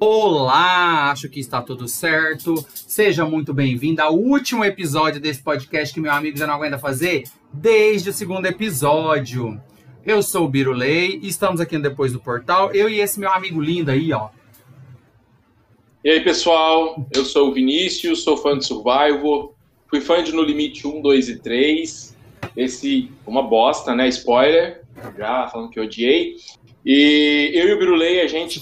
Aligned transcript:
Olá, 0.00 1.12
acho 1.12 1.28
que 1.28 1.38
está 1.38 1.62
tudo 1.62 1.86
certo. 1.86 2.54
Seja 2.74 3.24
muito 3.24 3.54
bem-vindo 3.54 4.02
ao 4.02 4.14
último 4.14 4.64
episódio 4.64 5.20
desse 5.20 5.40
podcast 5.40 5.94
que 5.94 6.00
meu 6.00 6.10
amigo 6.10 6.36
já 6.36 6.48
não 6.48 6.54
aguenta 6.54 6.78
fazer 6.78 7.24
desde 7.52 8.10
o 8.10 8.12
segundo 8.12 8.44
episódio. 8.46 9.60
Eu 10.04 10.20
sou 10.20 10.46
o 10.46 10.48
Birulei 10.48 11.20
e 11.22 11.28
estamos 11.28 11.60
aqui 11.60 11.76
no 11.76 11.82
Depois 11.82 12.12
do 12.12 12.18
Portal, 12.18 12.72
eu 12.72 12.90
e 12.90 13.00
esse 13.00 13.20
meu 13.20 13.30
amigo 13.30 13.60
lindo 13.60 13.90
aí, 13.90 14.12
ó. 14.12 14.30
E 16.02 16.10
aí, 16.10 16.20
pessoal, 16.20 17.06
eu 17.14 17.24
sou 17.24 17.50
o 17.50 17.54
Vinícius, 17.54 18.24
sou 18.24 18.36
fã 18.36 18.58
de 18.58 18.66
Survivor, 18.66 19.54
fui 19.88 20.00
fã 20.00 20.22
de 20.24 20.32
No 20.32 20.42
Limite 20.42 20.86
1, 20.86 21.00
2 21.00 21.28
e 21.28 21.38
3. 21.38 22.16
Esse, 22.56 23.10
uma 23.24 23.42
bosta, 23.42 23.94
né? 23.94 24.08
Spoiler, 24.08 24.82
já 25.16 25.48
falando 25.48 25.70
que 25.70 25.78
eu 25.78 25.84
odiei. 25.84 26.36
E 26.84 27.52
eu 27.54 27.68
e 27.68 27.72
o 27.72 27.78
Birulei, 27.78 28.20
a 28.20 28.26
gente 28.26 28.60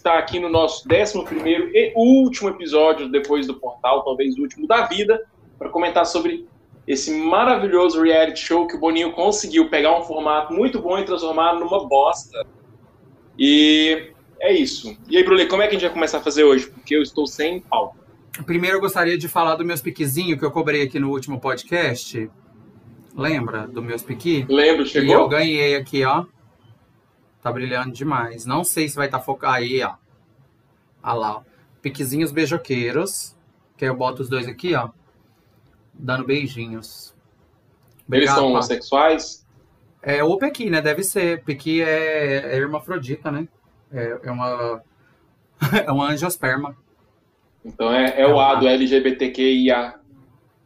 está 0.00 0.18
aqui 0.18 0.40
no 0.40 0.48
nosso 0.48 0.88
11 0.90 1.26
e 1.74 1.92
último 1.94 2.48
episódio 2.48 3.08
depois 3.08 3.46
do 3.46 3.54
portal, 3.54 4.02
talvez 4.02 4.36
o 4.36 4.42
último 4.42 4.66
da 4.66 4.86
vida, 4.86 5.22
para 5.58 5.68
comentar 5.68 6.06
sobre 6.06 6.46
esse 6.86 7.10
maravilhoso 7.12 8.02
reality 8.02 8.40
show 8.40 8.66
que 8.66 8.76
o 8.76 8.80
Boninho 8.80 9.12
conseguiu 9.12 9.68
pegar 9.68 9.98
um 9.98 10.02
formato 10.02 10.52
muito 10.54 10.80
bom 10.80 10.98
e 10.98 11.04
transformar 11.04 11.54
numa 11.54 11.86
bosta. 11.86 12.46
E 13.38 14.10
é 14.40 14.52
isso. 14.52 14.96
E 15.08 15.18
aí, 15.18 15.22
Brulé, 15.22 15.44
como 15.44 15.62
é 15.62 15.66
que 15.66 15.76
a 15.76 15.78
gente 15.78 15.86
vai 15.86 15.92
começar 15.92 16.18
a 16.18 16.22
fazer 16.22 16.44
hoje? 16.44 16.68
Porque 16.68 16.96
eu 16.96 17.02
estou 17.02 17.26
sem 17.26 17.60
pauta. 17.60 18.00
Primeiro 18.46 18.78
eu 18.78 18.80
gostaria 18.80 19.18
de 19.18 19.28
falar 19.28 19.56
do 19.56 19.64
meus 19.64 19.82
piquezinhos 19.82 20.38
que 20.38 20.44
eu 20.44 20.50
cobrei 20.50 20.82
aqui 20.82 20.98
no 20.98 21.10
último 21.10 21.38
podcast. 21.38 22.30
Lembra 23.14 23.66
do 23.66 23.82
meus 23.82 24.02
piqui? 24.02 24.46
Lembro, 24.48 24.86
chegou. 24.86 25.10
E 25.10 25.12
eu 25.12 25.28
ganhei 25.28 25.76
aqui, 25.76 26.02
ó. 26.04 26.24
Tá 27.42 27.50
brilhando 27.50 27.92
demais. 27.92 28.44
Não 28.44 28.62
sei 28.62 28.88
se 28.88 28.96
vai 28.96 29.06
estar 29.06 29.18
tá 29.18 29.24
focado 29.24 29.54
aí, 29.54 29.82
ó. 29.82 29.94
Olha 31.02 31.12
lá, 31.14 31.36
ó. 31.36 31.42
Piquezinhos 31.80 32.32
beijoqueiros. 32.32 33.36
Que 33.76 33.86
eu 33.86 33.96
boto 33.96 34.22
os 34.22 34.28
dois 34.28 34.46
aqui, 34.46 34.74
ó. 34.74 34.90
Dando 35.94 36.24
beijinhos. 36.24 37.14
Obrigado, 38.06 38.28
Eles 38.28 38.34
são 38.34 38.48
homossexuais? 38.48 39.46
É 40.02 40.22
o 40.22 40.36
Pequi, 40.36 40.68
né? 40.68 40.80
Deve 40.82 41.02
ser. 41.02 41.42
Pequi 41.44 41.82
é, 41.82 42.52
é 42.52 42.56
hermafrodita, 42.56 43.30
né? 43.30 43.48
É, 43.92 44.20
é 44.24 44.30
uma. 44.30 44.82
é 45.86 45.90
uma 45.90 46.10
angiosperma. 46.10 46.76
Então 47.64 47.92
é, 47.92 48.16
é, 48.16 48.22
é 48.22 48.26
o 48.26 48.40
A 48.40 48.54
do 48.54 48.66
LGBTQIA. 48.66 49.94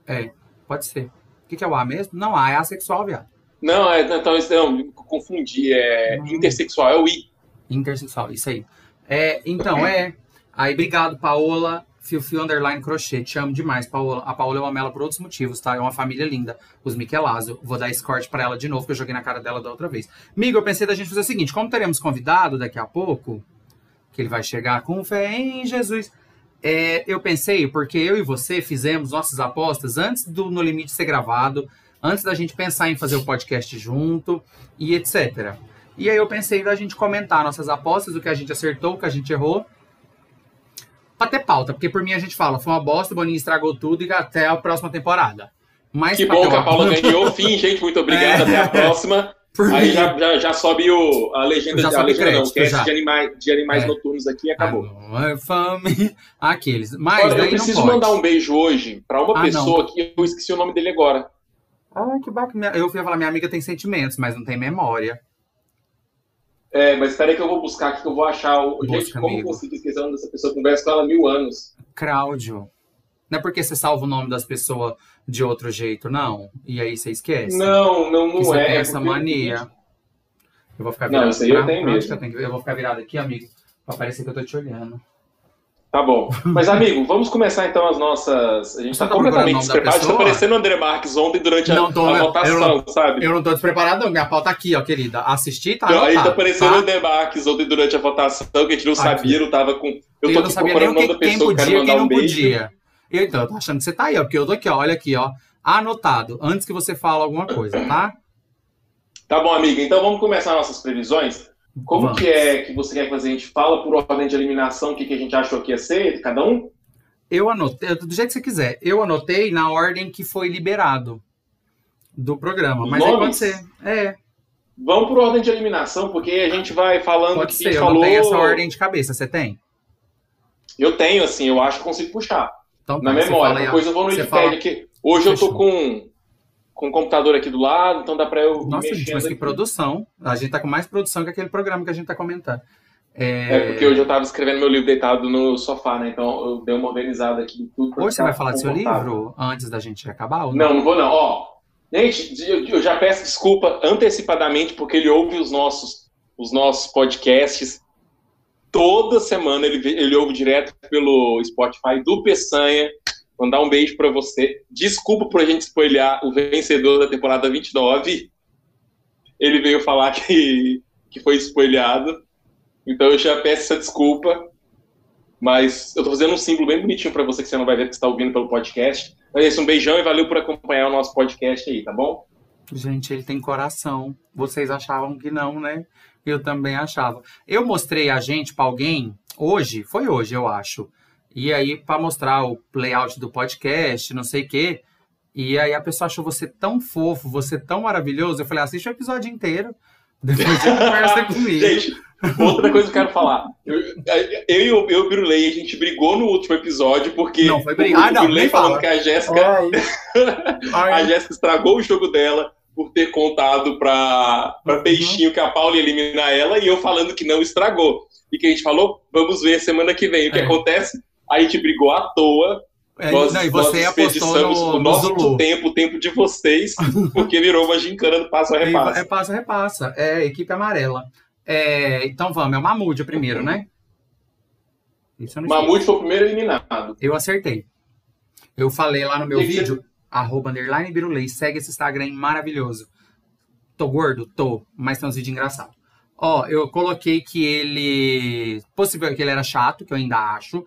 É, 0.06 0.30
pode 0.66 0.86
ser. 0.86 1.06
O 1.06 1.48
que, 1.48 1.56
que 1.56 1.64
é 1.64 1.66
o 1.66 1.74
A 1.74 1.84
mesmo? 1.84 2.18
Não, 2.18 2.36
A 2.36 2.50
é 2.50 2.56
assexual, 2.56 3.04
viado. 3.04 3.26
Não, 3.64 3.90
é, 3.90 4.02
então, 4.02 4.36
não, 4.50 4.92
confundi. 4.92 5.72
É 5.72 6.18
intersexual, 6.18 6.90
é 6.90 6.98
o 6.98 7.08
I. 7.08 7.30
Intersexual, 7.70 8.30
isso 8.30 8.50
aí. 8.50 8.66
É, 9.08 9.40
então, 9.46 9.86
é. 9.86 10.12
Aí, 10.52 10.74
obrigado, 10.74 11.16
Paola. 11.16 11.86
Fio 11.98 12.20
Fio 12.20 12.42
Underline 12.42 12.82
Crochê. 12.82 13.24
Te 13.24 13.38
amo 13.38 13.54
demais, 13.54 13.86
Paola. 13.86 14.22
A 14.26 14.34
Paola 14.34 14.58
eu 14.58 14.66
amo 14.66 14.78
ela 14.78 14.90
por 14.90 15.00
outros 15.00 15.18
motivos, 15.18 15.60
tá? 15.60 15.76
É 15.76 15.80
uma 15.80 15.92
família 15.92 16.26
linda. 16.26 16.58
Os 16.84 16.94
Michelazzo. 16.94 17.58
Vou 17.62 17.78
dar 17.78 17.88
esse 17.88 18.02
corte 18.02 18.28
pra 18.28 18.42
ela 18.42 18.58
de 18.58 18.68
novo, 18.68 18.84
que 18.84 18.92
eu 18.92 18.96
joguei 18.96 19.14
na 19.14 19.22
cara 19.22 19.40
dela 19.40 19.62
da 19.62 19.70
outra 19.70 19.88
vez. 19.88 20.10
Amigo, 20.36 20.58
eu 20.58 20.62
pensei 20.62 20.86
da 20.86 20.94
gente 20.94 21.08
fazer 21.08 21.22
o 21.22 21.24
seguinte: 21.24 21.50
como 21.50 21.70
teremos 21.70 21.98
convidado 21.98 22.58
daqui 22.58 22.78
a 22.78 22.84
pouco, 22.84 23.42
que 24.12 24.20
ele 24.20 24.28
vai 24.28 24.42
chegar 24.42 24.82
com 24.82 25.02
fé 25.02 25.38
em 25.38 25.64
Jesus. 25.64 26.12
É, 26.62 27.02
eu 27.06 27.18
pensei, 27.18 27.66
porque 27.66 27.96
eu 27.96 28.18
e 28.18 28.22
você 28.22 28.60
fizemos 28.60 29.12
nossas 29.12 29.40
apostas 29.40 29.96
antes 29.96 30.26
do 30.26 30.50
No 30.50 30.60
Limite 30.60 30.92
ser 30.92 31.06
gravado, 31.06 31.66
antes 32.04 32.22
da 32.22 32.34
gente 32.34 32.54
pensar 32.54 32.90
em 32.90 32.96
fazer 32.96 33.16
o 33.16 33.24
podcast 33.24 33.78
junto 33.78 34.42
e 34.78 34.94
etc. 34.94 35.54
E 35.96 36.10
aí 36.10 36.16
eu 36.16 36.26
pensei 36.26 36.62
da 36.62 36.74
gente 36.74 36.94
comentar 36.94 37.42
nossas 37.42 37.66
apostas, 37.66 38.14
o 38.14 38.20
que 38.20 38.28
a 38.28 38.34
gente 38.34 38.52
acertou, 38.52 38.94
o 38.94 38.98
que 38.98 39.06
a 39.06 39.08
gente 39.08 39.32
errou, 39.32 39.64
pra 41.16 41.26
ter 41.26 41.38
pauta, 41.40 41.72
porque 41.72 41.88
por 41.88 42.02
mim 42.02 42.12
a 42.12 42.18
gente 42.18 42.36
fala, 42.36 42.58
foi 42.58 42.74
uma 42.74 42.84
bosta, 42.84 43.14
o 43.14 43.16
Boninho 43.16 43.36
estragou 43.36 43.74
tudo 43.74 44.04
e 44.04 44.12
até 44.12 44.46
a 44.46 44.54
próxima 44.54 44.90
temporada. 44.90 45.50
Mas 45.90 46.18
que 46.18 46.26
bom 46.26 46.48
que 46.48 46.56
a 46.56 46.62
Paula 46.62 46.90
ganhou. 47.00 47.30
Fim, 47.32 47.56
gente, 47.56 47.80
muito 47.80 48.00
obrigado, 48.00 48.40
é. 48.40 48.42
até 48.42 48.56
a 48.58 48.68
próxima. 48.68 49.34
Por 49.54 49.72
Aí 49.72 49.92
já, 49.92 50.18
já, 50.18 50.38
já, 50.38 50.52
sobe 50.52 50.90
o, 50.90 51.32
a 51.32 51.44
legenda, 51.44 51.80
já 51.80 51.86
a 51.86 52.02
legenda 52.02 52.24
crédito, 52.24 52.44
não, 52.46 52.52
que 52.52 52.58
é 52.58 52.66
de 52.66 52.90
animais, 52.90 53.38
de 53.38 53.52
animais 53.52 53.84
é. 53.84 53.86
noturnos 53.86 54.26
aqui 54.26 54.48
e 54.48 54.50
acabou. 54.50 54.84
Fame. 55.46 56.16
Aqueles. 56.40 56.96
Mas 56.98 57.32
Olha, 57.32 57.42
eu 57.42 57.50
preciso 57.50 57.86
mandar 57.86 58.10
um 58.10 58.20
beijo 58.20 58.52
hoje 58.52 59.04
para 59.06 59.22
uma 59.22 59.38
ah, 59.38 59.42
pessoa 59.42 59.84
não. 59.84 59.94
que 59.94 60.12
eu 60.16 60.24
esqueci 60.24 60.52
o 60.52 60.56
nome 60.56 60.74
dele 60.74 60.88
agora. 60.88 61.30
Ah, 61.94 62.18
que 62.22 62.30
bacana. 62.30 62.72
Eu 62.74 62.86
ia 62.86 63.04
falar, 63.04 63.16
minha 63.16 63.28
amiga 63.28 63.48
tem 63.48 63.60
sentimentos, 63.60 64.16
mas 64.16 64.34
não 64.34 64.44
tem 64.44 64.58
memória. 64.58 65.20
É, 66.72 66.96
mas 66.96 67.12
espera 67.12 67.30
aí 67.30 67.36
que 67.36 67.42
eu 67.42 67.48
vou 67.48 67.60
buscar 67.60 67.90
aqui, 67.90 68.02
que 68.02 68.08
eu 68.08 68.14
vou 68.14 68.24
achar 68.24 68.58
o. 68.58 68.78
Busca, 68.78 68.98
Gente, 68.98 69.12
como 69.12 69.26
amigo. 69.28 69.42
eu 69.42 69.52
consigo 69.52 69.74
esquecer 69.76 70.00
o 70.00 70.10
dessa 70.10 70.28
pessoa? 70.28 70.52
Converso 70.52 70.84
com 70.84 70.90
ela 70.90 71.02
há 71.02 71.06
mil 71.06 71.26
anos. 71.28 71.76
Cláudio. 71.94 72.68
Não 73.30 73.38
é 73.38 73.42
porque 73.42 73.62
você 73.62 73.76
salva 73.76 74.04
o 74.04 74.08
nome 74.08 74.28
das 74.28 74.44
pessoas 74.44 74.94
de 75.26 75.44
outro 75.44 75.70
jeito, 75.70 76.10
não? 76.10 76.50
E 76.66 76.80
aí 76.80 76.96
você 76.96 77.12
esquece? 77.12 77.56
Não, 77.56 78.10
não, 78.10 78.26
não 78.26 78.42
você 78.42 78.58
é. 78.58 78.64
Tem 78.64 78.76
essa 78.78 79.00
mania. 79.00 79.70
Eu 80.76 80.82
vou 80.82 80.92
ficar 80.92 81.06
virado. 81.06 81.22
Não, 81.24 81.30
isso 81.30 81.44
aí 81.44 81.50
eu 81.50 81.64
tenho 81.64 81.84
mesmo. 81.84 82.12
Eu, 82.12 82.18
tenho 82.18 82.40
eu 82.40 82.50
vou 82.50 82.58
ficar 82.58 82.74
virado 82.74 83.00
aqui, 83.00 83.16
amigo, 83.16 83.46
pra 83.86 83.96
parecer 83.96 84.24
que 84.24 84.30
eu 84.30 84.34
tô 84.34 84.42
te 84.42 84.56
olhando. 84.56 85.00
Tá 85.94 86.02
bom. 86.02 86.28
Mas, 86.44 86.66
amigo, 86.68 87.04
vamos 87.04 87.28
começar 87.28 87.68
então 87.68 87.88
as 87.88 87.96
nossas. 87.96 88.76
A 88.76 88.82
gente 88.82 88.94
está 88.94 89.06
tá 89.06 89.14
completamente 89.14 89.60
despreparado. 89.60 90.02
Está 90.02 90.16
parecendo 90.16 90.54
o 90.54 90.56
André 90.58 90.74
Marques 90.74 91.16
ontem 91.16 91.40
durante 91.40 91.70
a, 91.70 91.92
tô, 91.92 92.08
a 92.08 92.18
votação, 92.18 92.58
não, 92.78 92.92
sabe? 92.92 93.24
Eu 93.24 93.32
não 93.32 93.40
tô 93.40 93.52
despreparado, 93.52 94.04
não. 94.04 94.10
Minha 94.10 94.26
pauta 94.26 94.46
tá 94.46 94.50
aqui, 94.50 94.74
ó, 94.74 94.82
querida. 94.82 95.20
Assisti, 95.20 95.76
tá? 95.76 95.88
Não, 95.88 96.02
aí 96.02 96.16
tá 96.16 96.32
parecendo 96.32 96.72
tá? 96.72 96.78
o 96.78 96.80
André 96.80 96.98
Marques 96.98 97.46
ontem 97.46 97.64
durante 97.64 97.94
a 97.94 98.00
votação, 98.00 98.48
que 98.50 98.58
a 98.58 98.70
gente 98.70 98.86
não 98.86 98.96
sabia, 98.96 99.38
não 99.38 99.48
tava 99.48 99.74
com. 99.74 99.86
Eu, 100.20 100.30
eu 100.30 100.32
tô 100.32 100.40
aqui 100.40 100.54
procurando 100.54 100.90
o 100.90 100.94
nome 100.94 101.06
da 101.06 101.14
pessoa, 101.14 101.54
quem 101.54 101.64
podia, 101.64 101.84
quem 101.84 101.96
não 101.96 102.04
um 102.06 102.08
podia. 102.08 102.70
Eu, 103.08 103.22
então, 103.22 103.42
eu 103.42 103.46
tô 103.46 103.56
achando 103.56 103.78
que 103.78 103.84
você 103.84 103.92
tá 103.92 104.06
aí, 104.06 104.18
ó, 104.18 104.24
porque 104.24 104.36
eu 104.36 104.46
tô 104.46 104.50
aqui, 104.50 104.68
ó, 104.68 104.78
olha 104.78 104.94
aqui, 104.94 105.14
ó. 105.14 105.30
Anotado, 105.62 106.40
antes 106.42 106.66
que 106.66 106.72
você 106.72 106.96
fale 106.96 107.22
alguma 107.22 107.46
coisa, 107.46 107.78
tá? 107.86 108.12
Tá 109.28 109.38
bom, 109.38 109.54
amiga. 109.54 109.80
Então 109.80 110.02
vamos 110.02 110.18
começar 110.18 110.54
nossas 110.54 110.82
previsões. 110.82 111.53
Como 111.84 112.02
Vamos. 112.02 112.20
que 112.20 112.28
é 112.28 112.62
que 112.62 112.72
você 112.72 112.94
quer 112.94 113.10
fazer? 113.10 113.28
A 113.28 113.32
gente 113.32 113.48
fala 113.48 113.82
por 113.82 113.94
ordem 113.94 114.28
de 114.28 114.36
eliminação 114.36 114.92
o 114.92 114.96
que, 114.96 115.06
que 115.06 115.14
a 115.14 115.18
gente 115.18 115.34
achou 115.34 115.60
que 115.60 115.72
ia 115.72 115.78
ser, 115.78 116.20
cada 116.20 116.44
um? 116.44 116.70
Eu 117.30 117.50
anotei, 117.50 117.88
do 117.96 118.14
jeito 118.14 118.28
que 118.28 118.34
você 118.34 118.40
quiser. 118.40 118.78
Eu 118.80 119.02
anotei 119.02 119.50
na 119.50 119.70
ordem 119.70 120.10
que 120.10 120.22
foi 120.22 120.48
liberado 120.48 121.20
do 122.16 122.36
programa. 122.36 122.86
Mas 122.86 123.02
aí 123.02 123.12
pode 123.12 123.36
ser. 123.36 123.60
É. 123.84 124.14
Vamos 124.78 125.08
por 125.08 125.18
ordem 125.18 125.42
de 125.42 125.50
eliminação, 125.50 126.10
porque 126.10 126.30
a 126.30 126.50
gente 126.50 126.72
vai 126.72 127.00
falando 127.00 127.36
pode 127.36 127.56
que 127.56 127.62
ser, 127.62 127.74
eu 127.74 127.80
falou... 127.80 127.94
não 127.94 128.00
tenho 128.02 128.20
essa 128.20 128.36
ordem 128.36 128.68
de 128.68 128.78
cabeça. 128.78 129.12
Você 129.12 129.26
tem? 129.26 129.58
Eu 130.78 130.96
tenho, 130.96 131.24
assim, 131.24 131.48
eu 131.48 131.60
acho 131.60 131.78
que 131.78 131.84
consigo 131.84 132.12
puxar. 132.12 132.52
Então, 132.82 133.00
na 133.00 133.14
tá, 133.14 133.24
memória. 133.24 133.64
Depois 133.64 133.86
eu 133.86 133.92
vou 133.92 134.04
no 134.04 134.10
Wikipedia 134.10 134.30
fala... 134.30 134.56
que 134.56 134.86
hoje 135.02 135.30
Fechou. 135.30 135.48
eu 135.48 135.52
tô 135.52 135.58
com 135.58 136.08
com 136.74 136.88
o 136.88 136.92
computador 136.92 137.34
aqui 137.36 137.48
do 137.48 137.58
lado, 137.58 138.00
então 138.00 138.16
dá 138.16 138.26
para 138.26 138.42
eu. 138.42 138.66
Nossa, 138.66 138.92
gente, 138.94 139.14
mas 139.14 139.22
que 139.22 139.32
aqui. 139.32 139.38
produção. 139.38 140.06
A 140.20 140.34
gente 140.34 140.50
tá 140.50 140.60
com 140.60 140.66
mais 140.66 140.86
produção 140.86 141.24
que 141.24 141.30
aquele 141.30 141.48
programa 141.48 141.84
que 141.84 141.90
a 141.90 141.94
gente 141.94 142.06
tá 142.06 142.14
comentando. 142.14 142.60
É, 143.14 143.56
é 143.56 143.60
porque 143.68 143.86
hoje 143.86 144.00
eu 144.00 144.06
tava 144.06 144.24
escrevendo 144.24 144.58
meu 144.58 144.68
livro 144.68 144.86
deitado 144.86 145.30
no 145.30 145.56
sofá, 145.56 146.00
né? 146.00 146.08
Então 146.08 146.44
eu 146.44 146.64
dei 146.64 146.74
uma 146.74 146.88
organizada 146.88 147.40
aqui 147.40 147.62
em 147.62 147.66
tudo. 147.68 147.94
Hoje 148.02 148.16
você 148.16 148.22
vai 148.24 148.34
falar 148.34 148.52
do 148.52 148.58
seu 148.58 148.72
livro 148.72 149.32
antes 149.38 149.70
da 149.70 149.78
gente 149.78 150.10
acabar? 150.10 150.46
Ou 150.46 150.52
não? 150.54 150.66
não, 150.66 150.74
não 150.74 150.82
vou 150.82 150.96
não. 150.96 151.08
Ó, 151.08 151.46
gente, 151.92 152.42
eu 152.68 152.82
já 152.82 152.96
peço 152.96 153.22
desculpa 153.22 153.80
antecipadamente 153.84 154.74
porque 154.74 154.96
ele 154.96 155.08
ouve 155.08 155.38
os 155.38 155.52
nossos, 155.52 156.10
os 156.36 156.52
nossos 156.52 156.92
podcasts. 156.92 157.80
Toda 158.72 159.20
semana 159.20 159.64
ele, 159.64 159.88
ele 159.88 160.16
ouve 160.16 160.32
direto 160.32 160.74
pelo 160.90 161.40
Spotify 161.44 162.02
do 162.04 162.24
Peçanha. 162.24 162.90
Mandar 163.38 163.60
um 163.60 163.68
beijo 163.68 163.96
para 163.96 164.10
você. 164.10 164.62
Desculpa 164.70 165.28
por 165.28 165.40
a 165.40 165.44
gente 165.44 165.62
spoiler 165.62 166.20
o 166.24 166.32
vencedor 166.32 166.98
da 166.98 167.08
temporada 167.08 167.50
29. 167.50 168.30
Ele 169.40 169.60
veio 169.60 169.80
falar 169.80 170.12
que, 170.14 170.82
que 171.10 171.20
foi 171.20 171.36
spoilhado. 171.36 172.22
Então 172.86 173.08
eu 173.08 173.18
já 173.18 173.40
peço 173.40 173.62
essa 173.62 173.78
desculpa. 173.78 174.48
Mas 175.40 175.94
eu 175.96 176.04
tô 176.04 176.10
fazendo 176.10 176.34
um 176.34 176.38
símbolo 176.38 176.68
bem 176.68 176.80
bonitinho 176.80 177.12
para 177.12 177.24
você 177.24 177.42
que 177.42 177.48
você 177.48 177.58
não 177.58 177.66
vai 177.66 177.76
ver 177.76 177.88
que 177.88 177.94
está 177.94 178.06
ouvindo 178.06 178.32
pelo 178.32 178.48
podcast. 178.48 179.14
Mas 179.32 179.44
é 179.44 179.48
isso, 179.48 179.60
um 179.60 179.66
beijão 179.66 179.98
e 179.98 180.02
valeu 180.02 180.28
por 180.28 180.38
acompanhar 180.38 180.88
o 180.88 180.92
nosso 180.92 181.12
podcast 181.12 181.68
aí, 181.68 181.82
tá 181.82 181.92
bom? 181.92 182.24
Gente, 182.72 183.12
ele 183.12 183.22
tem 183.22 183.40
coração. 183.40 184.16
Vocês 184.34 184.70
achavam 184.70 185.18
que 185.18 185.30
não, 185.30 185.60
né? 185.60 185.84
Eu 186.24 186.42
também 186.42 186.76
achava. 186.76 187.20
Eu 187.46 187.66
mostrei 187.66 188.08
a 188.08 188.20
gente 188.20 188.54
para 188.54 188.64
alguém 188.64 189.14
hoje, 189.36 189.82
foi 189.82 190.08
hoje, 190.08 190.34
eu 190.34 190.46
acho 190.48 190.88
e 191.34 191.52
aí, 191.52 191.76
para 191.76 192.00
mostrar 192.00 192.44
o 192.44 192.58
layout 192.74 193.18
do 193.18 193.30
podcast, 193.30 194.14
não 194.14 194.22
sei 194.22 194.42
o 194.42 194.48
quê. 194.48 194.82
E 195.34 195.58
aí 195.58 195.74
a 195.74 195.80
pessoa 195.80 196.06
achou 196.06 196.24
você 196.24 196.46
tão 196.46 196.80
fofo, 196.80 197.28
você 197.28 197.58
tão 197.58 197.82
maravilhoso. 197.82 198.40
Eu 198.40 198.46
falei, 198.46 198.62
assiste 198.62 198.88
o 198.88 198.92
episódio 198.92 199.28
inteiro. 199.28 199.74
Depois 200.22 200.46
você 200.46 200.70
conversa 200.70 201.24
comigo. 201.34 201.58
Gente, 201.58 201.92
outra 202.38 202.70
coisa 202.70 202.90
que 202.90 202.98
eu 202.98 203.02
quero 203.02 203.12
falar. 203.12 203.46
Eu, 203.66 203.80
eu 204.48 204.60
e 204.60 204.72
o, 204.72 204.88
eu, 204.88 205.08
Birulei, 205.08 205.48
a 205.48 205.52
gente 205.52 205.76
brigou 205.76 206.16
no 206.16 206.26
último 206.26 206.54
episódio, 206.54 207.12
porque 207.12 207.42
não, 207.44 207.60
foi 207.62 207.74
brigar, 207.74 208.12
o, 208.12 208.18
o 208.18 208.20
Birulei 208.20 208.48
falando 208.48 208.78
que 208.78 208.86
a 208.86 208.96
Jéssica. 208.98 209.58
a 210.72 211.04
Jéssica 211.04 211.32
estragou 211.32 211.78
o 211.78 211.82
jogo 211.82 212.08
dela 212.08 212.52
por 212.76 212.90
ter 212.92 213.10
contado 213.10 213.76
para 213.78 214.56
uhum. 214.66 214.82
Peixinho 214.84 215.32
que 215.32 215.40
a 215.40 215.50
Paula 215.50 215.76
ia 215.76 215.82
eliminar 215.82 216.32
ela, 216.32 216.58
e 216.58 216.66
eu 216.66 216.76
falando 216.78 217.14
que 217.14 217.26
não 217.26 217.42
estragou. 217.42 218.06
E 218.32 218.38
que 218.38 218.46
a 218.46 218.50
gente 218.50 218.62
falou, 218.62 219.00
vamos 219.12 219.42
ver 219.42 219.60
semana 219.60 219.94
que 219.94 220.08
vem. 220.08 220.28
O 220.28 220.32
que 220.32 220.38
é. 220.38 220.44
acontece? 220.44 220.98
A 221.30 221.40
gente 221.40 221.58
brigou 221.58 221.90
à 221.90 222.08
toa. 222.08 222.64
É, 222.98 223.10
nós, 223.10 223.32
não, 223.32 223.44
e 223.44 223.50
você 223.50 223.84
nós 223.84 223.94
desperdiçamos 223.94 224.60
no, 224.60 224.76
o 224.76 224.82
nosso 224.82 225.08
Zulu. 225.08 225.36
tempo, 225.36 225.68
o 225.68 225.74
tempo 225.74 225.98
de 225.98 226.10
vocês, 226.10 226.74
porque 227.12 227.40
virou 227.40 227.64
uma 227.64 227.78
gincana 227.78 228.20
do 228.20 228.30
passo 228.30 228.54
a 228.54 228.58
repassa. 228.58 229.00
É 229.00 229.04
passo 229.04 229.32
a 229.32 229.34
repassa, 229.34 229.94
é 229.96 230.24
equipe 230.24 230.52
amarela. 230.52 231.04
É, 231.44 232.06
então 232.06 232.32
vamos, 232.32 232.54
é 232.54 232.58
o 232.58 232.62
Mamude 232.62 233.02
o 233.02 233.06
primeiro, 233.06 233.42
né? 233.42 233.66
Mamude 235.46 235.84
foi 235.84 235.94
o 235.94 235.98
primeiro 235.98 236.24
eliminado. 236.26 236.96
Eu 237.00 237.14
acertei. 237.14 237.66
Eu 238.56 238.70
falei 238.70 239.04
lá 239.04 239.18
no 239.18 239.26
meu 239.26 239.40
vídeo, 239.40 239.76
você... 239.76 239.82
arroba 240.10 240.50
underline 240.50 240.92
Birulei, 240.92 241.28
segue 241.28 241.58
esse 241.58 241.70
Instagram 241.70 242.12
maravilhoso. 242.12 242.88
Tô 243.76 243.88
gordo? 243.88 244.26
Tô, 244.36 244.64
mas 244.76 244.98
tem 244.98 245.08
uns 245.08 245.16
vídeos 245.16 245.32
engraçados. 245.32 245.74
Ó, 246.16 246.46
eu 246.46 246.68
coloquei 246.68 247.20
que 247.20 247.44
ele. 247.44 248.62
Possível 248.74 249.14
que 249.14 249.20
ele 249.20 249.32
era 249.32 249.42
chato, 249.42 249.84
que 249.84 249.92
eu 249.92 249.96
ainda 249.96 250.16
acho. 250.34 250.64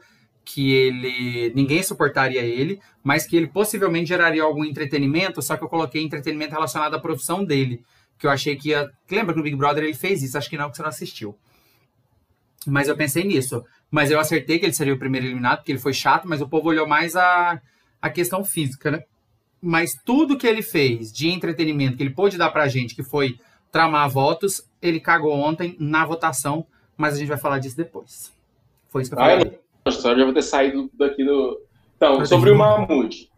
Que 0.50 0.72
ele. 0.72 1.52
Ninguém 1.54 1.84
suportaria 1.84 2.42
ele, 2.42 2.80
mas 3.04 3.28
que 3.28 3.36
ele 3.36 3.48
possivelmente 3.48 4.08
geraria 4.08 4.42
algum 4.42 4.64
entretenimento, 4.64 5.42
só 5.42 5.58
que 5.58 5.64
eu 5.64 5.68
coloquei 5.68 6.02
entretenimento 6.02 6.54
relacionado 6.54 6.96
à 6.96 7.00
profissão 7.00 7.44
dele. 7.44 7.84
Que 8.18 8.26
eu 8.26 8.32
achei 8.32 8.56
que 8.56 8.70
ia. 8.70 8.90
Lembra 9.12 9.34
que 9.34 9.40
no 9.40 9.44
Big 9.44 9.58
Brother 9.58 9.84
ele 9.84 9.94
fez 9.94 10.24
isso? 10.24 10.38
Acho 10.38 10.50
que 10.50 10.58
não, 10.58 10.70
que 10.70 10.78
você 10.78 10.82
não 10.82 10.90
assistiu. 10.90 11.38
Mas 12.66 12.88
eu 12.88 12.96
pensei 12.96 13.26
nisso. 13.26 13.64
Mas 13.92 14.10
eu 14.10 14.20
acertei 14.20 14.58
que 14.58 14.66
ele 14.66 14.74
seria 14.74 14.94
o 14.94 15.00
primeiro 15.00 15.28
eliminado, 15.28 15.58
porque 15.58 15.72
ele 15.74 15.80
foi 15.80 15.94
chato, 15.94 16.28
mas 16.28 16.42
o 16.42 16.48
povo 16.48 16.70
olhou 16.70 16.88
mais 16.88 17.16
a, 17.16 17.62
a 18.02 18.10
questão 18.10 18.44
física, 18.44 18.90
né? 18.90 19.04
Mas 19.62 19.94
tudo 20.06 20.38
que 20.38 20.48
ele 20.48 20.62
fez 20.62 21.12
de 21.12 21.30
entretenimento 21.30 21.98
que 21.98 22.04
ele 22.04 22.14
pôde 22.14 22.38
dar 22.38 22.52
pra 22.52 22.68
gente, 22.68 22.96
que 22.96 23.04
foi 23.04 23.38
tramar 23.72 24.10
votos, 24.10 24.62
ele 24.82 25.00
cagou 25.00 25.34
ontem 25.34 25.76
na 25.80 26.06
votação, 26.06 26.66
mas 26.96 27.16
a 27.16 27.18
gente 27.18 27.28
vai 27.28 27.38
falar 27.38 27.60
disso 27.60 27.76
depois. 27.76 28.32
Foi 28.90 29.02
isso 29.02 29.12
que 29.12 29.16
eu 29.16 29.20
falei. 29.20 29.60
Ah, 29.88 30.12
eu 30.12 30.20
já 30.20 30.24
vou 30.26 30.34
ter 30.34 30.42
saído 30.42 30.90
daqui 30.94 31.24
do. 31.24 31.60
Então, 31.96 32.26
sobre 32.26 32.52
o 32.52 32.58
Mahmoud. 32.58 33.30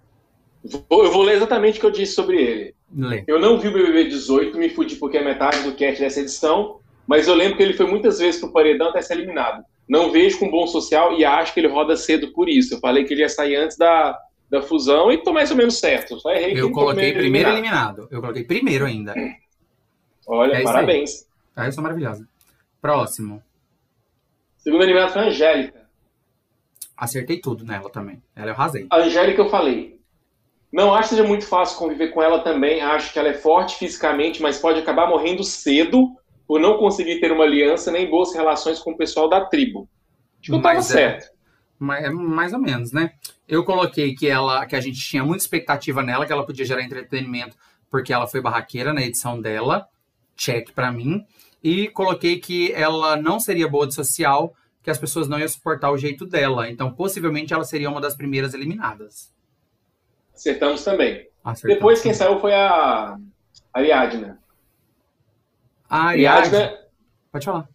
Eu 0.63 1.11
vou 1.11 1.23
ler 1.23 1.35
exatamente 1.35 1.77
o 1.77 1.81
que 1.81 1.85
eu 1.85 1.91
disse 1.91 2.13
sobre 2.13 2.41
ele. 2.41 2.75
Lê. 2.95 3.23
Eu 3.27 3.39
não 3.39 3.59
vi 3.59 3.67
o 3.67 3.73
BBB 3.73 4.05
18, 4.05 4.57
me 4.57 4.69
fudi 4.69 4.95
porque 4.95 5.17
é 5.17 5.23
metade 5.23 5.63
do 5.63 5.75
cast 5.75 6.01
dessa 6.01 6.19
edição, 6.19 6.79
mas 7.07 7.27
eu 7.27 7.35
lembro 7.35 7.55
que 7.55 7.63
ele 7.63 7.73
foi 7.73 7.85
muitas 7.85 8.19
vezes 8.19 8.39
pro 8.39 8.51
paredão 8.51 8.89
até 8.89 9.01
ser 9.01 9.13
eliminado. 9.13 9.63
Não 9.87 10.11
vejo 10.11 10.37
com 10.39 10.51
bom 10.51 10.67
social 10.67 11.17
e 11.17 11.23
acho 11.23 11.53
que 11.53 11.59
ele 11.59 11.67
roda 11.67 11.95
cedo 11.95 12.31
por 12.33 12.49
isso. 12.49 12.73
Eu 12.73 12.79
falei 12.79 13.05
que 13.05 13.13
ele 13.13 13.21
ia 13.21 13.29
sair 13.29 13.55
antes 13.55 13.77
da, 13.77 14.17
da 14.49 14.61
fusão 14.61 15.11
e 15.11 15.17
tô 15.17 15.31
mais 15.31 15.49
ou 15.49 15.57
menos 15.57 15.79
certo. 15.79 16.19
Só 16.19 16.31
errei 16.31 16.59
eu 16.59 16.71
coloquei 16.71 17.13
primeiro 17.13 17.49
eliminado. 17.49 17.53
eliminado. 17.53 18.07
Eu 18.11 18.21
coloquei 18.21 18.43
primeiro 18.43 18.85
ainda. 18.85 19.15
Olha, 20.27 20.57
é 20.57 20.63
parabéns. 20.63 21.27
Aí. 21.55 21.67
eu 21.67 21.71
sou 21.71 21.81
maravilhosa. 21.81 22.27
Próximo. 22.81 23.41
Segundo 24.57 24.83
eliminado 24.83 25.11
foi 25.11 25.21
a 25.23 25.25
Angélica. 25.25 25.78
Acertei 26.99 27.39
tudo 27.39 27.63
nela 27.63 27.89
também. 27.89 28.21
Ela 28.35 28.51
eu 28.51 28.55
rasei. 28.55 28.85
A 28.89 28.97
Angélica 28.97 29.41
eu 29.41 29.49
falei. 29.49 29.97
Não 30.69 30.93
acho 30.93 31.09
que 31.09 31.15
seja 31.15 31.25
muito 31.25 31.47
fácil 31.47 31.79
conviver 31.79 32.09
com 32.09 32.21
ela 32.21 32.43
também. 32.43 32.81
Acho 32.81 33.13
que 33.13 33.17
ela 33.17 33.29
é 33.29 33.33
forte 33.33 33.77
fisicamente, 33.77 34.41
mas 34.41 34.59
pode 34.59 34.79
acabar 34.79 35.07
morrendo 35.07 35.41
cedo 35.41 36.09
por 36.45 36.59
não 36.59 36.77
conseguir 36.77 37.21
ter 37.21 37.31
uma 37.31 37.45
aliança 37.45 37.89
nem 37.89 38.09
boas 38.09 38.33
relações 38.35 38.79
com 38.79 38.91
o 38.91 38.97
pessoal 38.97 39.29
da 39.29 39.45
tribo. 39.45 39.87
Acho 40.41 40.51
que 40.51 40.67
eu 40.67 40.69
é, 40.69 40.81
certo. 40.81 41.31
Mais, 41.79 42.03
é 42.03 42.09
mais 42.09 42.53
ou 42.53 42.59
menos, 42.59 42.91
né? 42.91 43.13
Eu 43.47 43.63
coloquei 43.63 44.13
que 44.13 44.27
ela, 44.27 44.65
que 44.65 44.75
a 44.75 44.81
gente 44.81 44.99
tinha 44.99 45.23
muita 45.23 45.41
expectativa 45.41 46.03
nela, 46.03 46.25
que 46.25 46.33
ela 46.33 46.45
podia 46.45 46.65
gerar 46.65 46.83
entretenimento, 46.83 47.55
porque 47.89 48.11
ela 48.11 48.27
foi 48.27 48.41
barraqueira 48.41 48.93
na 48.93 49.01
edição 49.01 49.39
dela. 49.39 49.87
Check 50.35 50.71
para 50.73 50.91
mim. 50.91 51.25
E 51.63 51.87
coloquei 51.87 52.39
que 52.39 52.73
ela 52.73 53.15
não 53.15 53.39
seria 53.39 53.69
boa 53.69 53.87
de 53.87 53.93
social, 53.93 54.53
que 54.89 54.91
as 54.91 54.97
pessoas 54.97 55.27
não 55.27 55.37
iam 55.39 55.47
suportar 55.47 55.91
o 55.91 55.97
jeito 55.97 56.25
dela. 56.25 56.67
Então, 56.67 56.91
possivelmente, 56.91 57.53
ela 57.53 57.63
seria 57.63 57.89
uma 57.89 58.01
das 58.01 58.15
primeiras 58.15 58.55
eliminadas. 58.55 59.31
Acertamos 60.33 60.83
também. 60.83 61.29
Acertamos 61.43 61.75
Depois, 61.75 62.01
quem 62.01 62.13
saiu 62.13 62.39
foi 62.39 62.53
a 62.53 63.17
Ariadna. 63.71 64.39
A 65.87 66.07
Ariadna. 66.07 66.75
Pode 67.31 67.45
falar. 67.45 67.69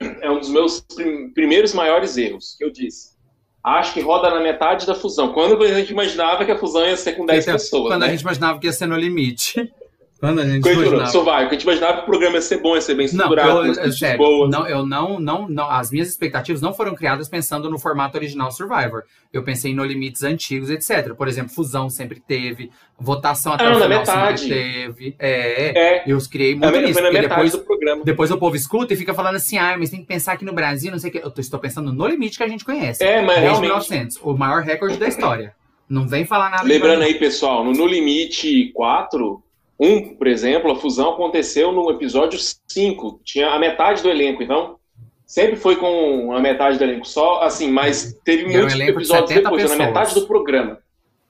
É 0.00 0.30
um 0.30 0.38
dos 0.38 0.48
meus 0.48 0.80
prim 0.80 1.30
primeiros 1.30 1.74
maiores 1.74 2.16
erros 2.16 2.54
que 2.56 2.64
eu 2.64 2.70
disse 2.70 3.18
acho 3.62 3.92
que 3.92 4.00
roda 4.00 4.30
na 4.30 4.40
metade 4.40 4.86
da 4.86 4.94
fusão. 4.94 5.32
Quando 5.32 5.62
a 5.62 5.74
gente 5.74 5.90
imaginava 5.90 6.44
que 6.44 6.50
a 6.50 6.58
fusão 6.58 6.86
ia 6.86 6.96
ser 6.96 7.12
com 7.12 7.26
10 7.26 7.44
então, 7.44 7.54
pessoas. 7.54 7.88
Quando 7.88 8.00
né? 8.00 8.06
a 8.06 8.10
gente 8.10 8.20
imaginava 8.22 8.58
que 8.58 8.66
ia 8.66 8.72
ser 8.72 8.86
no 8.86 8.96
limite. 8.96 9.70
Quando 10.20 10.40
a 10.40 10.44
gente 10.44 10.62
Coisa 10.62 10.80
imaginava. 10.80 11.10
Survival, 11.10 11.36
a 11.36 11.48
gente 11.48 11.62
imaginava 11.62 11.96
que 11.98 12.02
o 12.02 12.06
programa 12.06 12.34
ia 12.34 12.42
ser 12.42 12.60
bom, 12.60 12.74
ia 12.74 12.80
ser 12.80 12.94
bem 12.96 13.06
estruturado, 13.06 13.64
não, 13.64 13.66
eu, 13.66 13.92
sério, 13.92 14.18
boas. 14.18 14.50
Não, 14.50 14.66
eu 14.66 14.84
não, 14.84 15.20
não, 15.20 15.48
não, 15.48 15.70
as 15.70 15.92
minhas 15.92 16.08
expectativas 16.08 16.60
não 16.60 16.74
foram 16.74 16.92
criadas 16.96 17.28
pensando 17.28 17.70
no 17.70 17.78
formato 17.78 18.18
original 18.18 18.50
Survivor. 18.50 19.04
Eu 19.32 19.44
pensei 19.44 19.72
no 19.72 19.84
limites 19.84 20.24
antigos, 20.24 20.70
etc. 20.70 21.14
Por 21.14 21.28
exemplo, 21.28 21.52
fusão 21.54 21.88
sempre 21.88 22.18
teve, 22.18 22.72
votação 22.98 23.52
até 23.52 23.64
ah, 23.64 23.70
o 23.70 23.74
final 23.74 23.88
metade. 23.88 24.40
sempre 24.40 24.54
teve. 24.56 25.16
É, 25.20 25.78
é, 25.78 26.04
eu 26.04 26.18
criei 26.28 26.56
muito 26.56 26.76
é, 26.76 26.90
isso. 26.90 27.00
depois, 27.00 27.52
do 27.52 27.58
programa. 27.60 28.02
depois 28.04 28.30
o 28.32 28.38
povo 28.38 28.56
escuta 28.56 28.94
e 28.94 28.96
fica 28.96 29.14
falando 29.14 29.36
assim, 29.36 29.56
ah, 29.56 29.76
mas 29.78 29.90
tem 29.90 30.00
que 30.00 30.06
pensar 30.06 30.36
que 30.36 30.44
no 30.44 30.52
Brasil, 30.52 30.90
não 30.90 30.98
sei 30.98 31.10
o 31.10 31.12
que. 31.12 31.18
Eu 31.18 31.32
estou 31.36 31.60
pensando 31.60 31.92
no 31.92 32.06
limite 32.08 32.38
que 32.38 32.42
a 32.42 32.48
gente 32.48 32.64
conhece. 32.64 33.04
É, 33.04 33.22
mas 33.22 33.36
desde 33.36 33.42
realmente... 33.42 33.90
1900, 33.90 34.18
o 34.22 34.34
maior 34.34 34.62
recorde 34.62 34.96
da 34.96 35.06
história. 35.06 35.54
Não 35.88 36.08
vem 36.08 36.24
falar 36.24 36.50
nada. 36.50 36.64
Lembrando 36.64 37.02
aí, 37.02 37.14
pessoal, 37.14 37.64
no 37.64 37.72
No 37.72 37.86
Limite 37.86 38.72
4 38.74 39.42
um, 39.78 40.14
por 40.16 40.26
exemplo, 40.26 40.72
a 40.72 40.76
fusão 40.76 41.10
aconteceu 41.10 41.70
no 41.70 41.90
episódio 41.90 42.38
5, 42.68 43.20
tinha 43.24 43.50
a 43.50 43.58
metade 43.58 44.02
do 44.02 44.10
elenco, 44.10 44.42
então 44.42 44.76
sempre 45.24 45.56
foi 45.56 45.76
com 45.76 46.32
a 46.32 46.40
metade 46.40 46.78
do 46.78 46.84
elenco 46.84 47.06
só, 47.06 47.42
assim, 47.42 47.70
mas 47.70 48.18
teve 48.24 48.44
e 48.44 48.56
muitos 48.56 48.80
episódios 48.80 49.28
de 49.28 49.34
depois, 49.36 49.62
pessoas. 49.62 49.78
na 49.78 49.86
metade 49.86 50.14
do 50.14 50.26
programa. 50.26 50.78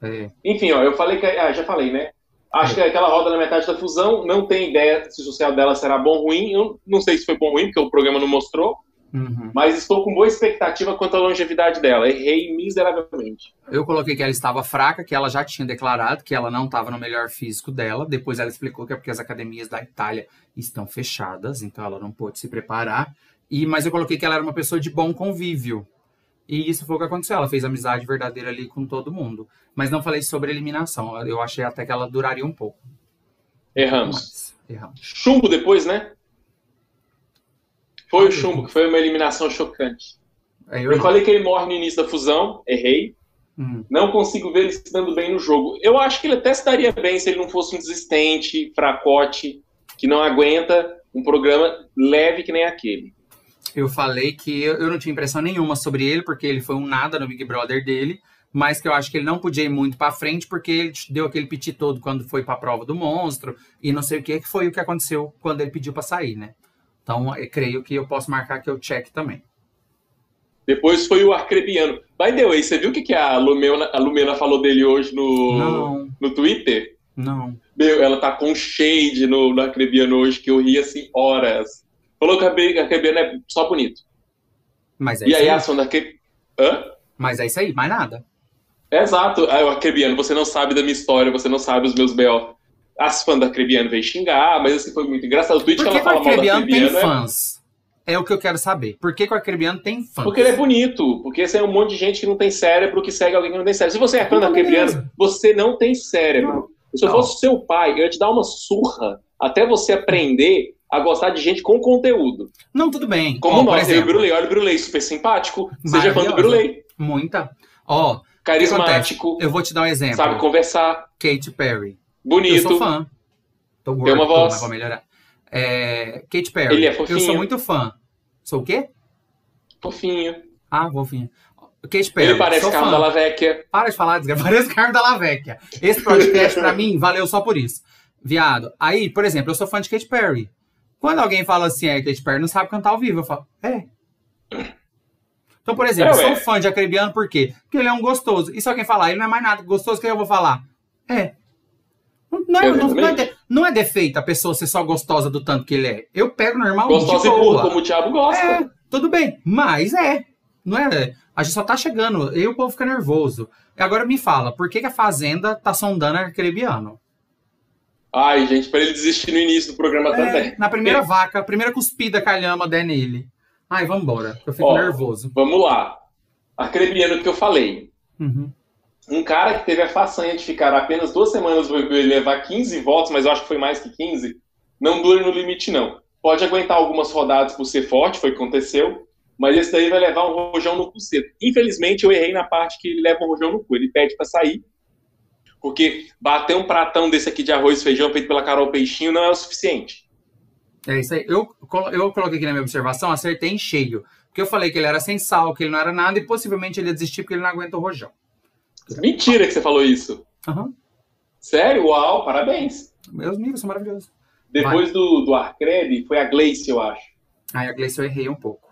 É. 0.02 0.30
Enfim, 0.44 0.72
ó, 0.72 0.82
eu 0.82 0.96
falei 0.96 1.18
que, 1.18 1.26
ah, 1.26 1.52
já 1.52 1.64
falei, 1.64 1.90
né? 1.90 2.10
Acho 2.52 2.72
é. 2.72 2.74
que 2.76 2.80
aquela 2.80 3.08
roda 3.08 3.30
na 3.30 3.36
metade 3.36 3.66
da 3.66 3.76
fusão, 3.76 4.24
não 4.24 4.46
tem 4.46 4.70
ideia 4.70 5.10
se 5.10 5.20
o 5.20 5.24
social 5.24 5.54
dela 5.54 5.74
será 5.74 5.98
bom 5.98 6.10
ou 6.10 6.26
ruim, 6.28 6.52
eu 6.52 6.80
não 6.86 7.00
sei 7.00 7.18
se 7.18 7.26
foi 7.26 7.36
bom 7.36 7.46
ou 7.46 7.52
ruim, 7.52 7.66
porque 7.66 7.80
o 7.80 7.90
programa 7.90 8.18
não 8.18 8.28
mostrou, 8.28 8.76
Uhum. 9.12 9.50
Mas 9.54 9.78
estou 9.78 10.04
com 10.04 10.12
boa 10.14 10.26
expectativa 10.26 10.96
quanto 10.96 11.16
à 11.16 11.20
longevidade 11.20 11.80
dela. 11.80 12.08
Errei 12.08 12.54
miseravelmente. 12.54 13.54
Eu 13.70 13.84
coloquei 13.84 14.14
que 14.14 14.22
ela 14.22 14.30
estava 14.30 14.62
fraca, 14.62 15.02
que 15.02 15.14
ela 15.14 15.28
já 15.28 15.42
tinha 15.44 15.66
declarado 15.66 16.22
que 16.22 16.34
ela 16.34 16.50
não 16.50 16.66
estava 16.66 16.90
no 16.90 16.98
melhor 16.98 17.28
físico 17.28 17.70
dela. 17.70 18.06
Depois 18.06 18.38
ela 18.38 18.50
explicou 18.50 18.86
que 18.86 18.92
é 18.92 18.96
porque 18.96 19.10
as 19.10 19.18
academias 19.18 19.68
da 19.68 19.82
Itália 19.82 20.26
estão 20.56 20.86
fechadas, 20.86 21.62
então 21.62 21.84
ela 21.84 21.98
não 21.98 22.10
pôde 22.10 22.38
se 22.38 22.48
preparar. 22.48 23.14
E 23.50 23.64
mas 23.66 23.86
eu 23.86 23.92
coloquei 23.92 24.18
que 24.18 24.26
ela 24.26 24.34
era 24.34 24.44
uma 24.44 24.52
pessoa 24.52 24.80
de 24.80 24.90
bom 24.90 25.12
convívio. 25.14 25.86
E 26.46 26.68
isso 26.68 26.86
foi 26.86 26.96
o 26.96 26.98
que 26.98 27.04
aconteceu. 27.04 27.36
Ela 27.36 27.48
fez 27.48 27.64
amizade 27.64 28.06
verdadeira 28.06 28.48
ali 28.48 28.66
com 28.66 28.86
todo 28.86 29.12
mundo. 29.12 29.46
Mas 29.74 29.90
não 29.90 30.02
falei 30.02 30.22
sobre 30.22 30.50
eliminação. 30.50 31.18
Eu 31.26 31.42
achei 31.42 31.62
até 31.62 31.84
que 31.84 31.92
ela 31.92 32.08
duraria 32.08 32.44
um 32.44 32.52
pouco. 32.52 32.78
Erramos. 33.76 34.16
Mas, 34.16 34.56
erramos. 34.68 35.00
Chumbo 35.02 35.48
depois, 35.48 35.84
né? 35.84 36.12
Foi 38.10 38.28
o 38.28 38.32
Chumbo, 38.32 38.66
que 38.66 38.72
foi 38.72 38.88
uma 38.88 38.98
eliminação 38.98 39.50
chocante. 39.50 40.16
É, 40.70 40.84
eu... 40.84 40.92
eu... 40.92 41.00
falei 41.00 41.22
que 41.22 41.30
ele 41.30 41.44
morre 41.44 41.66
no 41.66 41.72
início 41.72 42.02
da 42.02 42.08
fusão, 42.08 42.62
errei. 42.66 43.14
Hum. 43.58 43.84
Não 43.90 44.12
consigo 44.12 44.52
ver 44.52 44.60
ele 44.60 44.72
se 44.72 44.92
dando 44.92 45.14
bem 45.14 45.32
no 45.32 45.38
jogo. 45.38 45.78
Eu 45.82 45.98
acho 45.98 46.20
que 46.20 46.26
ele 46.26 46.36
até 46.36 46.50
estaria 46.50 46.92
bem 46.92 47.18
se 47.18 47.28
ele 47.28 47.38
não 47.38 47.48
fosse 47.48 47.74
um 47.74 47.78
desistente, 47.78 48.72
fracote, 48.74 49.62
que 49.96 50.06
não 50.06 50.22
aguenta 50.22 50.96
um 51.12 51.22
programa 51.22 51.86
leve 51.96 52.44
que 52.44 52.52
nem 52.52 52.64
aquele. 52.64 53.12
Eu 53.74 53.88
falei 53.88 54.32
que 54.32 54.62
eu 54.62 54.88
não 54.88 54.98
tinha 54.98 55.12
impressão 55.12 55.42
nenhuma 55.42 55.76
sobre 55.76 56.04
ele, 56.06 56.22
porque 56.22 56.46
ele 56.46 56.60
foi 56.60 56.76
um 56.76 56.86
nada 56.86 57.18
no 57.18 57.28
Big 57.28 57.44
Brother 57.44 57.84
dele, 57.84 58.20
mas 58.52 58.80
que 58.80 58.88
eu 58.88 58.92
acho 58.92 59.10
que 59.10 59.18
ele 59.18 59.26
não 59.26 59.38
podia 59.38 59.64
ir 59.64 59.68
muito 59.68 59.98
para 59.98 60.12
frente, 60.12 60.46
porque 60.46 60.70
ele 60.70 60.92
deu 61.10 61.26
aquele 61.26 61.46
piti 61.46 61.72
todo 61.72 62.00
quando 62.00 62.28
foi 62.28 62.42
para 62.42 62.54
a 62.54 62.58
prova 62.58 62.84
do 62.86 62.94
monstro, 62.94 63.56
e 63.82 63.92
não 63.92 64.02
sei 64.02 64.20
o 64.20 64.22
que, 64.22 64.40
que 64.40 64.48
foi 64.48 64.68
o 64.68 64.72
que 64.72 64.80
aconteceu 64.80 65.34
quando 65.40 65.60
ele 65.60 65.70
pediu 65.70 65.92
para 65.92 66.02
sair, 66.02 66.36
né? 66.36 66.54
Então, 67.08 67.34
eu 67.34 67.48
creio 67.48 67.82
que 67.82 67.94
eu 67.94 68.06
posso 68.06 68.30
marcar 68.30 68.60
que 68.60 68.68
eu 68.68 68.78
check 68.78 69.08
também. 69.08 69.42
Depois 70.66 71.06
foi 71.06 71.24
o 71.24 71.32
Arcrebiano. 71.32 72.02
By 72.20 72.36
the 72.36 72.46
way, 72.46 72.62
você 72.62 72.76
viu 72.76 72.90
o 72.90 72.92
que, 72.92 73.00
que 73.00 73.14
a, 73.14 73.38
Lumena, 73.38 73.88
a 73.94 73.98
Lumena 73.98 74.34
falou 74.34 74.60
dele 74.60 74.84
hoje 74.84 75.14
no, 75.14 76.06
no 76.20 76.34
Twitter? 76.34 76.96
Não. 77.16 77.58
Meu, 77.74 78.02
ela 78.02 78.20
tá 78.20 78.32
com 78.32 78.54
shade 78.54 79.26
no, 79.26 79.54
no 79.54 79.62
Arcrebiano 79.62 80.16
hoje, 80.16 80.38
que 80.38 80.50
eu 80.50 80.60
ri 80.60 80.76
assim 80.76 81.08
horas. 81.14 81.82
Falou 82.20 82.36
que 82.36 82.44
o 82.44 82.46
Arcrebiano 82.46 83.18
é 83.18 83.38
só 83.48 83.66
bonito. 83.66 84.02
Mas 84.98 85.22
é 85.22 85.28
e 85.28 85.34
aí, 85.34 85.48
a 85.48 85.58
Sonda 85.60 85.86
que... 85.86 86.16
Hã? 86.60 86.84
Mas 87.16 87.40
é 87.40 87.46
isso 87.46 87.58
aí, 87.58 87.72
mais 87.72 87.88
nada. 87.88 88.22
exato. 88.92 89.48
Aí, 89.48 89.64
o 89.64 89.70
Arcrebiano, 89.70 90.14
você 90.14 90.34
não 90.34 90.44
sabe 90.44 90.74
da 90.74 90.82
minha 90.82 90.92
história, 90.92 91.32
você 91.32 91.48
não 91.48 91.58
sabe 91.58 91.86
os 91.86 91.94
meus 91.94 92.12
B.O 92.12 92.57
as 92.98 93.22
fãs 93.22 93.38
da 93.38 93.46
Acrebiano 93.46 93.88
veio 93.88 94.02
xingar, 94.02 94.60
mas 94.62 94.74
assim, 94.74 94.92
foi 94.92 95.04
muito 95.04 95.24
engraçado. 95.24 95.58
O 95.58 95.60
tweet 95.60 95.82
que, 95.82 95.88
que 95.88 95.96
ela 95.96 96.04
fala 96.04 96.20
mal 96.20 96.36
da 96.36 96.66
tem 96.66 96.84
é 96.84 96.88
fãs? 96.88 97.60
É... 98.04 98.14
é 98.14 98.18
o 98.18 98.24
que 98.24 98.32
eu 98.32 98.38
quero 98.38 98.58
saber. 98.58 98.96
Por 99.00 99.14
que, 99.14 99.26
que 99.26 99.32
o 99.32 99.36
Acrebiano 99.36 99.80
tem 99.80 100.02
fãs? 100.02 100.24
Porque 100.24 100.40
ele 100.40 100.50
é 100.50 100.56
bonito. 100.56 101.22
Porque 101.22 101.42
esse 101.42 101.56
é 101.56 101.62
um 101.62 101.72
monte 101.72 101.90
de 101.90 101.96
gente 101.96 102.20
que 102.20 102.26
não 102.26 102.36
tem 102.36 102.50
cérebro 102.50 103.00
que 103.00 103.12
segue 103.12 103.36
alguém 103.36 103.52
que 103.52 103.58
não 103.58 103.64
tem 103.64 103.74
cérebro. 103.74 103.92
Se 103.92 103.98
você 103.98 104.18
é 104.18 104.26
fã 104.26 104.40
da 104.40 104.48
Acrebiano, 104.48 105.08
você 105.16 105.52
não 105.52 105.78
tem 105.78 105.94
cérebro. 105.94 106.52
Não. 106.52 106.68
Se 106.98 107.04
eu 107.04 107.10
fosse 107.10 107.38
seu 107.38 107.60
pai, 107.60 107.92
eu 107.92 107.98
ia 107.98 108.10
te 108.10 108.18
dar 108.18 108.30
uma 108.30 108.42
surra 108.42 109.20
até 109.38 109.64
você 109.66 109.92
aprender 109.92 110.74
a 110.90 110.98
gostar 111.00 111.30
de 111.30 111.40
gente 111.40 111.62
com 111.62 111.78
conteúdo. 111.78 112.50
Não, 112.72 112.90
tudo 112.90 113.06
bem. 113.06 113.38
Como 113.38 113.64
por 113.64 113.76
nós, 113.76 113.88
eu 113.88 113.96
e 113.96 113.98
o 114.00 114.06
Brulei. 114.06 114.32
Olha 114.32 114.46
o 114.46 114.48
Brulei, 114.48 114.78
super 114.78 115.02
simpático. 115.02 115.70
Seja 115.84 116.12
fã 116.12 116.24
do. 116.24 116.34
Brulei. 116.34 116.82
Muita. 116.96 117.50
Ó, 117.86 118.14
o 118.14 118.20
que 118.44 118.50
acontece? 118.50 118.74
Carismático, 118.74 119.38
Eu 119.40 119.50
vou 119.50 119.62
te 119.62 119.74
dar 119.74 119.82
um 119.82 119.86
exemplo. 119.86 120.16
sabe 120.16 120.40
conversar, 120.40 121.04
Katy 121.18 121.50
Perry. 121.52 121.98
Eu 122.30 122.36
bonito. 122.36 122.62
sou 122.68 122.78
fã. 122.78 123.06
Gordo, 123.84 124.04
Tem 124.04 124.12
uma 124.14 124.26
voz. 124.26 124.68
melhorar. 124.68 125.02
É, 125.50 126.24
Katy 126.30 126.50
Perry. 126.52 126.74
Ele 126.74 126.86
é 126.86 126.90
Eu 126.90 126.94
fofinho. 126.94 127.20
sou 127.20 127.36
muito 127.36 127.58
fã. 127.58 127.94
Sou 128.44 128.60
o 128.60 128.64
quê? 128.64 128.90
Fofinho. 129.80 130.34
Ah, 130.70 130.90
fofinho. 130.90 131.30
Katy 131.82 132.12
Perry. 132.12 132.30
Ele 132.30 132.38
parece 132.38 132.70
fã. 132.70 132.90
da 132.90 132.98
Lavecchia. 132.98 133.64
Para 133.70 133.88
de 133.88 133.96
falar, 133.96 134.18
desgraça. 134.18 134.42
Parece 134.44 134.74
Carmo 134.74 134.92
da 134.92 135.00
Lavecchia. 135.00 135.58
Esse 135.80 136.02
podcast, 136.02 136.60
pra 136.60 136.72
mim, 136.74 136.98
valeu 136.98 137.26
só 137.26 137.40
por 137.40 137.56
isso. 137.56 137.82
Viado. 138.22 138.70
Aí, 138.78 139.08
por 139.08 139.24
exemplo, 139.24 139.50
eu 139.50 139.54
sou 139.54 139.66
fã 139.66 139.80
de 139.80 139.88
Katy 139.88 140.06
Perry. 140.06 140.50
Quando 141.00 141.20
alguém 141.20 141.44
fala 141.44 141.66
assim, 141.66 141.86
é, 141.86 142.02
Katy 142.02 142.22
Perry 142.22 142.40
não 142.40 142.48
sabe 142.48 142.68
cantar 142.68 142.90
ao 142.90 142.98
vivo, 142.98 143.20
eu 143.20 143.24
falo, 143.24 143.46
é. 143.62 143.84
Então, 145.62 145.76
por 145.76 145.86
exemplo, 145.86 146.14
É, 146.14 146.24
eu 146.24 146.26
sou 146.28 146.36
fã 146.36 146.58
de 146.58 146.66
Acrebiano 146.66 147.12
por 147.12 147.28
quê? 147.28 147.54
Porque 147.62 147.78
ele 147.78 147.88
é 147.88 147.92
um 147.92 148.00
gostoso. 148.00 148.52
E 148.54 148.60
se 148.60 148.68
alguém 148.68 148.84
falar, 148.84 149.10
ele 149.10 149.18
não 149.18 149.26
é 149.26 149.28
mais 149.28 149.42
nada 149.42 149.62
gostoso, 149.62 150.00
que 150.00 150.06
eu 150.06 150.16
vou 150.16 150.26
falar? 150.26 150.62
É. 151.08 151.34
Não, 152.30 152.60
é, 152.60 152.70
não, 152.70 152.88
não, 152.88 153.08
é, 153.08 153.32
não 153.48 153.66
é 153.66 153.72
defeito 153.72 154.18
a 154.18 154.22
pessoa 154.22 154.54
ser 154.54 154.66
só 154.66 154.82
gostosa 154.82 155.30
do 155.30 155.42
tanto 155.42 155.64
que 155.64 155.74
ele 155.74 155.86
é. 155.86 156.06
Eu 156.14 156.30
pego 156.30 156.58
normal 156.58 156.88
Gostosa 156.88 157.26
e 157.26 157.30
burra, 157.30 157.42
boa. 157.42 157.62
como 157.62 157.78
o 157.78 157.82
Thiago 157.82 158.10
gosta. 158.10 158.44
É, 158.44 158.68
tudo 158.90 159.08
bem, 159.08 159.40
mas 159.44 159.94
é. 159.94 160.24
Não 160.64 160.76
é. 160.78 161.14
A 161.34 161.42
gente 161.42 161.54
só 161.54 161.62
tá 161.62 161.76
chegando, 161.76 162.36
e 162.36 162.46
o 162.46 162.54
povo 162.54 162.70
fica 162.70 162.84
nervoso. 162.84 163.48
E 163.76 163.82
agora 163.82 164.04
me 164.04 164.18
fala, 164.18 164.52
por 164.52 164.68
que, 164.68 164.80
que 164.80 164.86
a 164.86 164.90
Fazenda 164.90 165.54
tá 165.54 165.72
sondando 165.72 166.18
Arcrebiano? 166.18 167.00
Ai, 168.12 168.46
gente, 168.46 168.68
pra 168.68 168.80
ele 168.80 168.92
desistir 168.92 169.32
no 169.32 169.38
início 169.38 169.72
do 169.72 169.76
programa 169.76 170.10
também. 170.10 170.48
É, 170.48 170.56
na 170.58 170.68
primeira 170.68 171.00
vaca, 171.02 171.38
a 171.38 171.44
primeira 171.44 171.72
cuspida 171.72 172.20
que 172.20 172.28
a 172.28 172.38
lhama 172.38 172.66
der 172.66 172.84
nele. 172.84 173.28
Ai, 173.68 173.86
vambora, 173.86 174.40
eu 174.46 174.52
fico 174.52 174.66
Ó. 174.66 174.74
nervoso. 174.74 175.30
Vamos 175.34 175.60
lá. 175.62 175.96
Acrebiano 176.56 177.22
que 177.22 177.28
eu 177.28 177.34
falei. 177.34 177.92
Uhum. 178.18 178.50
Um 179.10 179.22
cara 179.22 179.58
que 179.58 179.66
teve 179.66 179.82
a 179.82 179.88
façanha 179.88 180.36
de 180.36 180.44
ficar 180.44 180.74
apenas 180.74 181.12
duas 181.12 181.32
semanas 181.32 181.68
no 181.68 181.76
BBB 181.76 182.02
e 182.02 182.06
levar 182.06 182.42
15 182.42 182.80
votos, 182.80 183.10
mas 183.10 183.24
eu 183.24 183.32
acho 183.32 183.42
que 183.42 183.48
foi 183.48 183.58
mais 183.58 183.78
que 183.80 183.90
15, 183.90 184.36
não 184.80 185.02
dura 185.02 185.22
no 185.22 185.30
limite, 185.30 185.70
não. 185.70 186.00
Pode 186.20 186.44
aguentar 186.44 186.76
algumas 186.76 187.10
rodadas 187.10 187.54
por 187.54 187.64
ser 187.64 187.82
forte, 187.82 188.18
foi 188.18 188.30
o 188.30 188.32
que 188.34 188.42
aconteceu, 188.42 189.08
mas 189.38 189.56
esse 189.56 189.72
daí 189.72 189.88
vai 189.88 190.00
levar 190.00 190.28
um 190.28 190.50
rojão 190.50 190.76
no 190.76 190.90
cu 190.90 191.00
cedo. 191.00 191.26
Infelizmente, 191.40 192.04
eu 192.04 192.12
errei 192.12 192.32
na 192.32 192.44
parte 192.44 192.78
que 192.80 192.88
ele 192.88 193.00
leva 193.00 193.24
um 193.24 193.28
rojão 193.28 193.52
no 193.52 193.62
cu. 193.62 193.76
Ele 193.76 193.88
pede 193.90 194.16
pra 194.16 194.26
sair, 194.26 194.64
porque 195.60 196.08
bater 196.20 196.56
um 196.56 196.64
pratão 196.64 197.08
desse 197.08 197.28
aqui 197.28 197.42
de 197.42 197.52
arroz 197.52 197.80
e 197.80 197.84
feijão 197.84 198.12
feito 198.12 198.26
pela 198.26 198.42
Carol 198.42 198.70
Peixinho 198.70 199.12
não 199.12 199.22
é 199.22 199.30
o 199.30 199.34
suficiente. 199.34 200.08
É 200.86 200.98
isso 200.98 201.14
aí. 201.14 201.24
Eu, 201.28 201.48
eu 201.92 202.12
coloquei 202.12 202.38
aqui 202.38 202.46
na 202.46 202.52
minha 202.52 202.62
observação, 202.62 203.10
acertei 203.10 203.50
em 203.50 203.58
cheio. 203.58 204.04
Porque 204.26 204.40
eu 204.40 204.46
falei 204.46 204.70
que 204.70 204.78
ele 204.78 204.86
era 204.86 205.00
sem 205.00 205.18
sal, 205.18 205.54
que 205.54 205.64
ele 205.64 205.70
não 205.70 205.78
era 205.78 205.92
nada, 205.92 206.18
e 206.18 206.26
possivelmente 206.26 206.80
ele 206.80 206.88
ia 206.88 206.94
desistir 206.94 207.22
porque 207.22 207.34
ele 207.34 207.42
não 207.42 207.48
aguenta 207.48 207.76
o 207.76 207.80
rojão. 207.80 208.10
Mentira 208.96 209.46
que 209.46 209.52
você 209.52 209.60
falou 209.60 209.84
isso. 209.84 210.24
Aham. 210.46 210.72
Sério? 211.40 211.86
Uau, 211.86 212.24
parabéns. 212.24 212.94
Meus 213.12 213.36
amigos 213.36 213.60
são 213.60 213.68
maravilhosos. 213.68 214.10
Depois 214.50 214.92
do, 214.92 215.22
do 215.22 215.34
Arcredi, 215.34 216.04
foi 216.06 216.18
a 216.18 216.24
Gleice, 216.24 216.70
eu 216.70 216.80
acho. 216.80 217.06
Aí 217.54 217.68
a 217.68 217.72
Gleice 217.72 218.00
eu 218.00 218.04
errei 218.04 218.28
um 218.28 218.34
pouco. 218.34 218.68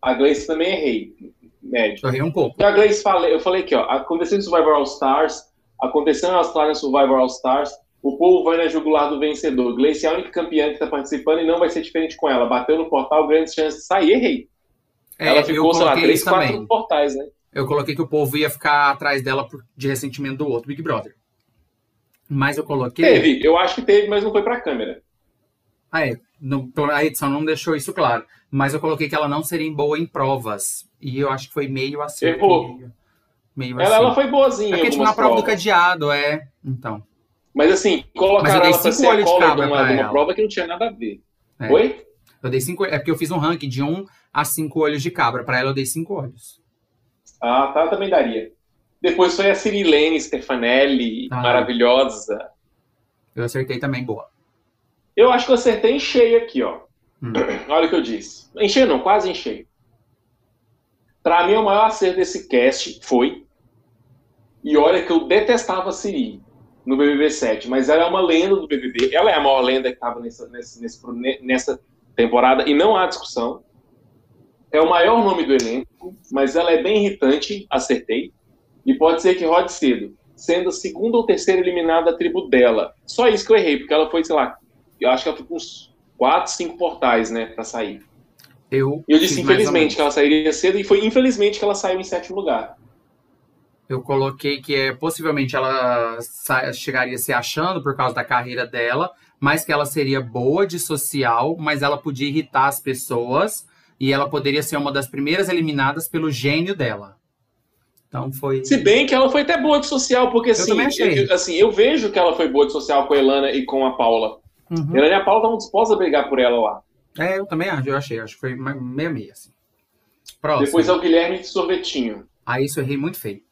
A 0.00 0.14
Gleice 0.14 0.46
também 0.46 0.72
errei. 0.72 1.14
Médio. 1.62 2.00
Eu 2.02 2.08
errei 2.08 2.22
um 2.22 2.32
pouco. 2.32 2.56
E 2.58 2.64
a 2.64 2.70
Gleice, 2.70 3.02
falei, 3.02 3.34
eu 3.34 3.40
falei 3.40 3.62
aqui, 3.62 3.74
ó, 3.74 3.82
aconteceu 3.82 4.38
no 4.38 4.42
Survivor 4.42 4.74
All 4.74 4.84
Stars, 4.84 5.44
aconteceu 5.80 6.30
na 6.30 6.38
Austrália 6.38 6.70
no 6.70 6.74
Survivor 6.74 7.18
All 7.18 7.26
Stars, 7.26 7.70
o 8.02 8.16
povo 8.16 8.44
vai 8.44 8.56
na 8.56 8.66
jugular 8.66 9.10
do 9.10 9.18
vencedor. 9.18 9.74
Gleice 9.76 10.06
é 10.06 10.08
a 10.08 10.14
única 10.14 10.30
campeã 10.30 10.68
que 10.68 10.74
está 10.74 10.86
participando 10.86 11.40
e 11.40 11.46
não 11.46 11.58
vai 11.58 11.68
ser 11.68 11.82
diferente 11.82 12.16
com 12.16 12.28
ela. 12.30 12.46
Bateu 12.46 12.78
no 12.78 12.88
portal, 12.88 13.26
grandes 13.26 13.52
chances 13.52 13.80
de 13.80 13.86
sair. 13.86 14.12
Errei. 14.12 14.48
É, 15.18 15.28
ela 15.28 15.44
ficou, 15.44 15.74
sei 15.74 15.84
lá, 15.84 15.92
três, 15.94 16.24
quatro 16.24 16.66
portais, 16.66 17.14
né? 17.14 17.28
Eu 17.52 17.66
coloquei 17.66 17.94
que 17.94 18.02
o 18.02 18.06
povo 18.06 18.36
ia 18.36 18.48
ficar 18.50 18.90
atrás 18.90 19.22
dela 19.22 19.46
por- 19.48 19.64
de 19.76 19.88
ressentimento 19.88 20.38
do 20.38 20.48
outro, 20.48 20.68
Big 20.68 20.80
Brother. 20.82 21.14
Mas 22.28 22.56
eu 22.56 22.64
coloquei. 22.64 23.04
Teve, 23.04 23.44
eu 23.44 23.58
acho 23.58 23.74
que 23.76 23.82
teve, 23.82 24.08
mas 24.08 24.22
não 24.22 24.30
foi 24.30 24.42
pra 24.42 24.60
câmera. 24.60 25.02
Ah, 25.90 26.06
é. 26.06 26.16
No- 26.40 26.70
a 26.92 27.04
edição 27.04 27.28
não 27.28 27.44
deixou 27.44 27.74
isso 27.74 27.92
claro. 27.92 28.24
Mas 28.50 28.72
eu 28.72 28.80
coloquei 28.80 29.08
que 29.08 29.14
ela 29.14 29.28
não 29.28 29.42
seria 29.42 29.70
boa 29.72 29.98
em 29.98 30.06
provas. 30.06 30.88
E 31.00 31.18
eu 31.18 31.30
acho 31.30 31.48
que 31.48 31.54
foi 31.54 31.66
meio 31.68 32.00
acerto. 32.00 32.38
Errou. 32.38 32.78
Meio, 33.56 33.74
meio 33.74 33.80
Ela, 33.86 33.96
assim. 33.96 34.04
ela 34.04 34.14
foi 34.14 34.26
boazinha 34.28 34.74
É 34.74 34.78
porque, 34.78 34.90
tipo, 34.90 35.02
na 35.02 35.12
prova 35.12 35.36
do 35.36 35.42
cadeado, 35.42 36.10
é. 36.12 36.46
Então. 36.64 37.02
Mas 37.52 37.72
assim, 37.72 38.04
colocaram 38.16 38.64
ela 38.64 38.78
pra 38.78 38.92
cinco 38.92 38.94
ser 38.94 39.06
a 39.06 39.10
olhos 39.10 39.24
de 39.24 39.30
cola 39.30 39.40
de 39.40 39.48
cabra 39.50 39.66
uma, 39.66 39.90
uma 39.92 40.08
prova 40.10 40.34
que 40.34 40.40
não 40.42 40.48
tinha 40.48 40.66
nada 40.68 40.86
a 40.86 40.90
ver. 40.92 41.20
É. 41.58 41.68
Oi? 41.68 42.06
Eu 42.42 42.48
dei 42.48 42.60
cinco. 42.60 42.84
É 42.84 42.96
porque 42.96 43.10
eu 43.10 43.16
fiz 43.18 43.30
um 43.32 43.38
ranking 43.38 43.68
de 43.68 43.82
um 43.82 44.06
a 44.32 44.44
cinco 44.44 44.80
olhos 44.80 45.02
de 45.02 45.10
cabra. 45.10 45.42
Pra 45.42 45.58
ela 45.58 45.70
eu 45.70 45.74
dei 45.74 45.84
cinco 45.84 46.14
olhos. 46.14 46.59
Ah, 47.40 47.68
tá, 47.68 47.88
também 47.88 48.08
daria. 48.10 48.52
Depois 49.00 49.34
foi 49.34 49.50
a 49.50 49.54
Cirilene 49.54 50.20
Stefanelli, 50.20 51.28
Ah. 51.30 51.36
maravilhosa. 51.42 52.50
Eu 53.34 53.44
acertei 53.44 53.78
também, 53.78 54.04
boa. 54.04 54.28
Eu 55.16 55.30
acho 55.32 55.46
que 55.46 55.52
eu 55.52 55.54
acertei 55.56 55.92
em 55.92 56.00
cheio 56.00 56.38
aqui, 56.38 56.62
ó. 56.62 56.80
Hum. 57.22 57.32
Olha 57.68 57.86
o 57.86 57.88
que 57.88 57.96
eu 57.96 58.02
disse. 58.02 58.48
Em 58.58 58.68
cheio 58.68 58.86
não, 58.86 59.00
quase 59.00 59.30
em 59.30 59.34
cheio. 59.34 59.66
Pra 61.22 61.46
mim, 61.46 61.54
o 61.54 61.62
maior 61.64 61.86
acerto 61.86 62.16
desse 62.16 62.48
cast 62.48 63.00
foi. 63.02 63.44
E 64.64 64.76
olha 64.76 65.04
que 65.04 65.10
eu 65.12 65.26
detestava 65.26 65.88
a 65.88 65.92
Siri 65.92 66.42
no 66.84 66.96
BBB 66.96 67.30
7, 67.30 67.68
mas 67.68 67.88
ela 67.88 68.04
é 68.04 68.06
uma 68.06 68.20
lenda 68.20 68.56
do 68.56 68.66
BBB. 68.66 69.14
Ela 69.14 69.30
é 69.30 69.34
a 69.34 69.40
maior 69.40 69.60
lenda 69.60 69.88
que 69.90 69.94
estava 69.94 70.20
nessa, 70.20 70.48
nesse- 70.48 70.80
nessa 71.42 71.80
temporada 72.16 72.68
e 72.68 72.74
não 72.74 72.96
há 72.96 73.06
discussão. 73.06 73.62
É 74.72 74.80
o 74.80 74.88
maior 74.88 75.24
nome 75.24 75.44
do 75.44 75.52
elenco, 75.52 76.16
mas 76.30 76.54
ela 76.54 76.70
é 76.70 76.82
bem 76.82 77.04
irritante, 77.04 77.66
acertei. 77.68 78.32
E 78.86 78.94
pode 78.94 79.20
ser 79.20 79.34
que 79.34 79.44
rode 79.44 79.72
cedo, 79.72 80.16
sendo 80.34 80.68
a 80.68 80.72
segunda 80.72 81.16
ou 81.16 81.26
terceira 81.26 81.60
eliminada 81.60 82.12
da 82.12 82.16
tribo 82.16 82.48
dela. 82.48 82.94
Só 83.04 83.28
isso 83.28 83.46
que 83.46 83.52
eu 83.52 83.56
errei, 83.56 83.78
porque 83.78 83.92
ela 83.92 84.10
foi, 84.10 84.24
sei 84.24 84.34
lá, 84.34 84.56
eu 85.00 85.10
acho 85.10 85.22
que 85.22 85.28
ela 85.28 85.38
foi 85.38 85.46
com 85.46 85.56
uns 85.56 85.94
4, 86.16 86.52
5 86.52 86.78
portais, 86.78 87.30
né, 87.30 87.46
pra 87.46 87.64
sair. 87.64 88.02
Eu, 88.70 89.04
E 89.08 89.12
eu 89.12 89.18
disse 89.18 89.40
infelizmente 89.40 89.96
que 89.96 90.00
ela 90.00 90.10
sairia 90.10 90.52
cedo 90.52 90.78
e 90.78 90.84
foi 90.84 91.04
infelizmente 91.04 91.58
que 91.58 91.64
ela 91.64 91.74
saiu 91.74 91.98
em 91.98 92.04
sétimo 92.04 92.36
lugar. 92.36 92.76
Eu 93.88 94.00
coloquei 94.00 94.60
que 94.60 94.72
é, 94.72 94.94
possivelmente 94.94 95.56
ela 95.56 96.18
chegaria 96.72 97.18
se 97.18 97.32
achando 97.32 97.82
por 97.82 97.96
causa 97.96 98.14
da 98.14 98.22
carreira 98.22 98.64
dela, 98.64 99.10
mas 99.40 99.64
que 99.64 99.72
ela 99.72 99.84
seria 99.84 100.20
boa 100.20 100.64
de 100.64 100.78
social, 100.78 101.56
mas 101.58 101.82
ela 101.82 101.98
podia 101.98 102.28
irritar 102.28 102.68
as 102.68 102.78
pessoas 102.78 103.66
e 104.00 104.12
ela 104.12 104.28
poderia 104.28 104.62
ser 104.62 104.78
uma 104.78 104.90
das 104.90 105.06
primeiras 105.06 105.50
eliminadas 105.50 106.08
pelo 106.08 106.30
gênio 106.30 106.74
dela. 106.74 107.18
Então 108.08 108.32
foi. 108.32 108.64
Se 108.64 108.78
bem 108.78 109.06
que 109.06 109.14
ela 109.14 109.30
foi 109.30 109.42
até 109.42 109.60
boa 109.60 109.78
de 109.78 109.86
social, 109.86 110.32
porque 110.32 110.50
assim, 110.50 110.80
achei. 110.80 111.26
eu, 111.26 111.34
assim, 111.34 111.54
eu 111.54 111.70
vejo 111.70 112.10
que 112.10 112.18
ela 112.18 112.34
foi 112.34 112.48
boa 112.48 112.66
de 112.66 112.72
social 112.72 113.06
com 113.06 113.14
a 113.14 113.18
Elana 113.18 113.52
e 113.52 113.64
com 113.64 113.86
a 113.86 113.92
Paula. 113.96 114.40
Uhum. 114.70 114.96
Elana 114.96 115.14
e 115.14 115.14
a 115.14 115.24
Paula 115.24 115.40
estavam 115.40 115.58
dispostas 115.58 115.94
a 115.94 115.98
brigar 115.98 116.28
por 116.28 116.38
ela 116.38 116.58
lá. 116.58 116.82
É, 117.18 117.38
eu 117.38 117.46
também 117.46 117.68
acho, 117.68 117.88
eu 117.88 117.96
achei, 117.96 118.18
acho 118.18 118.34
que 118.34 118.40
foi 118.40 118.56
meia 118.56 119.10
meia, 119.10 119.32
assim. 119.32 119.52
Próximo. 120.40 120.66
Depois 120.66 120.88
é 120.88 120.92
o 120.92 121.00
Guilherme 121.00 121.38
de 121.38 121.46
Sorvetinho. 121.46 122.26
Aí 122.46 122.64
isso 122.64 122.80
eu 122.80 122.84
errei 122.84 122.96
muito 122.96 123.20
feio. 123.20 123.42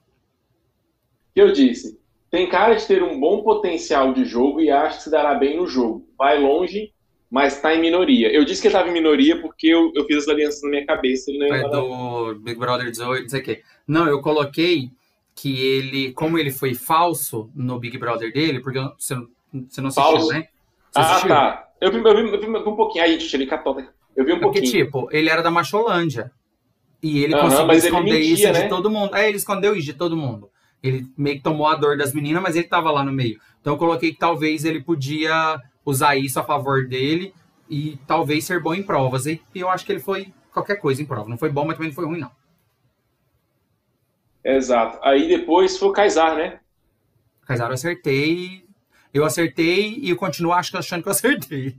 Eu 1.37 1.53
disse, 1.53 2.01
tem 2.31 2.49
cara 2.49 2.75
de 2.75 2.87
ter 2.87 3.03
um 3.03 3.21
bom 3.21 3.43
potencial 3.43 4.13
de 4.13 4.25
jogo 4.25 4.61
e 4.61 4.71
acha 4.71 4.97
que 4.97 5.05
se 5.05 5.11
dará 5.11 5.35
bem 5.35 5.57
no 5.57 5.67
jogo. 5.67 6.09
Vai 6.17 6.41
longe, 6.41 6.93
mas 7.31 7.57
está 7.57 7.75
em 7.75 7.81
minoria. 7.81 8.33
Eu 8.33 8.45
disse 8.45 8.61
que 8.63 8.69
ele 8.69 8.75
estava 8.75 8.89
em 8.89 8.93
minoria 8.93 9.41
porque 9.41 9.67
eu, 9.69 9.93
eu 9.95 10.05
fiz 10.07 10.19
as 10.19 10.29
alianças 10.29 10.63
na 10.63 10.71
minha 10.71 10.87
cabeça. 10.87 11.31
Ele 11.31 11.39
não 11.39 11.57
É 11.57 11.63
do 11.63 12.35
Big 12.41 12.59
Brother 12.59 12.91
18, 12.91 13.23
não 13.23 13.29
sei 13.29 13.41
o 13.41 13.45
quê. 13.45 13.63
Não, 13.87 14.07
eu 14.09 14.21
coloquei 14.21 14.91
que 15.35 15.61
ele, 15.61 16.13
como 16.13 16.39
ele 16.39 16.51
foi 16.51 16.75
falso 16.75 17.51
no 17.55 17.79
Big 17.79 17.97
Brother 17.97 18.33
dele, 18.33 18.61
porque 18.61 18.79
você, 18.99 19.15
não- 19.15 19.29
você 19.69 19.81
não 19.81 19.89
assistiu, 19.89 20.05
Falso? 20.05 20.33
né? 20.33 20.49
Você 20.91 21.01
Ah, 21.01 21.03
assistiu? 21.03 21.29
tá. 21.29 21.69
Eu 21.81 21.93
vi, 21.93 21.99
eu 21.99 22.03
vi- 22.17 22.33
eu 22.35 22.41
vi 22.41 22.47
um 22.69 22.77
pouquinho. 22.77 23.05
Aí, 23.05 23.19
gente, 23.19 23.35
ele 23.35 23.47
catou. 23.47 23.79
Eu 24.17 24.25
vi 24.25 24.33
um 24.33 24.37
É 24.37 24.41
Porque, 24.41 24.61
pouquinho. 24.61 24.73
tipo, 24.73 25.09
ele 25.13 25.29
era 25.31 25.43
da 25.43 25.51
Macholândia. 25.51 26.31
E 27.03 27.21
ele 27.25 27.35
Aham, 27.35 27.41
conseguiu 27.41 27.67
mas 27.67 27.85
ele 27.85 27.95
esconder 27.95 28.21
mentia, 28.21 28.51
isso 28.51 28.53
né? 28.53 28.63
de 28.65 28.69
todo 28.69 28.91
mundo. 28.91 29.15
É, 29.17 29.29
ele 29.29 29.37
escondeu 29.39 29.77
isso 29.77 29.87
de 29.87 29.95
todo 29.95 30.17
mundo. 30.17 30.51
Ele 30.83 31.07
meio 31.17 31.37
que 31.37 31.43
tomou 31.43 31.67
a 31.67 31.75
dor 31.77 31.97
das 31.97 32.13
meninas, 32.15 32.43
mas 32.43 32.57
ele 32.57 32.69
tava 32.69 32.91
lá 32.91 33.05
no 33.05 33.13
meio. 33.13 33.41
Então 33.61 33.75
eu 33.75 33.79
coloquei 33.79 34.13
que 34.13 34.19
talvez 34.19 34.65
ele 34.65 34.83
podia 34.83 35.61
usar 35.89 36.17
isso 36.17 36.39
a 36.39 36.45
favor 36.45 36.87
dele 36.87 37.33
e 37.69 37.99
talvez 38.07 38.45
ser 38.45 38.63
bom 38.63 38.75
em 38.75 38.83
provas. 38.83 39.27
E 39.27 39.41
eu 39.55 39.71
acho 39.71 39.87
que 39.87 39.93
ele 39.93 40.01
foi 40.01 40.33
qualquer 40.53 40.77
coisa 40.77 41.01
em 41.01 41.07
prova. 41.07 41.29
Não 41.29 41.39
foi 41.39 41.51
bom, 41.51 41.65
mas 41.65 41.77
também 41.77 41.89
não 41.89 41.95
foi 41.95 42.05
ruim, 42.05 42.21
não. 42.21 42.31
Exato. 44.45 44.99
Aí 45.03 45.27
depois 45.29 45.79
foi 45.79 45.89
o 45.89 45.93
Kaysar, 45.93 46.37
né? 46.37 46.61
Kaysar 47.47 47.69
eu 47.69 47.75
acertei. 47.75 48.65
Eu 49.15 49.25
acertei 49.25 49.99
e 49.99 50.11
eu 50.11 50.17
continuo 50.17 50.53
achando 50.53 51.03
que 51.03 51.09
eu 51.09 51.13
acertei. 51.13 51.77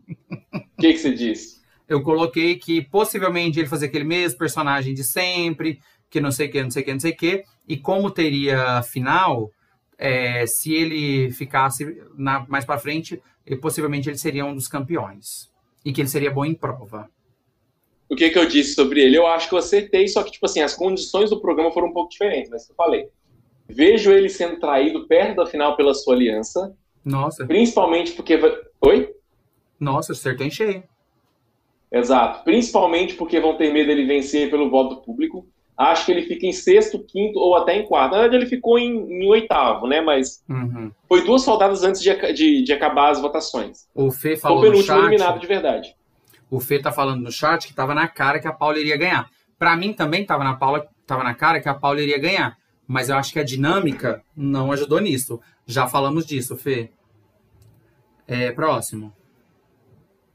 O 0.51 0.81
que, 0.81 0.93
que 0.93 0.97
você 0.97 1.13
disse? 1.13 1.59
Eu 1.87 2.01
coloquei 2.01 2.55
que 2.55 2.81
possivelmente 2.81 3.59
ele 3.59 3.67
fazia 3.67 3.87
aquele 3.87 4.03
mesmo 4.03 4.39
personagem 4.39 4.93
de 4.93 5.03
sempre, 5.03 5.79
que 6.09 6.19
não 6.19 6.31
sei 6.31 6.47
o 6.47 6.51
que, 6.51 6.63
não 6.63 6.71
sei 6.71 6.81
o 6.81 6.85
que, 6.85 6.93
não 6.93 6.99
sei 6.99 7.11
o 7.11 7.15
que. 7.15 7.43
E 7.67 7.77
como 7.77 8.09
teria 8.09 8.81
final, 8.81 9.51
é, 9.97 10.45
se 10.47 10.73
ele 10.73 11.31
ficasse 11.31 12.01
na, 12.17 12.45
mais 12.47 12.65
para 12.65 12.79
frente, 12.79 13.21
possivelmente 13.55 14.09
ele 14.09 14.17
seria 14.17 14.45
um 14.45 14.53
dos 14.53 14.67
campeões. 14.67 15.49
E 15.83 15.91
que 15.91 16.01
ele 16.01 16.07
seria 16.07 16.31
bom 16.31 16.45
em 16.45 16.53
prova. 16.53 17.09
O 18.09 18.15
que, 18.15 18.29
que 18.29 18.39
eu 18.39 18.47
disse 18.47 18.73
sobre 18.73 19.01
ele? 19.01 19.17
Eu 19.17 19.27
acho 19.27 19.47
que 19.47 19.53
eu 19.53 19.59
acertei, 19.59 20.07
só 20.07 20.23
que, 20.23 20.31
tipo 20.31 20.45
assim, 20.45 20.61
as 20.61 20.73
condições 20.73 21.29
do 21.29 21.39
programa 21.39 21.71
foram 21.71 21.89
um 21.89 21.93
pouco 21.93 22.09
diferentes, 22.09 22.49
mas 22.49 22.67
eu 22.67 22.75
falei. 22.75 23.07
Vejo 23.67 24.11
ele 24.11 24.29
sendo 24.29 24.59
traído 24.59 25.07
perto 25.07 25.37
da 25.37 25.45
final 25.45 25.77
pela 25.77 25.93
sua 25.93 26.15
aliança. 26.15 26.75
Nossa. 27.05 27.45
Principalmente 27.45 28.13
porque. 28.13 28.39
Oi? 28.81 29.13
Nossa, 29.79 30.13
acertou 30.13 30.45
em 30.45 30.49
cheio. 30.49 30.83
Exato. 31.91 32.43
Principalmente 32.43 33.13
porque 33.13 33.39
vão 33.39 33.55
ter 33.55 33.71
medo 33.71 33.87
dele 33.87 34.05
vencer 34.05 34.49
pelo 34.49 34.69
voto 34.71 34.97
público. 35.03 35.47
Acho 35.79 36.07
que 36.07 36.11
ele 36.11 36.23
fica 36.23 36.45
em 36.45 36.51
sexto, 36.51 36.99
quinto 36.99 37.39
ou 37.39 37.55
até 37.55 37.73
em 37.73 37.85
quarto. 37.85 38.11
Na 38.11 38.23
verdade, 38.23 38.43
ele 38.43 38.49
ficou 38.49 38.77
em, 38.77 39.23
em 39.23 39.29
oitavo, 39.29 39.87
né? 39.87 40.01
Mas 40.01 40.43
uhum. 40.49 40.91
foi 41.07 41.23
duas 41.23 41.41
soldadas 41.41 41.85
antes 41.85 42.01
de, 42.01 42.13
de, 42.33 42.63
de, 42.63 42.73
acabar 42.73 43.11
as 43.11 43.21
votações. 43.21 43.87
O 43.95 44.11
Fê 44.11 44.35
falou 44.35 44.59
foi 44.59 44.71
no 44.71 44.83
chat, 44.83 44.99
eliminado 44.99 45.39
de 45.39 45.47
verdade. 45.47 45.95
O 46.51 46.59
Fê 46.59 46.79
tá 46.79 46.91
falando 46.91 47.21
no 47.21 47.31
chat 47.31 47.65
que 47.65 47.73
tava 47.73 47.95
na 47.95 48.09
cara 48.09 48.41
que 48.41 48.47
a 48.47 48.51
Paula 48.51 48.77
iria 48.77 48.97
ganhar. 48.97 49.29
Para 49.57 49.77
mim 49.77 49.93
também 49.93 50.25
tava 50.25 50.43
na, 50.43 50.53
Paula, 50.53 50.85
tava 51.07 51.23
na 51.23 51.33
cara 51.33 51.61
que 51.61 51.69
a 51.69 51.73
Paula 51.73 52.01
iria 52.01 52.19
ganhar. 52.19 52.57
Mas 52.85 53.07
eu 53.07 53.15
acho 53.15 53.31
que 53.31 53.39
a 53.39 53.43
dinâmica 53.45 54.21
não 54.35 54.73
ajudou 54.73 54.99
nisso. 54.99 55.39
Já 55.65 55.87
falamos 55.87 56.25
disso, 56.25 56.57
Fê. 56.57 56.89
É, 58.27 58.51
próximo. 58.51 59.13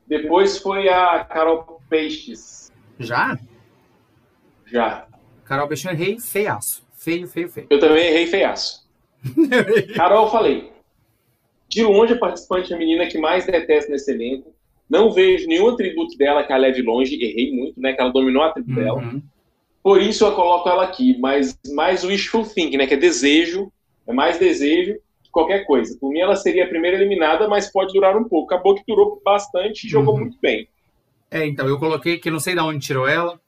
Depois 0.07 0.57
foi 0.57 0.89
a 0.89 1.23
Carol 1.23 1.83
Peixes. 1.91 2.73
Já? 2.99 3.39
Já. 4.65 5.07
Carol 5.45 5.69
eu 5.69 5.91
errei 5.91 6.19
feiaço. 6.19 6.85
Feio, 6.95 7.29
feio, 7.29 7.49
feio. 7.49 7.67
Eu 7.71 7.79
também 7.79 8.07
errei 8.07 8.27
feiaço. 8.27 8.85
Carol, 9.95 10.27
eu 10.27 10.31
falei. 10.31 10.73
De 11.69 11.83
longe, 11.83 12.15
a 12.15 12.19
participante 12.19 12.69
feminina 12.69 13.07
que 13.07 13.19
mais 13.19 13.47
detesto 13.47 13.91
nesse 13.91 14.11
elenco. 14.11 14.55
Não 14.89 15.11
vejo 15.11 15.47
nenhum 15.47 15.69
atributo 15.69 16.17
dela 16.17 16.45
que 16.45 16.53
a 16.53 16.57
leve 16.57 16.83
longe. 16.83 17.15
Errei 17.15 17.53
muito, 17.53 17.81
né? 17.81 17.93
Que 17.93 18.01
ela 18.01 18.13
dominou 18.13 18.43
a 18.43 18.49
atributo 18.49 18.79
uhum. 18.79 18.85
dela. 18.85 19.23
Por 19.83 20.01
isso 20.01 20.25
eu 20.25 20.33
coloco 20.33 20.69
ela 20.69 20.85
aqui. 20.85 21.19
Mas 21.19 21.59
mais 21.75 22.05
wishful 22.05 22.45
thinking, 22.45 22.77
né? 22.77 22.87
Que 22.87 22.95
é 22.95 22.99
desejo. 22.99 23.71
É 24.07 24.13
mais 24.13 24.39
desejo 24.39 24.99
qualquer 25.35 25.67
coisa. 25.67 25.99
Por 26.01 26.11
mim, 26.11 26.21
ela 26.21 26.37
seria 26.37 26.65
a 26.65 26.69
primeira 26.69 26.97
eliminada, 26.97 27.49
mas 27.49 27.71
pode 27.71 27.93
durar 27.93 28.17
um 28.17 28.25
pouco. 28.25 28.55
Acabou 28.55 28.77
que 28.77 28.85
durou 28.87 29.21
bastante 29.23 29.87
e 29.87 29.91
jogou 29.91 30.15
uhum. 30.15 30.21
muito 30.21 30.39
bem. 30.41 30.69
É, 31.29 31.45
então, 31.45 31.67
eu 31.67 31.79
coloquei 31.79 32.19
que 32.19 32.31
não 32.31 32.39
sei 32.39 32.55
de 32.55 32.61
onde 32.61 32.87
tirou 32.87 33.09
ela, 33.09 33.41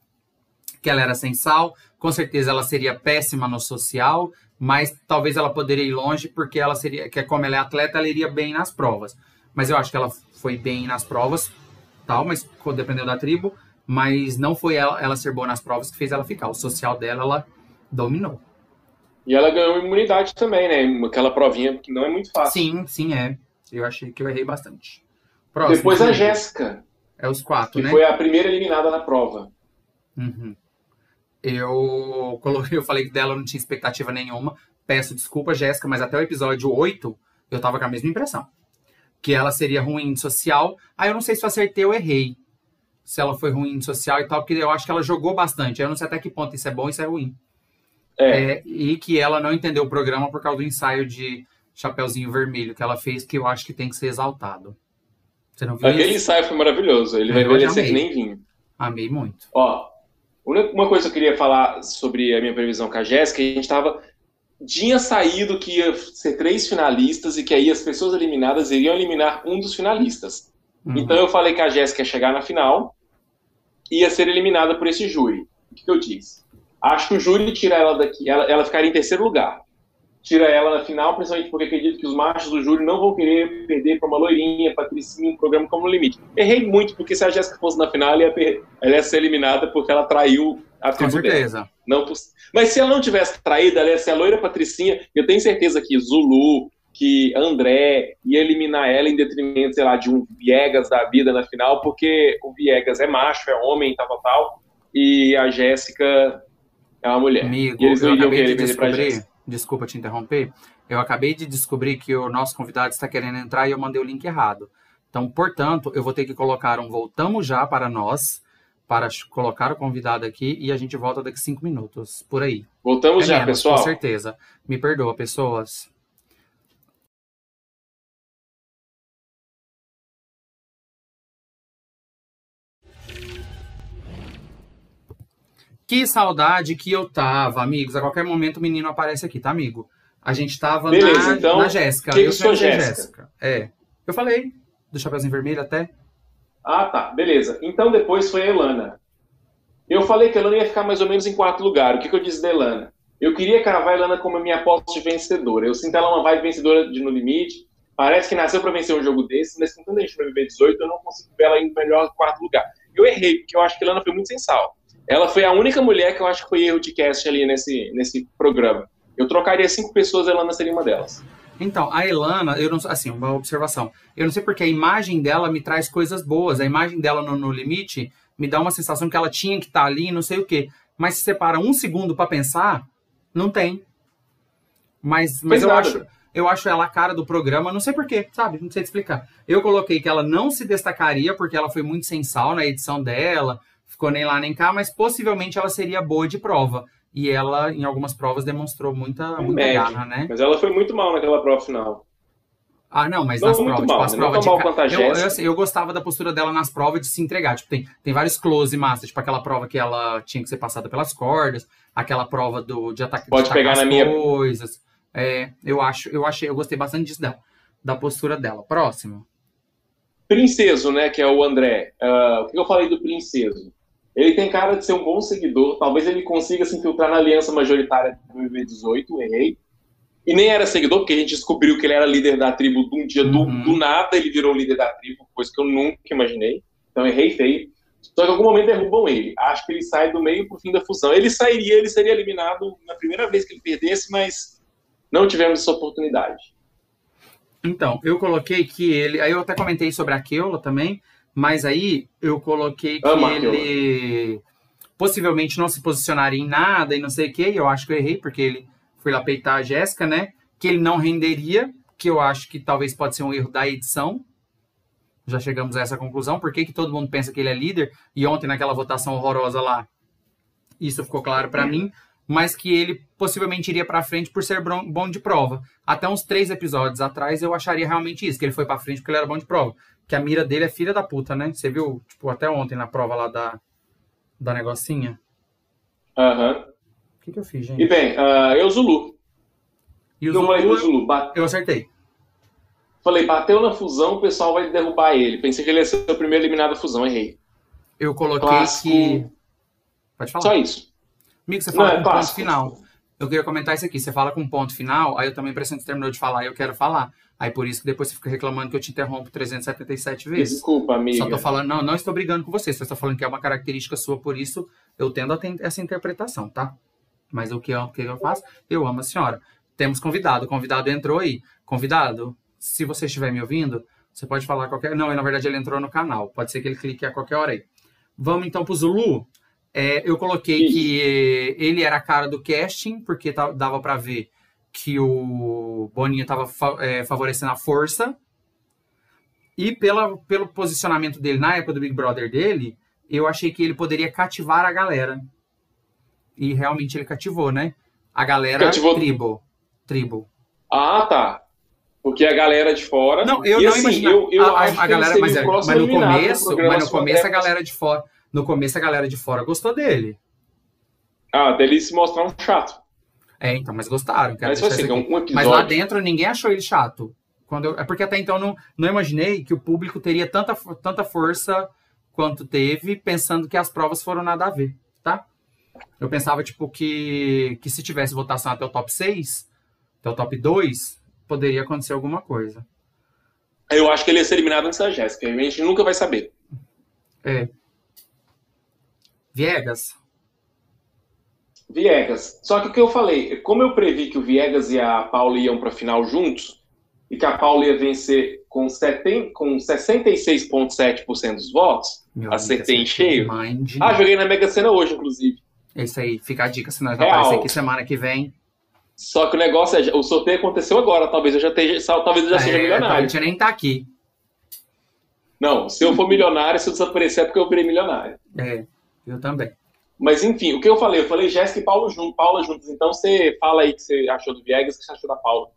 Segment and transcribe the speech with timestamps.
[0.81, 1.73] que ela era sem sal.
[1.99, 6.75] Com certeza ela seria péssima no social, mas talvez ela poderia ir longe, porque ela
[6.75, 9.17] seria, que como ela é atleta, ela iria bem nas provas.
[9.53, 11.51] Mas eu acho que ela foi bem nas provas,
[12.05, 13.53] tal, mas dependendo da tribo.
[13.85, 16.49] Mas não foi ela, ela ser boa nas provas que fez ela ficar.
[16.49, 17.47] O social dela, ela
[17.89, 18.39] dominou.
[19.25, 21.07] E ela ganhou imunidade também, né?
[21.07, 22.61] Aquela provinha que não é muito fácil.
[22.61, 23.37] Sim, sim, é.
[23.71, 25.03] Eu achei que eu errei bastante.
[25.53, 26.83] Próximo, Depois a Jéssica.
[27.17, 27.89] É os quatro, que né?
[27.89, 29.51] foi a primeira eliminada na prova.
[30.15, 30.55] Uhum.
[31.47, 34.55] Eu coloquei, eu falei que dela não tinha expectativa nenhuma.
[34.85, 37.17] Peço desculpa, Jéssica, mas até o episódio 8
[37.51, 38.45] eu tava com a mesma impressão.
[39.21, 40.77] Que ela seria ruim de social.
[40.97, 42.35] Aí eu não sei se eu acertei ou errei.
[43.03, 45.81] Se ela foi ruim de social e tal, porque eu acho que ela jogou bastante.
[45.81, 47.33] Aí eu não sei até que ponto isso é bom e isso é ruim.
[48.19, 48.51] É.
[48.51, 52.73] É, e que ela não entendeu o programa por causa do ensaio de Chapeuzinho Vermelho
[52.73, 54.75] que ela fez, que eu acho que tem que ser exaltado.
[55.55, 56.15] Você não viu Aquele isso?
[56.17, 57.17] ensaio foi maravilhoso.
[57.17, 58.39] Ele vai envelhecer que nem vinho.
[58.77, 59.47] Amei muito.
[59.53, 59.87] Ó,
[60.47, 63.59] uma coisa que eu queria falar sobre a minha previsão com a Jéssica, a gente
[63.59, 64.01] estava
[64.65, 69.43] tinha saído que ia ser três finalistas e que aí as pessoas eliminadas iriam eliminar
[69.45, 70.51] um dos finalistas.
[70.85, 70.97] Uhum.
[70.97, 72.95] Então eu falei que a Jéssica ia chegar na final
[73.91, 75.47] e ia ser eliminada por esse júri.
[75.71, 76.43] O que, que eu disse?
[76.81, 79.61] Acho que o júri tira ela daqui, ela, ela ficaria em terceiro lugar.
[80.27, 83.65] Tira ela na final, principalmente porque acredito que os machos do júri não vão querer
[83.65, 86.19] perder para uma loirinha, patricinha, um programa como Limite.
[86.35, 88.61] Errei muito, porque se a Jéssica fosse na final, ela ia, per...
[88.81, 91.59] ela ia ser eliminada porque ela traiu a Com certeza.
[91.59, 91.69] Dela.
[91.87, 92.05] Não,
[92.53, 94.99] mas se ela não tivesse traído, ela ia ser a loira patricinha.
[95.15, 100.09] Eu tenho certeza que Zulu, que André ia eliminar ela em detrimento, sei lá, de
[100.09, 104.21] um Viegas da vida na final, porque o Viegas é macho, é homem, tal, tal,
[104.21, 104.61] tal.
[104.93, 106.43] E a Jéssica
[107.01, 107.45] é uma mulher.
[107.45, 110.51] Amigo, eu acabei de descobrir, desculpa te interromper,
[110.89, 114.05] eu acabei de descobrir que o nosso convidado está querendo entrar e eu mandei o
[114.05, 114.69] link errado.
[115.09, 118.41] Então, portanto, eu vou ter que colocar um voltamos já para nós,
[118.87, 122.65] para colocar o convidado aqui e a gente volta daqui cinco minutos, por aí.
[122.83, 123.77] Voltamos é já, menos, pessoal.
[123.77, 124.37] Com certeza.
[124.67, 125.89] Me perdoa, pessoas.
[135.87, 137.95] Que saudade que eu tava, amigos.
[137.95, 139.89] A qualquer momento o menino aparece aqui, tá, amigo?
[140.21, 142.11] A gente tava Beleza, na, então, na Jéssica.
[142.11, 142.85] Que eu sou Jéssica.
[142.85, 143.29] Jéssica.
[143.41, 143.69] É.
[144.05, 144.51] Eu falei
[144.91, 145.89] do Chapeuzinho Vermelho até.
[146.65, 147.11] Ah, tá.
[147.11, 147.57] Beleza.
[147.61, 148.99] Então depois foi a Elana.
[149.89, 151.95] Eu falei que a Elana ia ficar mais ou menos em quarto lugar.
[151.95, 152.93] O que, que eu disse da Elana?
[153.21, 155.65] Eu queria cravar a Elana como a minha aposta de vencedora.
[155.65, 157.65] Eu sinto ela uma vibe vencedora de No Limite.
[157.95, 160.79] Parece que nasceu para vencer um jogo desse, mas quando a gente vai viver 18,
[160.79, 162.63] eu não consigo ver ela indo melhor quarto lugar.
[162.93, 164.76] Eu errei, porque eu acho que a Elana foi muito sensal.
[165.07, 167.91] Ela foi a única mulher que eu acho que foi erro de cast ali nesse,
[167.93, 168.89] nesse programa.
[169.15, 171.23] Eu trocaria cinco pessoas, a Elana seria uma delas.
[171.59, 173.91] Então, a Elana, eu não assim, uma observação.
[174.15, 176.59] Eu não sei porque a imagem dela me traz coisas boas.
[176.59, 179.81] A imagem dela no, no limite me dá uma sensação que ela tinha que estar
[179.81, 180.69] tá ali, não sei o quê.
[180.97, 182.85] Mas se separa um segundo para pensar,
[183.33, 183.83] não tem.
[185.01, 188.59] Mas, mas eu acho, eu acho ela a cara do programa, não sei porquê, sabe?
[188.61, 189.27] Não sei te explicar.
[189.47, 193.59] Eu coloquei que ela não se destacaria porque ela foi muito sensal na edição dela,
[193.97, 196.85] ficou nem lá nem cá, mas possivelmente ela seria boa de prova.
[197.13, 200.27] E ela, em algumas provas, demonstrou muita, muita garra, né?
[200.29, 202.05] Mas ela foi muito mal naquela prova final.
[202.89, 204.95] Ah, não, mas não nas provas, mal, tipo, as provas de...
[204.95, 207.55] eu, eu, assim, eu, gostava da postura dela nas provas de se entregar.
[207.55, 210.87] Tipo, tem, tem vários close massa, tipo aquela prova que ela tinha que ser passada
[210.87, 214.79] pelas cordas, aquela prova do, de ataque Pode de pegar na minha coisas.
[215.13, 217.37] É, eu acho, eu achei, eu gostei bastante disso da,
[217.83, 218.63] da postura dela.
[218.63, 219.25] Próximo.
[220.27, 221.93] Princeso, né, que é o André.
[222.01, 223.73] Uh, o que eu falei do Princeso?
[224.17, 225.77] Ele tem cara de ser um bom seguidor.
[225.77, 229.57] Talvez ele consiga se infiltrar na aliança majoritária do 2018, errei.
[230.25, 232.99] E nem era seguidor, porque a gente descobriu que ele era líder da tribo de
[232.99, 233.63] um dia do, Uhum.
[233.63, 236.63] do nada, ele virou líder da tribo, coisa que eu nunca imaginei.
[236.89, 237.69] Então errei feio.
[238.01, 239.35] Só que em algum momento derrubam ele.
[239.37, 241.13] Acho que ele sai do meio pro fim da fusão.
[241.13, 244.59] Ele sairia, ele seria eliminado na primeira vez que ele perdesse, mas
[245.11, 246.41] não tivemos essa oportunidade.
[247.63, 249.21] Então, eu coloquei que ele.
[249.21, 251.01] Aí eu até comentei sobre a Keula também,
[251.37, 254.41] mas aí eu coloquei que Amo a ele
[254.97, 257.43] possivelmente não se posicionaria em nada e não sei o que.
[257.43, 260.29] Eu acho que eu errei, porque ele foi lá peitar a Jéssica, né?
[260.57, 264.25] Que ele não renderia, que eu acho que talvez pode ser um erro da edição.
[265.27, 266.39] Já chegamos a essa conclusão.
[266.39, 267.91] Por que, que todo mundo pensa que ele é líder?
[268.15, 269.87] E ontem, naquela votação horrorosa lá,
[270.81, 271.91] isso ficou claro pra mim.
[272.27, 275.61] Mas que ele possivelmente iria pra frente por ser bom de prova.
[275.85, 279.11] Até uns três episódios atrás eu acharia realmente isso, que ele foi pra frente porque
[279.11, 279.75] ele era bom de prova.
[280.07, 281.51] Que a mira dele é filha da puta, né?
[281.53, 283.59] Você viu, tipo, até ontem na prova lá da,
[284.39, 285.19] da negocinha?
[286.17, 286.65] Aham.
[287.19, 287.87] O que, que eu fiz, E gente?
[287.87, 289.15] bem, ah, eu Zulu.
[290.21, 291.05] E o eu falei do Zulu, Zulu.
[291.05, 291.89] Ba- eu acertei.
[293.03, 295.37] Falei, bateu na fusão, o pessoal vai derrubar ele.
[295.39, 297.37] Pensei que ele ia ser o primeiro eliminado da fusão, errei.
[297.99, 298.89] Eu coloquei Clássico.
[298.89, 299.25] que.
[300.17, 300.41] Pode falar.
[300.43, 300.93] Só isso.
[301.47, 302.77] Amigo, você Não, fala é com ponto final.
[303.19, 303.99] Eu queria comentar isso aqui.
[303.99, 306.73] Você fala com ponto final, aí eu também preciso terminou de falar e eu quero
[306.75, 307.13] falar.
[307.39, 310.55] Aí por isso que depois você fica reclamando que eu te interrompo 377 vezes.
[310.55, 311.17] Desculpa, amiga.
[311.17, 313.39] Só tô falando, não, não estou brigando com você, só estou falando que é uma
[313.39, 316.75] característica sua, por isso eu tendo a essa interpretação, tá?
[317.31, 318.41] Mas o que eu, o que eu faço?
[318.69, 319.39] Eu amo a senhora.
[319.75, 321.41] Temos convidado, o convidado entrou aí.
[321.63, 324.95] Convidado, se você estiver me ouvindo, você pode falar qualquer.
[324.95, 326.29] Não, na verdade ele entrou no canal.
[326.29, 327.63] Pode ser que ele clique a qualquer hora aí.
[328.17, 329.27] Vamos então pro Zulu.
[329.71, 330.73] É, eu coloquei Isso.
[330.73, 330.99] que
[331.59, 334.31] ele era a cara do casting, porque dava pra ver
[334.83, 338.15] que o Boninho tava fa- eh, favorecendo a força.
[339.57, 342.77] E pela, pelo posicionamento dele na época do Big Brother dele,
[343.09, 345.19] eu achei que ele poderia cativar a galera.
[346.37, 347.73] E realmente ele cativou, né?
[348.13, 349.41] A galera Cativou- tribo.
[349.87, 350.29] Tribo.
[350.71, 351.43] Ah, tá.
[352.03, 353.25] Porque a galera de fora.
[353.25, 354.15] Não, eu e não assim, imaginava.
[354.15, 357.21] Eu, eu a, a- a galera, mas, é- mas no começo, mas no começo a
[357.23, 357.31] Puder.
[357.31, 360.19] galera de fora, no começo a galera de fora gostou dele.
[361.33, 362.79] Ah, dele se mostrar um chato.
[363.39, 364.35] É, então, mas gostaram.
[364.39, 365.67] Mas deixar assim, um, um Mas lá episódio.
[365.67, 367.15] dentro ninguém achou ele chato.
[367.45, 370.55] Quando eu- é porque até então eu não, não imaginei que o público teria tanta,
[370.81, 371.69] tanta força
[372.11, 375.25] quanto teve, pensando que as provas foram nada a ver, tá?
[375.99, 379.47] Eu pensava, tipo, que, que se tivesse votação até o top 6,
[379.99, 382.65] até o top 2, poderia acontecer alguma coisa.
[383.69, 385.27] Eu acho que ele ia ser eliminado antes da Jéssica.
[385.27, 386.31] A gente nunca vai saber.
[387.23, 387.47] É.
[389.33, 389.95] Viegas.
[391.69, 392.39] Viegas.
[392.43, 395.37] Só que o que eu falei, como eu previ que o Viegas e a Paula
[395.37, 396.63] iam para a final juntos,
[397.09, 402.85] e que a Paula ia vencer com, 70, com 66,7% dos votos, Meu Acertei em
[402.85, 403.27] cheio?
[403.31, 403.75] Mind.
[403.81, 405.37] ah, joguei na Mega Sena hoje, inclusive.
[405.75, 408.33] É isso aí, fica a dica, senão vai aparecer aqui semana que vem.
[408.95, 412.31] Só que o negócio é, o sorteio aconteceu agora, talvez eu já esteja, talvez eu
[412.31, 413.09] já seja É, a milionário.
[413.09, 413.85] gente nem tá aqui.
[415.39, 418.17] Não, se eu for milionário, se eu desaparecer é porque eu virei milionário.
[418.37, 418.65] É,
[419.05, 419.51] eu também.
[419.99, 421.01] Mas enfim, o que eu falei?
[421.01, 422.69] Eu falei Jéssica e Paulo juntos, Paula juntos.
[422.69, 425.49] Então você fala aí que você achou do Viegas, o que você achou da Paula.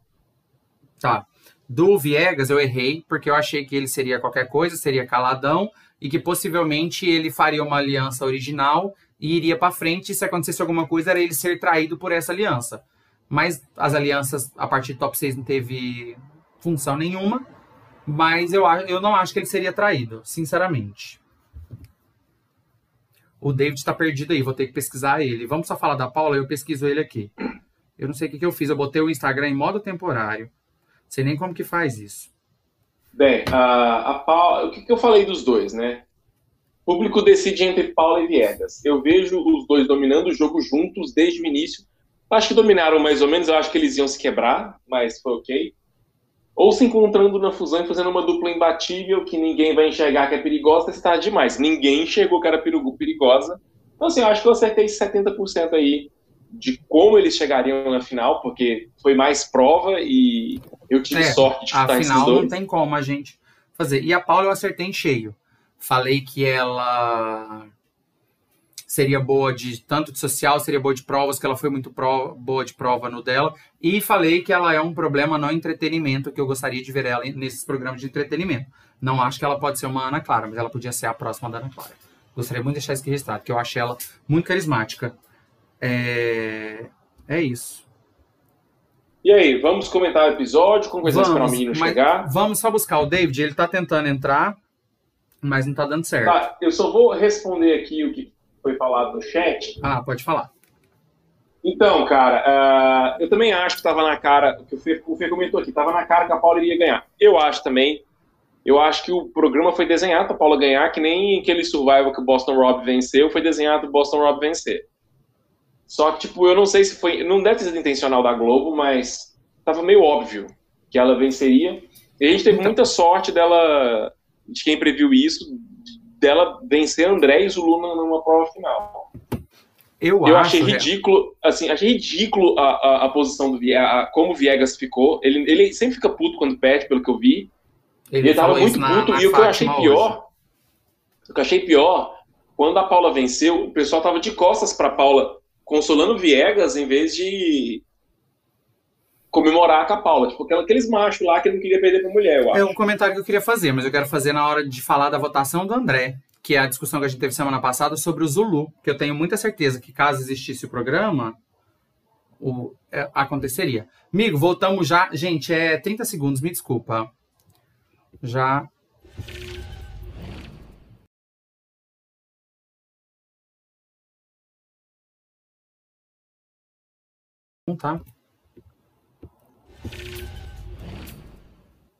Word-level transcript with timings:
Tá. 0.98 1.26
Do 1.68 1.98
Viegas 1.98 2.50
eu 2.50 2.58
errei, 2.58 3.04
porque 3.08 3.30
eu 3.30 3.34
achei 3.34 3.64
que 3.64 3.76
ele 3.76 3.86
seria 3.86 4.18
qualquer 4.18 4.48
coisa, 4.48 4.76
seria 4.76 5.06
caladão, 5.06 5.70
e 6.00 6.08
que 6.08 6.18
possivelmente 6.18 7.08
ele 7.08 7.30
faria 7.30 7.62
uma 7.62 7.76
aliança 7.76 8.24
original 8.24 8.94
e 9.20 9.36
iria 9.36 9.56
pra 9.56 9.70
frente, 9.70 10.12
e 10.12 10.14
se 10.14 10.24
acontecesse 10.24 10.62
alguma 10.62 10.88
coisa, 10.88 11.10
era 11.10 11.20
ele 11.20 11.34
ser 11.34 11.60
traído 11.60 11.98
por 11.98 12.10
essa 12.10 12.32
aliança. 12.32 12.82
Mas 13.28 13.62
as 13.76 13.94
alianças, 13.94 14.50
a 14.56 14.66
partir 14.66 14.94
do 14.94 14.98
top 14.98 15.16
6, 15.16 15.36
não 15.36 15.44
teve 15.44 16.16
função 16.58 16.96
nenhuma. 16.96 17.46
Mas 18.06 18.52
eu, 18.52 18.64
eu 18.88 19.00
não 19.00 19.14
acho 19.14 19.32
que 19.32 19.38
ele 19.38 19.46
seria 19.46 19.72
traído, 19.72 20.20
sinceramente. 20.24 21.19
O 23.40 23.52
David 23.52 23.82
tá 23.84 23.94
perdido 23.94 24.32
aí, 24.32 24.42
vou 24.42 24.52
ter 24.52 24.66
que 24.66 24.72
pesquisar 24.72 25.22
ele. 25.22 25.46
Vamos 25.46 25.66
só 25.66 25.76
falar 25.76 25.94
da 25.94 26.10
Paula, 26.10 26.36
eu 26.36 26.46
pesquiso 26.46 26.86
ele 26.86 27.00
aqui. 27.00 27.30
Eu 27.98 28.06
não 28.06 28.14
sei 28.14 28.28
o 28.28 28.30
que, 28.30 28.38
que 28.38 28.46
eu 28.46 28.52
fiz, 28.52 28.68
eu 28.68 28.76
botei 28.76 29.00
o 29.00 29.10
Instagram 29.10 29.48
em 29.48 29.54
modo 29.54 29.80
temporário. 29.80 30.50
Sei 31.08 31.24
nem 31.24 31.36
como 31.36 31.54
que 31.54 31.64
faz 31.64 31.98
isso. 31.98 32.30
Bem, 33.12 33.44
a, 33.50 34.10
a 34.10 34.18
Paula, 34.20 34.66
o 34.66 34.70
que, 34.70 34.82
que 34.82 34.92
eu 34.92 34.96
falei 34.96 35.24
dos 35.24 35.42
dois, 35.42 35.72
né? 35.72 36.04
O 36.84 36.94
público 36.94 37.22
decide 37.22 37.64
entre 37.64 37.88
Paula 37.94 38.20
e 38.20 38.26
Viegas. 38.26 38.84
Eu 38.84 39.02
vejo 39.02 39.40
os 39.40 39.66
dois 39.66 39.86
dominando 39.86 40.28
o 40.28 40.34
jogo 40.34 40.60
juntos 40.60 41.12
desde 41.12 41.42
o 41.42 41.46
início. 41.46 41.84
Acho 42.30 42.48
que 42.48 42.54
dominaram 42.54 43.00
mais 43.00 43.22
ou 43.22 43.28
menos, 43.28 43.48
eu 43.48 43.56
acho 43.56 43.72
que 43.72 43.78
eles 43.78 43.96
iam 43.96 44.06
se 44.06 44.18
quebrar, 44.18 44.78
mas 44.88 45.20
foi 45.20 45.32
ok. 45.32 45.74
Ou 46.62 46.72
se 46.72 46.84
encontrando 46.84 47.38
na 47.38 47.50
fusão 47.52 47.82
e 47.82 47.88
fazendo 47.88 48.10
uma 48.10 48.20
dupla 48.26 48.50
imbatível 48.50 49.24
que 49.24 49.38
ninguém 49.38 49.74
vai 49.74 49.88
enxergar 49.88 50.28
que 50.28 50.34
é 50.34 50.42
perigosa, 50.42 50.90
está 50.90 51.16
demais. 51.16 51.58
Ninguém 51.58 52.02
enxergou 52.02 52.38
que 52.38 52.46
era 52.48 52.58
perigo- 52.58 52.94
perigosa. 52.98 53.58
Então, 53.96 54.08
assim, 54.08 54.20
eu 54.20 54.26
acho 54.26 54.42
que 54.42 54.48
eu 54.48 54.52
acertei 54.52 54.84
70% 54.86 55.72
aí 55.72 56.10
de 56.52 56.78
como 56.86 57.16
eles 57.16 57.34
chegariam 57.34 57.90
na 57.90 58.02
final, 58.02 58.42
porque 58.42 58.90
foi 59.00 59.14
mais 59.14 59.42
prova 59.50 60.00
e 60.00 60.60
eu 60.90 61.02
tive 61.02 61.22
É, 61.22 61.32
sorte 61.32 61.60
de 61.60 61.70
estar 61.70 61.98
esses 61.98 62.10
Afinal, 62.10 62.28
não 62.28 62.34
dois. 62.40 62.50
tem 62.50 62.66
como 62.66 62.94
a 62.94 63.00
gente 63.00 63.38
fazer. 63.72 64.02
E 64.04 64.12
a 64.12 64.20
Paula 64.20 64.44
eu 64.48 64.50
acertei 64.50 64.84
em 64.84 64.92
cheio. 64.92 65.34
Falei 65.78 66.20
que 66.20 66.44
ela 66.44 67.66
seria 68.90 69.20
boa 69.20 69.54
de 69.54 69.80
tanto 69.82 70.10
de 70.10 70.18
social, 70.18 70.58
seria 70.58 70.80
boa 70.80 70.92
de 70.92 71.04
provas, 71.04 71.38
que 71.38 71.46
ela 71.46 71.56
foi 71.56 71.70
muito 71.70 71.92
pro- 71.92 72.34
boa 72.34 72.64
de 72.64 72.74
prova 72.74 73.08
no 73.08 73.22
dela. 73.22 73.54
E 73.80 74.00
falei 74.00 74.42
que 74.42 74.52
ela 74.52 74.74
é 74.74 74.80
um 74.80 74.92
problema 74.92 75.38
no 75.38 75.48
entretenimento, 75.48 76.32
que 76.32 76.40
eu 76.40 76.46
gostaria 76.46 76.82
de 76.82 76.90
ver 76.90 77.06
ela 77.06 77.22
nesses 77.24 77.64
programas 77.64 78.00
de 78.00 78.08
entretenimento. 78.08 78.66
Não 79.00 79.22
acho 79.22 79.38
que 79.38 79.44
ela 79.44 79.60
pode 79.60 79.78
ser 79.78 79.86
uma 79.86 80.08
Ana 80.08 80.20
Clara, 80.20 80.48
mas 80.48 80.58
ela 80.58 80.68
podia 80.68 80.90
ser 80.90 81.06
a 81.06 81.14
próxima 81.14 81.48
da 81.48 81.58
Ana 81.58 81.70
Clara. 81.72 81.92
Gostaria 82.34 82.64
muito 82.64 82.74
de 82.74 82.80
deixar 82.80 82.94
isso 82.94 83.02
aqui 83.02 83.10
registrado, 83.10 83.38
porque 83.38 83.52
eu 83.52 83.58
acho 83.60 83.78
ela 83.78 83.96
muito 84.26 84.46
carismática. 84.48 85.16
É, 85.80 86.86
é 87.28 87.40
isso. 87.40 87.86
E 89.22 89.30
aí, 89.30 89.60
vamos 89.60 89.86
comentar 89.86 90.28
o 90.28 90.32
episódio? 90.32 90.90
Como 90.90 91.04
vai 91.04 91.12
esperar 91.12 91.46
o 91.46 91.50
menino 91.50 91.76
chegar? 91.76 92.28
Vamos 92.28 92.58
só 92.58 92.72
buscar 92.72 92.98
o 92.98 93.06
David, 93.06 93.40
ele 93.40 93.54
tá 93.54 93.68
tentando 93.68 94.08
entrar, 94.08 94.56
mas 95.40 95.64
não 95.64 95.74
tá 95.74 95.86
dando 95.86 96.04
certo. 96.04 96.24
Tá, 96.26 96.56
eu 96.60 96.72
só 96.72 96.90
vou 96.90 97.12
responder 97.12 97.74
aqui 97.80 98.02
o 98.02 98.12
que 98.12 98.32
foi 98.62 98.76
falado 98.76 99.14
no 99.14 99.22
chat. 99.22 99.78
Ah, 99.82 100.02
pode 100.02 100.22
falar. 100.24 100.50
Então, 101.62 102.06
cara, 102.06 103.16
uh, 103.18 103.22
eu 103.22 103.28
também 103.28 103.52
acho 103.52 103.76
que 103.76 103.80
estava 103.80 104.02
na 104.02 104.16
cara, 104.16 104.56
o 104.60 104.64
que 104.64 104.74
o 104.74 104.78
Fê, 104.78 105.02
o 105.06 105.30
comentou 105.30 105.60
aqui, 105.60 105.68
estava 105.68 105.92
na 105.92 106.04
cara 106.04 106.26
que 106.26 106.32
a 106.32 106.38
Paula 106.38 106.60
iria 106.60 106.78
ganhar. 106.78 107.06
Eu 107.18 107.38
acho 107.38 107.62
também. 107.62 108.02
Eu 108.64 108.78
acho 108.80 109.04
que 109.04 109.12
o 109.12 109.26
programa 109.26 109.72
foi 109.72 109.86
desenhado 109.86 110.26
para 110.26 110.36
a 110.36 110.38
Paula 110.38 110.58
ganhar, 110.58 110.90
que 110.90 111.00
nem 111.00 111.40
aquele 111.40 111.64
survival 111.64 112.12
que 112.12 112.20
o 112.20 112.24
Boston 112.24 112.54
Rob 112.54 112.84
venceu, 112.84 113.30
foi 113.30 113.42
desenhado 113.42 113.80
para 113.80 113.88
o 113.88 113.92
Boston 113.92 114.18
Rob 114.18 114.40
vencer. 114.40 114.86
Só 115.86 116.12
que, 116.12 116.28
tipo, 116.28 116.46
eu 116.46 116.54
não 116.54 116.64
sei 116.64 116.84
se 116.84 117.00
foi. 117.00 117.24
Não 117.24 117.42
deve 117.42 117.58
ter 117.58 117.64
sido 117.64 117.78
intencional 117.78 118.22
da 118.22 118.32
Globo, 118.32 118.74
mas 118.74 119.36
estava 119.58 119.82
meio 119.82 120.02
óbvio 120.02 120.46
que 120.90 120.98
ela 120.98 121.18
venceria. 121.18 121.82
E 122.20 122.26
a 122.26 122.30
gente 122.30 122.44
teve 122.44 122.58
então... 122.58 122.66
muita 122.66 122.84
sorte 122.84 123.32
dela, 123.32 124.12
de 124.46 124.62
quem 124.62 124.78
previu 124.78 125.12
isso, 125.12 125.58
dela 126.20 126.60
vencer 126.62 127.08
André 127.08 127.44
e 127.44 127.48
Zulu 127.48 127.80
numa 127.80 128.22
prova 128.22 128.46
final. 128.52 129.10
Eu, 130.00 130.26
eu 130.26 130.36
achei 130.36 130.62
ridículo, 130.62 131.36
assim, 131.42 131.68
achei 131.68 131.92
ridículo 131.92 132.58
a, 132.58 132.70
a, 132.70 133.04
a 133.04 133.08
posição 133.10 133.50
do 133.50 133.58
Viegas, 133.58 134.08
como 134.12 134.32
o 134.32 134.34
Viegas 134.34 134.76
ficou. 134.76 135.20
Ele, 135.22 135.50
ele 135.50 135.72
sempre 135.74 135.96
fica 135.96 136.08
puto 136.08 136.38
quando 136.38 136.58
perde, 136.58 136.88
pelo 136.88 137.02
que 137.02 137.10
eu 137.10 137.18
vi. 137.18 137.50
Ele, 138.10 138.28
ele 138.28 138.34
tava 138.34 138.58
muito 138.58 138.78
puto. 138.78 139.12
Na, 139.12 139.22
e 139.22 139.26
o 139.26 139.32
que 139.32 139.38
eu 139.38 139.44
achei 139.44 139.68
pior, 139.68 140.10
hoje. 140.10 141.30
o 141.30 141.34
que 141.34 141.40
eu 141.40 141.42
achei 141.42 141.60
pior, 141.60 142.18
quando 142.56 142.78
a 142.78 142.84
Paula 142.84 143.12
venceu, 143.12 143.64
o 143.64 143.72
pessoal 143.72 144.00
tava 144.00 144.20
de 144.20 144.32
costas 144.32 144.72
para 144.72 144.88
Paula, 144.88 145.36
consolando 145.64 146.14
o 146.14 146.18
Viegas 146.18 146.76
em 146.76 146.86
vez 146.86 147.14
de 147.14 147.82
comemorar 149.30 149.86
com 149.86 149.94
a 149.94 150.02
Paula. 150.02 150.28
Tipo, 150.28 150.52
aqueles 150.54 150.88
machos 150.88 151.26
lá 151.26 151.40
que 151.40 151.50
não 151.50 151.60
queria 151.60 151.80
perder 151.80 152.00
pra 152.00 152.10
mulher, 152.10 152.42
eu 152.42 152.50
acho. 152.50 152.60
É 152.60 152.64
um 152.64 152.74
comentário 152.74 153.14
que 153.14 153.20
eu 153.20 153.24
queria 153.24 153.40
fazer, 153.40 153.72
mas 153.72 153.84
eu 153.84 153.90
quero 153.90 154.06
fazer 154.06 154.32
na 154.32 154.46
hora 154.46 154.66
de 154.66 154.82
falar 154.82 155.10
da 155.10 155.18
votação 155.18 155.66
do 155.66 155.74
André 155.74 156.16
que 156.42 156.54
é 156.56 156.58
a 156.58 156.66
discussão 156.66 157.00
que 157.00 157.06
a 157.06 157.08
gente 157.08 157.20
teve 157.20 157.34
semana 157.34 157.60
passada 157.60 157.96
sobre 157.96 158.24
o 158.24 158.28
Zulu, 158.28 158.72
que 158.82 158.90
eu 158.90 158.96
tenho 158.96 159.14
muita 159.14 159.36
certeza 159.36 159.80
que 159.80 159.92
caso 159.92 160.20
existisse 160.20 160.64
o 160.64 160.70
programa, 160.70 161.36
o, 162.40 162.74
é, 162.90 163.10
aconteceria. 163.14 163.88
Amigo, 164.12 164.38
voltamos 164.38 164.88
já. 164.88 165.10
Gente, 165.12 165.52
é 165.52 165.78
30 165.78 166.04
segundos, 166.04 166.40
me 166.40 166.50
desculpa. 166.50 167.10
Já. 168.22 168.66
Tá. 177.78 178.00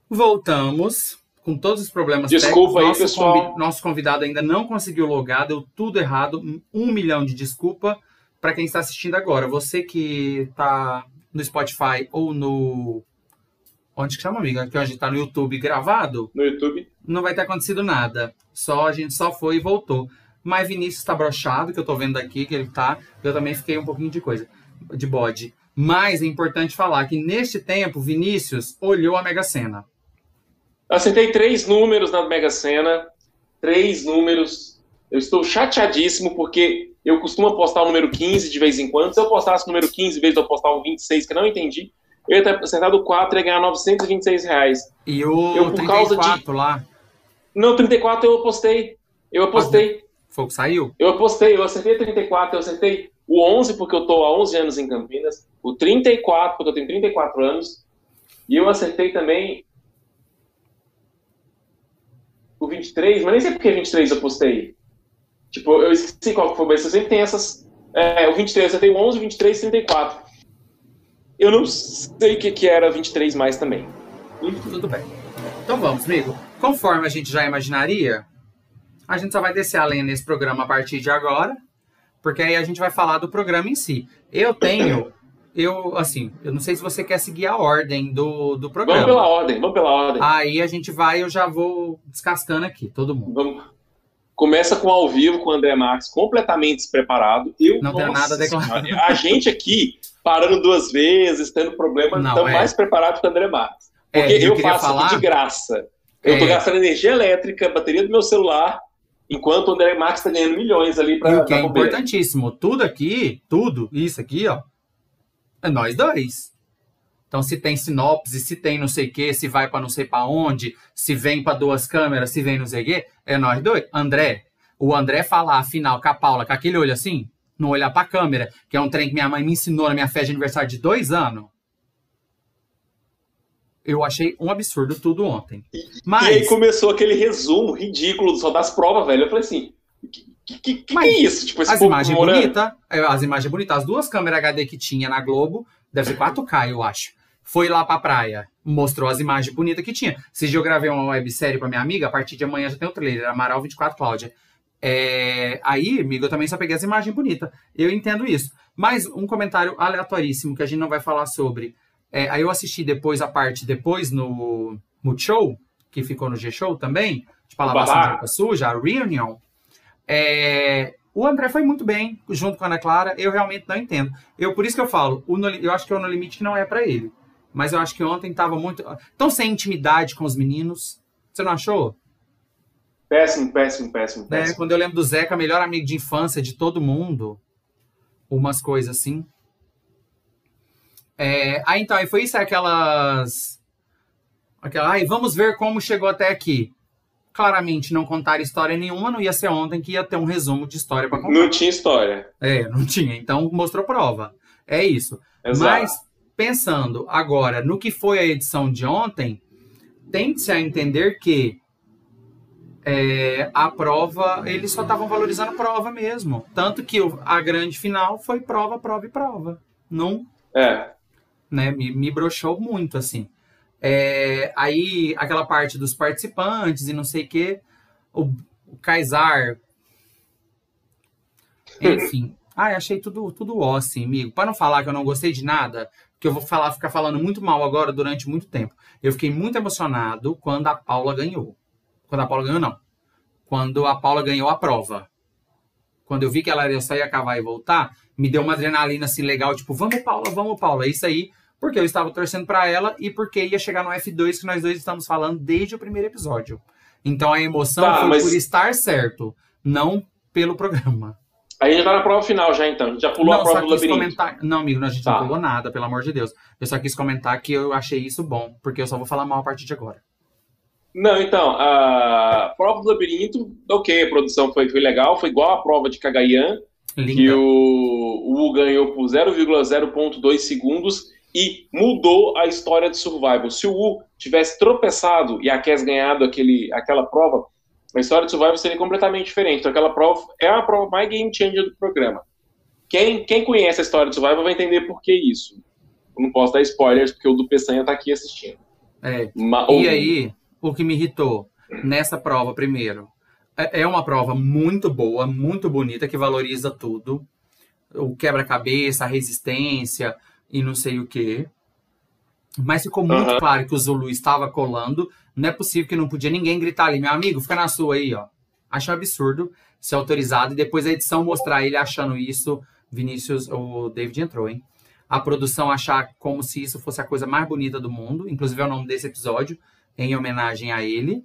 Voltamos 0.09 1.19
com 1.43 1.57
todos 1.57 1.83
os 1.83 1.91
problemas 1.91 2.31
Desculpa 2.31 2.81
técnicos. 2.81 3.01
aí, 3.01 3.07
pessoal. 3.07 3.47
Convi 3.47 3.59
nosso 3.59 3.83
convidado 3.83 4.25
ainda 4.25 4.43
não 4.43 4.67
conseguiu 4.67 5.07
logar, 5.07 5.47
deu 5.47 5.67
tudo 5.75 5.99
errado. 5.99 6.43
Um 6.73 6.93
milhão 6.93 7.25
de 7.25 7.35
desculpa 7.35 7.99
para 8.41 8.53
quem 8.53 8.65
está 8.65 8.81
assistindo 8.81 9.15
agora. 9.15 9.47
Você 9.47 9.83
que 9.83 10.49
está 10.51 11.05
no 11.33 11.43
Spotify 11.43 12.09
ou 12.11 12.35
no. 12.35 13.03
Onde 13.97 14.17
que 14.17 14.23
chama, 14.23 14.39
amiga? 14.39 14.67
Que 14.69 14.79
a 14.79 14.85
gente 14.85 14.95
está 14.95 15.11
no 15.11 15.19
YouTube 15.19 15.59
gravado. 15.59 16.31
No 16.35 16.43
YouTube. 16.43 16.89
Não 17.07 17.23
vai 17.23 17.35
ter 17.35 17.43
acontecido 17.43 17.83
nada. 17.83 18.35
Só 18.53 18.89
a 18.89 18.93
gente 18.93 19.15
só 19.15 19.33
foi 19.33 19.57
e 19.57 19.61
voltou. 19.61 20.09
Mas 20.43 20.69
Vinícius 20.69 21.01
está 21.01 21.15
brochado, 21.15 21.73
que 21.73 21.79
eu 21.79 21.83
estou 21.83 21.97
vendo 21.97 22.17
aqui, 22.17 22.47
que 22.47 22.55
ele 22.55 22.69
tá. 22.69 22.99
Eu 23.23 23.33
também 23.33 23.55
fiquei 23.55 23.77
um 23.77 23.85
pouquinho 23.85 24.11
de 24.11 24.21
coisa. 24.21 24.49
De 24.97 25.07
bode. 25.07 25.55
Mas 25.83 26.21
é 26.21 26.27
importante 26.27 26.77
falar 26.77 27.07
que 27.07 27.17
neste 27.17 27.59
tempo, 27.59 28.01
Vinícius 28.01 28.77
olhou 28.83 29.17
a 29.17 29.23
Mega 29.23 29.43
Sena. 29.43 29.87
Acertei 30.87 31.33
três 31.33 31.67
números 31.67 32.13
na 32.13 32.29
Mega 32.29 32.51
Sena, 32.51 33.07
três 33.63 34.05
números. 34.05 34.79
Eu 35.11 35.19
estou 35.19 35.43
chateadíssimo 35.43 36.37
porque 36.37 36.93
eu 37.03 37.19
costumo 37.19 37.49
apostar 37.49 37.83
o 37.83 37.87
número 37.87 38.11
15 38.11 38.51
de 38.51 38.59
vez 38.59 38.79
em 38.79 38.91
quando. 38.91 39.15
Se 39.15 39.21
eu 39.21 39.25
apostasse 39.25 39.65
o 39.65 39.69
número 39.69 39.91
15 39.91 40.19
em 40.19 40.21
vez 40.21 40.35
de 40.35 40.41
eu 40.41 40.45
apostar 40.45 40.71
o 40.71 40.83
26, 40.83 41.25
que 41.25 41.33
eu 41.33 41.37
não 41.37 41.47
entendi, 41.47 41.91
eu 42.29 42.37
ia 42.37 42.45
ter 42.45 42.63
acertado 42.63 43.03
4 43.03 43.39
e 43.39 43.41
ia 43.41 43.45
ganhar 43.47 43.61
926 43.61 44.45
reais. 44.45 44.81
E 45.07 45.25
o 45.25 45.57
eu, 45.57 45.65
por 45.65 45.75
34 45.77 46.17
causa 46.19 46.43
de... 46.45 46.53
lá? 46.53 46.85
Não, 47.55 47.75
34 47.75 48.29
eu 48.29 48.41
apostei. 48.41 48.99
Eu 49.33 49.45
apostei. 49.45 50.05
Foi 50.29 50.45
o 50.45 50.47
que 50.47 50.53
saiu? 50.53 50.95
Eu 50.99 51.09
apostei, 51.09 51.57
eu 51.57 51.63
acertei 51.63 51.97
34, 51.97 52.57
eu 52.57 52.61
acertei 52.61 53.10
o 53.31 53.45
11 53.45 53.75
porque 53.75 53.95
eu 53.95 54.01
estou 54.01 54.25
há 54.25 54.41
11 54.41 54.57
anos 54.57 54.77
em 54.77 54.89
Campinas, 54.89 55.49
o 55.63 55.77
34 55.77 56.57
porque 56.57 56.71
eu 56.71 56.75
tenho 56.75 56.89
34 56.89 57.45
anos, 57.45 57.87
e 58.49 58.57
eu 58.57 58.69
acertei 58.69 59.13
também 59.13 59.65
o 62.59 62.67
23, 62.67 63.23
mas 63.23 63.33
nem 63.33 63.41
sei 63.41 63.53
porque 63.53 63.71
23 63.71 64.11
eu 64.11 64.21
postei. 64.21 64.75
Tipo, 65.53 65.81
eu 65.81 65.93
esqueci 65.93 66.35
qual 66.35 66.57
foi, 66.57 66.67
mas 66.67 66.85
eu 66.85 66.91
sempre 66.91 67.09
tem 67.09 67.21
essas. 67.21 67.65
É, 67.95 68.29
o 68.29 68.35
23, 68.35 68.75
eu 68.75 68.81
tenho 68.81 68.97
11, 68.97 69.21
23, 69.21 69.61
34. 69.61 70.31
Eu 71.39 71.53
não 71.53 71.65
sei 71.65 72.35
o 72.35 72.39
que, 72.39 72.51
que 72.51 72.69
era 72.69 72.91
23 72.91 73.37
mais 73.37 73.57
também. 73.57 73.89
Tudo 74.41 74.89
bem. 74.89 75.05
Então 75.63 75.81
vamos, 75.81 76.05
amigo. 76.05 76.37
Conforme 76.61 77.07
a 77.07 77.11
gente 77.11 77.31
já 77.31 77.47
imaginaria, 77.47 78.27
a 79.07 79.17
gente 79.17 79.33
só 79.33 79.41
vai 79.41 79.55
descer 79.55 79.79
a 79.79 79.85
lenha 79.85 80.03
nesse 80.03 80.25
programa 80.25 80.65
a 80.65 80.67
partir 80.67 81.01
de 81.01 81.11
agora, 81.11 81.57
porque 82.23 82.43
aí 82.43 82.57
a 82.57 82.65
gente 82.65 82.81
vai 82.81 82.91
falar 82.91 83.19
do 83.19 83.29
programa 83.29 83.69
em 83.69 83.75
si. 83.75 84.09
Eu 84.33 84.55
tenho 84.55 85.13
eu, 85.55 85.97
assim, 85.97 86.31
eu 86.45 86.53
não 86.53 86.61
sei 86.61 86.77
se 86.77 86.83
você 86.83 87.03
quer 87.03 87.19
seguir 87.19 87.47
a 87.47 87.57
ordem 87.57 88.13
do, 88.13 88.57
do 88.57 88.71
programa. 88.71 89.01
Vamos 89.01 89.15
pela 89.15 89.29
ordem, 89.29 89.61
vamos 89.61 89.75
pela 89.75 89.91
ordem. 89.91 90.23
Aí 90.23 90.63
a 90.63 90.67
gente 90.67 90.93
vai, 90.93 91.23
eu 91.23 91.29
já 91.29 91.47
vou 91.47 91.99
descascando 92.07 92.65
aqui, 92.67 92.89
todo 92.89 93.15
mundo. 93.15 93.35
Vamos. 93.35 93.65
Começa 94.35 94.77
com 94.77 94.89
ao 94.89 95.09
vivo 95.09 95.41
com 95.41 95.51
o 95.51 95.53
André 95.53 95.75
Marques, 95.75 96.09
completamente 96.09 96.77
despreparado. 96.77 97.55
Eu, 97.61 97.83
não 97.83 97.95
tem 97.95 98.11
nada 98.11 98.37
a 98.37 98.39
declarar. 98.39 98.83
A 99.07 99.13
gente 99.13 99.49
aqui, 99.49 99.99
parando 100.25 100.63
duas 100.63 100.91
vezes, 100.91 101.51
tendo 101.51 101.77
problema, 101.77 102.19
não, 102.19 102.31
estamos 102.31 102.51
é. 102.51 102.55
mais 102.55 102.73
preparados 102.73 103.21
que 103.21 103.27
o 103.27 103.31
André 103.31 103.49
Marques. 103.49 103.91
É, 104.13 104.21
Porque 104.21 104.35
é, 104.35 104.47
eu, 104.47 104.55
eu 104.55 104.57
faço 104.57 104.87
falar... 104.87 105.07
aqui 105.07 105.17
de 105.17 105.21
graça. 105.21 105.87
Eu 106.23 106.35
estou 106.35 106.49
é... 106.49 106.53
gastando 106.53 106.77
energia 106.79 107.11
elétrica, 107.11 107.69
bateria 107.69 108.03
do 108.03 108.09
meu 108.09 108.23
celular, 108.23 108.81
enquanto 109.31 109.69
o 109.69 109.75
André 109.75 109.95
Marques 109.95 110.27
está 110.27 110.31
ganhando 110.31 110.57
milhões 110.57 110.99
ali 110.99 111.19
para. 111.19 111.31
E 111.31 111.37
o 111.37 111.45
que 111.45 111.55
é 111.55 111.61
importantíssimo, 111.61 112.51
tudo 112.51 112.83
aqui, 112.83 113.43
tudo, 113.49 113.89
isso 113.93 114.21
aqui, 114.21 114.49
ó, 114.49 114.63
é 115.63 115.71
nós 115.71 115.95
dois. 115.95 116.51
Então, 117.29 117.45
se 117.45 117.57
tem 117.57 117.77
sinopse, 117.77 118.41
se 118.41 118.57
tem 118.57 118.77
não 118.77 118.89
sei 118.89 119.07
o 119.07 119.13
que, 119.13 119.33
se 119.33 119.47
vai 119.47 119.71
para 119.71 119.81
não 119.81 119.89
sei 119.89 120.05
para 120.05 120.27
onde, 120.27 120.77
se 120.93 121.15
vem 121.15 121.45
para 121.45 121.57
duas 121.57 121.87
câmeras, 121.87 122.31
se 122.31 122.43
vem 122.43 122.59
não 122.59 122.67
sei 122.67 122.83
o 122.83 122.85
que, 122.85 123.07
é 123.25 123.39
nós 123.39 123.63
dois. 123.63 123.85
André, 123.95 124.47
o 124.77 124.93
André 124.93 125.23
falar, 125.23 125.61
afinal, 125.61 126.01
com 126.01 126.09
a 126.09 126.15
Paula, 126.15 126.45
com 126.45 126.53
aquele 126.53 126.77
olho 126.77 126.93
assim, 126.93 127.31
não 127.57 127.69
olhar 127.69 127.91
para 127.91 128.03
a 128.03 128.07
câmera, 128.07 128.53
que 128.69 128.77
é 128.77 128.81
um 128.81 128.91
trem 128.91 129.07
que 129.07 129.15
minha 129.15 129.29
mãe 129.29 129.45
me 129.45 129.53
ensinou 129.53 129.87
na 129.87 129.95
minha 129.95 130.09
festa 130.09 130.27
de 130.27 130.33
aniversário 130.33 130.69
de 130.69 130.79
dois 130.79 131.13
anos. 131.13 131.45
Eu 133.91 134.05
achei 134.05 134.37
um 134.39 134.51
absurdo 134.51 134.95
tudo 134.95 135.25
ontem. 135.25 135.65
Mas... 136.05 136.27
E 136.27 136.29
aí 136.29 136.47
começou 136.47 136.91
aquele 136.91 137.15
resumo 137.15 137.73
ridículo 137.73 138.37
só 138.37 138.51
das 138.51 138.71
provas, 138.71 139.07
velho. 139.07 139.25
Eu 139.25 139.29
falei 139.29 139.45
assim, 139.45 139.73
que, 140.11 140.59
que, 140.59 140.75
que, 140.83 140.95
Mas, 140.95 141.09
que 141.09 141.17
é 141.17 141.23
isso? 141.23 141.47
Tipo, 141.47 141.63
as 141.63 141.81
imagens 141.81 142.17
bonitas, 142.17 142.73
é, 142.89 143.01
as 143.01 143.23
imagens 143.23 143.51
bonitas, 143.51 143.79
as 143.79 143.85
duas 143.85 144.09
câmeras 144.09 144.39
HD 144.39 144.67
que 144.67 144.79
tinha 144.79 145.09
na 145.09 145.21
Globo, 145.21 145.67
deve 145.93 146.09
ser 146.11 146.17
4K, 146.17 146.71
eu 146.71 146.83
acho. 146.83 147.13
Foi 147.43 147.69
lá 147.69 147.85
pra 147.85 147.99
praia, 147.99 148.47
mostrou 148.65 149.09
as 149.09 149.19
imagens 149.19 149.55
bonitas 149.55 149.85
que 149.85 149.93
tinha. 149.93 150.17
Se 150.33 150.53
eu 150.53 150.63
gravei 150.63 150.89
uma 150.89 151.11
websérie 151.11 151.59
pra 151.59 151.69
minha 151.69 151.81
amiga, 151.81 152.07
a 152.07 152.11
partir 152.11 152.37
de 152.37 152.45
amanhã 152.45 152.69
já 152.69 152.77
tem 152.77 152.89
o 152.89 152.93
trailer, 152.93 153.29
Amaral 153.29 153.61
24 153.61 153.97
Cláudia. 153.97 154.33
É, 154.81 155.61
aí, 155.65 156.01
amigo, 156.01 156.25
eu 156.25 156.29
também 156.29 156.47
só 156.49 156.57
peguei 156.57 156.77
as 156.77 156.83
imagens 156.83 157.15
bonitas. 157.15 157.51
Eu 157.77 157.91
entendo 157.91 158.25
isso. 158.25 158.53
Mas 158.77 159.07
um 159.07 159.27
comentário 159.27 159.75
aleatoríssimo 159.79 160.55
que 160.55 160.63
a 160.63 160.67
gente 160.67 160.79
não 160.79 160.89
vai 160.89 161.01
falar 161.01 161.27
sobre. 161.27 161.75
É, 162.13 162.29
aí 162.29 162.43
eu 162.43 162.51
assisti 162.51 162.83
depois 162.83 163.23
a 163.23 163.29
parte 163.29 163.65
depois 163.65 164.11
no 164.11 164.79
Multishow, 165.03 165.57
que 165.91 166.03
ficou 166.03 166.29
no 166.29 166.37
G-Show 166.37 166.77
também, 166.77 167.25
de 167.49 167.57
lavação 167.59 168.01
de 168.01 168.09
roupa 168.09 168.27
suja, 168.27 168.69
a 168.69 168.79
Reunion. 168.79 169.37
É, 170.07 170.95
o 171.15 171.27
André 171.27 171.49
foi 171.49 171.63
muito 171.63 171.85
bem, 171.85 172.21
junto 172.29 172.57
com 172.57 172.65
a 172.65 172.67
Ana 172.69 172.79
Clara. 172.79 173.15
Eu 173.19 173.33
realmente 173.33 173.65
não 173.69 173.77
entendo. 173.77 174.13
Eu, 174.39 174.55
por 174.55 174.65
isso 174.65 174.77
que 174.77 174.81
eu 174.81 174.89
falo, 174.89 175.25
no, 175.27 175.49
eu 175.49 175.73
acho 175.73 175.87
que 175.87 175.95
o 175.95 175.99
No 175.99 176.09
Limite 176.09 176.43
não 176.43 176.57
é 176.57 176.65
para 176.65 176.87
ele. 176.87 177.13
Mas 177.53 177.73
eu 177.73 177.81
acho 177.81 177.95
que 177.95 178.05
ontem 178.05 178.33
tava 178.33 178.57
muito. 178.57 178.85
tão 179.19 179.29
sem 179.29 179.51
intimidade 179.51 180.15
com 180.15 180.25
os 180.25 180.37
meninos. 180.37 181.01
Você 181.33 181.43
não 181.43 181.53
achou? 181.53 181.97
Péssimo, 183.09 183.53
péssimo, 183.53 183.93
péssimo. 183.93 184.25
Né? 184.25 184.39
péssimo. 184.39 184.57
Quando 184.57 184.71
eu 184.71 184.79
lembro 184.79 184.95
do 184.95 185.03
Zeca, 185.03 185.37
melhor 185.37 185.61
amigo 185.61 185.85
de 185.85 185.97
infância 185.97 186.41
de 186.41 186.57
todo 186.57 186.81
mundo. 186.81 187.41
Umas 188.31 188.63
coisas 188.63 188.97
assim. 188.97 189.27
É, 191.23 191.63
aí 191.67 191.83
então, 191.83 191.99
aí 191.99 192.07
foi 192.07 192.23
isso, 192.23 192.39
aquelas. 192.39 193.61
Aquela, 194.63 194.89
ai, 194.89 195.05
vamos 195.05 195.35
ver 195.35 195.59
como 195.59 195.79
chegou 195.79 196.09
até 196.09 196.29
aqui 196.29 196.73
claramente 197.33 197.93
não 197.93 198.05
contar 198.05 198.41
história 198.41 198.77
nenhuma, 198.77 199.11
não 199.11 199.21
ia 199.21 199.33
ser 199.33 199.49
ontem 199.49 199.81
que 199.81 199.93
ia 199.93 200.03
ter 200.03 200.17
um 200.17 200.25
resumo 200.25 200.67
de 200.67 200.77
história 200.77 201.09
para 201.09 201.21
contar. 201.21 201.39
Não 201.39 201.49
tinha 201.49 201.71
história. 201.71 202.29
É, 202.41 202.69
não 202.69 202.85
tinha. 202.85 203.15
Então 203.17 203.51
mostrou 203.53 203.85
prova. 203.85 204.35
É 204.67 204.85
isso. 204.85 205.21
Exato. 205.45 205.71
Mas 205.71 205.93
pensando 206.37 207.07
agora 207.09 207.63
no 207.63 207.79
que 207.79 207.91
foi 207.91 208.19
a 208.19 208.25
edição 208.25 208.71
de 208.71 208.85
ontem, 208.85 209.41
tente-se 210.11 210.51
a 210.51 210.59
entender 210.59 211.19
que 211.19 211.61
é, 212.85 213.51
a 213.53 213.71
prova, 213.71 214.43
eles 214.47 214.73
só 214.73 214.83
estavam 214.83 215.07
valorizando 215.07 215.53
prova 215.53 215.91
mesmo. 215.91 216.47
Tanto 216.55 216.83
que 216.83 216.99
a 217.25 217.41
grande 217.41 217.79
final 217.79 218.19
foi 218.19 218.41
prova, 218.41 218.79
prova 218.79 219.07
e 219.07 219.11
prova. 219.11 219.63
Não. 219.89 220.27
É. 220.55 220.91
Né, 221.51 221.71
me, 221.71 221.91
me 221.93 222.11
broxou 222.11 222.61
muito, 222.61 222.97
assim. 222.97 223.29
É, 223.81 224.53
aí, 224.57 225.15
aquela 225.19 225.45
parte 225.45 225.79
dos 225.79 225.95
participantes 225.95 226.87
e 226.87 226.93
não 226.93 227.05
sei 227.05 227.25
o 227.25 227.29
quê. 227.29 227.61
O, 228.13 228.33
Kaysar. 228.81 229.59
Enfim. 231.81 232.37
Ai, 232.55 232.75
achei 232.75 233.01
tudo, 233.01 233.33
tudo 233.33 233.59
ó, 233.59 233.77
assim, 233.77 234.05
amigo. 234.05 234.33
Para 234.33 234.47
não 234.47 234.55
falar 234.55 234.83
que 234.83 234.89
eu 234.89 234.93
não 234.93 235.05
gostei 235.05 235.33
de 235.33 235.45
nada, 235.45 235.89
que 236.19 236.29
eu 236.29 236.33
vou 236.33 236.43
falar, 236.43 236.73
ficar 236.73 236.91
falando 236.91 237.19
muito 237.19 237.43
mal 237.43 237.65
agora 237.65 237.93
durante 237.93 238.29
muito 238.29 238.47
tempo. 238.47 238.75
Eu 239.03 239.13
fiquei 239.13 239.31
muito 239.31 239.57
emocionado 239.57 240.37
quando 240.37 240.67
a 240.67 240.75
Paula 240.75 241.15
ganhou. 241.15 241.57
Quando 242.07 242.21
a 242.21 242.27
Paula 242.27 242.45
ganhou, 242.45 242.61
não. 242.61 242.77
Quando 243.47 243.87
a 243.87 243.97
Paula 243.97 244.23
ganhou 244.23 244.49
a 244.49 244.59
prova. 244.59 245.09
Quando 246.05 246.25
eu 246.25 246.31
vi 246.31 246.43
que 246.43 246.51
ela 246.51 246.71
ia 246.71 246.81
sair, 246.81 247.03
acabar 247.03 247.39
e 247.39 247.43
voltar, 247.43 247.97
me 248.19 248.29
deu 248.29 248.43
uma 248.43 248.53
adrenalina 248.53 249.07
assim 249.07 249.23
legal, 249.23 249.55
tipo, 249.55 249.73
vamos 249.73 250.01
Paula, 250.01 250.29
vamos 250.31 250.59
Paula. 250.61 250.87
Isso 250.87 251.07
aí, 251.07 251.31
porque 251.61 251.79
eu 251.79 251.85
estava 251.85 252.11
torcendo 252.11 252.47
para 252.47 252.67
ela 252.67 252.97
e 252.99 253.11
porque 253.11 253.45
ia 253.45 253.59
chegar 253.59 253.85
no 253.85 253.91
F2 253.91 254.41
que 254.41 254.47
nós 254.47 254.63
dois 254.63 254.79
estamos 254.79 255.07
falando 255.07 255.39
desde 255.39 255.75
o 255.75 255.79
primeiro 255.79 256.09
episódio. 256.09 256.61
Então 257.05 257.33
a 257.33 257.41
emoção 257.41 257.85
tá, 257.85 257.99
foi 257.99 258.09
mas... 258.09 258.23
por 258.23 258.35
estar 258.35 258.75
certo, 258.75 259.35
não 259.63 260.03
pelo 260.33 260.57
programa. 260.57 261.19
Aí 261.61 261.75
gente 261.75 261.85
tá 261.85 261.93
na 261.93 262.01
prova 262.01 262.23
final 262.23 262.55
já, 262.55 262.67
então. 262.67 262.99
Já 262.99 263.11
pulou 263.11 263.35
não, 263.35 263.43
a 263.43 263.45
prova 263.45 263.61
do 263.61 263.67
labirinto. 263.67 263.95
Comentar... 263.95 264.39
Não, 264.43 264.61
amigo, 264.61 264.83
a 264.83 264.89
gente 264.89 265.05
tá. 265.05 265.13
não 265.13 265.27
pulou 265.27 265.39
nada, 265.39 265.71
pelo 265.71 265.85
amor 265.85 266.03
de 266.03 266.11
Deus. 266.11 266.33
Eu 266.59 266.67
só 266.67 266.79
quis 266.79 266.95
comentar 266.95 267.39
que 267.43 267.53
eu 267.53 267.75
achei 267.75 267.99
isso 267.99 268.25
bom, 268.25 268.55
porque 268.63 268.81
eu 268.81 268.87
só 268.87 268.97
vou 268.97 269.05
falar 269.05 269.27
mal 269.27 269.41
a 269.41 269.43
partir 269.43 269.67
de 269.67 269.75
agora. 269.75 270.03
Não, 270.95 271.21
então, 271.21 271.51
a 271.51 272.55
prova 272.57 272.81
do 272.81 272.89
labirinto, 272.89 273.55
ok, 273.71 274.05
a 274.05 274.09
produção 274.09 274.53
foi, 274.55 274.71
foi 274.71 274.81
legal, 274.81 275.21
foi 275.21 275.29
igual 275.29 275.53
a 275.53 275.63
prova 275.63 275.91
de 275.91 275.99
Cagayan, 275.99 276.59
que 276.97 277.31
o, 277.31 277.39
o 277.39 278.49
U 278.49 278.53
ganhou 278.53 278.93
por 278.93 279.05
0,0.2 279.05 280.39
segundos 280.39 281.11
e 281.35 281.69
mudou 281.73 282.37
a 282.37 282.47
história 282.47 282.91
de 282.91 282.97
Survival. 282.97 283.51
Se 283.51 283.67
o 283.67 283.73
U 283.73 284.03
tivesse 284.19 284.59
tropeçado 284.59 285.41
e 285.43 285.49
a 285.49 285.59
Kes 285.61 285.83
ganhado 285.83 286.25
aquele, 286.25 286.73
aquela 286.73 287.07
prova, 287.07 287.47
a 287.95 288.01
história 288.01 288.27
de 288.27 288.31
Survival 288.31 288.57
seria 288.57 288.77
completamente 288.77 289.27
diferente. 289.27 289.61
Então, 289.61 289.71
aquela 289.71 289.91
prova 289.91 290.21
é 290.41 290.49
a 290.49 290.63
prova 290.63 290.91
mais 290.91 291.09
game 291.09 291.35
changer 291.35 291.65
do 291.65 291.77
programa. 291.77 292.23
Quem, 292.89 293.25
quem 293.25 293.45
conhece 293.45 293.81
a 293.81 293.85
história 293.85 294.11
de 294.11 294.17
Survival 294.17 294.43
vai 294.43 294.53
entender 294.53 294.83
por 294.83 295.01
que 295.01 295.13
isso. 295.13 295.63
Eu 296.17 296.25
não 296.25 296.33
posso 296.33 296.53
dar 296.53 296.61
spoilers, 296.63 297.13
porque 297.13 297.29
o 297.29 297.35
do 297.35 297.49
Peçanha 297.49 297.85
tá 297.85 297.93
aqui 297.93 298.13
assistindo. 298.13 298.59
É. 299.03 299.31
Mas, 299.35 299.69
e 299.71 299.89
aí, 299.89 300.35
o 300.61 300.75
que 300.75 300.83
me 300.83 300.95
irritou 300.95 301.49
nessa 301.85 302.19
prova, 302.19 302.53
primeiro, 302.53 303.09
é, 303.57 303.83
é 303.83 303.87
uma 303.87 304.05
prova 304.05 304.35
muito 304.35 304.93
boa, 304.93 305.27
muito 305.27 305.71
bonita, 305.71 306.09
que 306.09 306.17
valoriza 306.17 306.71
tudo. 306.71 307.25
O 307.95 308.17
quebra-cabeça, 308.17 309.05
a 309.05 309.09
resistência 309.09 310.17
e 310.53 310.63
não 310.63 310.75
sei 310.75 310.99
o 310.99 311.07
quê. 311.07 311.49
Mas 312.59 312.83
ficou 312.83 313.07
muito 313.07 313.31
uhum. 313.31 313.39
claro 313.39 313.67
que 313.67 313.75
o 313.75 313.79
Zulu 313.79 314.11
estava 314.11 314.51
colando. 314.51 315.09
Não 315.35 315.49
é 315.49 315.53
possível 315.53 315.89
que 315.89 315.97
não 315.97 316.09
podia 316.09 316.31
ninguém 316.31 316.59
gritar 316.59 316.87
ali, 316.87 317.01
meu 317.01 317.11
amigo, 317.11 317.41
fica 317.41 317.55
na 317.55 317.69
sua 317.69 317.95
aí, 317.95 318.13
ó. 318.15 318.27
Acho 318.71 318.91
um 318.91 318.95
absurdo 318.95 319.53
ser 319.81 319.95
autorizado 319.95 320.53
e 320.53 320.57
depois 320.57 320.87
a 320.87 320.91
edição 320.91 321.25
mostrar 321.25 321.65
ele 321.65 321.77
achando 321.77 322.17
isso. 322.17 322.61
Vinícius, 322.91 323.49
o 323.49 323.89
David 323.89 324.23
entrou, 324.23 324.49
hein? 324.49 324.63
A 325.09 325.21
produção 325.21 325.71
achar 325.71 326.11
como 326.19 326.43
se 326.43 326.63
isso 326.63 326.79
fosse 326.81 327.01
a 327.01 327.05
coisa 327.05 327.27
mais 327.27 327.49
bonita 327.49 327.81
do 327.81 327.91
mundo. 327.91 328.29
Inclusive 328.29 328.61
é 328.61 328.65
o 328.65 328.69
nome 328.69 328.87
desse 328.87 329.07
episódio 329.07 329.57
em 329.97 330.15
homenagem 330.17 330.73
a 330.73 330.83
ele. 330.83 331.25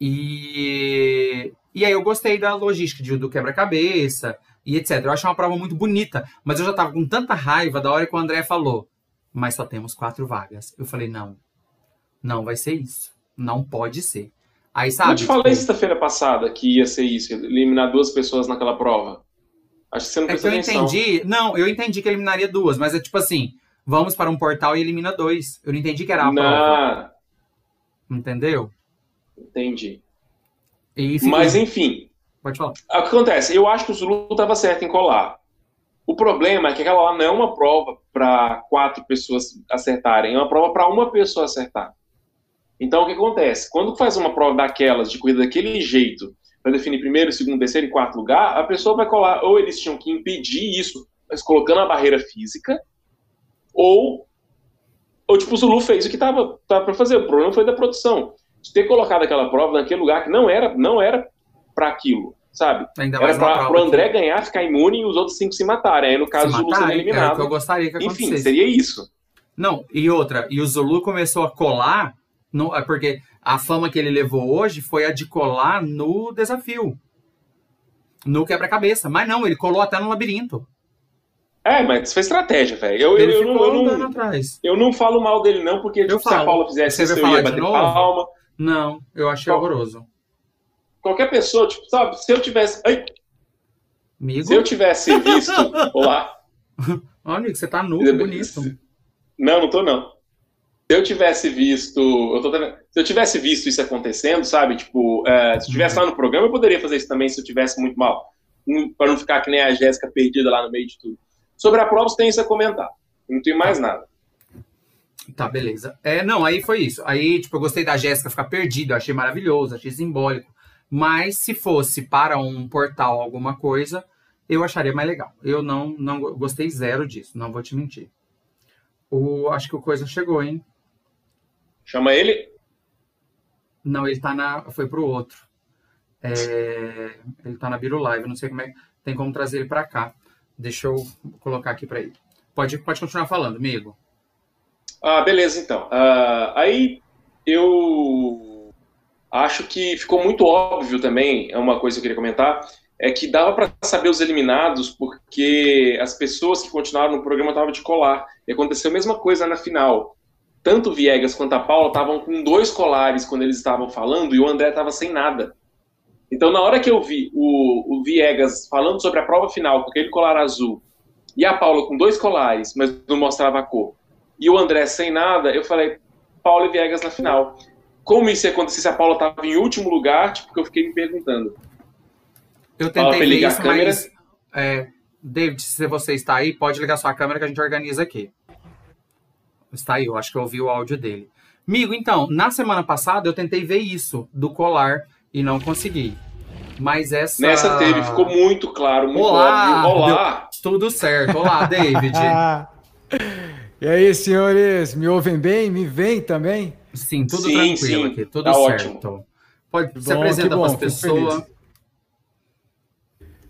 E, 0.00 1.52
e 1.74 1.84
aí 1.84 1.92
eu 1.92 2.02
gostei 2.02 2.38
da 2.38 2.54
logística 2.54 3.02
de, 3.02 3.16
do 3.16 3.28
quebra-cabeça 3.28 4.38
e 4.70 4.76
etc. 4.76 5.04
Eu 5.04 5.10
achei 5.10 5.28
uma 5.28 5.34
prova 5.34 5.56
muito 5.56 5.74
bonita, 5.74 6.24
mas 6.44 6.60
eu 6.60 6.66
já 6.66 6.72
tava 6.72 6.92
com 6.92 7.06
tanta 7.06 7.34
raiva 7.34 7.80
da 7.80 7.90
hora 7.90 8.06
que 8.06 8.14
o 8.14 8.18
André 8.18 8.42
falou, 8.44 8.88
mas 9.32 9.56
só 9.56 9.66
temos 9.66 9.94
quatro 9.94 10.26
vagas. 10.26 10.74
Eu 10.78 10.84
falei, 10.84 11.08
não, 11.08 11.36
não 12.22 12.44
vai 12.44 12.54
ser 12.54 12.74
isso. 12.74 13.10
Não 13.36 13.64
pode 13.64 14.00
ser. 14.00 14.30
Aí, 14.72 14.92
sabe, 14.92 15.12
eu 15.12 15.16
te 15.16 15.24
falei 15.24 15.42
tipo, 15.42 15.56
sexta-feira 15.56 15.96
passada 15.96 16.48
que 16.50 16.76
ia 16.76 16.86
ser 16.86 17.02
isso, 17.02 17.32
eliminar 17.32 17.90
duas 17.90 18.10
pessoas 18.10 18.46
naquela 18.46 18.76
prova. 18.76 19.24
Acho 19.90 20.06
que 20.06 20.12
você 20.12 20.20
não 20.20 20.26
é 20.26 20.30
prestou 20.30 20.52
eu 20.52 20.58
entendi. 20.58 21.22
Não, 21.24 21.58
eu 21.58 21.68
entendi 21.68 22.00
que 22.00 22.08
eliminaria 22.08 22.46
duas, 22.46 22.78
mas 22.78 22.94
é 22.94 23.00
tipo 23.00 23.18
assim, 23.18 23.54
vamos 23.84 24.14
para 24.14 24.30
um 24.30 24.38
portal 24.38 24.76
e 24.76 24.80
elimina 24.80 25.10
dois. 25.12 25.60
Eu 25.64 25.72
não 25.72 25.80
entendi 25.80 26.06
que 26.06 26.12
era 26.12 26.22
a 26.22 26.32
não. 26.32 26.34
prova. 26.34 27.12
Entendeu? 28.08 28.70
Entendi. 29.36 30.00
Mas, 31.22 31.56
enfim. 31.56 32.09
Pode 32.42 32.58
falar. 32.58 32.70
O 32.70 33.02
que 33.02 33.08
acontece? 33.08 33.54
Eu 33.54 33.66
acho 33.66 33.86
que 33.86 33.92
o 33.92 33.94
Zulu 33.94 34.28
estava 34.30 34.54
certo 34.54 34.84
em 34.84 34.88
colar. 34.88 35.38
O 36.06 36.16
problema 36.16 36.70
é 36.70 36.72
que 36.72 36.82
aquela 36.82 37.02
lá 37.02 37.16
não 37.16 37.24
é 37.24 37.30
uma 37.30 37.54
prova 37.54 37.98
para 38.12 38.62
quatro 38.68 39.04
pessoas 39.04 39.60
acertarem, 39.70 40.34
é 40.34 40.38
uma 40.38 40.48
prova 40.48 40.72
para 40.72 40.88
uma 40.88 41.10
pessoa 41.10 41.44
acertar. 41.44 41.94
Então, 42.80 43.02
o 43.02 43.06
que 43.06 43.12
acontece? 43.12 43.70
Quando 43.70 43.96
faz 43.96 44.16
uma 44.16 44.34
prova 44.34 44.56
daquelas, 44.56 45.10
de 45.10 45.18
corrida 45.18 45.40
daquele 45.40 45.80
jeito, 45.80 46.34
para 46.62 46.72
definir 46.72 46.98
primeiro, 46.98 47.30
segundo, 47.30 47.58
terceiro 47.58 47.86
e 47.86 47.90
quarto 47.90 48.16
lugar, 48.16 48.56
a 48.56 48.64
pessoa 48.64 48.96
vai 48.96 49.06
colar, 49.06 49.44
ou 49.44 49.58
eles 49.58 49.78
tinham 49.78 49.98
que 49.98 50.10
impedir 50.10 50.78
isso, 50.78 51.06
mas 51.28 51.42
colocando 51.42 51.80
a 51.80 51.86
barreira 51.86 52.18
física, 52.18 52.80
ou 53.72 54.26
ou 55.28 55.38
tipo, 55.38 55.54
o 55.54 55.56
Zulu 55.56 55.80
fez 55.80 56.04
o 56.06 56.10
que 56.10 56.18
tava, 56.18 56.58
tava 56.66 56.86
para 56.86 56.94
fazer. 56.94 57.16
O 57.16 57.26
problema 57.28 57.52
foi 57.52 57.64
da 57.64 57.72
produção. 57.72 58.34
De 58.60 58.72
ter 58.72 58.88
colocado 58.88 59.22
aquela 59.22 59.48
prova 59.48 59.74
naquele 59.74 60.00
lugar 60.00 60.24
que 60.24 60.30
não 60.30 60.50
era, 60.50 60.76
não 60.76 61.00
era 61.00 61.28
para 61.74 61.88
aquilo, 61.88 62.34
sabe? 62.52 62.86
Ainda 62.98 63.18
era 63.18 63.38
para 63.38 63.72
o 63.72 63.78
André 63.78 64.08
ganhar, 64.10 64.44
ficar 64.44 64.62
imune 64.62 65.00
e 65.00 65.04
os 65.04 65.16
outros 65.16 65.36
cinco 65.36 65.52
se 65.52 65.64
matarem. 65.64 66.10
Aí, 66.10 66.18
no 66.18 66.28
caso, 66.28 66.48
o 66.48 66.56
Zulu 66.56 66.74
ser 66.74 66.90
eliminado. 66.90 67.30
É 67.30 67.32
o 67.32 67.36
que 67.36 67.42
eu 67.42 67.48
gostaria 67.48 67.90
que 67.90 67.96
acontecesse. 67.96 68.24
Enfim, 68.24 68.36
seria 68.38 68.66
isso. 68.66 69.10
Não, 69.56 69.84
e 69.92 70.08
outra, 70.08 70.46
e 70.50 70.60
o 70.60 70.66
Zulu 70.66 71.02
começou 71.02 71.44
a 71.44 71.50
colar, 71.50 72.14
no, 72.52 72.74
é 72.74 72.82
porque 72.82 73.20
a 73.42 73.58
fama 73.58 73.90
que 73.90 73.98
ele 73.98 74.10
levou 74.10 74.50
hoje 74.50 74.80
foi 74.80 75.04
a 75.04 75.12
de 75.12 75.26
colar 75.26 75.82
no 75.82 76.32
desafio. 76.32 76.98
No 78.24 78.44
quebra-cabeça. 78.44 79.08
Mas 79.08 79.26
não, 79.26 79.46
ele 79.46 79.56
colou 79.56 79.80
até 79.80 79.98
no 79.98 80.08
labirinto. 80.08 80.66
É, 81.64 81.82
mas 81.82 82.12
foi 82.12 82.20
estratégia, 82.20 82.76
velho. 82.76 83.02
Eu, 83.02 83.18
eu, 83.18 83.30
eu, 83.30 83.44
não, 83.44 83.64
eu, 83.64 83.98
não, 83.98 84.32
eu 84.62 84.76
não 84.76 84.92
falo 84.92 85.20
mal 85.20 85.42
dele, 85.42 85.62
não, 85.62 85.82
porque 85.82 86.06
tipo, 86.06 86.18
se 86.18 86.32
a 86.32 86.44
Paula 86.44 86.66
fizesse 86.66 87.02
isso, 87.02 87.18
eu 87.18 87.28
ia 87.28 87.42
bater 87.42 87.60
palma. 87.60 88.26
Não, 88.58 89.00
eu 89.14 89.28
achei 89.28 89.52
Qual... 89.52 89.62
horroroso. 89.62 90.04
Qualquer 91.00 91.30
pessoa, 91.30 91.66
tipo, 91.66 91.84
sabe, 91.88 92.22
se 92.22 92.30
eu 92.30 92.40
tivesse. 92.40 92.82
Ai? 92.86 93.04
Se 94.44 94.54
eu 94.54 94.62
tivesse 94.62 95.18
visto. 95.18 95.52
Olá. 95.94 96.36
Ó, 97.24 97.32
amigo, 97.32 97.54
você 97.54 97.66
tá 97.66 97.82
nu, 97.82 97.98
bonito. 98.16 98.62
Não, 99.38 99.62
não 99.62 99.70
tô, 99.70 99.82
não. 99.82 100.10
Se 100.90 100.96
eu 100.96 101.02
tivesse 101.02 101.48
visto. 101.48 102.00
Eu 102.00 102.42
tô, 102.42 102.52
se 102.52 103.00
eu 103.00 103.04
tivesse 103.04 103.38
visto 103.38 103.68
isso 103.68 103.80
acontecendo, 103.80 104.44
sabe? 104.44 104.76
Tipo, 104.76 105.26
é, 105.26 105.52
se 105.52 105.66
eu 105.66 105.68
estivesse 105.68 105.96
lá 105.96 106.04
no 106.04 106.16
programa, 106.16 106.46
eu 106.46 106.50
poderia 106.50 106.80
fazer 106.80 106.96
isso 106.96 107.08
também 107.08 107.28
se 107.28 107.40
eu 107.40 107.44
tivesse 107.44 107.80
muito 107.80 107.96
mal. 107.96 108.34
Para 108.98 109.08
não 109.08 109.16
ficar 109.16 109.40
que 109.40 109.50
nem 109.50 109.62
a 109.62 109.72
Jéssica 109.72 110.10
perdida 110.12 110.50
lá 110.50 110.62
no 110.62 110.70
meio 110.70 110.86
de 110.86 110.98
tudo. 110.98 111.18
Sobre 111.56 111.80
a 111.80 111.86
prova, 111.86 112.14
tem 112.16 112.28
isso 112.28 112.40
a 112.40 112.44
comentar. 112.44 112.88
Não 113.28 113.40
tem 113.40 113.56
mais 113.56 113.78
nada. 113.78 114.04
Tá, 115.36 115.48
beleza. 115.48 115.98
É, 116.02 116.24
não, 116.24 116.44
aí 116.44 116.62
foi 116.62 116.80
isso. 116.80 117.02
Aí, 117.06 117.40
tipo, 117.40 117.56
eu 117.56 117.60
gostei 117.60 117.84
da 117.84 117.96
Jéssica 117.96 118.30
ficar 118.30 118.44
perdida, 118.44 118.96
achei 118.96 119.14
maravilhoso, 119.14 119.74
achei 119.74 119.90
simbólico. 119.90 120.50
Mas 120.90 121.38
se 121.38 121.54
fosse 121.54 122.02
para 122.02 122.36
um 122.36 122.68
portal 122.68 123.20
alguma 123.20 123.56
coisa, 123.56 124.04
eu 124.48 124.64
acharia 124.64 124.92
mais 124.92 125.08
legal. 125.08 125.32
Eu 125.42 125.62
não, 125.62 125.90
não 125.96 126.20
gostei 126.20 126.68
zero 126.68 127.06
disso, 127.06 127.38
não 127.38 127.52
vou 127.52 127.62
te 127.62 127.76
mentir. 127.76 128.10
O, 129.08 129.48
acho 129.50 129.68
que 129.68 129.76
o 129.76 129.80
coisa 129.80 130.04
chegou, 130.06 130.42
hein? 130.42 130.64
Chama 131.84 132.12
ele? 132.12 132.50
Não, 133.84 134.06
ele 134.06 134.20
tá 134.20 134.34
na. 134.34 134.70
Foi 134.70 134.88
pro 134.88 135.06
outro. 135.06 135.48
É, 136.22 137.18
ele 137.44 137.56
tá 137.56 137.70
na 137.70 137.78
Biro 137.78 137.98
Live, 137.98 138.28
não 138.28 138.36
sei 138.36 138.48
como 138.48 138.60
é. 138.60 138.74
Tem 139.04 139.14
como 139.14 139.32
trazer 139.32 139.60
ele 139.60 139.68
para 139.68 139.86
cá. 139.86 140.14
Deixa 140.58 140.88
eu 140.88 140.96
colocar 141.40 141.70
aqui 141.70 141.86
para 141.86 142.00
ele. 142.00 142.12
Pode, 142.54 142.78
pode 142.78 143.00
continuar 143.00 143.26
falando, 143.26 143.56
amigo. 143.56 143.96
Ah, 145.02 145.22
beleza, 145.22 145.60
então. 145.60 145.86
Uh, 145.86 146.52
aí 146.54 147.02
eu 147.46 148.49
acho 149.30 149.64
que 149.64 149.96
ficou 149.96 150.22
muito 150.22 150.44
óbvio 150.44 151.00
também, 151.00 151.50
é 151.50 151.58
uma 151.58 151.78
coisa 151.78 151.96
que 151.96 152.00
eu 152.00 152.02
queria 152.02 152.16
comentar, 152.16 152.60
é 153.00 153.10
que 153.10 153.26
dava 153.26 153.54
para 153.54 153.72
saber 153.82 154.10
os 154.10 154.20
eliminados 154.20 154.90
porque 154.90 155.98
as 156.02 156.14
pessoas 156.14 156.62
que 156.62 156.70
continuaram 156.70 157.16
no 157.16 157.22
programa 157.22 157.50
estavam 157.50 157.72
de 157.72 157.80
colar. 157.80 158.26
E 158.46 158.52
aconteceu 158.52 158.90
a 158.90 158.94
mesma 158.94 159.14
coisa 159.14 159.46
na 159.46 159.56
final. 159.56 160.16
Tanto 160.62 160.90
o 160.90 160.92
Viegas 160.92 161.34
quanto 161.34 161.54
a 161.54 161.60
Paula 161.60 161.88
estavam 161.88 162.20
com 162.20 162.44
dois 162.44 162.70
colares 162.70 163.24
quando 163.24 163.42
eles 163.42 163.56
estavam 163.56 163.88
falando 163.88 164.34
e 164.34 164.40
o 164.40 164.46
André 164.46 164.68
estava 164.68 164.90
sem 164.90 165.10
nada. 165.10 165.54
Então, 166.30 166.52
na 166.52 166.60
hora 166.60 166.78
que 166.78 166.90
eu 166.90 167.00
vi 167.00 167.30
o, 167.34 167.96
o 167.98 168.02
Viegas 168.04 168.68
falando 168.68 169.00
sobre 169.00 169.20
a 169.20 169.24
prova 169.24 169.48
final 169.48 169.82
com 169.82 169.90
aquele 169.90 170.10
colar 170.10 170.36
azul 170.36 170.82
e 171.34 171.46
a 171.46 171.56
Paula 171.56 171.86
com 171.86 171.96
dois 171.96 172.18
colares, 172.18 172.74
mas 172.76 172.94
não 173.08 173.16
mostrava 173.16 173.60
a 173.60 173.62
cor, 173.62 173.94
e 174.38 174.50
o 174.50 174.58
André 174.58 174.86
sem 174.86 175.10
nada, 175.10 175.50
eu 175.50 175.64
falei, 175.64 175.98
Paula 176.42 176.66
e 176.66 176.70
Viegas 176.70 177.02
na 177.02 177.10
final. 177.10 177.56
Como 178.10 178.28
isso 178.28 178.44
ia 178.44 178.50
acontecer 178.52 178.80
se 178.80 178.88
a 178.88 178.92
Paula 178.92 179.12
estava 179.12 179.46
em 179.46 179.54
último 179.54 179.88
lugar, 179.88 180.32
tipo, 180.32 180.52
que 180.52 180.58
eu 180.58 180.64
fiquei 180.64 180.88
me 180.88 180.92
perguntando. 180.92 181.54
Eu 182.76 182.90
tentei 182.90 183.20
ver 183.20 183.46
isso, 183.46 183.64
mas... 183.64 184.10
É, 184.52 184.88
David, 185.22 185.62
se 185.62 185.86
você 185.86 186.14
está 186.14 186.34
aí, 186.34 186.52
pode 186.52 186.80
ligar 186.80 186.96
sua 186.96 187.14
câmera 187.14 187.38
que 187.38 187.44
a 187.44 187.46
gente 187.48 187.60
organiza 187.60 188.02
aqui. 188.02 188.32
Está 189.72 189.94
aí, 189.94 190.06
eu 190.06 190.16
acho 190.16 190.32
que 190.32 190.38
eu 190.38 190.42
ouvi 190.42 190.60
o 190.60 190.68
áudio 190.68 190.98
dele. 190.98 191.30
Amigo, 191.68 191.94
então, 191.94 192.26
na 192.28 192.50
semana 192.50 192.82
passada 192.82 193.28
eu 193.28 193.32
tentei 193.32 193.64
ver 193.64 193.78
isso 193.78 194.28
do 194.32 194.50
colar 194.50 195.02
e 195.32 195.40
não 195.40 195.60
consegui. 195.60 196.18
Mas 196.80 197.12
essa. 197.12 197.40
Nessa 197.40 197.78
teve, 197.78 198.02
ficou 198.02 198.26
muito 198.26 198.72
claro, 198.72 199.06
muito 199.06 199.22
Olá, 199.22 199.86
óbvio. 199.86 200.14
Olá! 200.14 200.48
Tudo 200.60 200.90
certo. 200.90 201.38
Olá, 201.38 201.64
David. 201.64 202.18
e 203.80 203.86
aí, 203.86 204.12
senhores, 204.16 204.96
me 204.96 205.06
ouvem 205.06 205.38
bem? 205.38 205.70
Me 205.70 205.86
veem 205.86 206.20
também? 206.20 206.79
Sim, 206.94 207.26
tudo 207.26 207.42
sim, 207.42 207.54
tranquilo 207.54 208.04
sim. 208.04 208.12
aqui, 208.12 208.26
tudo 208.26 208.44
tá 208.44 208.54
certo. 208.54 209.08
Ótimo. 209.08 209.26
Pode 209.70 209.92
que 209.92 210.00
se 210.00 210.12
bom, 210.12 210.20
apresenta 210.20 210.56
para 210.56 210.66
as 210.66 210.76
pessoas. 210.76 211.44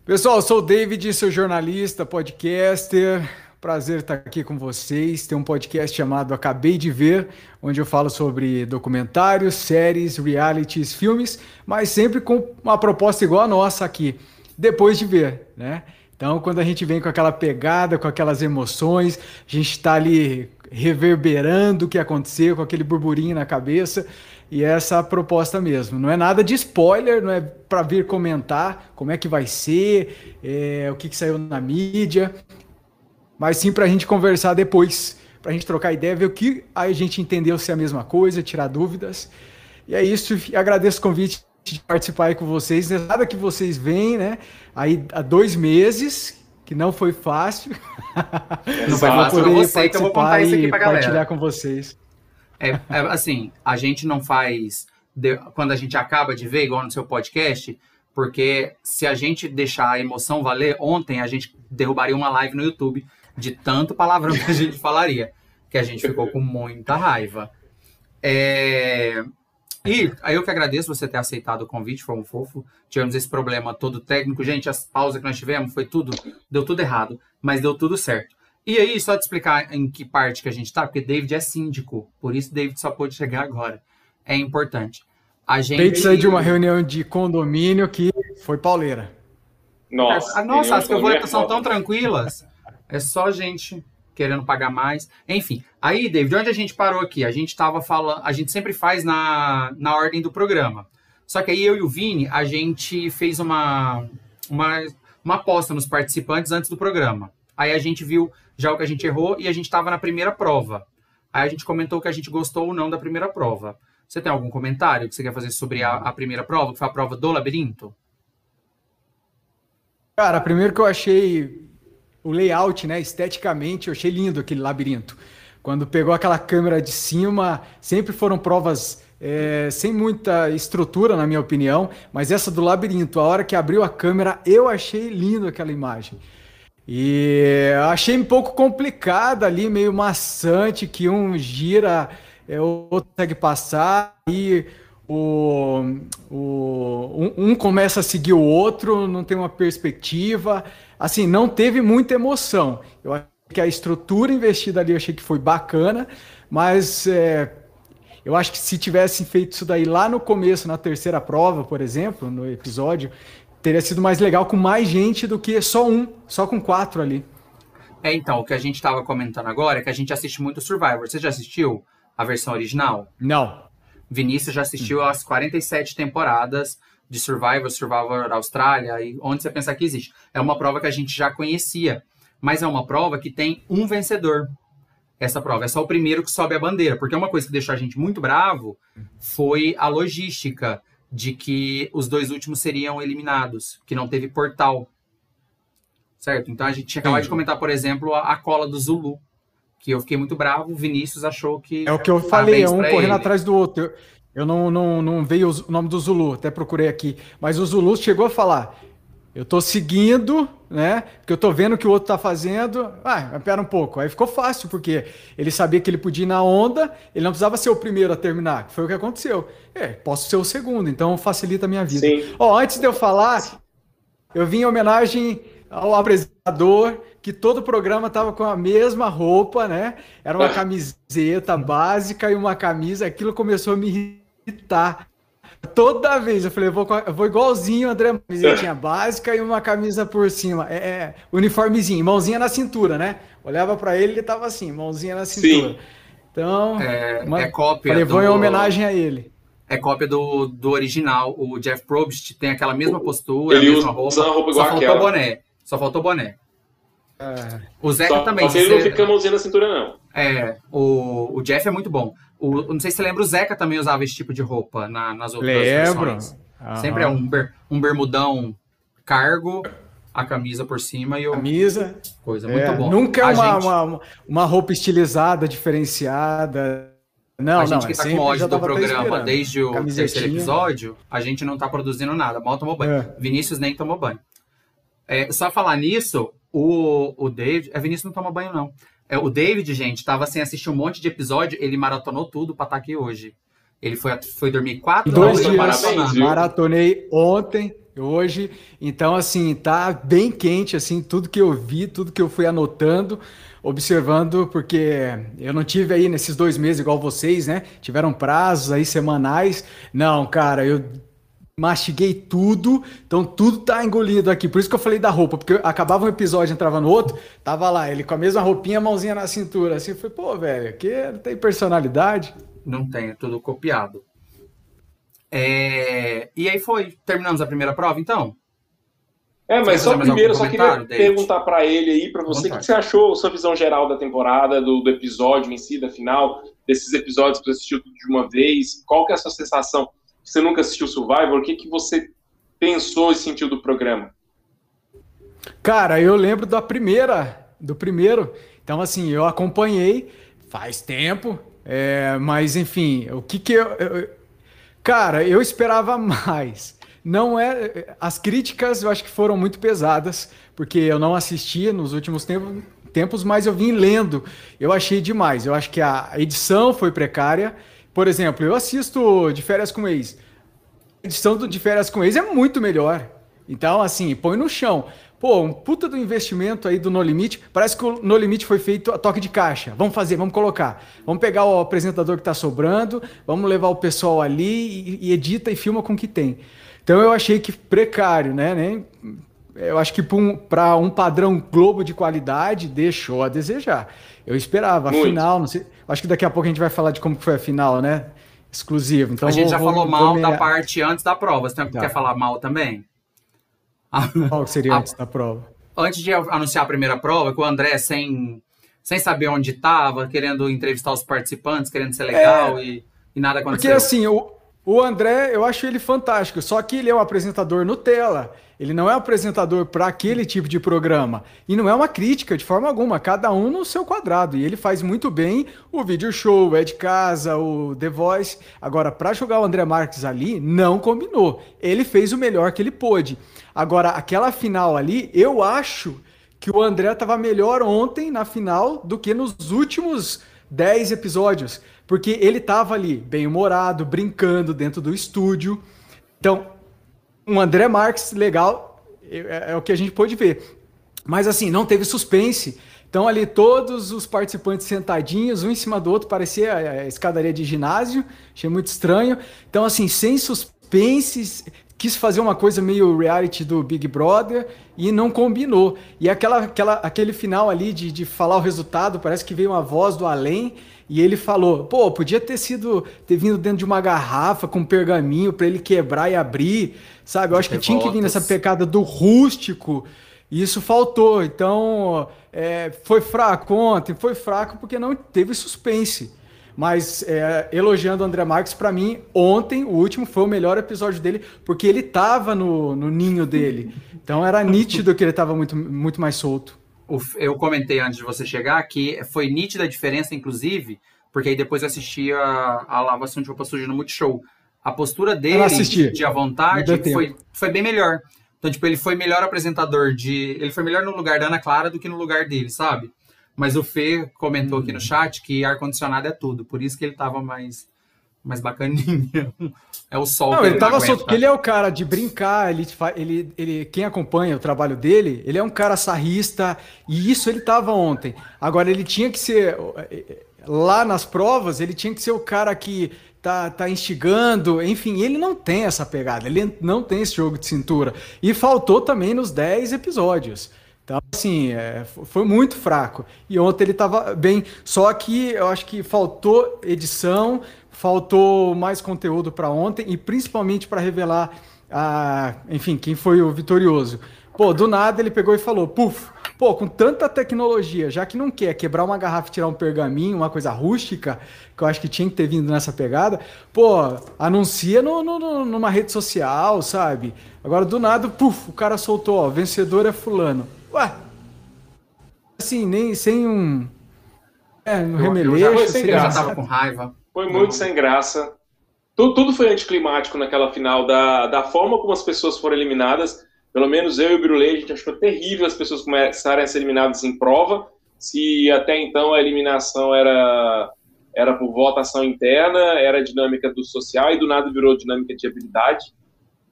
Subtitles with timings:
[0.05, 3.29] Pessoal, eu sou o David, sou jornalista, podcaster.
[3.61, 5.27] Prazer estar aqui com vocês.
[5.27, 7.29] Tem um podcast chamado Acabei de Ver,
[7.63, 13.49] onde eu falo sobre documentários, séries, realities, filmes, mas sempre com uma proposta igual a
[13.49, 14.19] nossa aqui,
[14.57, 15.83] depois de ver, né?
[16.17, 20.51] Então, quando a gente vem com aquela pegada, com aquelas emoções, a gente está ali
[20.71, 24.07] reverberando o que aconteceu, com aquele burburinho na cabeça.
[24.51, 25.99] E essa é a proposta mesmo.
[25.99, 30.39] Não é nada de spoiler, não é para vir comentar como é que vai ser,
[30.43, 32.35] é, o que, que saiu na mídia
[33.41, 36.63] mas sim para a gente conversar depois, para a gente trocar ideia, ver o que
[36.75, 39.31] a gente entendeu se é a mesma coisa, tirar dúvidas.
[39.89, 42.91] E é isso, agradeço o convite de participar aí com vocês.
[42.91, 44.37] Nada que vocês veem, né?
[44.77, 46.40] Aí há dois meses,
[46.71, 47.73] que não foi fácil.
[48.89, 50.99] Não foi fácil para você, então eu vou contar isso aqui para galera.
[50.99, 51.99] Compartilhar com vocês.
[52.61, 54.87] É, é, assim, a gente não faz
[55.55, 57.77] quando a gente acaba de ver, igual no seu podcast,
[58.15, 62.63] porque se a gente deixar a emoção valer, ontem a gente derrubaria uma live no
[62.63, 63.05] YouTube
[63.37, 65.33] de tanto palavrão que a gente falaria,
[65.69, 67.51] que a gente ficou com muita raiva.
[68.23, 69.25] É...
[69.85, 72.65] E aí eu que agradeço você ter aceitado o convite, foi um fofo.
[72.89, 74.45] Tivemos esse problema todo técnico.
[74.45, 76.11] Gente, as pausas que nós tivemos foi tudo,
[76.51, 78.37] deu tudo errado, mas deu tudo certo.
[78.67, 81.41] E aí, só te explicar em que parte que a gente tá, porque David é
[81.41, 83.83] síndico, por isso David só pôde chegar agora.
[84.25, 85.03] É importante.
[85.47, 85.79] A gente.
[85.79, 88.11] David saiu de uma reunião de condomínio que
[88.45, 89.11] foi pauleira.
[89.91, 92.47] Nossa, nossa as que são tão tranquilas.
[92.89, 93.85] É só gente
[94.21, 95.09] querendo pagar mais.
[95.27, 97.25] Enfim, aí, David, onde a gente parou aqui?
[97.25, 100.87] A gente estava falando, a gente sempre faz na, na ordem do programa.
[101.27, 104.07] Só que aí eu e o Vini, a gente fez uma,
[104.51, 104.85] uma,
[105.25, 107.33] uma aposta nos participantes antes do programa.
[107.57, 109.97] Aí a gente viu já o que a gente errou e a gente estava na
[109.97, 110.87] primeira prova.
[111.33, 113.79] Aí a gente comentou que a gente gostou ou não da primeira prova.
[114.07, 116.89] Você tem algum comentário que você quer fazer sobre a, a primeira prova, que foi
[116.89, 117.95] a prova do labirinto?
[120.15, 121.70] Cara, primeiro que eu achei
[122.23, 125.17] o layout, né, esteticamente, eu achei lindo aquele labirinto.
[125.63, 131.41] Quando pegou aquela câmera de cima, sempre foram provas é, sem muita estrutura, na minha
[131.41, 135.71] opinião, mas essa do labirinto, a hora que abriu a câmera, eu achei lindo aquela
[135.71, 136.19] imagem.
[136.89, 142.09] E achei um pouco complicada ali, meio maçante, que um gira,
[142.49, 144.65] é, o outro consegue passar, e
[145.07, 145.85] o,
[146.31, 150.65] o, um, um começa a seguir o outro, não tem uma perspectiva
[151.01, 152.81] assim, não teve muita emoção.
[153.03, 156.07] Eu acho que a estrutura investida ali eu achei que foi bacana,
[156.51, 157.53] mas é,
[158.23, 161.81] eu acho que se tivessem feito isso daí lá no começo, na terceira prova, por
[161.81, 163.11] exemplo, no episódio,
[163.63, 167.25] teria sido mais legal com mais gente do que só um, só com quatro ali.
[168.03, 170.61] É, então, o que a gente estava comentando agora é que a gente assiste muito
[170.61, 171.09] Survivor.
[171.09, 171.85] Você já assistiu
[172.17, 173.09] a versão original?
[173.19, 173.65] Não.
[174.11, 176.79] Vinícius já assistiu as 47 temporadas
[177.11, 180.15] de Survivor, Survivor Austrália, e onde você pensar que existe.
[180.33, 182.05] É uma prova que a gente já conhecia,
[182.41, 184.49] mas é uma prova que tem um vencedor.
[185.19, 187.75] Essa prova é só o primeiro que sobe a bandeira, porque uma coisa que deixou
[187.75, 188.79] a gente muito bravo
[189.19, 190.81] foi a logística
[191.13, 194.89] de que os dois últimos seriam eliminados, que não teve portal.
[196.17, 196.51] Certo?
[196.51, 199.19] Então a gente tinha acabado de comentar, por exemplo, a, a cola do Zulu,
[199.81, 201.89] que eu fiquei muito bravo, o Vinícius achou que.
[201.89, 203.13] É o que eu falei, é um correndo ele.
[203.13, 203.85] atrás do outro.
[203.85, 203.95] Eu,
[204.35, 207.17] eu não, não, não veio o nome do Zulu, até procurei aqui.
[207.41, 208.79] Mas o Zulu chegou a falar:
[209.33, 211.03] eu tô seguindo, né?
[211.21, 212.93] Porque eu tô vendo o que o outro tá fazendo.
[213.05, 214.01] Ah, espera um pouco.
[214.01, 215.05] Aí ficou fácil, porque
[215.39, 218.17] ele sabia que ele podia ir na onda, ele não precisava ser o primeiro a
[218.17, 219.49] terminar, que foi o que aconteceu.
[219.73, 222.07] É, posso ser o segundo, então facilita a minha vida.
[222.39, 223.61] Ó, antes de eu falar,
[224.35, 229.69] eu vim em homenagem ao apresentador, que todo o programa tava com a mesma roupa,
[229.69, 229.95] né?
[230.25, 234.21] Era uma camiseta básica e uma camisa, aquilo começou a me
[234.67, 235.07] tá.
[235.75, 240.31] Toda vez eu falei, eu vou, vou igualzinho, André, camisetinha básica e uma camisa por
[240.31, 240.67] cima.
[240.71, 243.17] É, é, uniformezinho, mãozinha na cintura, né?
[243.45, 245.71] Olhava para ele, ele tava assim, mãozinha na cintura.
[245.71, 245.79] Sim.
[246.33, 247.93] Então, é, uma, é cópia.
[247.93, 249.31] Falei, vou em homenagem a ele.
[249.69, 251.35] É cópia do, do original.
[251.39, 254.23] O Jeff Probst tem aquela mesma postura, ele a mesma roupa.
[254.23, 255.41] roupa só faltou boné.
[255.65, 256.37] Só faltou boné.
[257.21, 257.61] É.
[257.83, 258.49] O Zeca Só, também.
[258.49, 259.97] Só ele não fica a mãozinha na cintura, não.
[260.15, 262.15] É, o, o Jeff é muito bom.
[262.39, 265.13] O, não sei se você lembra, o Zeca também usava esse tipo de roupa na,
[265.15, 266.07] nas outras Lembro.
[266.07, 266.37] versões.
[266.81, 268.55] Sempre é um, ber, um bermudão
[269.05, 269.63] cargo,
[270.15, 271.33] a camisa por cima e o.
[271.33, 271.95] Camisa.
[272.25, 272.91] Coisa muito é, boa.
[272.91, 276.95] Nunca é uma, gente- uma, uma roupa estilizada, diferenciada.
[277.39, 279.73] Não, a gente não, que é tá sempre com ódio já do programa desde o
[279.85, 282.41] terceiro episódio, a gente não tá produzindo nada.
[282.41, 282.93] Mal tomou banho.
[282.93, 283.17] É.
[283.19, 284.19] Vinícius nem tomou banho.
[285.09, 287.71] É, só falar nisso, o, o David.
[287.73, 288.73] É, Vinícius não toma banho, não.
[289.09, 292.65] É, o David, gente, tava sem assistir um monte de episódio, ele maratonou tudo pra
[292.65, 293.35] estar aqui hoje.
[293.83, 298.51] Ele foi, foi dormir quatro Dois horas dias, parabéns, maratonei ontem, hoje.
[298.81, 303.19] Então, assim, tá bem quente, assim, tudo que eu vi, tudo que eu fui anotando,
[303.63, 307.63] observando, porque eu não tive aí nesses dois meses igual vocês, né?
[307.81, 309.65] Tiveram prazos aí semanais.
[309.93, 310.85] Não, cara, eu
[311.61, 314.49] mastiguei tudo, então tudo tá engolido aqui.
[314.49, 317.69] Por isso que eu falei da roupa, porque acabava um episódio, entrava no outro, tava
[317.69, 320.91] lá, ele com a mesma roupinha, mãozinha na cintura, assim, eu falei, pô, velho, aqui
[321.13, 322.35] não tem personalidade.
[322.65, 324.03] Não tem, é tudo copiado.
[325.31, 326.97] É, E aí foi.
[327.05, 328.35] Terminamos a primeira prova, então?
[329.47, 332.73] É, mas só primeiro, só queria perguntar pra ele aí, pra você, o que, você
[332.73, 337.41] achou, sua visão geral da temporada, do, do episódio em si, da final, desses episódios
[337.41, 338.83] que você assistiu tudo de uma vez?
[338.87, 339.91] Qual que é a sua sensação?
[340.25, 341.39] Você nunca assistiu Survivor?
[341.39, 342.11] O que, que você
[342.59, 344.15] pensou e sentiu do programa?
[345.63, 348.33] Cara, eu lembro da primeira, do primeiro.
[348.63, 350.11] Então, assim, eu acompanhei
[350.49, 354.09] faz tempo, é, mas enfim, o que que eu, eu-
[354.83, 356.79] Cara, eu esperava mais.
[357.05, 357.97] Não é.
[358.01, 362.63] As críticas eu acho que foram muito pesadas, porque eu não assisti nos últimos tempos,
[362.93, 364.25] tempos, mas eu vim lendo.
[364.61, 365.47] Eu achei demais.
[365.47, 367.57] Eu acho que a edição foi precária.
[368.01, 370.17] Por exemplo, eu assisto de férias com ex.
[371.05, 373.07] A edição do de férias com ex é muito melhor.
[373.47, 374.87] Então, assim, põe no chão.
[375.19, 377.43] Pô, um puta do investimento aí do No Limite.
[377.53, 379.75] Parece que o No Limite foi feito a toque de caixa.
[379.77, 380.83] Vamos fazer, vamos colocar.
[381.05, 385.51] Vamos pegar o apresentador que tá sobrando, vamos levar o pessoal ali e, e edita
[385.51, 386.39] e filma com o que tem.
[386.83, 388.55] Então eu achei que precário, né?
[388.55, 388.87] Nem,
[389.69, 393.89] eu acho que para um, padrão Globo de qualidade deixou a desejar.
[394.27, 394.91] Eu esperava.
[394.91, 395.67] A final, não sei.
[395.89, 398.07] Acho que daqui a pouco a gente vai falar de como foi a final, né?
[398.53, 399.13] Exclusivo.
[399.15, 401.49] Então a gente vou- já vou- falou vou mal me- da parte antes da prova.
[401.49, 401.67] Você Tá.
[401.67, 402.85] quer falar mal também?
[404.29, 404.79] Qual seria Ah.
[404.79, 405.49] antes da prova?
[405.77, 408.43] Antes de anunciar a primeira prova, que o André, sem,
[408.83, 412.85] sem saber onde estava, querendo entrevistar os participantes, querendo ser legal e,
[413.15, 413.77] e nada Porque aconteceu.
[413.77, 414.31] assim, o,
[414.65, 418.33] o André, eu acho ele fantástico, só que ele é um apresentador Nutella.
[418.61, 421.25] Ele não é um apresentador para aquele tipo de programa.
[421.49, 424.37] E não é uma crítica de forma alguma, cada um no seu quadrado.
[424.37, 428.37] E ele faz muito bem o vídeo show, o É de Casa, o The Voice.
[428.61, 431.43] Agora, para jogar o André Marques ali, não combinou.
[431.59, 433.17] Ele fez o melhor que ele pôde.
[433.55, 435.99] Agora, aquela final ali, eu acho
[436.39, 441.63] que o André estava melhor ontem na final do que nos últimos 10 episódios.
[441.91, 445.61] Porque ele estava ali, bem-humorado, brincando dentro do estúdio.
[446.21, 446.47] Então,
[447.27, 448.81] um André Marques legal
[449.11, 450.57] é, é o que a gente pôde ver.
[451.05, 452.61] Mas assim, não teve suspense.
[452.89, 457.43] Então, ali, todos os participantes sentadinhos, um em cima do outro, parecia a escadaria de
[457.43, 458.05] ginásio.
[458.33, 459.19] Achei muito estranho.
[459.51, 461.45] Então, assim, sem suspense,
[461.77, 464.47] quis fazer uma coisa meio reality do Big Brother
[464.79, 465.77] e não combinou.
[465.99, 469.61] E aquela, aquela, aquele final ali de, de falar o resultado, parece que veio uma
[469.61, 470.55] voz do além
[470.91, 475.33] e ele falou: pô, podia ter sido, ter vindo dentro de uma garrafa com pergaminho
[475.33, 476.75] para ele quebrar e abrir,
[477.05, 477.33] sabe?
[477.33, 479.87] Eu acho que tinha que vir nessa pecada do rústico.
[480.29, 481.23] E isso faltou.
[481.23, 486.11] Então, é, foi fraco ontem, foi fraco porque não teve suspense.
[486.57, 491.01] Mas é, elogiando o André Marques, para mim, ontem, o último, foi o melhor episódio
[491.01, 493.73] dele, porque ele tava no, no ninho dele.
[493.95, 496.59] Então era nítido que ele tava muito, muito mais solto.
[497.17, 500.81] Eu comentei antes de você chegar que foi nítida a diferença, inclusive,
[501.13, 504.23] porque aí depois eu assisti a, a lavação de roupa suja no Multishow.
[504.63, 505.39] A postura dele,
[505.91, 508.01] de à vontade, foi, foi bem melhor.
[508.39, 510.37] Então, tipo, ele foi melhor apresentador de.
[510.41, 512.91] Ele foi melhor no lugar da Ana Clara do que no lugar dele, sabe?
[513.37, 514.75] Mas o Fê comentou aqui Hum.
[514.75, 517.69] no chat que ar-condicionado é tudo, por isso que ele tava mais,
[518.25, 519.33] mais bacaninha.
[519.91, 520.87] É o sol Não, que ele tava aguenta.
[520.87, 524.77] solto, porque ele é o cara de brincar, ele, ele, ele, quem acompanha o trabalho
[524.77, 526.57] dele, ele é um cara sarrista,
[526.89, 528.15] e isso ele tava ontem.
[528.41, 529.57] Agora, ele tinha que ser,
[530.47, 535.19] lá nas provas, ele tinha que ser o cara que tá, tá instigando, enfim, ele
[535.19, 537.93] não tem essa pegada, ele não tem esse jogo de cintura.
[538.23, 540.51] E faltou também nos 10 episódios.
[540.85, 543.05] Então, assim, é, foi muito fraco.
[543.29, 544.43] E ontem ele estava bem.
[544.65, 547.43] Só que eu acho que faltou edição,
[547.81, 551.31] faltou mais conteúdo para ontem e principalmente para revelar,
[551.71, 553.99] a, enfim, quem foi o vitorioso.
[554.37, 558.31] Pô, do nada ele pegou e falou, puf, pô, com tanta tecnologia, já que não
[558.31, 561.19] quer quebrar uma garrafa e tirar um pergaminho, uma coisa rústica,
[561.57, 563.19] que eu acho que tinha que ter vindo nessa pegada,
[563.51, 563.79] pô,
[564.19, 567.15] anuncia no, no, numa rede social, sabe?
[567.43, 570.47] Agora, do nada, puf, o cara soltou, ó, vencedor é fulano.
[570.71, 570.93] Ué,
[572.39, 573.67] assim, nem sem um...
[574.67, 576.21] É, no remeleixo, sem graça.
[576.21, 577.00] tava com raiva.
[577.13, 578.37] Foi muito sem graça.
[578.95, 583.67] Tudo, tudo foi anticlimático naquela final, da, da forma como as pessoas foram eliminadas, pelo
[583.67, 587.03] menos eu e o Brulé, a gente achou terrível as pessoas começarem a ser eliminadas
[587.03, 587.67] em prova.
[587.99, 590.73] Se até então a eliminação era,
[591.15, 595.87] era por votação interna, era dinâmica do social, e do nada virou dinâmica de habilidade.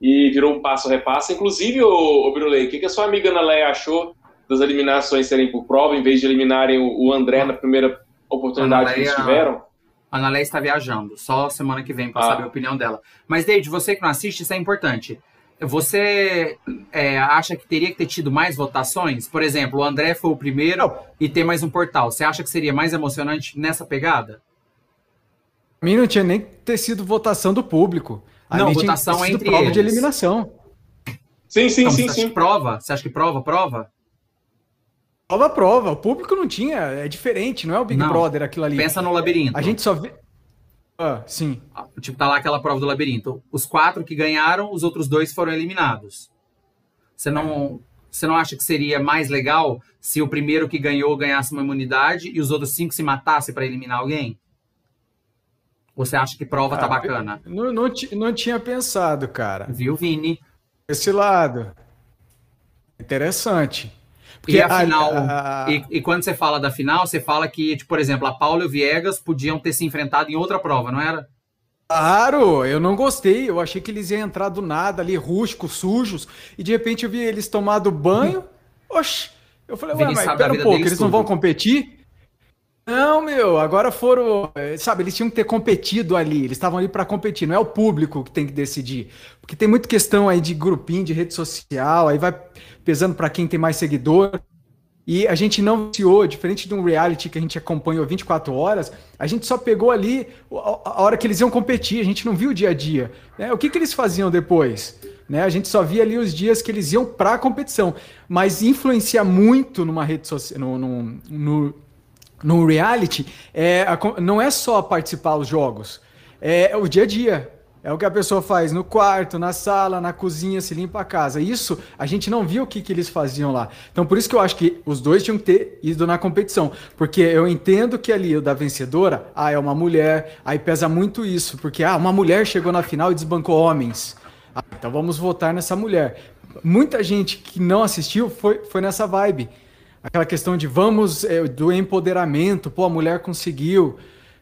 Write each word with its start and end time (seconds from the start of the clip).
E 0.00 0.30
virou 0.30 0.54
um 0.54 0.60
passo-repassa. 0.60 1.32
Inclusive, 1.32 1.82
o, 1.82 2.28
o 2.28 2.32
Brulé, 2.32 2.64
o 2.64 2.70
que, 2.70 2.78
que 2.78 2.86
a 2.86 2.90
sua 2.90 3.04
amiga 3.04 3.30
Ana 3.30 3.40
Leia 3.40 3.68
achou 3.68 4.14
das 4.48 4.60
eliminações 4.60 5.26
serem 5.26 5.52
por 5.52 5.66
prova, 5.66 5.96
em 5.96 6.02
vez 6.02 6.20
de 6.20 6.26
eliminarem 6.26 6.78
o, 6.78 7.06
o 7.06 7.12
André 7.12 7.44
na 7.44 7.52
primeira 7.52 8.00
oportunidade 8.28 8.86
Leia, 8.86 8.94
que 8.94 9.00
eles 9.00 9.14
tiveram? 9.14 9.62
A 10.10 10.18
Ana 10.18 10.28
Leia 10.30 10.42
está 10.42 10.58
viajando, 10.58 11.16
só 11.16 11.50
semana 11.50 11.82
que 11.82 11.92
vem 11.92 12.10
para 12.10 12.24
ah. 12.24 12.28
saber 12.28 12.42
a 12.44 12.46
opinião 12.46 12.76
dela. 12.76 13.00
Mas, 13.26 13.44
David, 13.44 13.68
você 13.68 13.94
que 13.94 14.02
não 14.02 14.08
assiste, 14.08 14.40
isso 14.42 14.52
é 14.52 14.56
importante. 14.56 15.20
Você 15.60 16.56
é, 16.92 17.18
acha 17.18 17.56
que 17.56 17.66
teria 17.66 17.88
que 17.88 17.96
ter 17.96 18.06
tido 18.06 18.30
mais 18.30 18.56
votações? 18.56 19.26
Por 19.26 19.42
exemplo, 19.42 19.80
o 19.80 19.84
André 19.84 20.14
foi 20.14 20.30
o 20.30 20.36
primeiro 20.36 20.86
não. 20.86 20.98
e 21.18 21.28
ter 21.28 21.44
mais 21.44 21.62
um 21.62 21.68
portal. 21.68 22.10
Você 22.10 22.24
acha 22.24 22.42
que 22.42 22.50
seria 22.50 22.72
mais 22.72 22.92
emocionante 22.92 23.58
nessa 23.58 23.84
pegada? 23.84 24.40
Pra 25.80 25.88
mim 25.88 25.96
não 25.96 26.06
tinha 26.06 26.24
nem 26.24 26.40
ter 26.40 26.78
sido 26.78 27.04
votação 27.04 27.52
do 27.52 27.62
público. 27.62 28.22
A 28.48 28.56
não, 28.56 28.72
votação 28.72 29.26
entre 29.26 29.44
prova 29.44 29.64
eles. 29.64 29.72
de 29.72 29.80
eliminação. 29.80 30.52
Sim, 31.48 31.68
sim, 31.68 31.82
então, 31.82 31.92
sim, 31.92 32.08
sim. 32.08 32.28
prova? 32.30 32.80
Você 32.80 32.92
acha 32.92 33.02
que 33.02 33.10
prova, 33.10 33.42
prova? 33.42 33.90
Prova, 35.28 35.50
prova. 35.50 35.90
O 35.90 35.96
público 35.96 36.34
não 36.34 36.48
tinha. 36.48 36.78
É 36.78 37.06
diferente, 37.06 37.66
não 37.66 37.74
é 37.74 37.80
o 37.80 37.84
Big 37.84 38.00
não. 38.00 38.08
Brother 38.08 38.42
aquilo 38.42 38.64
ali. 38.64 38.78
Pensa 38.78 39.02
no 39.02 39.12
labirinto. 39.12 39.56
A 39.56 39.60
gente 39.60 39.82
só 39.82 39.92
vê. 39.92 40.14
Ah, 40.96 41.22
sim. 41.26 41.60
Ah, 41.74 41.86
tipo, 42.00 42.16
tá 42.16 42.26
lá 42.26 42.38
aquela 42.38 42.60
prova 42.60 42.80
do 42.80 42.86
labirinto. 42.86 43.42
Os 43.52 43.66
quatro 43.66 44.02
que 44.02 44.14
ganharam, 44.14 44.72
os 44.72 44.82
outros 44.82 45.06
dois 45.06 45.32
foram 45.34 45.52
eliminados. 45.52 46.30
Você 47.14 47.30
não, 47.30 47.80
você 48.10 48.26
não 48.26 48.36
acha 48.36 48.56
que 48.56 48.64
seria 48.64 48.98
mais 48.98 49.28
legal 49.28 49.82
se 50.00 50.22
o 50.22 50.28
primeiro 50.28 50.68
que 50.68 50.78
ganhou 50.78 51.14
ganhasse 51.16 51.52
uma 51.52 51.62
imunidade 51.62 52.30
e 52.30 52.40
os 52.40 52.50
outros 52.50 52.74
cinco 52.74 52.94
se 52.94 53.02
matassem 53.02 53.54
para 53.54 53.66
eliminar 53.66 54.00
alguém? 54.00 54.38
Ou 55.94 56.06
você 56.06 56.16
acha 56.16 56.38
que 56.38 56.46
prova 56.46 56.76
tá 56.76 56.86
ah, 56.86 56.88
tá 56.88 56.94
bacana? 56.94 57.42
Não, 57.44 57.72
não, 57.72 57.92
não 58.12 58.32
tinha 58.32 58.58
pensado, 58.58 59.28
cara. 59.28 59.66
Viu, 59.68 59.94
Vini? 59.94 60.40
Esse 60.88 61.12
lado. 61.12 61.70
Interessante. 62.98 63.92
Porque 64.40 64.56
e 64.56 64.62
a 64.62 64.80
final. 64.80 65.12
A, 65.12 65.64
a... 65.66 65.70
E, 65.70 65.84
e, 65.90 66.00
quando 66.00 66.22
você 66.22 66.34
fala 66.34 66.58
da 66.58 66.70
final, 66.70 67.06
você 67.06 67.20
fala 67.20 67.48
que, 67.48 67.76
tipo, 67.76 67.88
por 67.88 67.98
exemplo, 67.98 68.26
a 68.26 68.34
Paula 68.34 68.64
e 68.64 68.66
o 68.66 68.70
Viegas 68.70 69.18
podiam 69.18 69.58
ter 69.58 69.72
se 69.72 69.84
enfrentado 69.84 70.30
em 70.30 70.36
outra 70.36 70.58
prova, 70.58 70.90
não 70.90 71.00
era? 71.00 71.28
Claro, 71.88 72.64
eu 72.64 72.78
não 72.78 72.94
gostei. 72.94 73.48
Eu 73.48 73.60
achei 73.60 73.80
que 73.80 73.90
eles 73.90 74.10
iam 74.10 74.20
entrar 74.20 74.48
do 74.48 74.60
nada 74.60 75.02
ali, 75.02 75.16
rústicos, 75.16 75.72
sujos, 75.72 76.28
e 76.56 76.62
de 76.62 76.72
repente 76.72 77.04
eu 77.04 77.10
vi 77.10 77.18
eles 77.18 77.48
tomando 77.48 77.90
banho. 77.90 78.44
Oxi! 78.88 79.30
Eu 79.66 79.76
falei, 79.76 79.94
ué, 79.96 80.12
mas 80.14 80.36
pera 80.36 80.52
um 80.52 80.62
pouco, 80.62 80.78
eles 80.78 80.92
tudo. 80.92 81.02
não 81.02 81.10
vão 81.10 81.24
competir? 81.24 81.97
Não, 82.88 83.20
meu, 83.20 83.58
agora 83.58 83.92
foram. 83.92 84.50
Eh, 84.54 84.78
sabe, 84.78 85.02
eles 85.02 85.14
tinham 85.14 85.28
que 85.28 85.36
ter 85.36 85.44
competido 85.44 86.16
ali. 86.16 86.38
Eles 86.38 86.52
estavam 86.52 86.78
ali 86.78 86.88
para 86.88 87.04
competir, 87.04 87.46
não 87.46 87.54
é 87.54 87.58
o 87.58 87.66
público 87.66 88.24
que 88.24 88.30
tem 88.30 88.46
que 88.46 88.52
decidir. 88.52 89.08
Porque 89.42 89.54
tem 89.54 89.68
muita 89.68 89.86
questão 89.86 90.26
aí 90.26 90.40
de 90.40 90.54
grupinho, 90.54 91.04
de 91.04 91.12
rede 91.12 91.34
social, 91.34 92.08
aí 92.08 92.16
vai 92.16 92.34
pesando 92.82 93.14
para 93.14 93.28
quem 93.28 93.46
tem 93.46 93.60
mais 93.60 93.76
seguidor. 93.76 94.40
E 95.06 95.28
a 95.28 95.34
gente 95.34 95.60
não 95.60 95.84
iniciou, 95.84 96.26
diferente 96.26 96.66
de 96.66 96.72
um 96.72 96.82
reality 96.82 97.28
que 97.28 97.36
a 97.36 97.40
gente 97.42 97.58
acompanhou 97.58 98.06
24 98.06 98.54
horas, 98.54 98.90
a 99.18 99.26
gente 99.26 99.44
só 99.46 99.58
pegou 99.58 99.90
ali 99.90 100.26
a 100.50 101.02
hora 101.02 101.18
que 101.18 101.26
eles 101.26 101.40
iam 101.40 101.50
competir, 101.50 102.00
a 102.00 102.04
gente 102.04 102.24
não 102.24 102.34
viu 102.34 102.50
o 102.50 102.54
dia 102.54 102.70
a 102.70 102.74
dia. 102.74 103.12
Né? 103.38 103.52
O 103.52 103.58
que, 103.58 103.68
que 103.68 103.76
eles 103.76 103.92
faziam 103.92 104.30
depois? 104.30 104.98
Né? 105.28 105.42
A 105.42 105.50
gente 105.50 105.68
só 105.68 105.82
via 105.82 106.02
ali 106.02 106.16
os 106.16 106.34
dias 106.34 106.62
que 106.62 106.70
eles 106.70 106.90
iam 106.94 107.04
para 107.04 107.34
a 107.34 107.38
competição. 107.38 107.94
Mas 108.26 108.62
influencia 108.62 109.22
muito 109.22 109.84
numa 109.84 110.04
rede 110.06 110.26
social, 110.26 110.58
no, 110.58 110.78
no, 110.78 111.18
no 111.28 111.74
no 112.42 112.64
reality, 112.64 113.26
é, 113.52 113.86
não 114.20 114.40
é 114.40 114.50
só 114.50 114.80
participar 114.82 115.36
dos 115.36 115.48
jogos, 115.48 116.00
é 116.40 116.76
o 116.76 116.88
dia 116.88 117.02
a 117.02 117.06
dia. 117.06 117.58
É 117.82 117.92
o 117.92 117.96
que 117.96 118.04
a 118.04 118.10
pessoa 118.10 118.42
faz 118.42 118.72
no 118.72 118.82
quarto, 118.82 119.38
na 119.38 119.52
sala, 119.52 120.00
na 120.00 120.12
cozinha, 120.12 120.60
se 120.60 120.74
limpa 120.74 121.00
a 121.00 121.04
casa. 121.04 121.40
Isso 121.40 121.78
a 121.96 122.06
gente 122.06 122.28
não 122.28 122.44
viu 122.44 122.64
o 122.64 122.66
que, 122.66 122.82
que 122.82 122.92
eles 122.92 123.08
faziam 123.08 123.52
lá. 123.52 123.68
Então 123.92 124.04
por 124.04 124.18
isso 124.18 124.28
que 124.28 124.34
eu 124.34 124.40
acho 124.40 124.56
que 124.56 124.80
os 124.84 125.00
dois 125.00 125.22
tinham 125.22 125.38
que 125.38 125.44
ter 125.44 125.78
ido 125.82 126.06
na 126.06 126.18
competição. 126.18 126.72
Porque 126.96 127.20
eu 127.20 127.46
entendo 127.46 127.96
que 127.96 128.12
ali 128.12 128.36
o 128.36 128.42
da 128.42 128.52
vencedora, 128.52 129.30
ah, 129.34 129.52
é 129.52 129.58
uma 129.58 129.76
mulher, 129.76 130.38
aí 130.44 130.58
pesa 130.58 130.88
muito 130.88 131.24
isso. 131.24 131.56
Porque 131.56 131.84
ah, 131.84 131.96
uma 131.96 132.12
mulher 132.12 132.44
chegou 132.46 132.72
na 132.72 132.82
final 132.82 133.12
e 133.12 133.14
desbancou 133.14 133.56
homens. 133.56 134.16
Ah, 134.54 134.64
então 134.76 134.90
vamos 134.90 135.16
votar 135.16 135.54
nessa 135.54 135.76
mulher. 135.76 136.20
Muita 136.64 137.02
gente 137.02 137.38
que 137.38 137.60
não 137.60 137.84
assistiu 137.84 138.28
foi, 138.28 138.64
foi 138.64 138.80
nessa 138.80 139.06
vibe 139.06 139.48
aquela 140.02 140.24
questão 140.24 140.56
de 140.56 140.66
vamos 140.66 141.24
é, 141.24 141.44
do 141.44 141.72
empoderamento, 141.72 142.70
pô, 142.70 142.84
a 142.84 142.88
mulher 142.88 143.20
conseguiu. 143.20 143.98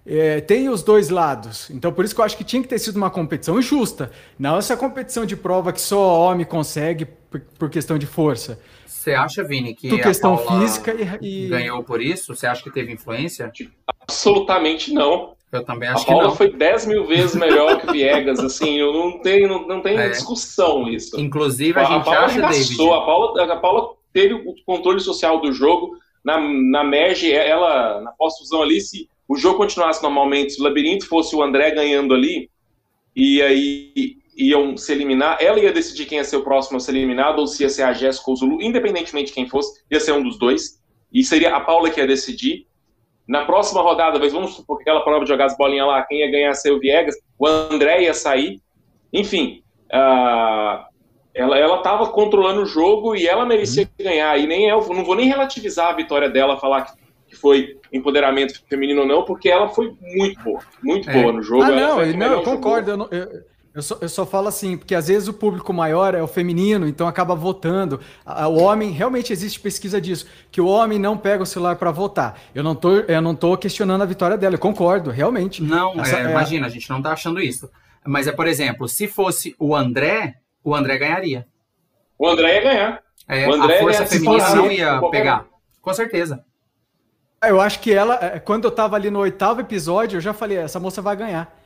É, 0.08 0.40
tem 0.40 0.68
os 0.68 0.82
dois 0.82 1.08
lados. 1.08 1.68
Então, 1.70 1.92
por 1.92 2.04
isso 2.04 2.14
que 2.14 2.20
eu 2.20 2.24
acho 2.24 2.36
que 2.36 2.44
tinha 2.44 2.62
que 2.62 2.68
ter 2.68 2.78
sido 2.78 2.96
uma 2.96 3.10
competição 3.10 3.60
justa. 3.60 4.12
Não 4.38 4.56
essa 4.56 4.76
competição 4.76 5.26
de 5.26 5.34
prova 5.34 5.72
que 5.72 5.80
só 5.80 6.20
homem 6.20 6.46
consegue 6.46 7.06
por, 7.28 7.40
por 7.58 7.68
questão 7.68 7.98
de 7.98 8.06
força. 8.06 8.60
Você 8.86 9.14
acha, 9.14 9.42
Vini, 9.42 9.74
que 9.74 9.88
por 9.88 10.00
questão 10.00 10.38
física 10.38 10.94
e, 11.20 11.46
e, 11.46 11.48
ganhou 11.48 11.82
por 11.82 12.00
isso? 12.00 12.34
Você 12.34 12.46
acha 12.46 12.62
que 12.62 12.70
teve 12.70 12.92
influência? 12.92 13.50
Absolutamente 14.02 14.92
não. 14.92 15.34
Eu 15.52 15.64
também 15.64 15.88
acho 15.88 16.02
a 16.02 16.06
Paula 16.06 16.22
que 16.22 16.28
não. 16.28 16.36
foi 16.36 16.52
10 16.52 16.86
mil 16.86 17.06
vezes 17.06 17.36
melhor 17.36 17.80
que 17.80 17.88
o 17.88 17.92
Viegas, 17.92 18.40
assim, 18.40 18.78
eu 18.78 18.92
não 18.92 19.20
tem, 19.20 19.46
não, 19.46 19.66
não 19.66 19.80
tem 19.80 19.96
é. 19.96 20.08
discussão 20.08 20.88
isso. 20.88 21.18
Inclusive, 21.20 21.78
a, 21.78 21.82
a 21.82 21.84
gente 21.84 22.04
Paula 22.04 22.20
acha, 22.26 22.40
David... 22.40 22.74
A 22.74 23.00
Paula, 23.00 23.52
a 23.52 23.56
Paula 23.56 23.95
teve 24.16 24.32
o 24.32 24.54
controle 24.64 24.98
social 24.98 25.42
do 25.42 25.52
jogo. 25.52 25.98
Na, 26.24 26.40
na 26.40 26.82
merge, 26.82 27.30
ela, 27.30 28.00
na 28.00 28.12
pós-fusão 28.12 28.62
ali, 28.62 28.80
se 28.80 29.10
o 29.28 29.36
jogo 29.36 29.58
continuasse 29.58 30.02
normalmente, 30.02 30.54
se 30.54 30.60
o 30.60 30.64
labirinto 30.64 31.06
fosse 31.06 31.36
o 31.36 31.42
André 31.42 31.72
ganhando 31.72 32.14
ali, 32.14 32.48
e 33.14 33.42
aí 33.42 34.16
iam 34.34 34.74
se 34.74 34.90
eliminar, 34.90 35.36
ela 35.38 35.60
ia 35.60 35.70
decidir 35.70 36.06
quem 36.06 36.16
ia 36.16 36.24
ser 36.24 36.36
o 36.36 36.42
próximo 36.42 36.78
a 36.78 36.80
ser 36.80 36.92
eliminado, 36.92 37.40
ou 37.40 37.46
se 37.46 37.62
ia 37.62 37.68
ser 37.68 37.82
a 37.82 37.92
Jéssica 37.92 38.24
ou 38.30 38.32
o 38.32 38.36
Zulu, 38.36 38.62
independentemente 38.62 39.28
de 39.28 39.34
quem 39.34 39.46
fosse, 39.46 39.82
ia 39.90 40.00
ser 40.00 40.12
um 40.12 40.22
dos 40.22 40.38
dois, 40.38 40.82
e 41.12 41.22
seria 41.22 41.54
a 41.54 41.60
Paula 41.60 41.90
que 41.90 42.00
ia 42.00 42.06
decidir. 42.06 42.66
Na 43.28 43.44
próxima 43.44 43.82
rodada, 43.82 44.18
vamos 44.30 44.54
supor 44.54 44.78
que 44.78 44.82
aquela 44.82 45.04
prova 45.04 45.24
de 45.24 45.28
jogar 45.28 45.46
as 45.46 45.56
bolinhas 45.58 45.86
lá, 45.86 46.02
quem 46.04 46.20
ia 46.20 46.30
ganhar 46.30 46.54
ser 46.54 46.70
o 46.70 46.80
Viegas, 46.80 47.16
o 47.38 47.46
André 47.46 48.04
ia 48.04 48.14
sair. 48.14 48.62
Enfim, 49.12 49.62
uh, 49.92 50.84
ela 51.36 51.58
ela 51.58 51.76
estava 51.76 52.06
controlando 52.08 52.62
o 52.62 52.66
jogo 52.66 53.14
e 53.14 53.28
ela 53.28 53.44
merecia 53.44 53.82
uhum. 53.82 54.04
ganhar. 54.04 54.38
E 54.38 54.46
nem 54.46 54.68
eu 54.68 54.80
não 54.88 55.04
vou 55.04 55.14
nem 55.14 55.28
relativizar 55.28 55.88
a 55.88 55.92
vitória 55.92 56.30
dela, 56.30 56.58
falar 56.58 56.82
que, 56.82 56.92
que 57.28 57.36
foi 57.36 57.76
empoderamento 57.92 58.62
feminino 58.68 59.02
ou 59.02 59.06
não, 59.06 59.22
porque 59.22 59.50
ela 59.50 59.68
foi 59.68 59.94
muito 60.00 60.42
boa, 60.42 60.60
muito 60.82 61.10
é. 61.10 61.12
boa 61.12 61.32
no 61.32 61.42
jogo. 61.42 61.62
Ah, 61.62 61.70
não, 61.70 62.06
não 62.06 62.32
eu 62.32 62.42
concordo. 62.42 62.90
Eu, 62.90 62.96
não, 62.96 63.08
eu, 63.10 63.44
eu, 63.74 63.82
só, 63.82 63.98
eu 64.00 64.08
só 64.08 64.24
falo 64.24 64.48
assim, 64.48 64.78
porque 64.78 64.94
às 64.94 65.08
vezes 65.08 65.28
o 65.28 65.34
público 65.34 65.74
maior 65.74 66.14
é 66.14 66.22
o 66.22 66.26
feminino, 66.26 66.88
então 66.88 67.06
acaba 67.06 67.34
votando. 67.34 68.00
O 68.24 68.62
homem, 68.62 68.90
realmente 68.90 69.30
existe 69.30 69.60
pesquisa 69.60 70.00
disso, 70.00 70.26
que 70.50 70.62
o 70.62 70.66
homem 70.66 70.98
não 70.98 71.18
pega 71.18 71.42
o 71.42 71.46
celular 71.46 71.76
para 71.76 71.90
votar. 71.90 72.40
Eu 72.54 72.64
não, 72.64 72.74
tô, 72.74 72.96
eu 72.96 73.20
não 73.20 73.34
tô 73.34 73.54
questionando 73.58 74.00
a 74.00 74.06
vitória 74.06 74.38
dela, 74.38 74.54
eu 74.54 74.58
concordo, 74.58 75.10
realmente. 75.10 75.62
Não, 75.62 76.00
Essa, 76.00 76.16
é, 76.16 76.22
é, 76.22 76.30
imagina, 76.30 76.66
a 76.66 76.70
gente 76.70 76.88
não 76.88 77.02
tá 77.02 77.12
achando 77.12 77.38
isso. 77.38 77.68
Mas 78.06 78.26
é, 78.26 78.32
por 78.32 78.46
exemplo, 78.46 78.88
se 78.88 79.06
fosse 79.06 79.54
o 79.58 79.76
André, 79.76 80.36
o 80.66 80.74
André 80.74 80.98
ganharia. 80.98 81.46
O 82.18 82.28
André 82.28 82.56
ia 82.56 82.62
ganhar. 82.62 83.02
É, 83.28 83.48
o 83.48 83.54
André 83.54 83.76
a 83.76 83.80
força 83.80 84.06
feminina 84.06 84.54
não 84.54 84.70
ia 84.70 85.00
pegar. 85.10 85.46
Com 85.80 85.94
certeza. 85.94 86.44
É, 87.40 87.50
eu 87.50 87.60
acho 87.60 87.78
que 87.78 87.92
ela, 87.92 88.18
é, 88.20 88.40
quando 88.40 88.64
eu 88.64 88.70
tava 88.72 88.96
ali 88.96 89.08
no 89.08 89.20
oitavo 89.20 89.60
episódio, 89.60 90.16
eu 90.16 90.20
já 90.20 90.32
falei, 90.32 90.58
essa 90.58 90.80
moça 90.80 91.00
vai 91.00 91.16
ganhar. 91.16 91.56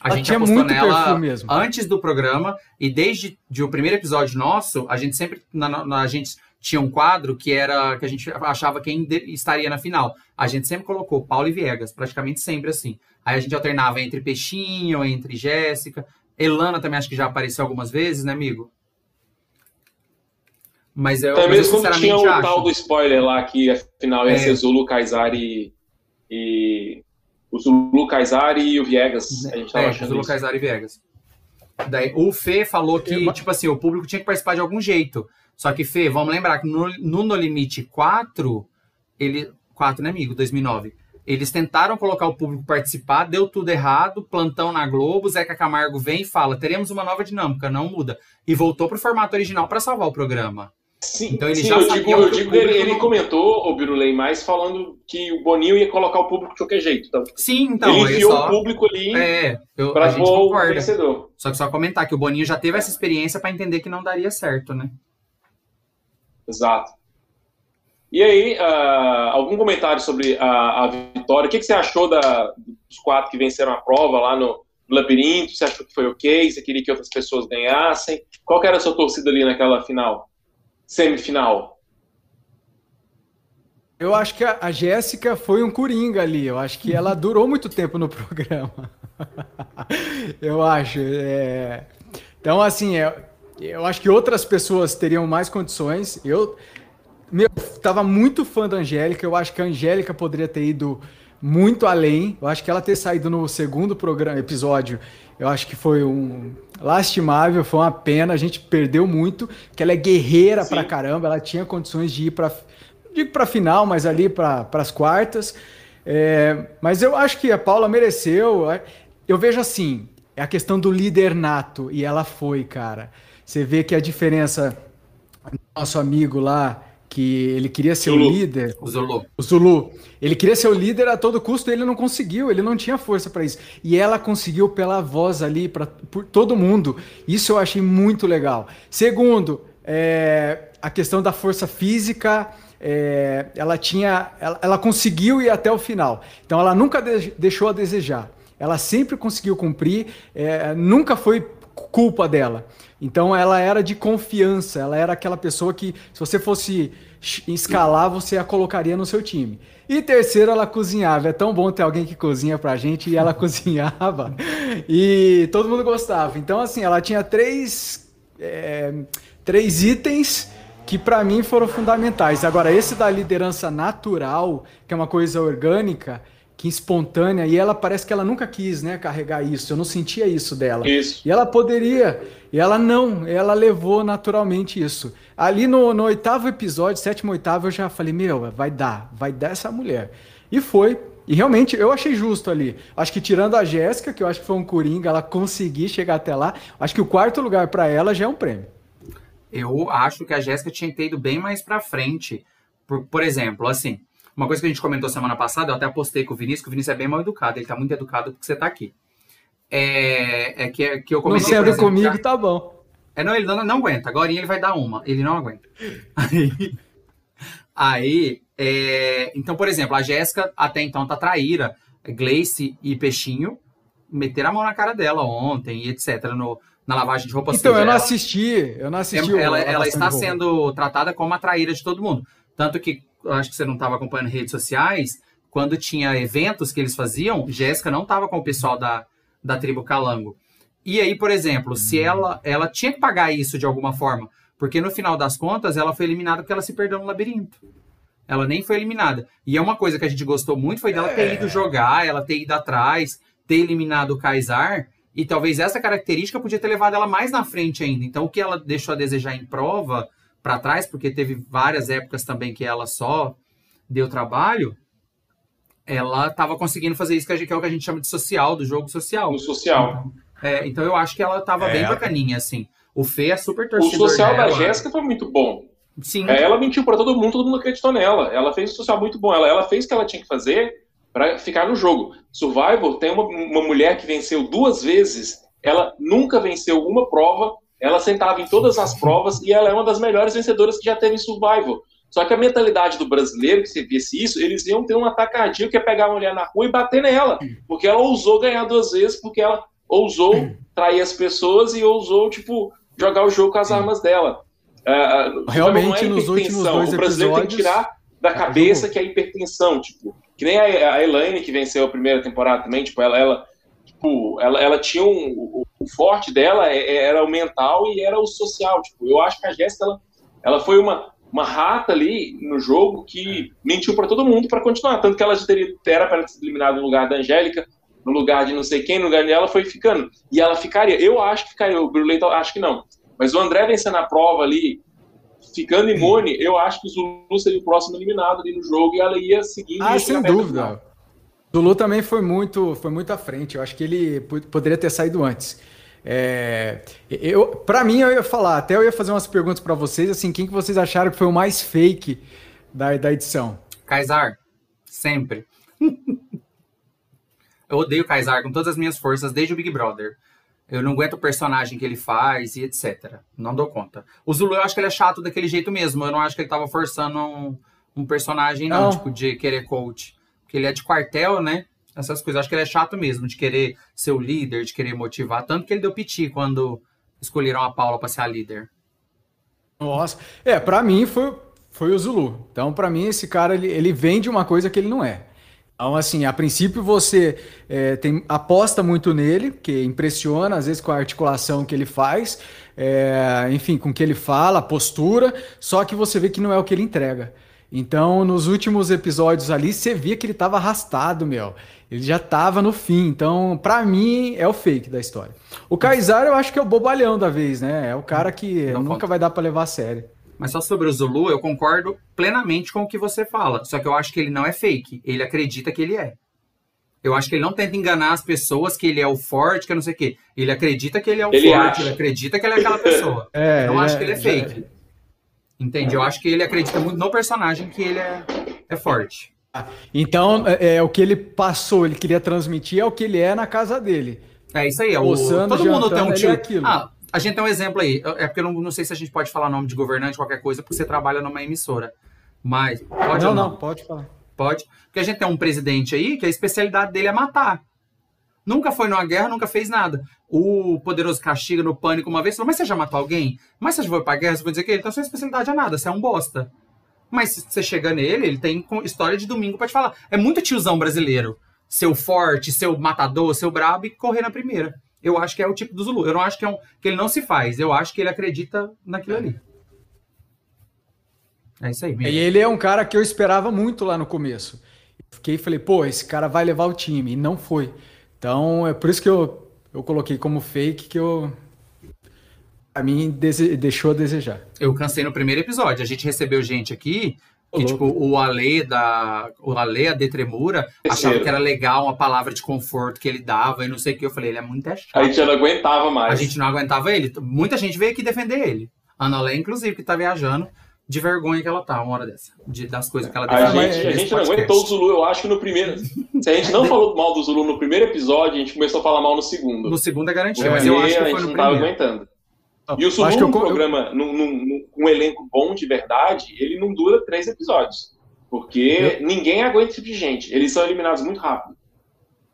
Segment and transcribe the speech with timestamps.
[0.00, 1.50] A ela gente tinha muito nela mesmo.
[1.50, 6.00] antes do programa e desde de o primeiro episódio nosso, a gente sempre na, na,
[6.00, 9.78] a gente tinha um quadro que era que a gente achava quem de, estaria na
[9.78, 10.14] final.
[10.36, 12.96] A gente sempre colocou Paulo e Viegas, praticamente sempre assim.
[13.24, 16.06] Aí a gente alternava entre Peixinho, entre Jéssica.
[16.38, 18.70] Elana também acho que já apareceu algumas vezes, né, amigo?
[20.94, 22.42] Mas eu, Também mas eu quando tinha o acho.
[22.42, 24.38] tal do spoiler lá que afinal ia É.
[24.38, 25.72] ser Zulu, Kaysar e,
[26.28, 27.04] e.
[27.50, 29.46] O Zulu, Kaysar e o Viegas.
[29.52, 30.32] A gente tava É, achando do isso.
[30.32, 31.00] Lucas e Vegas.
[31.88, 34.80] Daí, o Fê falou que, Eu- tipo assim, o público tinha que participar de algum
[34.80, 35.26] jeito.
[35.56, 38.68] Só que, Fê, vamos lembrar que no No, no Limite 4,
[39.18, 39.50] ele.
[39.74, 40.34] 4, né, amigo?
[40.34, 40.94] 2009.
[41.28, 46.22] Eles tentaram colocar o público participar, deu tudo errado, plantão na Globo, Zeca Camargo vem
[46.22, 48.18] e fala: teremos uma nova dinâmica, não muda.
[48.46, 50.72] E voltou pro formato original para salvar o programa.
[51.00, 53.76] Sim, Então ele sim, já eu digo, eu o digo ele, ele não- comentou, o
[53.76, 57.06] Birulei, mais falando que o Boninho ia colocar o público de qualquer jeito.
[57.08, 57.90] Então, Sim, então.
[57.90, 61.30] ele aí enfiou só- o público ali É, eu, para o vencedor.
[61.36, 64.02] Só que só comentar que o Boninho já teve essa experiência para entender que não
[64.02, 64.90] daria certo, né?
[66.48, 66.90] Exato.
[68.10, 71.46] E aí, ah, algum comentário sobre a, a vitória?
[71.46, 75.52] O que, que você achou da, dos quatro que venceram a prova lá no, labirinto?
[75.52, 76.50] Você achou que foi ok?
[76.50, 78.22] Você queria que outras pessoas ganhassem?
[78.44, 80.30] Qual era a sua torcida ali naquela final?
[80.86, 81.78] Semifinal?
[84.00, 86.46] Eu acho que a, a Jéssica foi um coringa ali.
[86.46, 88.90] Eu acho que ela durou muito tempo no programa.
[90.40, 91.00] eu acho.
[91.00, 91.86] é.
[92.40, 93.28] Então, assim, é-
[93.60, 96.24] eu acho que outras pessoas teriam mais condições.
[96.24, 96.56] Eu
[97.30, 97.48] meu,
[97.82, 99.24] tava muito fã da Angélica.
[99.24, 101.00] Eu acho que a Angélica poderia ter ido
[101.40, 102.36] muito além.
[102.40, 104.98] Eu acho que ela ter saído no segundo programa, episódio,
[105.38, 108.34] eu acho que foi um lastimável, foi uma pena.
[108.34, 110.70] A gente perdeu muito, que ela é guerreira Sim.
[110.70, 111.28] pra caramba.
[111.28, 112.50] Ela tinha condições de ir pra
[113.04, 115.54] não digo para final, mas ali para as quartas.
[116.04, 118.66] É, mas eu acho que a Paula mereceu.
[119.26, 123.10] Eu vejo assim, é a questão do líder nato e ela foi, cara.
[123.44, 124.76] Você vê que a diferença
[125.76, 128.26] nosso amigo lá que ele queria ser Zulu.
[128.26, 129.24] o líder, O Zulu.
[129.36, 129.90] o Zulu,
[130.20, 133.30] ele queria ser o líder a todo custo, ele não conseguiu, ele não tinha força
[133.30, 133.58] para isso.
[133.82, 136.96] E ela conseguiu pela voz ali para por todo mundo.
[137.26, 138.66] Isso eu achei muito legal.
[138.90, 142.50] Segundo, é, a questão da força física,
[142.80, 146.22] é, ela tinha, ela, ela conseguiu ir até o final.
[146.44, 148.30] Então ela nunca de- deixou a desejar.
[148.60, 151.40] Ela sempre conseguiu cumprir, é, nunca foi
[151.90, 152.66] culpa dela.
[153.00, 156.92] Então ela era de confiança, ela era aquela pessoa que, se você fosse
[157.46, 159.60] escalar, você a colocaria no seu time.
[159.88, 161.28] E terceiro, ela cozinhava.
[161.28, 164.34] É tão bom ter alguém que cozinha pra gente e ela cozinhava.
[164.88, 166.38] E todo mundo gostava.
[166.38, 168.08] Então, assim, ela tinha três,
[168.38, 168.92] é,
[169.44, 170.50] três itens
[170.84, 172.44] que pra mim foram fundamentais.
[172.44, 176.22] Agora, esse da liderança natural, que é uma coisa orgânica,
[176.58, 179.72] que espontânea, e ela parece que ela nunca quis, né, carregar isso.
[179.72, 180.88] Eu não sentia isso dela.
[180.88, 181.22] Isso.
[181.24, 182.20] E ela poderia,
[182.52, 185.14] e ela não, ela levou naturalmente isso.
[185.36, 189.52] Ali no, no oitavo episódio, sétimo, oitavo, eu já falei, meu, vai dar, vai dar
[189.52, 190.10] essa mulher.
[190.50, 190.98] E foi.
[191.28, 192.74] E realmente eu achei justo ali.
[192.96, 196.16] Acho que tirando a Jéssica, que eu acho que foi um coringa, ela conseguir chegar
[196.16, 198.66] até lá, acho que o quarto lugar para ela já é um prêmio.
[199.52, 202.44] Eu acho que a Jéssica tinha que ter ido bem mais pra frente.
[202.84, 204.00] Por, por exemplo, assim,
[204.38, 206.68] uma coisa que a gente comentou semana passada, eu até postei com o Vinícius, que
[206.68, 208.94] o Vinícius é bem mal educado, ele tá muito educado porque você tá aqui.
[209.70, 211.44] É, é que, que eu Não comentei.
[211.46, 212.78] por sendo exemplo, comigo, que- tá bom.
[213.14, 214.08] É, não, ele não, não aguenta.
[214.08, 215.02] Agora ele vai dar uma.
[215.04, 215.68] Ele não aguenta.
[216.14, 216.72] Aí,
[217.74, 221.74] aí, é, então, por exemplo, a Jéssica até então tá traíra.
[222.06, 223.58] Gleice e Peixinho
[224.10, 226.24] meteram a mão na cara dela ontem e etc.
[226.34, 229.30] No, na lavagem de roupa Então, eu não Ela- assisti, eu não assisti.
[229.36, 232.22] ela, ela lavação está sendo tratada como a traíra de todo mundo.
[232.56, 236.94] Tanto que, acho que você não estava acompanhando redes sociais, quando tinha eventos que eles
[236.94, 239.06] faziam, Jéssica não estava com o pessoal da,
[239.42, 240.36] da tribo Calango.
[240.84, 244.80] E aí, por exemplo, se ela, ela tinha que pagar isso de alguma forma, porque
[244.80, 247.58] no final das contas ela foi eliminada porque ela se perdeu no labirinto.
[248.26, 249.26] Ela nem foi eliminada.
[249.46, 252.22] E é uma coisa que a gente gostou muito foi dela ter ido jogar, ela
[252.22, 254.88] ter ido atrás, ter eliminado o Kaysar.
[255.16, 258.04] E talvez essa característica podia ter levado ela mais na frente ainda.
[258.04, 260.08] Então, o que ela deixou a desejar em prova
[260.48, 263.34] para trás, porque teve várias épocas também que ela só
[263.86, 264.74] deu trabalho,
[265.86, 268.00] ela estava conseguindo fazer isso que, a gente, que é o que a gente chama
[268.00, 269.30] de social, do jogo social.
[269.30, 270.04] No social.
[270.42, 271.72] É, então, eu acho que ela estava É.
[271.74, 272.66] bem bacaninha, assim.
[272.94, 274.56] O Fê é super O torcedor social da dela.
[274.56, 275.66] Jéssica foi muito bom.
[276.00, 278.28] Sim, É, ela mentiu pra todo mundo, todo mundo acreditou nela.
[278.28, 279.34] Ela fez um social muito bom.
[279.34, 280.72] Ela, ela fez o que ela tinha que fazer
[281.12, 282.14] pra ficar no jogo.
[282.32, 285.40] Survivor tem uma, uma mulher que venceu duas vezes.
[285.62, 287.52] Ela nunca venceu uma prova.
[287.80, 290.96] Ela sentava em todas as provas e ela é uma das melhores vencedoras que já
[290.96, 291.82] teve em Survivor.
[292.10, 295.34] Só que a mentalidade do brasileiro, que se visse isso, eles iam ter um ataque
[295.34, 297.38] cardíaco que é pegar a mulher na rua e bater nela.
[297.66, 302.72] Porque ela ousou ganhar duas vezes, porque ela ousou trair as pessoas e ousou, tipo,
[302.98, 304.40] jogar o jogo com as armas dela.
[304.86, 306.76] É, Realmente, é nos últimos hipertensão.
[306.76, 310.58] dois O brasileiro tem que episódios, tirar da cabeça que é hipertensão, tipo, que nem
[310.58, 313.44] a, a Elaine que venceu a primeira temporada também, tipo, ela, ela,
[313.84, 318.18] tipo, ela, ela tinha um, o, forte dela é- é- era o mental e era
[318.18, 320.00] o social, tipo, eu acho que a Jéssica, ela,
[320.44, 324.98] ela foi uma, uma rata ali no jogo que mentiu para todo mundo para continuar.
[324.98, 327.66] Tanto que ela já teria, era para ser eliminada no lugar da Angélica,
[328.04, 330.10] no lugar de não sei quem, no lugar dela, foi ficando.
[330.32, 330.98] E ela ficaria.
[331.00, 331.80] Eu acho que ficaria.
[331.80, 332.84] O Bruleta acho que não.
[333.18, 334.80] Mas o André vencendo a prova ali,
[335.54, 339.00] ficando imune, eu acho que o Zulu seria o próximo eliminado ali no jogo e
[339.00, 339.78] ela ia seguir.
[339.82, 340.80] Ah, sem dúvida.
[341.54, 343.56] Zulu também foi muito, foi muito à frente.
[343.56, 345.60] Eu acho que ele poderia ter saído antes.
[346.04, 350.08] É, eu, para mim, eu ia falar, até eu ia fazer umas perguntas para vocês,
[350.08, 352.22] assim, quem que vocês acharam que foi o mais fake
[352.72, 353.58] da, da edição?
[353.84, 354.38] Kaysar,
[354.84, 355.46] sempre.
[357.68, 360.16] eu odeio Kaysar com todas as minhas forças desde o Big Brother.
[360.70, 363.20] Eu não aguento o personagem que ele faz e etc.
[363.36, 364.04] Não dou conta.
[364.24, 366.04] O Zulu, eu acho que ele é chato daquele jeito mesmo.
[366.04, 367.58] Eu não acho que ele tava forçando um,
[367.96, 370.17] um personagem, não, não, tipo, de querer coach.
[370.48, 371.66] Porque ele é de quartel, né?
[371.94, 372.40] Essas coisas.
[372.40, 375.44] Acho que ele é chato mesmo, de querer ser o líder, de querer motivar.
[375.44, 376.80] Tanto que ele deu piti quando
[377.20, 378.70] escolheram a Paula para ser a líder.
[379.78, 380.16] Nossa.
[380.42, 381.36] É, para mim foi,
[381.70, 382.48] foi o Zulu.
[382.50, 385.26] Então, para mim, esse cara, ele, ele vende uma coisa que ele não é.
[385.74, 387.38] Então, assim, a princípio você
[387.68, 392.38] é, tem, aposta muito nele, que impressiona, às vezes, com a articulação que ele faz,
[392.74, 396.52] é, enfim, com o que ele fala, a postura, só que você vê que não
[396.52, 397.34] é o que ele entrega.
[397.70, 401.54] Então, nos últimos episódios ali, você via que ele estava arrastado, meu.
[401.90, 403.08] Ele já estava no fim.
[403.08, 405.34] Então, para mim, é o fake da história.
[405.68, 407.90] O Kaysar, eu acho que é o bobalhão da vez, né?
[407.90, 409.06] É o cara que não nunca conta.
[409.06, 410.04] vai dar para levar a sério.
[410.38, 413.64] Mas só sobre o Zulu, eu concordo plenamente com o que você fala.
[413.64, 415.02] Só que eu acho que ele não é fake.
[415.04, 416.12] Ele acredita que ele é.
[417.02, 419.72] Eu acho que ele não tenta enganar as pessoas que ele é o forte, que
[419.72, 420.16] é não sei o quê.
[420.36, 421.82] Ele acredita que ele é o ele forte, acha.
[421.82, 423.28] ele acredita que ele é aquela pessoa.
[423.32, 424.60] É, eu não acho é, que ele é fake.
[424.60, 424.77] É.
[425.58, 425.94] Entende?
[425.94, 428.24] Eu acho que ele acredita muito no personagem que ele é,
[428.68, 429.32] é forte.
[429.92, 433.34] Então, é, é, o que ele passou, ele queria transmitir é o que ele é
[433.34, 434.20] na casa dele.
[434.54, 434.94] É isso aí.
[434.94, 435.14] É o,
[435.48, 436.30] todo mundo tem um tio.
[436.30, 438.02] É ah, a gente tem um exemplo aí.
[438.16, 440.40] É porque eu não, não sei se a gente pode falar nome de governante, qualquer
[440.40, 441.92] coisa, porque você trabalha numa emissora.
[442.42, 443.50] Mas pode não, não?
[443.50, 444.08] não, pode falar.
[444.36, 444.64] Pode.
[444.84, 447.62] Porque a gente tem um presidente aí que a especialidade dele é matar.
[448.48, 450.02] Nunca foi numa guerra, nunca fez nada.
[450.26, 453.38] O poderoso castiga no pânico uma vez falou: Mas você já matou alguém?
[453.60, 454.38] Mas você já foi pra guerra?
[454.38, 456.50] Você vai dizer que ele, então sua especialidade é nada, você é um bosta.
[457.10, 459.94] Mas se você chega nele, ele tem história de domingo para te falar.
[460.10, 461.36] É muito tiozão brasileiro.
[461.68, 464.74] Seu forte, seu matador, seu brabo e correr na primeira.
[465.02, 466.06] Eu acho que é o tipo do Zulu.
[466.06, 467.58] Eu não acho que, é um, que ele não se faz.
[467.58, 469.38] Eu acho que ele acredita naquilo ali.
[471.60, 471.94] É isso aí.
[471.94, 472.10] Mesmo.
[472.10, 474.62] E ele é um cara que eu esperava muito lá no começo.
[475.10, 477.12] Fiquei e falei, pô, esse cara vai levar o time.
[477.12, 477.74] E não foi.
[478.18, 481.32] Então é por isso que eu, eu coloquei como fake que eu.
[482.74, 484.40] A mim dese, deixou a desejar.
[484.60, 485.82] Eu cansei no primeiro episódio.
[485.82, 487.16] A gente recebeu gente aqui
[487.52, 489.30] que, tipo, o Ale da.
[489.40, 493.64] O Ale, a Detremura, achava que era legal uma palavra de conforto que ele dava
[493.64, 494.04] e não sei o que.
[494.04, 494.88] Eu falei, ele é muito chato.
[494.94, 496.12] A gente não aguentava mais.
[496.12, 497.12] A gente não aguentava ele.
[497.20, 498.70] Muita gente veio aqui defender ele.
[498.98, 500.48] A Ana Lé, inclusive, que tá viajando,
[500.88, 502.32] de vergonha que ela tá, uma hora dessa.
[502.46, 503.58] De, das coisas que ela defende.
[503.58, 505.78] A gente, a gente não aguentou o Zulu, eu acho que no primeiro.
[505.78, 508.82] Se a gente não falou mal do Zulu no primeiro episódio, a gente começou a
[508.82, 509.68] falar mal no segundo.
[509.68, 512.08] No segundo é garantia, mas eu acho que foi a gente não tava aguentando.
[512.78, 516.72] E o Zulu, num programa, num, num, num, um elenco bom de verdade, ele não
[516.72, 517.96] dura três episódios.
[518.30, 519.06] Porque eu...
[519.06, 520.34] ninguém aguenta esse tipo de gente.
[520.34, 521.56] Eles são eliminados muito rápido.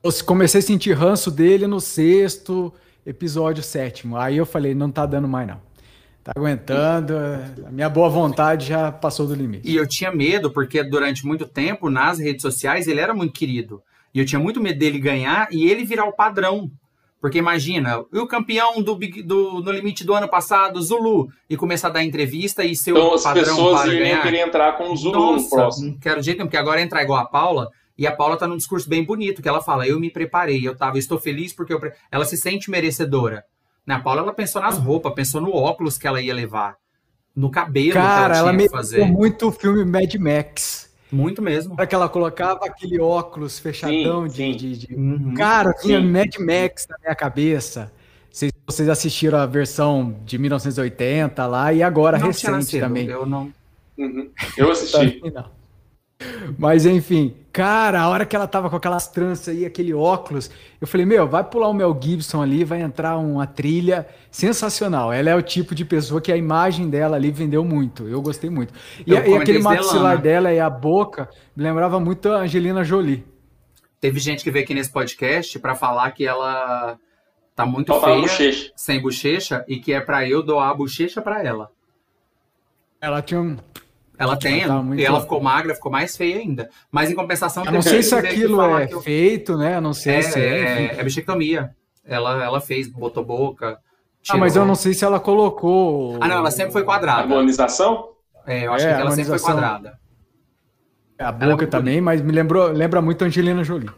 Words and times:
Eu 0.02 0.12
comecei 0.24 0.61
a 0.61 0.62
sentir 0.62 0.92
ranço 0.92 1.30
dele 1.30 1.66
no 1.66 1.80
sexto 1.80 2.72
episódio 3.07 3.62
sétimo. 3.62 4.16
Aí 4.16 4.36
eu 4.36 4.46
falei, 4.46 4.74
não 4.74 4.90
tá 4.90 5.07
dando 5.07 5.26
mais 5.26 5.48
não. 5.48 5.61
Tá 6.24 6.32
aguentando, 6.34 7.14
a 7.66 7.70
minha 7.70 7.90
boa 7.90 8.08
vontade 8.08 8.66
já 8.66 8.90
passou 8.90 9.26
do 9.26 9.34
limite. 9.34 9.70
E 9.70 9.76
eu 9.76 9.86
tinha 9.86 10.10
medo, 10.10 10.50
porque 10.50 10.82
durante 10.82 11.26
muito 11.26 11.46
tempo, 11.46 11.90
nas 11.90 12.18
redes 12.18 12.40
sociais, 12.40 12.88
ele 12.88 12.98
era 12.98 13.12
muito 13.12 13.34
querido. 13.34 13.82
E 14.14 14.20
eu 14.20 14.24
tinha 14.24 14.38
muito 14.38 14.58
medo 14.58 14.78
dele 14.78 14.98
ganhar 14.98 15.48
e 15.50 15.70
ele 15.70 15.84
virar 15.84 16.06
o 16.06 16.14
padrão. 16.14 16.70
Porque 17.20 17.36
imagina, 17.36 18.00
o 18.10 18.26
campeão 18.26 18.82
do, 18.82 18.94
do, 18.96 19.60
no 19.60 19.70
limite 19.70 20.02
do 20.02 20.14
ano 20.14 20.26
passado, 20.26 20.80
Zulu, 20.80 21.28
e 21.48 21.58
começar 21.58 21.88
a 21.88 21.92
dar 21.92 22.04
entrevista 22.04 22.64
e 22.64 22.74
ser 22.74 22.92
então, 22.92 23.14
o 23.14 23.22
padrão 23.22 23.42
para 23.42 23.42
ganhar. 23.42 23.42
Então 23.42 23.74
as 23.74 23.86
pessoas 23.86 24.22
querer 24.22 24.46
entrar 24.46 24.78
com 24.78 24.92
o 24.92 24.96
Zulu 24.96 25.14
Nossa, 25.14 25.44
no 25.44 25.50
próximo. 25.50 25.90
Não 25.90 25.98
quero 25.98 26.22
jeito 26.22 26.38
nenhum, 26.38 26.46
porque 26.46 26.56
agora 26.56 26.80
entrar 26.80 27.02
igual 27.02 27.20
a 27.20 27.26
Paula, 27.26 27.68
e 27.98 28.06
a 28.06 28.12
Paula 28.12 28.38
tá 28.38 28.46
num 28.46 28.56
discurso 28.56 28.88
bem 28.88 29.04
bonito, 29.04 29.42
que 29.42 29.48
ela 29.48 29.60
fala, 29.60 29.86
eu 29.86 30.00
me 30.00 30.10
preparei, 30.10 30.66
eu 30.66 30.74
tava, 30.74 30.98
estou 30.98 31.18
feliz 31.18 31.52
porque 31.52 31.74
eu... 31.74 31.80
ela 32.10 32.24
se 32.24 32.38
sente 32.38 32.70
merecedora. 32.70 33.44
Né? 33.87 33.95
A 33.95 34.01
Paula, 34.01 34.22
ela 34.22 34.32
pensou 34.32 34.62
nas 34.62 34.78
roupas, 34.78 35.14
pensou 35.14 35.41
no 35.41 35.53
óculos 35.55 35.99
que 35.99 36.07
ela 36.07 36.20
ia 36.20 36.35
levar, 36.35 36.76
no 37.35 37.51
cabelo 37.51 37.93
Cara, 37.93 38.35
que 38.35 38.39
ela, 38.39 38.51
ela 38.51 38.53
me 38.53 38.68
fazer. 38.68 39.05
muito 39.05 39.49
o 39.49 39.53
filme 39.53 39.85
Mad 39.85 40.14
Max. 40.14 40.93
Muito 41.11 41.41
mesmo. 41.41 41.76
Para 41.76 41.87
que 41.87 41.95
ela 41.95 42.09
colocava 42.09 42.66
aquele 42.66 43.01
óculos 43.01 43.59
fechadão 43.59 44.28
sim, 44.28 44.53
de, 44.53 44.53
sim. 44.53 44.57
de, 44.57 44.87
de... 44.87 44.95
Uhum. 44.95 45.35
Cara, 45.35 45.72
tinha 45.74 46.01
Mad 46.01 46.37
Max 46.39 46.87
na 46.89 46.97
minha 47.01 47.14
cabeça. 47.14 47.93
Vocês, 48.30 48.51
vocês 48.66 48.89
assistiram 48.89 49.39
a 49.39 49.47
versão 49.47 50.16
de 50.24 50.39
1980 50.39 51.47
lá 51.47 51.72
e 51.72 51.82
agora 51.85 52.18
não 52.18 52.28
recente 52.28 52.80
também. 52.80 53.07
Eu 53.07 53.24
não. 53.24 53.53
Uhum. 53.97 54.28
Eu 54.57 54.72
assisti. 54.72 55.20
não. 55.32 55.63
Mas 56.58 56.86
enfim, 56.86 57.34
cara, 57.52 58.00
a 58.00 58.08
hora 58.08 58.26
que 58.26 58.34
ela 58.34 58.46
tava 58.46 58.68
com 58.68 58.76
aquelas 58.76 59.08
tranças 59.08 59.48
aí, 59.48 59.64
aquele 59.64 59.94
óculos, 59.94 60.50
eu 60.80 60.86
falei, 60.86 61.06
meu, 61.06 61.26
vai 61.26 61.44
pular 61.44 61.68
o 61.68 61.74
Mel 61.74 61.98
Gibson 62.00 62.42
ali, 62.42 62.64
vai 62.64 62.80
entrar 62.80 63.16
uma 63.16 63.46
trilha 63.46 64.06
sensacional. 64.30 65.12
Ela 65.12 65.30
é 65.30 65.34
o 65.34 65.42
tipo 65.42 65.74
de 65.74 65.84
pessoa 65.84 66.20
que 66.20 66.32
a 66.32 66.36
imagem 66.36 66.88
dela 66.88 67.16
ali 67.16 67.30
vendeu 67.30 67.64
muito. 67.64 68.08
Eu 68.08 68.20
gostei 68.20 68.50
muito. 68.50 68.72
E, 69.06 69.12
e 69.12 69.16
aquele 69.16 69.58
maxilar 69.60 70.20
dela 70.20 70.52
e 70.52 70.60
a 70.60 70.70
boca 70.70 71.28
me 71.56 71.62
lembrava 71.62 71.98
muito 72.00 72.28
a 72.30 72.40
Angelina 72.40 72.84
Jolie. 72.84 73.24
Teve 74.00 74.20
gente 74.20 74.44
que 74.44 74.50
veio 74.50 74.64
aqui 74.64 74.74
nesse 74.74 74.92
podcast 74.92 75.58
para 75.58 75.74
falar 75.74 76.10
que 76.10 76.26
ela 76.26 76.98
tá 77.54 77.64
muito 77.64 77.98
feia, 78.00 78.20
bochecha. 78.20 78.72
sem 78.76 79.00
bochecha, 79.00 79.64
e 79.68 79.78
que 79.78 79.92
é 79.92 80.00
para 80.00 80.28
eu 80.28 80.42
doar 80.42 80.70
a 80.70 80.74
bochecha 80.74 81.22
para 81.22 81.42
ela. 81.42 81.70
Ela 83.00 83.22
tinha 83.22 83.40
um 83.40 83.56
ela 84.16 84.36
tem, 84.36 84.66
muito... 84.66 85.00
e 85.00 85.04
ela 85.04 85.20
ficou 85.20 85.42
magra, 85.42 85.74
ficou 85.74 85.90
mais 85.90 86.16
feia 86.16 86.38
ainda. 86.38 86.70
Mas 86.90 87.10
em 87.10 87.14
compensação, 87.14 87.64
eu 87.64 87.72
não 87.72 87.82
sei 87.82 88.02
se 88.02 88.14
aquilo 88.14 88.62
é 88.62 88.88
eu... 88.90 89.00
feito, 89.00 89.56
né? 89.56 89.76
Eu 89.76 89.80
não 89.80 89.92
sei 89.92 90.16
é, 90.16 90.22
se 90.22 90.38
é. 90.38 90.94
É, 90.94 91.00
é 91.00 91.02
bichectomia. 91.04 91.74
Ela, 92.04 92.44
ela 92.44 92.60
fez, 92.60 92.86
botou 92.86 93.24
boca, 93.24 93.78
Ah, 94.28 94.36
mas 94.36 94.54
eu 94.56 94.64
não 94.64 94.74
sei 94.74 94.94
se 94.94 95.04
ela 95.04 95.18
colocou. 95.18 96.18
Ah, 96.20 96.28
não, 96.28 96.36
ela 96.36 96.50
sempre 96.50 96.72
foi 96.72 96.84
quadrada. 96.84 97.22
Harmonização? 97.22 98.10
É, 98.46 98.66
eu 98.66 98.72
acho 98.72 98.86
é, 98.86 98.94
que 98.94 99.00
ela 99.00 99.10
sempre 99.10 99.30
foi 99.30 99.40
quadrada. 99.40 99.98
A 101.18 101.32
boca 101.32 101.66
também, 101.66 102.00
mas 102.00 102.20
me 102.20 102.32
lembrou, 102.32 102.68
lembra 102.68 103.00
muito 103.00 103.24
Angelina 103.24 103.64
Jolie. 103.64 103.90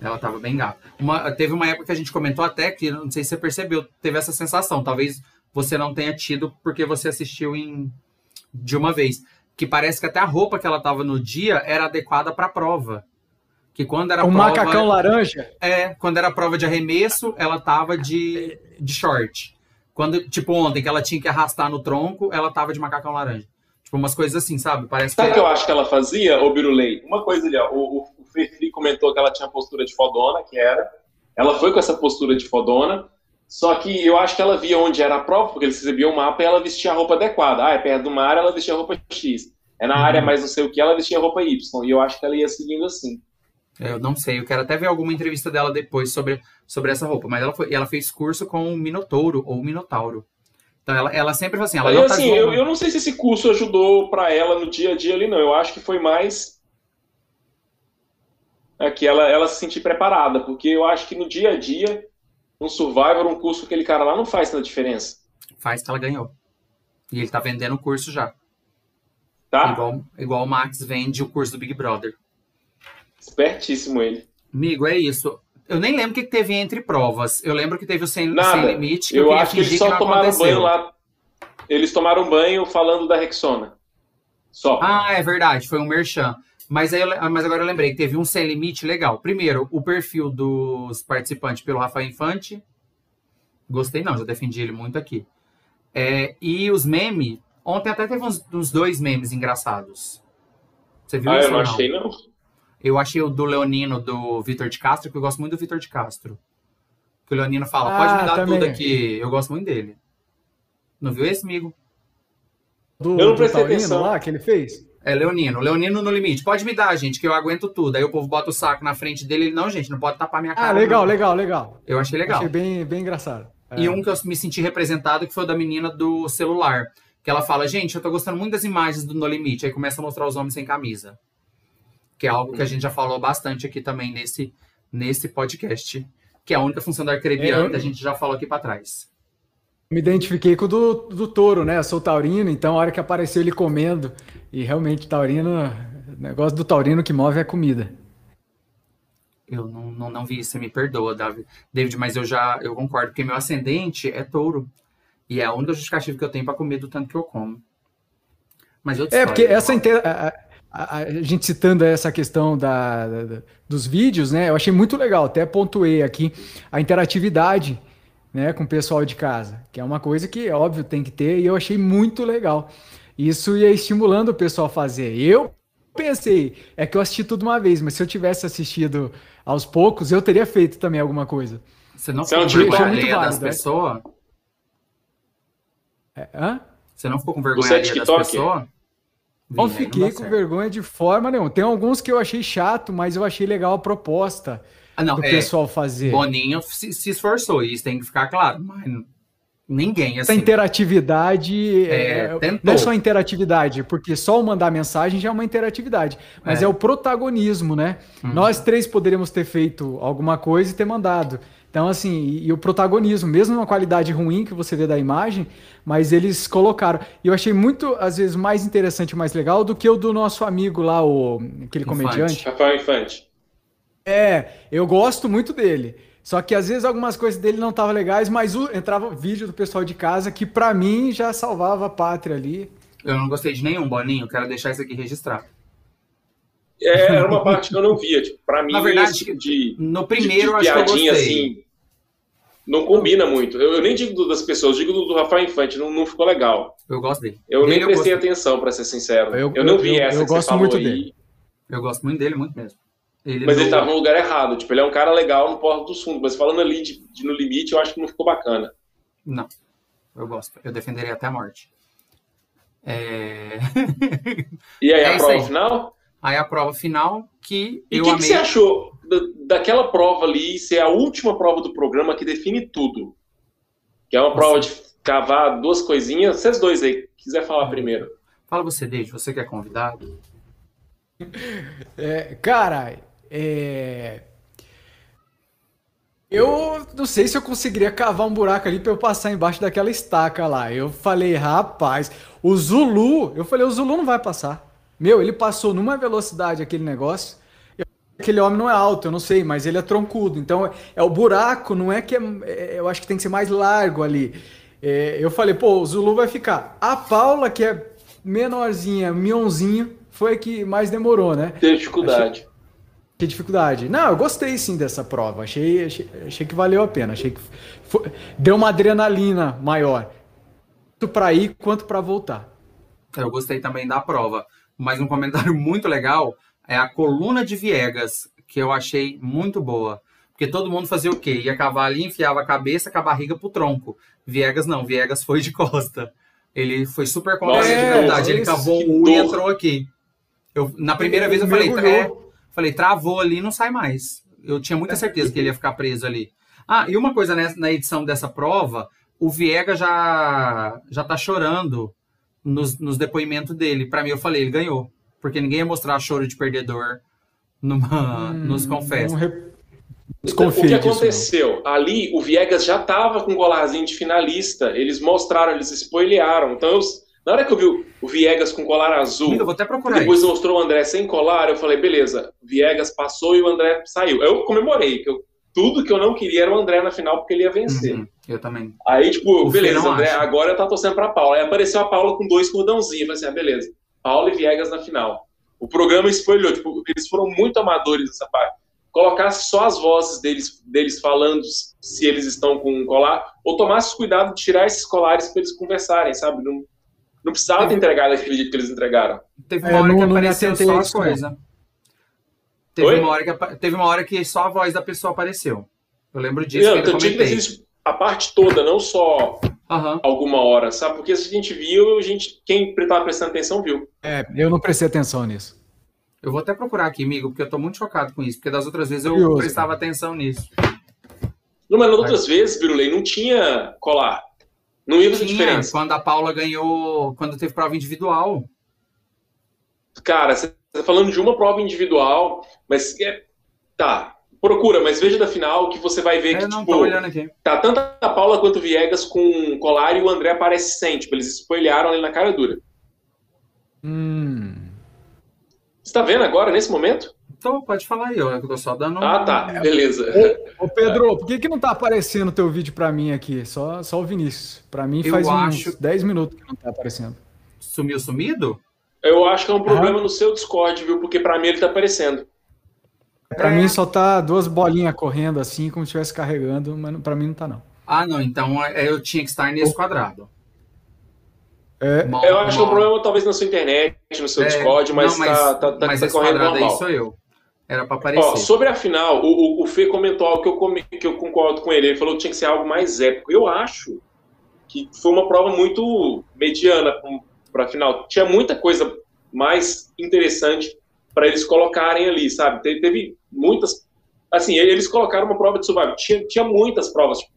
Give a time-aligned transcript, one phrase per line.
[0.00, 0.78] Ela tava bem gata.
[0.98, 3.86] Uma, teve uma época que a gente comentou até que, não sei se você percebeu,
[4.02, 4.82] teve essa sensação.
[4.82, 5.22] Talvez
[5.52, 7.90] você não tenha tido porque você assistiu em
[8.54, 9.22] de uma vez.
[9.56, 13.04] Que parece que até a roupa que ela tava no dia era adequada pra prova.
[13.72, 15.50] Que quando era um prova, macacão laranja?
[15.60, 19.56] É, quando era prova de arremesso, ela tava de, de short.
[19.92, 23.46] Quando, tipo, ontem, que ela tinha que arrastar no tronco, ela tava de macacão laranja.
[23.82, 24.86] Tipo, umas coisas assim, sabe?
[24.88, 27.02] Parece sabe o que, que eu acho que ela fazia, ô Birulei?
[27.04, 30.58] Uma coisa ali, ó, o, o Ferfri comentou que ela tinha postura de fodona, que
[30.58, 30.88] era.
[31.36, 33.08] Ela foi com essa postura de fodona,
[33.48, 36.16] só que eu acho que ela via onde era a prova, porque eles recebiam o
[36.16, 37.64] mapa e ela vestia a roupa adequada.
[37.64, 39.52] Ah, é perto do mar, ela vestia a roupa X.
[39.80, 40.04] É na uhum.
[40.04, 41.84] área mais não sei o que, ela vestia a roupa Y.
[41.84, 43.20] E eu acho que ela ia seguindo assim.
[43.78, 47.28] Eu não sei, eu quero até ver alguma entrevista dela depois sobre, sobre essa roupa.
[47.28, 50.24] Mas ela, foi, ela fez curso com o Minotouro ou Minotauro.
[50.82, 52.90] Então ela, ela sempre fala assim, ela Aí, não tá assim, eu, eu não sei
[52.90, 55.38] se esse curso ajudou para ela no dia a dia ali, não.
[55.38, 56.60] Eu acho que foi mais
[58.78, 62.04] é, que ela, ela se sentir preparada, porque eu acho que no dia a dia,
[62.64, 65.16] um Survivor, um curso aquele cara lá não faz tanta diferença.
[65.58, 66.30] Faz que ela ganhou.
[67.12, 68.34] E ele tá vendendo o curso já.
[69.50, 69.70] Tá?
[69.72, 72.14] Igual, igual o Max vende o curso do Big Brother.
[73.20, 74.28] Espertíssimo ele.
[74.52, 75.38] Amigo, é isso.
[75.68, 77.42] Eu nem lembro o que teve entre provas.
[77.44, 78.60] Eu lembro que teve o sem, Nada.
[78.60, 79.12] sem limite.
[79.12, 80.46] Que eu, eu acho que eles só tomaram aconteceu.
[80.46, 80.92] banho lá.
[81.68, 83.74] Eles tomaram banho falando da Rexona.
[84.52, 84.78] Só.
[84.82, 85.68] Ah, é verdade.
[85.68, 86.36] Foi um merchan.
[86.74, 89.20] Mas, aí, mas agora eu lembrei que teve um sem limite legal.
[89.20, 92.60] Primeiro, o perfil dos participantes pelo Rafael Infante.
[93.70, 95.24] Gostei não, já defendi ele muito aqui.
[95.94, 97.38] É, e os memes.
[97.64, 100.20] Ontem até teve uns, uns, dois memes engraçados.
[101.06, 101.46] Você viu ah, isso?
[101.46, 102.10] Ah, eu não achei não.
[102.82, 105.78] Eu achei o do Leonino, do Vitor de Castro, que eu gosto muito do Vitor
[105.78, 106.36] de Castro.
[107.24, 108.58] Que o Leonino fala, ah, pode me dar também.
[108.58, 109.16] tudo aqui.
[109.20, 109.96] Eu gosto muito dele.
[111.00, 111.72] Não viu esse, amigo?
[112.98, 114.84] Do, eu não prestei atenção lá que ele fez?
[115.04, 115.60] É, Leonino.
[115.60, 116.42] Leonino no limite.
[116.42, 117.96] Pode me dar, gente, que eu aguento tudo.
[117.96, 119.46] Aí o povo bota o saco na frente dele.
[119.46, 120.68] Ele, não, gente, não pode tapar minha ah, cara.
[120.68, 121.08] Ah, legal, não.
[121.08, 121.82] legal, legal.
[121.86, 122.38] Eu achei legal.
[122.38, 123.46] Achei bem, bem engraçado.
[123.76, 123.90] E é.
[123.90, 126.86] um que eu me senti representado, que foi o da menina do celular.
[127.22, 129.66] Que ela fala, gente, eu tô gostando muito das imagens do No Limite.
[129.66, 131.18] Aí começa a mostrar os homens sem camisa
[132.18, 134.54] que é algo que a gente já falou bastante aqui também nesse,
[134.92, 136.06] nesse podcast,
[136.44, 139.08] que é a única função da arcrebiana, é, a gente já falou aqui para trás.
[139.90, 141.76] Me identifiquei com o do, do touro, né?
[141.76, 144.12] Eu sou taurino, então a hora que apareceu ele comendo,
[144.54, 145.50] e realmente taurino,
[146.16, 147.92] o negócio do taurino que move é a comida.
[149.48, 151.16] Eu não, não, não vi isso, você me perdoa,
[151.72, 154.70] David, mas eu já eu concordo, porque meu ascendente é touro.
[155.28, 157.60] E é a única justificativa que eu tenho para comer do tanto que eu como.
[158.82, 159.72] Mas eu É, porque essa,
[160.70, 164.50] a, a, gente citando essa questão da, da, dos vídeos, né?
[164.50, 166.32] Eu achei muito legal, até pontuei aqui
[166.70, 167.80] a interatividade
[168.32, 171.40] né, com o pessoal de casa, que é uma coisa que, óbvio, tem que ter,
[171.40, 172.70] e eu achei muito legal.
[173.16, 175.16] Isso ia estimulando o pessoal a fazer.
[175.16, 175.54] Eu
[175.94, 179.12] pensei, é que eu assisti tudo uma vez, mas se eu tivesse assistido
[179.44, 181.60] aos poucos, eu teria feito também alguma coisa.
[181.96, 183.48] Você não ficou com vergonha das né?
[183.48, 184.02] pessoas?
[186.16, 186.60] É, hã?
[186.94, 188.64] Você não ficou com vergonha das pessoas?
[189.48, 191.50] Não fiquei com vergonha de forma nenhuma.
[191.50, 194.62] Tem alguns que eu achei chato, mas eu achei legal a proposta
[194.96, 196.10] ah, não, do é, pessoal fazer.
[196.10, 198.62] Boninho se, se, esforçou, isso tem que ficar claro.
[198.62, 198.84] Mas
[199.68, 200.20] ninguém, assim.
[200.20, 205.32] Essa interatividade é, é, não é só interatividade, porque só o mandar mensagem já é
[205.32, 207.98] uma interatividade, mas é, é o protagonismo, né?
[208.22, 208.32] Uhum.
[208.32, 211.40] Nós três poderíamos ter feito alguma coisa e ter mandado.
[211.74, 215.44] Então, assim, e, e, o protagonismo, mesmo uma qualidade ruim que você vê da imagem,
[215.84, 217.00] mas eles colocaram.
[217.22, 220.44] E eu achei muito, às vezes, mais interessante, mais legal do que o do nosso
[220.44, 221.86] amigo lá, o, aquele Infante.
[221.86, 222.44] comediante.
[222.44, 223.26] Rafael Infante.
[224.06, 225.96] É, eu gosto muito dele.
[226.24, 229.52] Só que às vezes algumas coisas dele não estavam legais, mas o, entrava vídeo do
[229.52, 232.68] pessoal de casa que para mim já salvava a pátria ali.
[233.04, 234.26] Eu não gostei de nenhum, Boninho.
[234.26, 235.44] Quero deixar isso aqui registrado.
[236.82, 238.22] É, era uma parte que eu não via.
[238.22, 241.08] Tipo, pra mim, Na verdade, de, no primeiro de, de acho que eu gostei.
[241.10, 241.64] assim
[242.66, 243.58] não combina muito.
[243.58, 246.76] Eu, eu nem digo das pessoas, digo do, do Rafael Infante, não, não, ficou legal.
[246.88, 247.38] Eu gosto dele.
[247.48, 249.34] Eu dele nem prestei atenção, para ser sincero.
[249.36, 250.84] Eu, eu não vi essa eu que gosto muito aí.
[250.84, 251.14] dele.
[251.68, 252.78] Eu gosto muito dele, muito mesmo.
[253.24, 253.62] Ele mas não...
[253.62, 254.56] ele tava no lugar errado.
[254.56, 257.24] Tipo, ele é um cara legal no Porto do Fundo, mas falando ali de, de,
[257.24, 258.72] no limite, eu acho que não ficou bacana.
[259.24, 259.48] Não.
[260.14, 260.60] Eu gosto.
[260.62, 261.72] Eu defenderia até a morte.
[262.82, 263.58] É...
[264.80, 265.42] e aí, é a prova aí.
[265.42, 265.96] final?
[266.20, 268.14] Aí a prova final que e eu que amei.
[268.14, 268.98] O que você achou
[269.46, 273.16] daquela prova ali ser a última prova do programa que define tudo?
[274.08, 274.36] Que é uma você.
[274.36, 274.70] prova de
[275.02, 276.36] cavar duas coisinhas.
[276.36, 278.10] Vocês dois aí, quiser falar primeiro.
[278.46, 280.20] Fala você, Deide, você que é convidado.
[281.96, 282.98] É, cara,
[283.36, 284.20] é...
[286.30, 289.90] Eu não sei se eu conseguiria cavar um buraco ali para eu passar embaixo daquela
[289.90, 290.72] estaca lá.
[290.72, 294.64] Eu falei, rapaz, o Zulu, eu falei, o Zulu não vai passar.
[294.98, 297.36] Meu, ele passou numa velocidade aquele negócio.
[298.18, 300.38] Aquele homem não é alto, eu não sei, mas ele é troncudo.
[300.38, 303.28] Então, é o buraco, não é que é, é eu acho que tem que ser
[303.28, 304.34] mais largo ali.
[304.80, 306.76] É, eu falei, pô, o Zulu vai ficar.
[306.80, 307.92] A Paula, que é
[308.24, 311.52] menorzinha, mionzinho, foi a que mais demorou, né?
[311.60, 312.46] Teve dificuldade.
[313.24, 313.88] Que dificuldade.
[313.88, 315.44] Não, eu gostei sim dessa prova.
[315.44, 317.14] Achei, achei, achei que valeu a pena.
[317.14, 317.40] Achei que
[317.84, 320.10] foi, deu uma adrenalina maior.
[320.98, 322.46] Tanto para ir quanto para voltar.
[323.16, 324.44] Eu gostei também da prova.
[324.76, 326.34] Mas um comentário muito legal
[326.68, 330.02] é a coluna de Viegas, que eu achei muito boa.
[330.32, 331.40] Porque todo mundo fazia o quê?
[331.44, 333.96] Ia cavar ali, enfiava a cabeça com a barriga pro tronco.
[334.26, 336.12] Viegas não, Viegas foi de costa.
[336.54, 338.32] Ele foi super é, de verdade.
[338.32, 339.88] Ele cavou um e entrou aqui.
[340.54, 342.23] Eu, na primeira ele vez eu falei, é,
[342.54, 344.22] falei, travou ali não sai mais.
[344.42, 346.30] Eu tinha muita certeza que ele ia ficar preso ali.
[346.66, 348.88] Ah, e uma coisa nessa, na edição dessa prova,
[349.18, 351.92] o Viega já, já tá chorando
[352.44, 353.86] nos, nos depoimentos dele.
[353.86, 354.90] Para mim, eu falei, ele ganhou.
[355.20, 357.00] Porque ninguém ia mostrar choro de perdedor
[357.60, 359.18] numa, hum, nos confessos.
[360.22, 361.66] Então, o que aconteceu?
[361.66, 364.70] Ali, o Viegas já estava com o colarzinho de finalista.
[364.70, 366.52] Eles mostraram, eles spoilearam.
[366.52, 366.80] Então, eu,
[367.24, 370.28] na hora que eu vi o Viegas com colar azul, vou até procurar depois isso.
[370.28, 374.22] mostrou o André sem colar, eu falei, beleza, Viegas passou e o André saiu.
[374.22, 377.32] Eu comemorei, que eu, tudo que eu não queria era o André na final, porque
[377.32, 377.94] ele ia vencer.
[377.94, 378.74] Uhum, eu também.
[378.86, 380.20] Aí, tipo, o beleza, André, acho.
[380.20, 381.36] agora eu tá torcendo pra Paula.
[381.36, 383.06] Aí apareceu a Paula com dois cordãozinhos.
[383.06, 383.72] Falei assim, ah, beleza,
[384.02, 385.26] Paula e Viegas na final.
[385.58, 388.56] O programa spoilou, tipo, eles foram muito amadores nessa parte
[388.94, 391.42] colocasse só as vozes deles, deles falando
[391.80, 395.52] se eles estão com um colar, ou tomasse cuidado de tirar esses colares para eles
[395.52, 396.44] conversarem, sabe?
[396.44, 396.64] Não,
[397.24, 397.74] não precisava Teve...
[397.76, 399.20] entregar daquele jeito que eles entregaram.
[399.48, 401.32] Teve uma é, hora não, que apareceu só as coisas.
[402.74, 405.68] Teve uma, hora que, teve uma hora que só a voz da pessoa apareceu.
[406.12, 406.68] Eu lembro disso.
[406.68, 410.00] Não, eu tinha que ter a parte toda, não só uhum.
[410.02, 410.96] alguma hora, sabe?
[410.96, 413.88] Porque se a gente viu, a gente, quem estava prestando atenção viu.
[414.02, 415.62] É, eu não prestei atenção nisso.
[416.22, 418.64] Eu vou até procurar aqui, amigo, porque eu tô muito chocado com isso, porque das
[418.64, 420.48] outras vezes eu Curioso, prestava atenção nisso.
[421.68, 424.22] Não, mas nas outras vezes, Virulei, não tinha colar.
[424.86, 425.72] Não ia fazer diferença.
[425.72, 428.44] Quando a Paula ganhou, quando teve prova individual.
[430.02, 433.24] Cara, você tá falando de uma prova individual, mas é,
[433.76, 437.06] tá, procura, mas veja da final que você vai ver é, que, não, tipo, olhando
[437.06, 437.30] aqui.
[437.42, 441.14] tá tanto a Paula quanto o Viegas com colar e o André aparece sem, tipo,
[441.14, 442.58] eles espolharam ali na cara dura.
[443.82, 444.68] Hum.
[445.82, 447.13] Você está vendo agora, nesse momento?
[447.44, 449.04] Então, pode falar aí, eu tô só dando.
[449.04, 450.10] Ah, tá, beleza.
[450.58, 453.44] Ô, ô Pedro, por que, que não tá aparecendo o teu vídeo para mim aqui?
[453.44, 454.64] Só, só o Vinícius.
[454.70, 455.76] Para mim faz eu uns acho...
[455.78, 457.14] 10 minutos que não tá aparecendo.
[457.60, 458.58] Sumiu sumido?
[459.02, 460.02] Eu acho que é um problema ah.
[460.02, 461.00] no seu Discord, viu?
[461.00, 462.26] Porque para mim ele tá aparecendo.
[463.28, 463.56] Para é...
[463.56, 467.34] mim só tá duas bolinhas correndo assim, como se estivesse carregando, mas para mim não
[467.34, 467.62] tá não.
[467.86, 470.30] Ah, não, então é, eu tinha que estar nesse quadrado.
[471.78, 472.66] É, mal, eu acho mal.
[472.66, 475.54] que o problema talvez na sua internet, no seu é, Discord, mas, não, mas tá,
[475.56, 476.70] tá, tá, mas tá correndo normal.
[476.70, 477.23] aí sou eu.
[477.68, 478.24] Era para aparecer.
[478.24, 481.62] Ó, sobre a final, o, o, o Fê comentou algo que eu, que eu concordo
[481.62, 481.88] com ele.
[481.88, 483.32] Ele falou que tinha que ser algo mais épico.
[483.32, 484.00] Eu acho
[484.68, 486.94] que foi uma prova muito mediana
[487.52, 488.06] para a final.
[488.08, 488.96] Tinha muita coisa
[489.32, 490.76] mais interessante
[491.14, 492.62] para eles colocarem ali, sabe?
[492.62, 493.88] Teve, teve, muitas.
[494.30, 495.96] Assim, eles colocaram uma prova de survival.
[495.96, 497.18] Tinha, tinha muitas provas.
[497.18, 497.32] Tipo,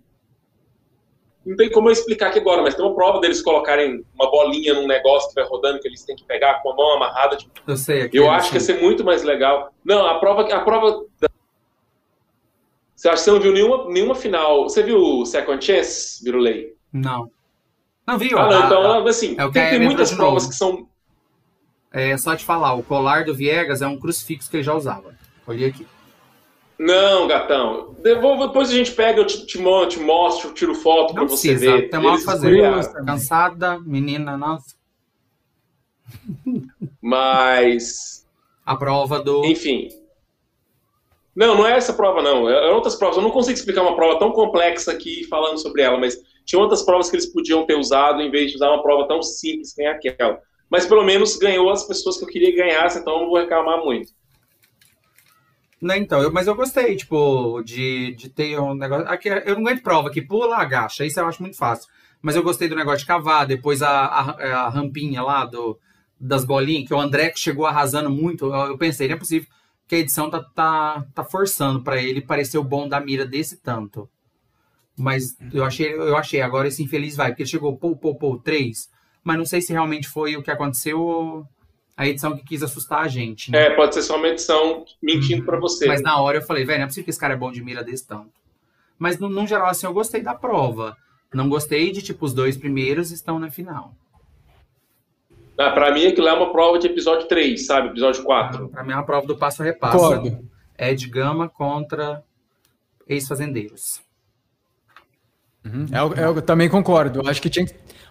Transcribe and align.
não 1.47 1.55
tem 1.55 1.71
como 1.71 1.87
eu 1.87 1.93
explicar 1.93 2.27
aqui 2.27 2.39
agora, 2.39 2.61
mas 2.61 2.75
tem 2.75 2.85
uma 2.85 2.93
prova 2.93 3.21
deles 3.21 3.41
colocarem 3.41 4.03
uma 4.13 4.29
bolinha 4.29 4.73
num 4.73 4.85
negócio 4.85 5.29
que 5.29 5.35
vai 5.35 5.45
rodando, 5.45 5.79
que 5.79 5.87
eles 5.87 6.03
têm 6.03 6.15
que 6.15 6.25
pegar 6.25 6.61
com 6.61 6.71
a 6.71 6.75
mão 6.75 6.95
amarrada. 6.95 7.37
Tipo, 7.37 7.51
eu 7.65 7.77
sei. 7.77 8.09
Eu 8.11 8.29
acho 8.29 8.49
que 8.49 8.57
ia 8.57 8.59
ser 8.61 8.81
muito 8.81 9.03
mais 9.03 9.23
legal. 9.23 9.73
Não, 9.83 10.05
a 10.05 10.19
prova. 10.19 10.41
A 10.53 10.59
prova 10.59 11.05
da... 11.21 11.29
Você 12.93 13.07
acha 13.07 13.17
que 13.17 13.23
você 13.23 13.31
não 13.31 13.39
viu 13.39 13.53
nenhuma, 13.53 13.89
nenhuma 13.89 14.15
final? 14.15 14.63
Você 14.63 14.83
viu 14.83 14.97
o 14.97 15.25
Second 15.25 15.63
Chance, 15.63 16.23
Virulei? 16.23 16.73
Não. 16.91 17.31
Não 18.05 18.17
viu? 18.17 18.37
Ah, 18.37 18.49
não, 18.49 18.65
então, 18.65 19.07
assim, 19.07 19.35
é 19.37 19.49
tem, 19.49 19.69
tem 19.69 19.79
muitas 19.79 20.13
provas 20.13 20.47
que 20.47 20.55
são. 20.55 20.87
É 21.93 22.17
só 22.17 22.35
te 22.35 22.43
falar, 22.43 22.73
o 22.73 22.83
colar 22.83 23.23
do 23.23 23.33
Viegas 23.33 23.81
é 23.81 23.87
um 23.87 23.99
crucifixo 23.99 24.49
que 24.49 24.57
ele 24.57 24.63
já 24.63 24.73
usava. 24.73 25.15
Olhei 25.45 25.69
aqui. 25.69 25.87
Não, 26.79 27.27
gatão. 27.27 27.95
Depois 28.01 28.69
a 28.69 28.73
gente 28.73 28.91
pega, 28.91 29.19
eu 29.19 29.25
te, 29.25 29.45
te, 29.45 29.57
te 29.57 29.99
mostro, 29.99 30.53
tiro 30.53 30.75
foto 30.75 31.13
para 31.13 31.23
você 31.23 31.55
ver. 31.55 31.89
Tem 31.89 31.99
mal 31.99 32.17
fazer. 32.19 32.61
Cansada, 33.05 33.79
menina, 33.79 34.37
nossa. 34.37 34.75
Mas. 37.01 38.25
A 38.65 38.75
prova 38.75 39.19
do. 39.19 39.43
Enfim. 39.45 39.89
Não, 41.35 41.55
não 41.55 41.67
é 41.67 41.77
essa 41.77 41.93
prova, 41.93 42.21
não. 42.21 42.49
É, 42.49 42.69
é 42.69 42.71
outras 42.71 42.95
provas. 42.95 43.17
Eu 43.17 43.23
não 43.23 43.31
consigo 43.31 43.57
explicar 43.57 43.81
uma 43.81 43.95
prova 43.95 44.19
tão 44.19 44.31
complexa 44.31 44.91
aqui 44.91 45.23
falando 45.25 45.57
sobre 45.59 45.81
ela, 45.81 45.97
mas 45.97 46.19
tinha 46.45 46.59
outras 46.59 46.81
provas 46.81 47.09
que 47.09 47.15
eles 47.15 47.31
podiam 47.31 47.65
ter 47.65 47.75
usado 47.75 48.21
em 48.21 48.31
vez 48.31 48.49
de 48.49 48.55
usar 48.55 48.69
uma 48.69 48.81
prova 48.81 49.07
tão 49.07 49.21
simples 49.21 49.73
que 49.73 49.81
nem 49.81 49.91
aquela. 49.91 50.41
Mas 50.69 50.85
pelo 50.85 51.03
menos 51.03 51.37
ganhou 51.37 51.69
as 51.69 51.85
pessoas 51.85 52.17
que 52.17 52.23
eu 52.23 52.27
queria 52.27 52.51
que 52.51 52.57
ganhasse, 52.57 52.99
então 52.99 53.13
eu 53.13 53.19
não 53.21 53.29
vou 53.29 53.37
reclamar 53.37 53.83
muito. 53.83 54.11
Não, 55.79 55.95
então, 55.95 56.21
eu, 56.21 56.31
mas 56.31 56.47
eu 56.47 56.55
gostei, 56.55 56.95
tipo, 56.95 57.61
de, 57.63 58.15
de 58.15 58.29
ter 58.29 58.59
um 58.59 58.73
negócio. 58.73 59.07
Aqui, 59.07 59.29
eu 59.29 59.55
não 59.55 59.61
aguento 59.61 59.83
prova, 59.83 60.09
que 60.09 60.21
pula, 60.21 60.57
agacha. 60.57 61.05
Isso 61.05 61.19
eu 61.19 61.27
acho 61.27 61.41
muito 61.41 61.57
fácil. 61.57 61.87
Mas 62.21 62.35
eu 62.35 62.43
gostei 62.43 62.67
do 62.67 62.75
negócio 62.75 62.99
de 62.99 63.05
cavar, 63.05 63.45
depois 63.45 63.81
a, 63.83 63.89
a, 63.89 64.65
a 64.65 64.69
rampinha 64.69 65.21
lá 65.21 65.45
do, 65.45 65.79
das 66.19 66.43
bolinhas, 66.43 66.87
que 66.87 66.93
o 66.93 66.99
André 66.99 67.31
chegou 67.35 67.65
arrasando 67.65 68.09
muito. 68.09 68.45
Eu, 68.45 68.71
eu 68.71 68.77
pensei, 68.77 69.07
não 69.07 69.15
é 69.15 69.19
possível 69.19 69.47
que 69.87 69.95
a 69.95 69.99
edição 69.99 70.29
tá, 70.29 70.43
tá, 70.43 71.05
tá 71.13 71.23
forçando 71.23 71.81
para 71.83 72.01
ele 72.01 72.21
parecer 72.21 72.57
o 72.57 72.63
bom 72.63 72.87
da 72.89 72.99
mira 72.99 73.25
desse 73.25 73.57
tanto. 73.57 74.09
Mas 74.97 75.37
eu 75.53 75.63
achei, 75.63 75.93
eu 75.93 76.17
achei, 76.17 76.41
agora 76.41 76.67
esse 76.67 76.81
infeliz 76.83 77.15
vai, 77.15 77.29
porque 77.29 77.43
ele 77.43 77.49
chegou 77.49 77.77
pô, 77.77 77.95
pô, 77.95 78.15
pô, 78.15 78.37
três. 78.37 78.89
Mas 79.23 79.37
não 79.37 79.45
sei 79.45 79.61
se 79.61 79.71
realmente 79.71 80.07
foi 80.07 80.35
o 80.35 80.41
que 80.41 80.49
aconteceu 80.49 81.47
a 81.97 82.07
edição 82.07 82.37
que 82.37 82.43
quis 82.43 82.61
assustar 82.61 82.99
a 82.99 83.07
gente. 83.07 83.51
Né? 83.51 83.63
É, 83.63 83.69
pode 83.71 83.95
ser 83.95 84.03
só 84.03 84.17
uma 84.17 84.27
edição 84.27 84.85
mentindo 85.01 85.39
uhum. 85.39 85.45
para 85.47 85.59
você. 85.59 85.87
Mas 85.87 86.03
na 86.03 86.21
hora 86.21 86.37
eu 86.37 86.41
falei, 86.43 86.63
velho, 86.63 86.77
não 86.77 86.83
é 86.83 86.87
possível 86.87 87.05
que 87.05 87.09
esse 87.09 87.19
cara 87.19 87.33
é 87.33 87.37
bom 87.37 87.51
de 87.51 87.63
mira 87.63 87.83
desse 87.83 88.07
tanto. 88.07 88.29
Mas, 88.99 89.17
no, 89.17 89.27
no 89.27 89.47
geral, 89.47 89.67
assim, 89.67 89.87
eu 89.87 89.93
gostei 89.93 90.21
da 90.21 90.35
prova. 90.35 90.95
Não 91.33 91.49
gostei 91.49 91.91
de, 91.91 92.01
tipo, 92.03 92.23
os 92.25 92.33
dois 92.33 92.55
primeiros 92.55 93.11
estão 93.11 93.39
na 93.39 93.49
final. 93.49 93.93
Ah, 95.57 95.71
pra 95.71 95.91
mim, 95.91 96.05
aquilo 96.05 96.27
é 96.27 96.33
uma 96.33 96.51
prova 96.51 96.77
de 96.77 96.85
episódio 96.85 97.27
3, 97.27 97.65
sabe? 97.65 97.89
Episódio 97.89 98.23
4. 98.23 98.69
Pra 98.69 98.83
mim 98.83 98.91
é 98.91 98.95
uma 98.95 99.05
prova 99.05 99.25
do 99.25 99.35
passo 99.35 99.63
a 99.63 99.65
repasso. 99.65 99.97
Concordo. 99.97 100.47
Ed 100.77 101.09
Gama 101.09 101.49
contra 101.49 102.23
ex-fazendeiros. 103.07 104.01
Uhum. 105.65 105.85
Eu, 105.91 106.35
eu 106.35 106.41
também 106.43 106.69
concordo. 106.69 107.21
Eu 107.21 107.27
acho 107.27 107.41
que 107.41 107.49
tinha 107.49 107.65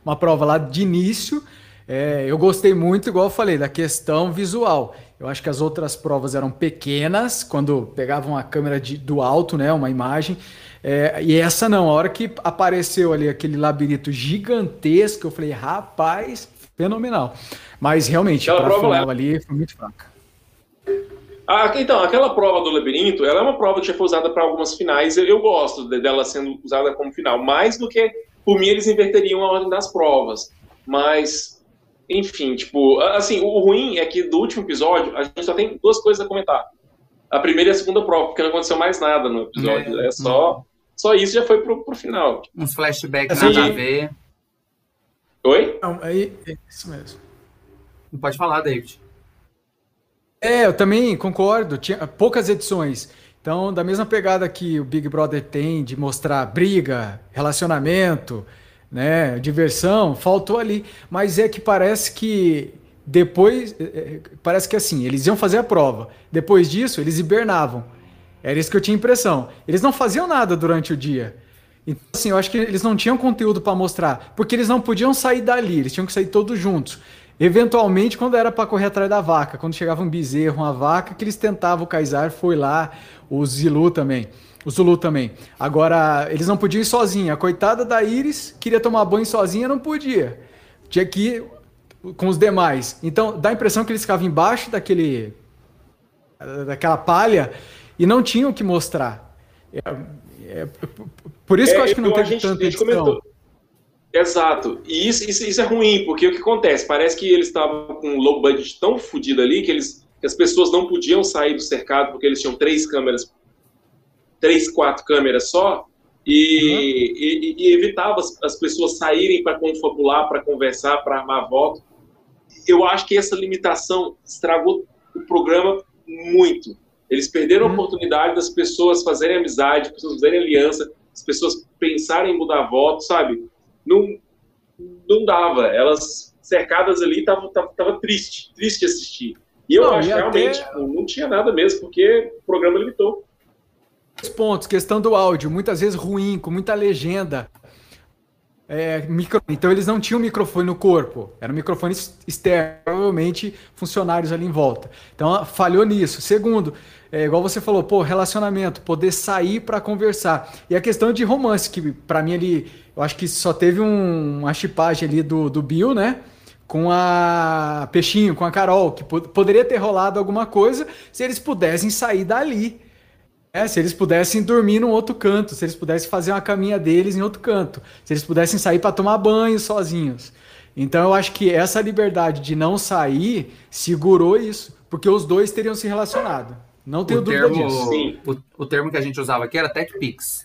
uma 0.04 0.16
prova 0.16 0.44
lá 0.44 0.58
de 0.58 0.82
início. 0.82 1.42
É, 1.88 2.24
eu 2.26 2.36
gostei 2.36 2.74
muito, 2.74 3.08
igual 3.08 3.26
eu 3.26 3.30
falei, 3.30 3.56
da 3.56 3.68
questão 3.68 4.32
visual. 4.32 4.94
Eu 5.20 5.28
acho 5.28 5.42
que 5.42 5.48
as 5.48 5.60
outras 5.60 5.94
provas 5.94 6.34
eram 6.34 6.50
pequenas, 6.50 7.44
quando 7.44 7.92
pegavam 7.94 8.36
a 8.36 8.42
câmera 8.42 8.80
de, 8.80 8.96
do 8.96 9.22
alto, 9.22 9.56
né, 9.56 9.72
uma 9.72 9.88
imagem. 9.88 10.36
É, 10.82 11.22
e 11.22 11.36
essa 11.38 11.68
não, 11.68 11.88
a 11.88 11.92
hora 11.92 12.08
que 12.08 12.30
apareceu 12.44 13.12
ali 13.12 13.28
aquele 13.28 13.56
labirinto 13.56 14.10
gigantesco, 14.12 15.26
eu 15.26 15.30
falei, 15.30 15.50
rapaz, 15.50 16.48
fenomenal. 16.76 17.34
Mas 17.80 18.08
realmente, 18.08 18.50
Aquela 18.50 18.66
a 18.66 18.78
prova 18.78 19.10
ali 19.10 19.40
foi 19.44 19.56
muito 19.56 19.74
fraca. 19.76 20.06
Ah, 21.48 21.72
então, 21.76 22.02
aquela 22.02 22.34
prova 22.34 22.64
do 22.64 22.70
labirinto, 22.70 23.24
ela 23.24 23.38
é 23.38 23.42
uma 23.42 23.56
prova 23.56 23.80
que 23.80 23.86
já 23.86 23.94
foi 23.94 24.06
usada 24.06 24.28
para 24.30 24.42
algumas 24.42 24.74
finais. 24.74 25.16
Eu, 25.16 25.24
eu 25.24 25.40
gosto 25.40 25.88
de- 25.88 26.00
dela 26.00 26.24
sendo 26.24 26.58
usada 26.64 26.92
como 26.94 27.12
final, 27.12 27.42
mais 27.42 27.78
do 27.78 27.88
que, 27.88 28.10
por 28.44 28.58
mim, 28.58 28.66
eles 28.66 28.88
inverteriam 28.88 29.44
a 29.44 29.52
ordem 29.52 29.70
das 29.70 29.92
provas. 29.92 30.50
Mas, 30.84 31.55
enfim, 32.08 32.54
tipo, 32.54 33.00
assim, 33.00 33.40
o 33.40 33.58
ruim 33.60 33.98
é 33.98 34.06
que 34.06 34.24
do 34.24 34.38
último 34.38 34.64
episódio, 34.64 35.16
a 35.16 35.24
gente 35.24 35.44
só 35.44 35.54
tem 35.54 35.78
duas 35.82 36.00
coisas 36.00 36.24
a 36.24 36.28
comentar. 36.28 36.64
A 37.30 37.40
primeira 37.40 37.70
e 37.70 37.72
a 37.72 37.74
segunda 37.74 38.04
prova, 38.04 38.28
porque 38.28 38.42
não 38.42 38.50
aconteceu 38.50 38.76
mais 38.76 39.00
nada 39.00 39.28
no 39.28 39.42
episódio. 39.42 40.00
É, 40.00 40.10
só, 40.12 40.64
só 40.96 41.14
isso 41.14 41.34
já 41.34 41.44
foi 41.44 41.60
pro, 41.62 41.84
pro 41.84 41.96
final. 41.96 42.42
Uns 42.56 42.74
flashbacks 42.74 43.36
Assim, 43.36 43.52
nada 43.52 43.66
a 43.66 43.70
ver. 43.70 44.10
Oi? 45.44 45.78
Não, 45.82 45.98
aí, 46.02 46.32
é 46.46 46.56
isso 46.68 46.88
mesmo. 46.88 47.20
Não 48.12 48.20
pode 48.20 48.36
falar, 48.36 48.60
David. 48.60 49.00
É, 50.40 50.66
eu 50.66 50.72
também 50.72 51.16
concordo. 51.16 51.76
Tinha 51.76 52.06
poucas 52.06 52.48
edições. 52.48 53.12
Então, 53.40 53.72
da 53.72 53.84
mesma 53.84 54.04
pegada 54.04 54.48
que 54.48 54.80
o 54.80 54.84
Big 54.84 55.08
Brother 55.08 55.42
tem 55.42 55.84
de 55.84 55.96
mostrar 55.96 56.44
briga, 56.46 57.20
relacionamento, 57.30 58.44
né, 58.90 59.38
diversão, 59.38 60.14
faltou 60.14 60.58
ali. 60.58 60.84
Mas 61.10 61.38
é 61.38 61.48
que 61.48 61.60
parece 61.60 62.12
que 62.12 62.74
depois, 63.06 63.74
é, 63.78 63.84
é, 63.84 64.20
parece 64.42 64.68
que 64.68 64.74
assim, 64.74 65.04
eles 65.04 65.26
iam 65.26 65.36
fazer 65.36 65.58
a 65.58 65.64
prova. 65.64 66.08
Depois 66.30 66.70
disso, 66.70 67.00
eles 67.00 67.18
hibernavam. 67.18 67.84
Era 68.42 68.58
isso 68.58 68.70
que 68.70 68.76
eu 68.76 68.80
tinha 68.80 68.96
impressão. 68.96 69.48
Eles 69.66 69.80
não 69.82 69.92
faziam 69.92 70.26
nada 70.26 70.56
durante 70.56 70.92
o 70.92 70.96
dia. 70.96 71.36
Então, 71.86 72.02
assim, 72.12 72.30
eu 72.30 72.36
acho 72.36 72.50
que 72.50 72.58
eles 72.58 72.82
não 72.82 72.96
tinham 72.96 73.16
conteúdo 73.16 73.60
para 73.60 73.74
mostrar, 73.74 74.32
porque 74.34 74.56
eles 74.56 74.68
não 74.68 74.80
podiam 74.80 75.14
sair 75.14 75.40
dali, 75.40 75.78
eles 75.78 75.92
tinham 75.92 76.06
que 76.06 76.12
sair 76.12 76.26
todos 76.26 76.58
juntos. 76.58 76.98
Eventualmente, 77.38 78.18
quando 78.18 78.36
era 78.36 78.50
para 78.50 78.66
correr 78.66 78.86
atrás 78.86 79.08
da 79.08 79.20
vaca, 79.20 79.56
quando 79.58 79.74
chegava 79.74 80.02
um 80.02 80.08
bezerro, 80.08 80.56
uma 80.56 80.72
vaca, 80.72 81.14
que 81.14 81.22
eles 81.22 81.36
tentavam, 81.36 81.84
o 81.84 81.86
Kaysar 81.86 82.32
foi 82.32 82.56
lá, 82.56 82.90
o 83.30 83.44
Zilu 83.46 83.90
também, 83.90 84.26
o 84.66 84.70
Zulu 84.70 84.96
também. 84.96 85.30
Agora, 85.58 86.26
eles 86.28 86.48
não 86.48 86.56
podiam 86.56 86.82
ir 86.82 86.84
sozinhos. 86.84 87.30
A 87.30 87.36
coitada 87.36 87.84
da 87.84 88.02
Iris 88.02 88.54
queria 88.58 88.80
tomar 88.80 89.04
banho 89.04 89.24
sozinha, 89.24 89.68
não 89.68 89.78
podia. 89.78 90.40
Tinha 90.90 91.06
que 91.06 91.20
ir 91.20 91.44
com 92.16 92.26
os 92.26 92.36
demais. 92.36 92.98
Então, 93.00 93.38
dá 93.38 93.50
a 93.50 93.52
impressão 93.52 93.84
que 93.84 93.92
eles 93.92 94.02
ficavam 94.02 94.26
embaixo 94.26 94.68
daquele 94.68 95.32
daquela 96.66 96.96
palha 96.96 97.52
e 97.96 98.04
não 98.06 98.22
tinham 98.22 98.50
o 98.50 98.52
que 98.52 98.64
mostrar. 98.64 99.38
É, 99.72 99.80
é, 100.48 100.68
por 101.46 101.60
isso 101.60 101.72
que 101.72 101.78
eu 101.78 101.84
acho 101.84 101.94
que 101.94 102.00
não 102.00 102.10
É, 102.10 102.24
teve 102.24 102.40
tanta 102.40 102.76
comentou. 102.76 103.22
Exato. 104.12 104.80
E 104.84 105.08
isso, 105.08 105.28
isso, 105.30 105.44
isso 105.44 105.60
é 105.60 105.64
ruim, 105.64 106.04
porque 106.04 106.26
o 106.26 106.32
que 106.32 106.38
acontece? 106.38 106.86
Parece 106.86 107.16
que 107.16 107.32
eles 107.32 107.46
estavam 107.46 107.94
com 107.96 108.08
um 108.08 108.18
low 108.18 108.42
budget 108.42 108.80
tão 108.80 108.98
fodido 108.98 109.40
ali 109.42 109.62
que, 109.62 109.70
eles, 109.70 110.04
que 110.20 110.26
as 110.26 110.34
pessoas 110.34 110.72
não 110.72 110.88
podiam 110.88 111.22
sair 111.22 111.54
do 111.54 111.62
cercado 111.62 112.10
porque 112.10 112.26
eles 112.26 112.40
tinham 112.40 112.54
três 112.54 112.86
câmeras, 112.86 113.32
três, 114.40 114.70
quatro 114.70 115.04
câmeras 115.04 115.50
só, 115.50 115.86
e, 116.24 116.34
e- 117.16 117.54
e 117.58 117.72
evitava 117.74 118.18
as, 118.20 118.36
as 118.42 118.58
pessoas 118.58 118.98
saírem 118.98 119.42
para 119.42 119.58
confabular, 119.58 120.28
para 120.28 120.42
conversar, 120.42 120.98
para 120.98 121.20
armar 121.20 121.48
voto. 121.48 121.82
Eu 122.66 122.84
acho 122.84 123.06
que 123.06 123.16
essa 123.16 123.36
limitação 123.36 124.16
estragou 124.24 124.84
o 125.14 125.20
programa 125.20 125.82
muito. 126.06 126.76
Eles 127.08 127.28
perderam 127.28 127.66
a 127.66 127.68
Uhum. 127.68 127.74
oportunidade 127.74 128.34
das 128.34 128.50
pessoas 128.50 129.04
fazerem 129.04 129.36
amizade, 129.36 129.88
as 129.88 129.94
pessoas 129.94 130.14
fazerem 130.14 130.40
aliança, 130.40 130.90
as 131.14 131.22
pessoas 131.24 131.66
pensarem 131.78 132.34
em 132.34 132.38
mudar 132.38 132.62
voto, 132.68 133.02
sabe? 133.02 133.48
Não, 133.86 134.18
não 135.08 135.24
dava. 135.24 135.68
Elas 135.68 136.36
cercadas 136.42 137.00
ali 137.02 137.24
tava, 137.24 137.48
tava, 137.52 137.68
tava 137.76 138.00
triste, 138.00 138.52
triste 138.54 138.84
assistir. 138.84 139.36
E 139.68 139.74
eu 139.76 139.84
Não, 139.84 139.94
acho 139.94 140.08
que 140.08 140.14
realmente 140.14 140.60
até- 140.60 140.68
tipo, 140.68 140.86
não 140.92 141.06
tinha 141.06 141.28
nada 141.28 141.52
mesmo, 141.52 141.80
porque 141.80 142.32
o 142.38 142.42
programa 142.44 142.78
limitou. 142.80 143.24
Dois 144.20 144.32
pontos, 144.32 144.66
questão 144.66 145.00
do 145.00 145.14
áudio, 145.14 145.50
muitas 145.50 145.80
vezes 145.80 145.94
ruim, 145.94 146.38
com 146.38 146.50
muita 146.50 146.74
legenda. 146.74 147.48
É, 148.68 149.02
micro- 149.06 149.40
Então 149.48 149.70
eles 149.70 149.86
não 149.86 150.00
tinham 150.00 150.18
microfone 150.18 150.66
no 150.66 150.74
corpo, 150.74 151.30
era 151.40 151.52
um 151.52 151.54
microfone 151.54 151.92
ex- 151.92 152.18
externo, 152.26 152.80
provavelmente 152.84 153.54
funcionários 153.76 154.32
ali 154.32 154.44
em 154.44 154.50
volta. 154.50 154.90
Então 155.14 155.44
falhou 155.44 155.84
nisso. 155.84 156.20
Segundo, 156.20 156.74
é, 157.12 157.24
igual 157.26 157.40
você 157.42 157.60
falou, 157.60 157.84
pô, 157.84 158.02
relacionamento, 158.02 158.80
poder 158.80 159.12
sair 159.12 159.60
para 159.60 159.80
conversar. 159.80 160.52
E 160.68 160.74
a 160.74 160.80
questão 160.80 161.12
de 161.12 161.22
romance, 161.22 161.70
que 161.70 161.92
para 161.92 162.22
mim 162.22 162.34
ali, 162.34 162.72
eu 162.96 163.02
acho 163.04 163.14
que 163.16 163.28
só 163.28 163.52
teve 163.52 163.80
um, 163.80 164.40
uma 164.40 164.52
chipagem 164.54 165.08
ali 165.08 165.22
do, 165.22 165.48
do 165.48 165.62
Bill, 165.62 165.94
né? 165.94 166.20
Com 166.66 166.90
a 166.90 167.88
Peixinho, 167.92 168.34
com 168.34 168.44
a 168.44 168.50
Carol, 168.50 168.90
que 168.90 169.04
po- 169.04 169.20
poderia 169.20 169.64
ter 169.64 169.76
rolado 169.76 170.18
alguma 170.18 170.44
coisa 170.46 170.88
se 171.12 171.22
eles 171.22 171.38
pudessem 171.38 171.90
sair 171.90 172.24
dali. 172.24 172.80
É, 173.56 173.66
se 173.66 173.80
eles 173.80 173.94
pudessem 173.94 174.42
dormir 174.42 174.80
num 174.80 174.90
outro 174.90 175.14
canto, 175.14 175.54
se 175.54 175.64
eles 175.64 175.74
pudessem 175.74 176.10
fazer 176.10 176.30
uma 176.30 176.42
caminha 176.42 176.78
deles 176.78 177.16
em 177.16 177.22
outro 177.22 177.40
canto, 177.40 177.80
se 178.04 178.12
eles 178.12 178.22
pudessem 178.22 178.58
sair 178.58 178.78
para 178.78 178.92
tomar 178.92 179.16
banho 179.16 179.58
sozinhos. 179.58 180.30
Então 180.76 181.04
eu 181.04 181.14
acho 181.14 181.32
que 181.32 181.50
essa 181.50 181.80
liberdade 181.80 182.42
de 182.42 182.54
não 182.54 182.76
sair 182.76 183.54
segurou 183.70 184.36
isso, 184.36 184.76
porque 184.90 185.08
os 185.08 185.24
dois 185.24 185.52
teriam 185.52 185.74
se 185.74 185.88
relacionado. 185.88 186.54
Não 186.84 187.02
tenho 187.02 187.20
o 187.20 187.22
dúvida 187.24 187.48
termo, 187.48 187.66
disso. 187.66 187.88
Sim. 187.88 188.18
O, 188.26 188.62
o 188.62 188.66
termo 188.66 188.90
que 188.90 188.96
a 188.98 189.00
gente 189.00 189.18
usava 189.18 189.44
aqui 189.44 189.56
era 189.56 189.70
Tech 189.70 189.90
Pix. 189.98 190.44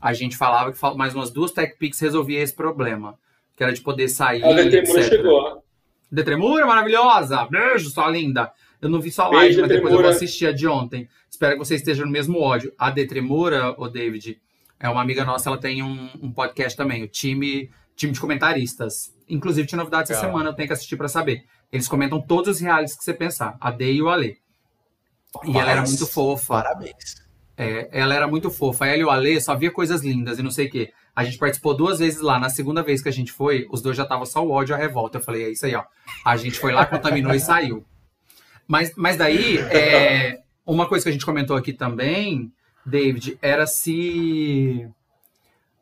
A 0.00 0.12
gente 0.12 0.36
falava 0.36 0.70
que 0.72 0.78
mais 0.96 1.12
umas 1.12 1.32
duas 1.32 1.50
Tech 1.50 1.76
Pix 1.76 1.98
resolvia 1.98 2.40
esse 2.40 2.54
problema. 2.54 3.18
Que 3.56 3.64
era 3.64 3.72
de 3.72 3.80
poder 3.80 4.08
sair. 4.08 4.44
A 4.44 4.52
Detemura 4.52 5.00
etc. 5.00 5.08
chegou. 5.08 5.40
ó. 5.40 5.58
Detremura, 6.08 6.64
maravilhosa! 6.64 7.44
Beijo, 7.50 7.90
sua 7.90 8.08
linda! 8.08 8.52
Eu 8.80 8.88
não 8.88 9.00
vi 9.00 9.10
sua 9.10 9.28
Beijo, 9.28 9.42
live, 9.42 9.60
mas 9.62 9.68
depois 9.68 9.94
eu 9.94 10.00
vou 10.00 10.10
assistir 10.10 10.46
a 10.46 10.52
de 10.52 10.66
ontem. 10.66 11.08
Espero 11.30 11.52
que 11.52 11.58
você 11.58 11.74
esteja 11.74 12.04
no 12.04 12.10
mesmo 12.10 12.40
ódio. 12.40 12.72
A 12.78 12.90
Detremura, 12.90 13.74
o 13.78 13.88
David, 13.88 14.40
é 14.78 14.88
uma 14.88 15.00
amiga 15.00 15.24
nossa, 15.24 15.48
ela 15.48 15.58
tem 15.58 15.82
um, 15.82 16.10
um 16.20 16.32
podcast 16.32 16.76
também, 16.76 17.02
o 17.02 17.08
time, 17.08 17.70
time 17.96 18.12
de 18.12 18.20
comentaristas. 18.20 19.14
Inclusive, 19.28 19.66
tinha 19.66 19.78
novidades 19.78 20.10
essa 20.10 20.20
semana, 20.20 20.50
eu 20.50 20.54
tenho 20.54 20.68
que 20.68 20.74
assistir 20.74 20.96
pra 20.96 21.08
saber. 21.08 21.44
Eles 21.72 21.88
comentam 21.88 22.20
todos 22.20 22.56
os 22.56 22.60
realities 22.60 22.96
que 22.96 23.02
você 23.02 23.14
pensar, 23.14 23.56
a 23.60 23.70
D 23.70 23.94
e 23.94 24.02
o 24.02 24.08
Ale. 24.08 24.38
E 25.44 25.58
ela 25.58 25.70
era 25.70 25.82
muito 25.82 26.06
fofa. 26.06 26.62
Parabéns. 26.62 27.24
É, 27.56 27.88
ela 27.92 28.14
era 28.14 28.28
muito 28.28 28.50
fofa. 28.50 28.86
Ela 28.86 28.98
e 28.98 29.04
o 29.04 29.10
Ale 29.10 29.40
só 29.40 29.54
via 29.56 29.70
coisas 29.70 30.02
lindas 30.02 30.38
e 30.38 30.42
não 30.42 30.50
sei 30.50 30.66
o 30.66 30.70
quê. 30.70 30.92
A 31.16 31.24
gente 31.24 31.38
participou 31.38 31.74
duas 31.74 31.98
vezes 31.98 32.20
lá. 32.20 32.38
Na 32.38 32.50
segunda 32.50 32.82
vez 32.82 33.02
que 33.02 33.08
a 33.08 33.12
gente 33.12 33.32
foi, 33.32 33.66
os 33.70 33.80
dois 33.80 33.96
já 33.96 34.02
estavam 34.02 34.26
só 34.26 34.44
o 34.44 34.50
ódio 34.50 34.72
e 34.72 34.74
a 34.74 34.78
revolta. 34.78 35.18
Eu 35.18 35.22
falei, 35.22 35.44
é 35.44 35.50
isso 35.50 35.64
aí, 35.64 35.74
ó. 35.74 35.84
A 36.24 36.36
gente 36.36 36.58
foi 36.58 36.72
lá, 36.72 36.84
contaminou 36.86 37.34
e 37.34 37.40
saiu. 37.40 37.84
Mas, 38.66 38.92
mas 38.96 39.16
daí, 39.16 39.58
é, 39.70 40.40
uma 40.66 40.86
coisa 40.86 41.04
que 41.04 41.08
a 41.10 41.12
gente 41.12 41.26
comentou 41.26 41.56
aqui 41.56 41.72
também, 41.72 42.52
David, 42.84 43.38
era 43.40 43.66
se 43.66 44.88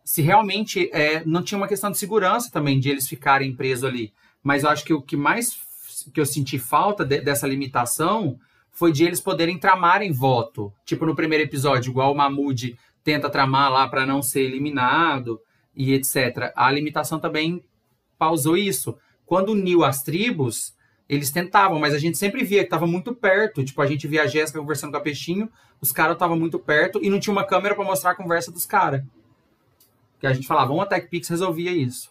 se 0.04 0.20
realmente 0.20 0.90
é, 0.92 1.24
não 1.24 1.42
tinha 1.42 1.56
uma 1.56 1.68
questão 1.68 1.90
de 1.90 1.96
segurança 1.96 2.50
também 2.50 2.78
de 2.78 2.90
eles 2.90 3.09
ficarem 3.09 3.54
presos 3.54 3.84
ali. 3.84 4.12
Mas 4.42 4.64
eu 4.64 4.70
acho 4.70 4.84
que 4.84 4.92
o 4.92 5.00
que 5.00 5.16
mais 5.16 5.56
que 6.12 6.20
eu 6.20 6.26
senti 6.26 6.59
falta 6.59 7.04
de- 7.04 7.20
dessa 7.20 7.46
limitação 7.46 8.36
foi 8.72 8.90
de 8.90 9.04
eles 9.04 9.20
poderem 9.20 9.59
tramarem 9.59 10.12
voto. 10.12 10.72
Tipo 10.84 11.06
no 11.06 11.14
primeiro 11.14 11.44
episódio, 11.44 11.90
igual 11.90 12.12
o 12.12 12.16
Mahmoud 12.16 12.76
tenta 13.04 13.30
tramar 13.30 13.70
lá 13.70 13.88
para 13.88 14.04
não 14.04 14.22
ser 14.22 14.42
eliminado 14.42 15.40
e 15.74 15.92
etc. 15.94 16.52
A 16.56 16.70
limitação 16.70 17.20
também 17.20 17.62
pausou 18.18 18.56
isso. 18.56 18.96
Quando 19.24 19.52
uniu 19.52 19.84
as 19.84 20.02
tribos, 20.02 20.74
eles 21.14 21.30
tentavam, 21.30 21.78
mas 21.78 21.94
a 21.94 21.98
gente 21.98 22.16
sempre 22.16 22.43
via 22.44 22.60
que 22.60 22.64
estava 22.66 22.86
muito 22.86 23.14
perto. 23.14 23.64
Tipo, 23.64 23.82
a 23.82 23.86
gente 23.86 24.06
via 24.06 24.22
a 24.22 24.26
Jéssica 24.26 24.59
conversando 24.59 24.90
com 24.93 24.97
a 24.97 25.01
Peixinho, 25.01 25.51
os 25.80 25.93
caras 25.93 26.14
estavam 26.14 26.39
muito 26.39 26.59
perto 26.59 26.98
e 27.02 27.10
não 27.10 27.18
tinha 27.20 27.32
uma 27.32 27.44
câmera 27.47 27.74
para 27.74 27.84
mostrar 27.84 28.12
a 28.12 28.14
conversa 28.14 28.51
dos 28.52 28.64
caras. 28.64 29.02
Que 30.20 30.26
a 30.26 30.32
gente 30.32 30.47
falava, 30.47 30.72
uma 30.72 30.86
Tech 30.86 31.09
Pix 31.09 31.28
resolvia 31.28 31.70
isso. 31.72 32.10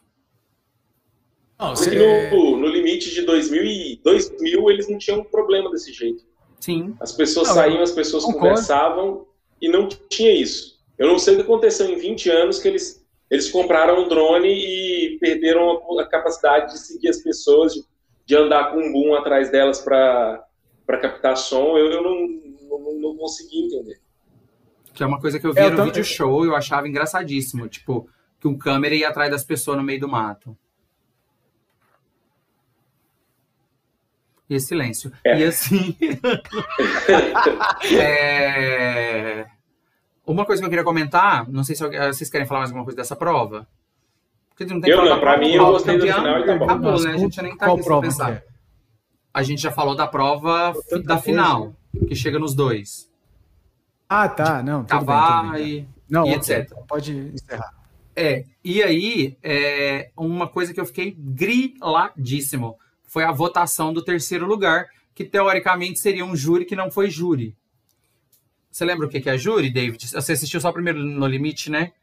Não, 1.60 1.74
Porque 1.74 1.90
você- 1.92 2.30
no, 2.32 2.58
no 2.58 2.68
limite 2.68 3.12
de 3.14 3.22
2000, 3.22 3.64
e 3.64 4.00
2000 4.04 4.70
eles 4.72 4.90
não 4.90 4.98
tinham 4.98 5.24
problema 5.24 5.70
desse 5.70 5.94
jeito. 5.94 6.24
Sim. 6.60 6.96
As 7.00 7.12
pessoas 7.12 7.48
Não, 7.50 7.56
saíam, 7.56 7.82
as 7.82 7.92
pessoas 7.92 8.24
concordo. 8.24 8.50
conversavam 8.50 9.28
e 9.62 9.70
não 9.70 9.88
tinha 9.88 10.32
isso. 10.32 10.80
Eu 10.98 11.08
não 11.08 11.18
sei 11.18 11.34
o 11.34 11.38
que 11.38 11.44
aconteceu 11.44 11.88
em 11.90 11.98
20 11.98 12.30
anos 12.30 12.60
que 12.60 12.68
eles, 12.68 13.04
eles 13.30 13.50
compraram 13.50 14.04
um 14.04 14.08
drone 14.08 14.48
e 14.50 15.18
perderam 15.20 15.82
a, 15.98 16.02
a 16.04 16.08
capacidade 16.08 16.74
de 16.74 16.80
seguir 16.80 17.10
as 17.10 17.18
pessoas, 17.18 17.74
de, 17.74 17.84
de 18.26 18.36
andar 18.36 18.72
com 18.72 18.78
um 18.78 18.92
boom 18.92 19.16
atrás 19.16 19.52
delas 19.52 19.80
para 19.80 20.46
captar 20.88 21.38
som. 21.38 21.78
Eu, 21.78 21.92
eu 21.92 22.04
não, 22.04 22.80
não, 22.80 23.00
não, 23.00 23.18
consegui 23.18 23.66
entender. 23.66 24.00
Que 24.94 25.04
é 25.04 25.06
uma 25.06 25.20
coisa 25.20 25.40
que 25.40 25.48
eu 25.48 25.54
vi 25.54 25.60
é, 25.60 25.70
no 25.70 25.86
vídeo 25.86 26.04
show 26.04 26.46
e 26.46 26.48
eu 26.48 26.56
achava 26.56 26.88
engraçadíssimo. 26.88 27.68
Tipo, 27.68 28.10
que 28.40 28.48
um 28.48 28.58
câmera 28.58 28.96
ia 28.96 29.10
atrás 29.10 29.30
das 29.32 29.44
pessoas 29.44 29.78
no 29.78 29.84
meio 29.84 30.00
do 30.00 30.10
mato. 30.10 30.58
E 34.50 34.60
silêncio. 34.60 35.14
É. 35.24 35.40
E 35.40 35.44
assim. 35.46 35.96
é... 37.98 39.48
Uma 40.26 40.46
coisa 40.46 40.62
que 40.62 40.66
eu 40.66 40.70
queria 40.70 40.84
comentar, 40.84 41.50
não 41.50 41.64
sei 41.64 41.74
se 41.76 41.88
vocês 41.88 42.30
querem 42.30 42.46
falar 42.46 42.60
mais 42.60 42.70
alguma 42.70 42.84
coisa 42.84 42.98
dessa 42.98 43.16
prova. 43.16 43.66
Porque 44.62 44.74
não 44.74 44.82
tem 44.82 44.92
eu 44.92 45.06
não, 45.06 45.20
pra 45.20 45.38
mim 45.38 45.52
eu 45.52 45.66
gostei 45.66 45.98
do 45.98 46.06
final 46.06 46.40
e 46.40 46.44
acabou. 46.44 46.70
acabou 46.70 47.02
né? 47.02 47.14
A 47.14 47.18
gente 47.18 47.42
nem 47.42 47.58
tá 47.58 47.72
aqui 47.72 47.84
prova 47.84 48.02
pensar. 48.02 48.32
É? 48.32 48.44
A 49.34 49.44
gente 49.44 49.62
já 49.62 49.72
falou 49.72 49.96
da 49.96 50.08
prova 50.08 50.74
da 51.04 51.18
final, 51.18 51.74
que 52.08 52.16
chega 52.16 52.38
nos 52.38 52.54
dois. 52.54 53.10
Ah, 54.08 54.28
tá. 54.28 54.62
Não, 54.62 54.84
cavar 54.84 55.54
bem, 55.54 55.68
e, 55.68 55.88
não, 56.10 56.26
e 56.28 56.34
etc. 56.34 56.74
Pode 56.88 57.14
encerrar. 57.34 57.74
É, 58.16 58.44
e 58.64 58.84
aí, 58.84 59.38
é, 59.42 60.12
uma 60.18 60.48
coisa 60.48 60.74
que 60.74 60.80
eu 60.80 60.86
fiquei 60.86 61.16
griladíssimo 61.18 62.78
foi 63.08 63.24
a 63.24 63.32
votação 63.32 63.94
do 63.94 64.04
terceiro 64.04 64.46
lugar, 64.46 64.88
que 65.16 65.24
teoricamente 65.24 66.00
seria 66.00 66.26
um 66.26 66.36
júri 66.36 66.66
que 66.66 66.76
não 66.76 66.92
foi 66.92 67.10
júri. 67.10 67.56
Você 68.70 68.86
lembra 68.86 69.08
o 69.08 69.10
que 69.10 69.30
é 69.30 69.38
júri, 69.38 69.70
David? 69.70 70.08
Você 70.08 70.34
assistiu 70.34 70.62
só 70.62 70.70
o 70.70 70.74
primeiro 70.74 71.00
No 71.00 71.26
Limite, 71.26 71.72
né? 71.72 71.94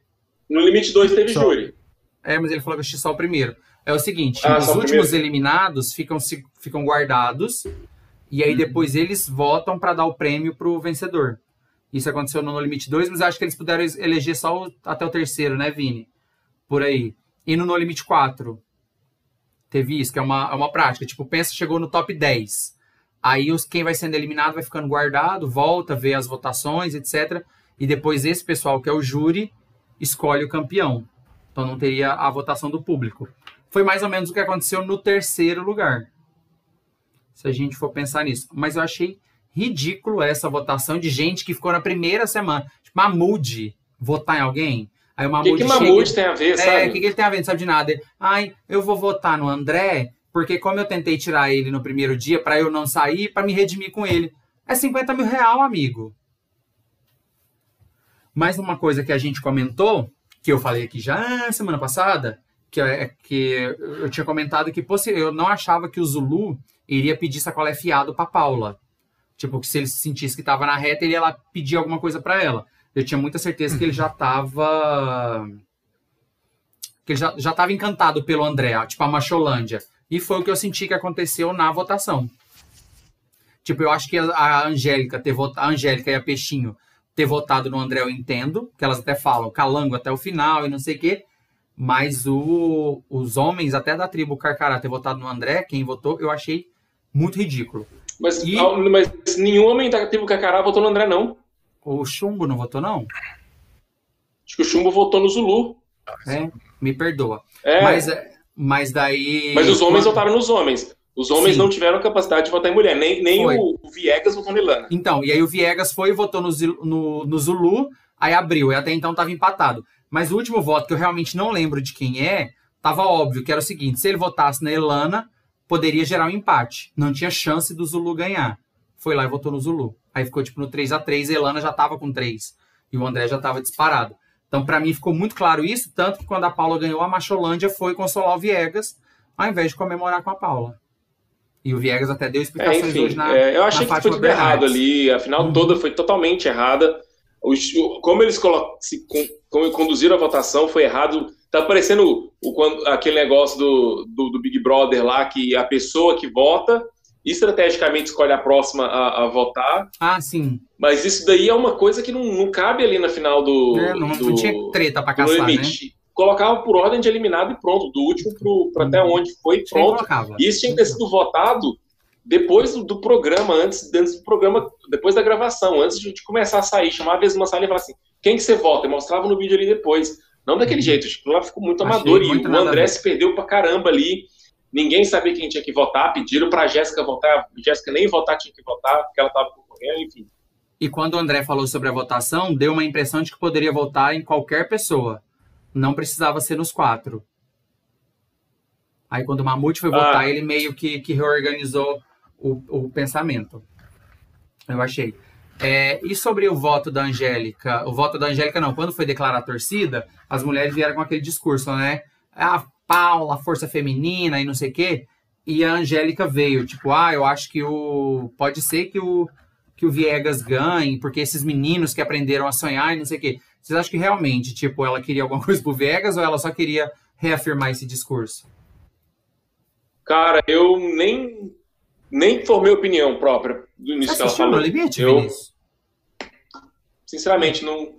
No 0.49 0.61
Limite 0.61 0.93
2 0.93 1.15
teve 1.15 1.33
só. 1.33 1.43
júri. 1.43 1.78
É, 2.23 2.39
mas 2.39 2.51
ele 2.51 2.61
falou 2.61 2.77
que 2.77 2.81
assistiu 2.81 2.99
só 2.99 3.13
o 3.13 3.17
primeiro. 3.17 3.57
É 3.85 3.93
o 3.93 3.99
seguinte, 3.99 4.47
ah, 4.47 4.59
os 4.59 4.69
últimos 4.69 5.13
eliminados 5.13 5.95
ficam, 5.95 6.19
ficam 6.61 6.85
guardados 6.85 7.65
e 8.31 8.45
aí 8.45 8.55
hum. 8.55 8.57
depois 8.57 8.95
eles 8.95 9.29
votam 9.29 9.79
para 9.79 9.95
dar 9.95 10.05
o 10.05 10.15
prêmio 10.15 10.55
pro 10.55 10.81
vencedor. 10.81 11.41
Isso 11.93 12.11
aconteceu 12.11 12.43
no 12.43 12.53
No 12.53 12.61
Limite 12.61 12.91
2, 12.91 13.09
mas 13.09 13.21
acho 13.23 13.39
que 13.39 13.45
eles 13.45 13.55
puderam 13.55 13.83
eleger 13.83 14.37
só 14.37 14.65
o, 14.65 14.73
até 14.85 15.07
o 15.07 15.11
terceiro, 15.11 15.57
né, 15.57 15.71
Vini? 15.71 16.07
Por 16.69 16.83
aí. 16.83 17.15
E 17.47 17.57
no 17.57 17.65
No 17.65 17.77
Limite 17.77 18.05
4, 18.05 18.63
teve 19.71 19.99
isso, 19.99 20.13
que 20.13 20.19
é 20.19 20.23
uma, 20.23 20.51
é 20.51 20.55
uma 20.55 20.71
prática. 20.71 21.07
Tipo, 21.07 21.25
pensa, 21.25 21.55
chegou 21.55 21.79
no 21.79 21.91
top 21.91 22.13
10. 22.13 22.77
Aí 23.23 23.51
os, 23.51 23.65
quem 23.65 23.83
vai 23.83 23.95
sendo 23.95 24.15
eliminado 24.15 24.55
vai 24.55 24.63
ficando 24.63 24.87
guardado, 24.87 25.51
volta, 25.51 25.97
vê 25.97 26.13
as 26.13 26.27
votações, 26.27 26.95
etc. 26.95 27.43
E 27.79 27.87
depois 27.87 28.27
esse 28.27 28.45
pessoal, 28.45 28.83
que 28.83 28.89
é 28.89 28.93
o 28.93 29.03
júri, 29.03 29.51
escolhe 29.99 30.45
o 30.45 30.49
campeão. 30.49 31.09
Então 31.59 31.67
não 31.67 31.77
teria 31.77 32.13
a 32.13 32.31
votação 32.31 32.71
do 32.71 32.81
público. 32.81 33.29
Foi 33.69 33.83
mais 33.83 34.05
ou 34.05 34.09
menos 34.09 34.31
o 34.31 34.33
que 34.33 34.39
aconteceu 34.39 34.87
no 34.87 34.97
terceiro 34.97 35.61
lugar. 35.61 36.05
Se 37.35 37.49
a 37.49 37.53
gente 37.53 37.75
for 37.75 37.91
pensar 37.91 38.25
nisso. 38.25 38.47
Mas 38.55 38.77
eu 38.77 38.83
achei 38.83 39.19
ridículo 39.51 40.23
essa 40.23 40.49
votação 40.49 41.01
de 41.01 41.11
gente 41.11 41.45
que 41.45 41.53
ficou 41.53 41.73
na 41.73 41.81
primeira 41.81 42.29
semana. 42.29 42.65
Tipo, 42.81 42.97
Mamude 42.97 43.75
votar 43.99 44.39
em 44.39 44.43
alguém. 44.43 44.89
Aí 45.17 45.27
o 45.27 45.33
Mamute. 45.33 45.51
O 45.51 45.57
que, 45.57 45.65
que 45.65 45.69
Mamute 45.69 46.15
tem 46.15 46.27
a 46.27 46.35
ver, 46.35 46.57
sabe? 46.57 46.71
É, 46.71 46.87
o 46.87 46.93
que, 46.93 47.01
que 47.01 47.07
ele 47.07 47.15
tem 47.15 47.25
a 47.25 47.31
ver? 47.31 47.39
Não 47.39 47.45
sabe 47.45 47.59
de 47.59 47.67
nada. 47.67 47.91
Ele, 47.91 48.03
Ai, 48.21 48.55
eu 48.69 48.81
vou 48.81 48.97
votar 48.97 49.37
no 49.37 49.49
André, 49.49 50.11
porque 50.33 50.61
como 50.61 50.79
eu 50.79 50.85
tentei 50.85 51.19
tirar 51.19 51.53
ele 51.53 51.73
no 51.73 51.83
primeiro 51.83 52.17
dia, 52.17 52.41
para 52.41 52.57
eu 52.57 52.71
não 52.71 52.87
sair, 52.87 53.33
para 53.33 53.45
me 53.45 53.53
redimir 53.53 53.91
com 53.91 54.07
ele. 54.07 54.33
É 54.65 54.77
50 54.77 55.13
mil 55.13 55.27
real, 55.27 55.61
amigo. 55.61 56.15
Mais 58.33 58.61
uma 58.61 58.79
coisa 58.79 59.03
que 59.03 59.11
a 59.11 59.19
gente 59.19 59.43
comentou, 59.43 60.09
que 60.43 60.53
eu 60.53 60.59
falei 60.59 60.85
aqui 60.85 61.01
já 61.01 61.51
semana 61.53 61.79
passada, 61.79 62.41
que 62.71 62.81
é 62.81 63.11
que 63.23 63.77
eu 63.81 64.11
tinha 64.11 64.25
comentado 64.25 64.73
que 64.73 64.85
eu 65.09 65.33
não 65.33 65.49
achava 65.49 65.89
que 65.89 66.01
o 66.01 66.05
Zulu 66.05 66.59
iria 66.87 67.17
pedir 67.17 67.41
sacolé 67.41 67.75
fiado 67.75 68.15
para 68.15 68.27
Paula. 68.27 68.79
Tipo, 69.37 69.61
que 69.61 69.67
se 69.67 69.79
ele 69.79 69.87
sentisse 69.87 70.35
que 70.35 70.43
estava 70.43 70.67
na 70.67 70.77
reta, 70.77 71.05
ele 71.05 71.13
ia 71.13 71.21
lá 71.21 71.37
pedir 71.53 71.77
alguma 71.77 71.99
coisa 71.99 72.21
para 72.21 72.43
ela 72.43 72.67
eu 72.99 73.05
tinha 73.05 73.19
muita 73.19 73.39
certeza 73.39 73.79
que 73.79 73.85
ele 73.85 73.93
já 73.93 74.09
estava 74.09 75.49
que 77.05 77.13
ele 77.13 77.19
já, 77.19 77.33
já 77.39 77.53
tava 77.53 77.73
encantado 77.73 78.25
pelo 78.25 78.45
André, 78.45 78.75
tipo 78.87 79.03
a 79.05 79.09
Macholândia. 79.09 79.79
E 80.11 80.19
foi 80.19 80.41
o 80.41 80.45
que 80.45 80.51
eu 80.51 80.57
senti 80.57 80.89
que 80.89 80.95
aconteceu 80.95 81.53
na 81.53 81.71
votação. 81.71 82.29
Tipo, 83.63 83.83
eu 83.83 83.91
acho 83.91 84.09
que 84.09 84.19
a 84.19 84.67
Angélica 84.67 85.19
ter 85.19 85.33
votado, 85.33 85.67
a 85.67 85.71
Angélica 85.71 86.11
e 86.11 86.15
a 86.15 86.23
Peixinho 86.23 86.77
ter 87.19 87.27
votado 87.27 87.69
no 87.69 87.81
André 87.81 88.01
eu 88.01 88.09
entendo, 88.09 88.71
que 88.79 88.85
elas 88.85 89.01
até 89.01 89.13
falam 89.13 89.51
calango 89.51 89.97
até 89.97 90.09
o 90.09 90.17
final 90.17 90.65
e 90.65 90.69
não 90.69 90.79
sei 90.79 90.95
o 90.95 90.99
quê. 91.01 91.25
Mas 91.77 92.29
o, 92.29 93.03
os 93.11 93.37
homens, 93.37 93.75
até 93.75 93.97
da 93.97 94.07
tribo 94.07 94.37
Carcará, 94.37 94.79
ter 94.79 94.87
votado 94.87 95.19
no 95.19 95.27
André, 95.27 95.65
quem 95.65 95.83
votou, 95.83 96.21
eu 96.21 96.31
achei 96.31 96.67
muito 97.13 97.37
ridículo. 97.37 97.89
Mas, 98.21 98.45
e... 98.45 98.55
mas 98.89 99.37
nenhum 99.37 99.67
homem 99.67 99.91
da 99.91 100.07
tribo 100.07 100.27
Carcará 100.27 100.63
votou 100.63 100.81
no 100.81 100.91
André, 100.91 101.09
não. 101.09 101.37
O 101.85 102.05
Chumbo 102.05 102.47
não 102.47 102.57
votou, 102.57 102.81
não? 102.81 103.05
Acho 104.47 104.55
que 104.55 104.63
o 104.63 104.65
Chumbo 104.65 104.93
votou 104.93 105.19
no 105.19 105.29
Zulu. 105.29 105.77
É, 106.29 106.49
me 106.81 106.93
perdoa. 106.93 107.43
É. 107.65 107.83
Mas, 107.83 108.07
mas 108.55 108.93
daí. 108.93 109.55
Mas 109.57 109.69
os 109.69 109.83
homens 109.83 110.05
votaram 110.05 110.33
nos 110.33 110.49
homens. 110.49 110.95
Os 111.19 111.33
homens 111.33 111.55
Sim. 111.55 111.59
não 111.59 111.69
tiveram 111.69 112.01
capacidade 112.01 112.45
de 112.47 112.53
votar 112.53 112.71
em 112.71 112.75
mulher, 112.75 112.95
nem, 112.95 113.21
nem 113.21 113.45
o, 113.45 113.77
o, 113.83 113.91
Viegas 113.91 114.37
votou 114.37 114.53
na 114.53 114.61
Ilana. 114.61 114.87
Então, 114.89 115.25
e 115.25 115.33
aí 115.33 115.43
o 115.43 115.49
Viegas 115.49 115.93
foi 115.93 116.11
e 116.11 116.13
votou 116.13 116.41
no, 116.41 116.49
no, 116.85 117.27
no 117.27 117.39
Zulu, 117.41 117.89
aí 118.17 118.33
abriu, 118.33 118.71
e 118.71 118.77
até 118.77 118.93
então 118.93 119.11
estava 119.11 119.29
empatado. 119.29 119.85
Mas 120.09 120.31
o 120.31 120.37
último 120.37 120.63
voto, 120.63 120.87
que 120.87 120.93
eu 120.93 120.97
realmente 120.97 121.37
não 121.37 121.51
lembro 121.51 121.83
de 121.83 121.93
quem 121.93 122.25
é, 122.25 122.51
tava 122.81 123.03
óbvio, 123.03 123.43
que 123.43 123.51
era 123.51 123.59
o 123.59 123.65
seguinte: 123.65 123.99
se 123.99 124.09
ele 124.09 124.17
votasse 124.17 124.63
na 124.63 124.71
Elana, 124.71 125.29
poderia 125.67 126.05
gerar 126.05 126.27
um 126.27 126.31
empate. 126.31 126.93
Não 126.97 127.13
tinha 127.13 127.31
chance 127.31 127.75
do 127.75 127.85
Zulu 127.85 128.15
ganhar. 128.15 128.57
Foi 128.97 129.17
lá 129.17 129.25
e 129.25 129.29
votou 129.29 129.51
no 129.51 129.59
Zulu. 129.59 129.97
Aí 130.15 130.25
ficou 130.25 130.45
tipo 130.45 130.61
no 130.61 130.69
3 130.69 130.93
a 130.93 131.01
3 131.01 131.31
Elana 131.31 131.61
já 131.61 131.73
tava 131.73 131.99
com 131.99 132.13
3 132.13 132.55
e 132.93 132.97
o 132.97 133.05
André 133.05 133.27
já 133.27 133.39
tava 133.39 133.61
disparado. 133.61 134.15
Então, 134.47 134.65
para 134.65 134.79
mim, 134.79 134.95
ficou 134.95 135.13
muito 135.13 135.35
claro 135.35 135.65
isso, 135.65 135.93
tanto 135.93 136.21
que 136.21 136.27
quando 136.27 136.45
a 136.45 136.51
Paula 136.51 136.79
ganhou, 136.79 137.01
a 137.01 137.09
Macholândia 137.09 137.69
foi 137.69 137.93
consolar 137.95 138.37
o 138.37 138.39
Viegas, 138.39 138.97
ao 139.37 139.49
invés 139.49 139.73
de 139.73 139.77
comemorar 139.77 140.23
com 140.23 140.31
a 140.31 140.37
Paula. 140.37 140.79
E 141.69 141.75
o 141.75 141.79
Viegas 141.79 142.09
até 142.09 142.31
deu 142.31 142.41
explicações 142.41 142.83
é, 142.83 142.89
enfim, 142.89 143.05
hoje 143.05 143.17
na. 143.17 143.37
É, 143.37 143.55
eu 143.55 143.63
achei 143.63 143.87
que 143.87 143.93
foi 143.93 144.11
tudo 144.11 144.27
errado 144.27 144.65
ali, 144.65 145.11
a 145.11 145.19
final 145.19 145.45
uhum. 145.45 145.53
toda 145.53 145.77
foi 145.77 145.91
totalmente 145.91 146.49
errada. 146.49 146.99
como 148.01 148.23
eles 148.23 148.41
se, 148.81 149.07
como 149.51 149.71
conduziram 149.71 150.17
a 150.17 150.19
votação 150.19 150.67
foi 150.67 150.85
errado. 150.85 151.27
Tá 151.51 151.61
parecendo 151.61 152.33
o, 152.43 152.53
quando, 152.55 152.87
aquele 152.87 153.17
negócio 153.17 153.59
do, 153.59 154.07
do, 154.09 154.31
do 154.31 154.41
Big 154.41 154.59
Brother 154.63 155.05
lá, 155.05 155.27
que 155.27 155.55
a 155.55 155.65
pessoa 155.65 156.17
que 156.17 156.27
vota 156.27 156.83
estrategicamente 157.23 158.07
escolhe 158.07 158.33
a 158.33 158.39
próxima 158.39 158.87
a, 158.87 159.25
a, 159.25 159.29
votar. 159.29 159.91
Ah, 160.01 160.21
sim. 160.23 160.61
Mas 160.79 161.05
isso 161.05 161.27
daí 161.27 161.51
é 161.51 161.55
uma 161.55 161.73
coisa 161.73 162.03
que 162.03 162.13
não, 162.13 162.25
não 162.25 162.51
cabe 162.51 162.83
ali 162.83 162.99
na 162.99 163.11
final 163.11 163.43
do. 163.43 163.79
É, 163.79 163.93
não, 163.93 164.09
do, 164.17 164.31
não 164.31 164.35
tinha 164.35 164.55
treta 164.73 165.03
pra 165.03 165.13
caçar, 165.13 165.47
né? 165.47 165.55
Colocava 166.19 166.63
por 166.63 166.75
ordem 166.75 167.01
de 167.01 167.09
eliminado 167.09 167.53
e 167.53 167.61
pronto, 167.61 167.93
do 167.93 168.01
último 168.01 168.35
pro 168.35 168.73
até 168.83 169.01
onde 169.03 169.33
foi 169.41 169.63
pronto. 169.65 170.05
E 170.37 170.49
isso 170.49 170.61
tinha 170.61 170.73
que 170.73 170.79
ter 170.79 170.87
sido 170.87 171.09
votado 171.09 171.79
depois 172.25 172.75
do, 172.75 173.01
programa, 173.01 173.55
antes, 173.55 173.95
antes 173.95 174.19
do 174.19 174.25
programa, 174.25 174.69
depois 174.91 175.15
da 175.15 175.23
gravação, 175.23 175.81
antes 175.81 176.01
de, 176.01 176.13
começar 176.25 176.59
a 176.59 176.63
sair, 176.63 176.91
chamava 176.91 177.21
vezes 177.21 177.37
uma 177.37 177.47
sala 177.47 177.65
e 177.65 177.69
falava 177.69 177.85
assim: 177.85 177.95
quem 178.21 178.35
que 178.35 178.43
você 178.43 178.57
vota? 178.57 178.89
E 178.89 178.91
mostrava 178.91 179.29
no 179.29 179.39
vídeo 179.39 179.57
ali 179.57 179.67
depois. 179.67 180.19
Não 180.45 180.59
daquele 180.59 180.83
jeito, 180.83 181.07
tipo, 181.07 181.31
lá 181.31 181.41
ficou 181.41 181.63
muito 181.63 181.85
Achei 181.85 181.95
amador. 181.95 182.27
Muito 182.27 182.49
e 182.49 182.51
o 182.51 182.57
André 182.57 182.87
se 182.87 183.01
perdeu 183.01 183.35
pra 183.35 183.45
caramba 183.45 183.91
ali 183.91 184.25
Ninguém 184.73 185.05
sabia 185.05 185.35
quem 185.35 185.49
tinha 185.49 185.63
que 185.63 185.73
votar, 185.73 186.13
pediram 186.13 186.51
para 186.51 186.63
a 186.63 186.67
Jéssica 186.67 187.03
votar, 187.03 187.39
a 187.39 187.47
Jéssica 187.57 187.91
nem 187.91 188.07
votar 188.07 188.37
tinha 188.37 188.53
que 188.53 188.63
votar, 188.63 189.03
porque 189.05 189.21
ela 189.21 189.29
estava 189.29 189.51
concorrendo, 189.51 190.03
enfim. 190.03 190.27
E 190.81 190.89
quando 190.89 191.15
o 191.15 191.19
André 191.19 191.43
falou 191.43 191.67
sobre 191.67 191.89
a 191.89 191.93
votação, 191.93 192.55
deu 192.55 192.73
uma 192.73 192.85
impressão 192.85 193.23
de 193.23 193.33
que 193.33 193.39
poderia 193.39 193.73
votar 193.73 194.15
em 194.15 194.23
qualquer 194.23 194.69
pessoa. 194.69 195.23
Não 195.75 195.95
precisava 195.95 196.41
ser 196.41 196.57
nos 196.57 196.73
quatro. 196.73 197.23
Aí 199.11 199.25
quando 199.25 199.41
o 199.41 199.45
Mamute 199.45 199.81
foi 199.81 199.91
votar, 199.91 200.23
ah. 200.23 200.29
ele 200.29 200.43
meio 200.43 200.75
que, 200.75 201.01
que 201.01 201.15
reorganizou 201.15 202.03
o, 202.39 202.63
o 202.69 202.91
pensamento. 202.91 203.63
Eu 204.69 204.83
achei. 204.83 205.15
É, 205.61 205.99
e 206.05 206.15
sobre 206.15 206.49
o 206.49 206.55
voto 206.55 206.91
da 206.91 207.03
Angélica? 207.03 207.89
O 207.89 207.93
voto 207.93 208.19
da 208.19 208.27
Angélica 208.27 208.61
não. 208.61 208.75
Quando 208.75 208.93
foi 208.93 209.07
declarar 209.07 209.39
a 209.39 209.43
torcida, 209.43 210.07
as 210.29 210.45
mulheres 210.45 210.75
vieram 210.75 210.95
com 210.95 211.01
aquele 211.01 211.21
discurso, 211.21 211.75
né? 211.75 212.03
Ah, 212.33 212.65
Paula, 212.87 213.39
força 213.39 213.67
feminina 213.67 214.41
e 214.41 214.45
não 214.45 214.55
sei 214.55 214.71
o 214.71 214.73
quê. 214.73 215.07
E 215.47 215.65
a 215.65 215.73
Angélica 215.73 216.29
veio, 216.29 216.67
tipo, 216.67 216.93
ah, 216.93 217.13
eu 217.13 217.25
acho 217.25 217.51
que 217.51 217.63
o. 217.63 218.33
Pode 218.37 218.63
ser 218.63 218.87
que 218.87 219.01
o, 219.01 219.29
que 219.75 219.87
o 219.87 219.91
Viegas 219.91 220.43
ganhe, 220.43 221.01
porque 221.01 221.21
esses 221.21 221.43
meninos 221.43 221.95
que 221.95 222.01
aprenderam 222.01 222.47
a 222.47 222.53
sonhar 222.53 222.95
e 222.95 222.99
não 222.99 223.07
sei 223.07 223.19
o 223.19 223.21
quê. 223.21 223.41
Vocês 223.61 223.79
acham 223.79 223.91
que 223.91 223.97
realmente, 223.97 224.55
tipo, 224.55 224.85
ela 224.85 225.01
queria 225.01 225.23
alguma 225.23 225.41
coisa 225.45 225.63
pro 225.63 225.73
Viegas 225.73 226.17
ou 226.17 226.23
ela 226.23 226.39
só 226.39 226.51
queria 226.51 226.91
reafirmar 227.17 227.71
esse 227.71 227.87
discurso? 227.87 228.49
Cara, 230.05 230.43
eu 230.47 230.79
nem, 230.79 231.55
nem 232.11 232.47
formei 232.47 232.73
opinião 232.73 233.19
própria 233.19 233.65
do 233.77 233.93
início 233.93 234.17
Você 234.17 234.23
assistiu 234.23 234.51
no 234.51 234.59
limite, 234.59 235.03
eu, 235.03 235.27
Sinceramente, 237.05 237.65
não, 237.65 237.99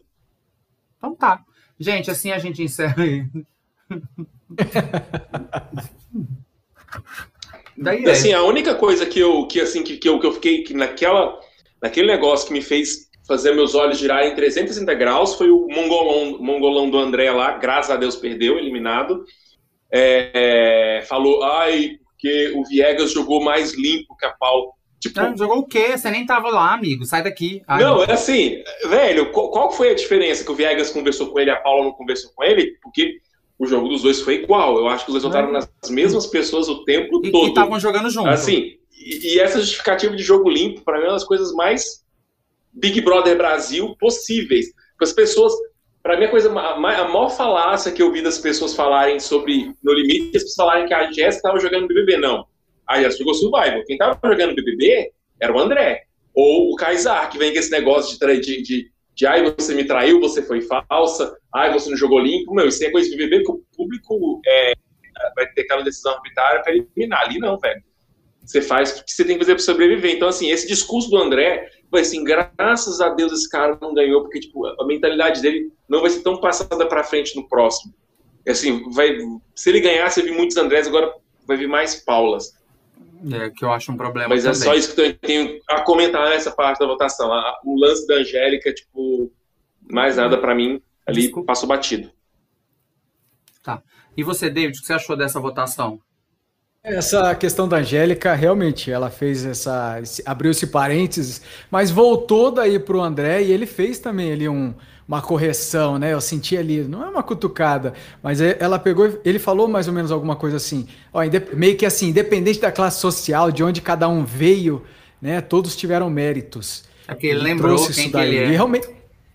Então 0.98 1.16
tá. 1.16 1.44
Gente, 1.80 2.12
assim 2.12 2.32
a 2.32 2.38
gente 2.38 2.62
encerra 2.62 3.04
aí. 3.04 3.26
Daí 7.76 8.06
é. 8.06 8.12
Assim, 8.12 8.32
a 8.34 8.44
única 8.44 8.76
coisa 8.76 9.04
que 9.06 9.20
eu, 9.20 9.48
que, 9.48 9.62
assim, 9.62 9.84
que, 9.84 9.98
que, 9.98 10.10
eu, 10.10 10.20
que 10.20 10.28
eu 10.28 10.34
fiquei 10.34 10.64
que 10.64 10.74
naquela, 10.74 11.40
naquele 11.82 12.08
negócio 12.08 12.48
que 12.48 12.54
me 12.54 12.62
fez 12.62 13.09
fazer 13.30 13.54
meus 13.54 13.76
olhos 13.76 14.00
girarem 14.00 14.34
360 14.34 14.92
graus 14.96 15.36
foi 15.36 15.52
o 15.52 15.68
mongolão, 15.68 16.40
mongolão 16.40 16.90
do 16.90 16.98
André 16.98 17.32
lá, 17.32 17.52
graças 17.52 17.92
a 17.92 17.96
Deus 17.96 18.16
perdeu, 18.16 18.58
eliminado. 18.58 19.24
É, 19.92 20.32
é, 20.34 21.02
falou, 21.04 21.44
ai, 21.44 21.92
porque 22.04 22.52
o 22.56 22.66
Viegas 22.66 23.12
jogou 23.12 23.42
mais 23.42 23.74
limpo 23.76 24.18
que 24.18 24.26
a 24.26 24.32
Paulo. 24.32 24.74
Tipo, 25.00 25.22
não, 25.22 25.38
jogou 25.38 25.60
o 25.60 25.68
quê? 25.68 25.96
Você 25.96 26.10
nem 26.10 26.26
tava 26.26 26.50
lá, 26.50 26.74
amigo. 26.74 27.06
Sai 27.06 27.24
daqui. 27.24 27.62
Ai, 27.68 27.84
não, 27.84 28.04
é 28.04 28.12
assim, 28.12 28.64
velho, 28.90 29.32
qual, 29.32 29.52
qual, 29.52 29.72
foi 29.72 29.92
a 29.92 29.96
diferença 29.96 30.44
que 30.44 30.52
o 30.52 30.56
Viegas 30.56 30.90
conversou 30.90 31.28
com 31.28 31.40
ele 31.40 31.52
e 31.52 31.54
a 31.54 31.62
Paula 31.62 31.84
não 31.84 31.92
conversou 31.92 32.32
com 32.36 32.44
ele? 32.44 32.78
Porque 32.82 33.20
o 33.60 33.68
jogo 33.68 33.88
dos 33.88 34.02
dois 34.02 34.22
foi 34.22 34.42
igual. 34.44 34.76
Eu 34.78 34.88
acho 34.88 35.06
que 35.06 35.12
os 35.12 35.22
dois 35.22 35.24
votaram 35.24 35.52
nas 35.52 35.70
mesmas 35.90 36.26
pessoas 36.26 36.68
o 36.68 36.84
tempo 36.84 37.22
e, 37.24 37.32
todo. 37.32 37.46
E 37.46 37.50
estavam 37.50 37.80
jogando 37.80 38.10
junto. 38.10 38.28
Assim, 38.28 38.76
e, 38.92 39.36
e, 39.36 39.40
essa 39.40 39.60
justificativa 39.60 40.16
de 40.16 40.24
jogo 40.24 40.50
limpo, 40.50 40.82
para 40.82 40.98
mim, 40.98 41.04
é 41.04 41.08
uma 41.08 41.14
das 41.14 41.24
coisas 41.24 41.54
mais 41.54 42.04
Big 42.74 43.02
Brother 43.02 43.38
Brasil 43.38 43.96
possíveis. 44.00 44.68
Porque 44.92 45.06
as 45.06 45.14
pessoas. 45.14 45.54
Para 46.02 46.18
mim, 46.18 46.26
a 46.26 46.30
coisa 46.30 46.50
a, 46.50 46.80
maior 46.80 47.30
falácia 47.30 47.92
que 47.92 48.02
eu 48.02 48.12
vi 48.12 48.22
das 48.22 48.38
pessoas 48.38 48.74
falarem 48.74 49.20
sobre 49.20 49.74
No 49.84 49.94
Limite, 49.94 50.38
as 50.38 50.44
pessoas 50.44 50.56
falarem 50.56 50.88
que 50.88 50.94
a 50.94 51.06
Jéssica 51.12 51.36
estava 51.36 51.60
jogando 51.60 51.88
BBB. 51.88 52.18
Não. 52.18 52.46
A 52.88 53.02
Jéssica 53.02 53.20
jogou 53.20 53.34
Survival. 53.34 53.84
Quem 53.86 53.96
estava 53.96 54.20
jogando 54.24 54.56
BBB 54.56 55.12
era 55.40 55.54
o 55.54 55.60
André. 55.60 56.04
Ou 56.34 56.72
o 56.72 56.76
Kaysar, 56.76 57.30
que 57.30 57.38
vem 57.38 57.52
com 57.52 57.60
esse 57.60 57.72
negócio 57.72 58.18
de, 58.18 58.40
de, 58.40 58.62
de, 58.62 58.92
de 59.14 59.26
ai, 59.26 59.44
você 59.44 59.76
me 59.76 59.84
traiu, 59.84 60.22
você 60.22 60.42
foi 60.42 60.62
falsa, 60.62 61.38
ai, 61.54 61.74
você 61.74 61.90
não 61.90 61.98
jogou 61.98 62.20
limpo. 62.20 62.54
Meu, 62.54 62.68
isso 62.68 62.84
é 62.84 62.90
coisa 62.90 63.10
de 63.10 63.18
BBB 63.18 63.44
que 63.44 63.52
o 63.52 63.62
público 63.76 64.42
é, 64.48 64.74
vai 65.36 65.48
ter 65.52 65.62
aquela 65.62 65.84
decisão 65.84 66.14
arbitrária 66.14 66.62
para 66.62 66.74
eliminar. 66.74 67.24
Ali 67.24 67.40
não, 67.40 67.58
velho. 67.58 67.84
Você 68.46 68.62
faz 68.62 68.92
o 68.92 69.06
que 69.06 69.12
você 69.12 69.26
tem 69.26 69.38
que 69.38 69.44
fazer 69.44 69.56
para 69.56 69.64
sobreviver. 69.64 70.16
Então, 70.16 70.28
assim, 70.28 70.50
esse 70.50 70.68
discurso 70.68 71.10
do 71.10 71.18
André 71.18 71.70
vai 71.92 72.02
assim, 72.02 72.24
graças 72.24 73.02
a 73.02 73.10
Deus 73.10 73.32
esse 73.32 73.50
cara 73.50 73.78
não 73.82 73.94
ganhou, 73.94 74.22
porque 74.22 74.40
tipo, 74.40 74.66
a 74.66 74.86
mentalidade 74.86 75.42
dele 75.42 75.72
não 75.88 76.02
vai 76.02 76.10
ser 76.10 76.22
tão 76.22 76.40
passada 76.40 76.88
para 76.88 77.04
frente 77.04 77.36
no 77.36 77.48
próximo. 77.48 77.94
Assim, 78.48 78.90
vai, 78.92 79.18
se 79.54 79.70
ele 79.70 79.82
ganhar, 79.82 80.10
você 80.10 80.22
vir 80.22 80.36
muitos 80.36 80.58
Andrés, 80.58 80.88
agora 80.88 81.14
vai 81.46 81.58
vir 81.58 81.68
mais 81.68 81.96
Paulas. 81.96 82.58
É, 83.32 83.50
que 83.50 83.66
eu 83.66 83.72
acho 83.72 83.92
um 83.92 83.98
problema 83.98 84.30
Mas 84.30 84.44
também. 84.44 84.60
é 84.60 84.64
só 84.64 84.74
isso 84.74 84.96
que 84.96 85.02
eu 85.02 85.14
tenho 85.18 85.60
a 85.68 85.82
comentar 85.82 86.30
nessa 86.30 86.52
parte 86.52 86.80
da 86.80 86.86
votação. 86.86 87.30
o 87.66 87.78
lance 87.78 88.08
da 88.08 88.16
Angélica, 88.16 88.74
tipo, 88.74 89.32
mais 89.92 90.16
nada 90.16 90.38
para 90.38 90.56
mim, 90.56 90.82
ali 91.06 91.24
Desculpa. 91.24 91.48
passou 91.48 91.68
batido. 91.68 92.10
Tá. 93.62 93.84
E 94.16 94.24
você, 94.24 94.50
David, 94.50 94.78
o 94.78 94.82
que 94.82 94.88
você 94.88 94.94
achou 94.94 95.18
dessa 95.18 95.40
votação? 95.40 96.00
Essa 96.82 97.36
questão 97.36 97.68
da 97.68 97.78
Angélica, 97.78 98.34
realmente, 98.34 98.90
ela 98.90 99.10
fez 99.10 99.46
essa. 99.46 100.02
abriu 100.26 100.52
esse 100.52 100.68
parênteses, 100.68 101.42
mas 101.70 101.92
voltou 101.92 102.52
daí 102.52 102.80
para 102.80 102.96
o 102.96 103.02
André 103.02 103.44
e 103.44 103.52
ele 103.52 103.66
fez 103.66 104.00
também 104.00 104.32
ali 104.32 104.48
um, 104.48 104.74
uma 105.06 105.22
correção, 105.22 106.00
né? 106.00 106.14
Eu 106.14 106.22
senti 106.22 106.56
ali, 106.58 106.84
não 106.84 107.04
é 107.04 107.10
uma 107.10 107.22
cutucada, 107.22 107.94
mas 108.24 108.40
ela 108.40 108.80
pegou, 108.80 109.20
ele 109.26 109.40
falou 109.40 109.68
mais 109.68 109.90
ou 109.90 109.94
menos 109.94 110.10
alguma 110.10 110.38
coisa 110.38 110.56
assim, 110.56 110.88
ó, 111.12 111.20
meio 111.54 111.76
que 111.76 111.86
assim, 111.86 112.10
independente 112.10 112.62
da 112.62 112.72
classe 112.72 113.00
social, 113.02 113.52
de 113.52 113.62
onde 113.62 113.82
cada 113.82 114.08
um 114.08 114.24
veio, 114.24 114.82
né? 115.22 115.42
Todos 115.42 115.76
tiveram 115.76 116.10
méritos. 116.10 116.86
É 117.06 117.14
porque 117.14 117.28
ele, 117.28 117.40
ele 117.40 117.44
lembrou 117.44 117.88
quem 117.88 118.10
que 118.10 118.18
ele 118.18 118.38
é. 118.38 118.48
E 118.48 118.52
realmente. 118.52 118.88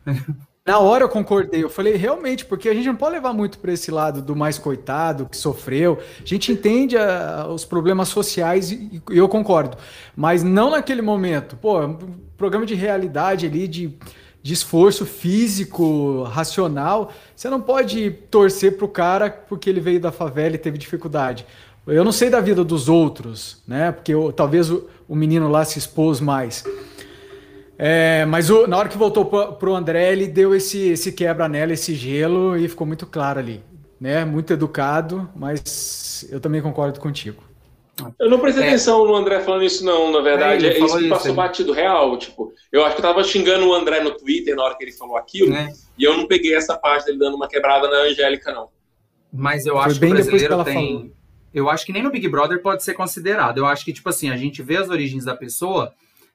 Na 0.66 0.78
hora 0.78 1.04
eu 1.04 1.10
concordei, 1.10 1.62
eu 1.62 1.68
falei, 1.68 1.94
realmente, 1.94 2.46
porque 2.46 2.70
a 2.70 2.74
gente 2.74 2.86
não 2.86 2.96
pode 2.96 3.16
levar 3.16 3.34
muito 3.34 3.58
para 3.58 3.70
esse 3.70 3.90
lado 3.90 4.22
do 4.22 4.34
mais 4.34 4.58
coitado, 4.58 5.26
que 5.26 5.36
sofreu. 5.36 5.98
A 6.18 6.24
gente 6.24 6.50
entende 6.50 6.96
a, 6.96 7.42
ah, 7.42 7.48
os 7.52 7.66
problemas 7.66 8.08
sociais 8.08 8.70
e, 8.70 9.02
e, 9.10 9.18
eu 9.18 9.28
concordo, 9.28 9.76
mas 10.16 10.42
não 10.42 10.70
naquele 10.70 11.02
momento. 11.02 11.54
Pô, 11.54 11.84
um 11.84 11.98
programa 12.38 12.64
de 12.64 12.74
realidade 12.74 13.44
ali, 13.44 13.68
de, 13.68 13.94
de 14.42 14.54
esforço 14.54 15.04
físico, 15.04 16.22
racional. 16.22 17.12
Você 17.36 17.50
não 17.50 17.60
pode 17.60 18.10
torcer 18.30 18.78
pro 18.78 18.88
cara 18.88 19.28
porque 19.28 19.68
ele 19.68 19.80
veio 19.80 20.00
da 20.00 20.10
favela 20.10 20.54
e 20.54 20.58
teve 20.58 20.78
dificuldade. 20.78 21.44
Eu 21.86 22.02
não 22.02 22.12
sei 22.12 22.30
da 22.30 22.40
vida 22.40 22.64
dos 22.64 22.88
outros, 22.88 23.62
né? 23.68 23.92
Porque 23.92 24.14
eu, 24.14 24.32
talvez 24.32 24.70
o, 24.70 24.88
o 25.06 25.14
menino 25.14 25.50
lá 25.50 25.62
se 25.62 25.78
expôs 25.78 26.20
mais. 26.20 26.64
É, 27.78 28.24
mas 28.26 28.50
o, 28.50 28.66
na 28.66 28.76
hora 28.78 28.88
que 28.88 28.96
voltou 28.96 29.24
para 29.24 29.70
o 29.70 29.74
André, 29.74 30.12
ele 30.12 30.26
deu 30.26 30.54
esse, 30.54 30.90
esse 30.90 31.12
quebra 31.12 31.48
nela, 31.48 31.72
esse 31.72 31.94
gelo, 31.94 32.56
e 32.56 32.68
ficou 32.68 32.86
muito 32.86 33.06
claro 33.06 33.38
ali. 33.38 33.62
Né? 34.00 34.24
Muito 34.24 34.52
educado, 34.52 35.28
mas 35.34 36.26
eu 36.30 36.40
também 36.40 36.62
concordo 36.62 37.00
contigo. 37.00 37.42
Eu 38.18 38.28
não 38.28 38.40
prestei 38.40 38.64
é. 38.64 38.68
atenção 38.68 39.04
no 39.06 39.14
André 39.14 39.40
falando 39.40 39.64
isso, 39.64 39.84
não, 39.84 40.10
na 40.12 40.20
verdade. 40.20 40.66
É, 40.66 40.70
é 40.70 40.78
isso 40.78 40.98
que 40.98 41.08
passou 41.08 41.26
isso, 41.28 41.34
batido 41.34 41.72
real. 41.72 42.16
Tipo, 42.18 42.52
eu 42.72 42.84
acho 42.84 42.96
que 42.96 43.00
eu 43.00 43.06
tava 43.06 43.22
xingando 43.22 43.68
o 43.68 43.74
André 43.74 44.02
no 44.02 44.16
Twitter 44.16 44.56
na 44.56 44.64
hora 44.64 44.76
que 44.76 44.84
ele 44.84 44.92
falou 44.92 45.16
aquilo, 45.16 45.54
é. 45.54 45.72
e 45.96 46.02
eu 46.02 46.16
não 46.16 46.26
peguei 46.26 46.54
essa 46.54 46.76
parte 46.76 47.06
dele 47.06 47.18
dando 47.18 47.36
uma 47.36 47.48
quebrada 47.48 47.88
na 47.88 47.98
Angélica, 47.98 48.52
não. 48.52 48.68
Mas 49.32 49.64
eu 49.66 49.78
acho 49.78 49.98
que 49.98 50.06
o 50.06 50.10
brasileiro 50.10 50.64
tem. 50.64 50.96
Falou. 50.96 51.10
Eu 51.52 51.70
acho 51.70 51.86
que 51.86 51.92
nem 51.92 52.02
no 52.02 52.10
Big 52.10 52.28
Brother 52.28 52.60
pode 52.60 52.82
ser 52.82 52.94
considerado. 52.94 53.58
Eu 53.58 53.66
acho 53.66 53.84
que, 53.84 53.92
tipo 53.92 54.08
assim, 54.08 54.28
a 54.28 54.36
gente 54.36 54.60
vê 54.60 54.76
as 54.76 54.88
origens 54.88 55.24
da 55.24 55.36
pessoa 55.36 55.92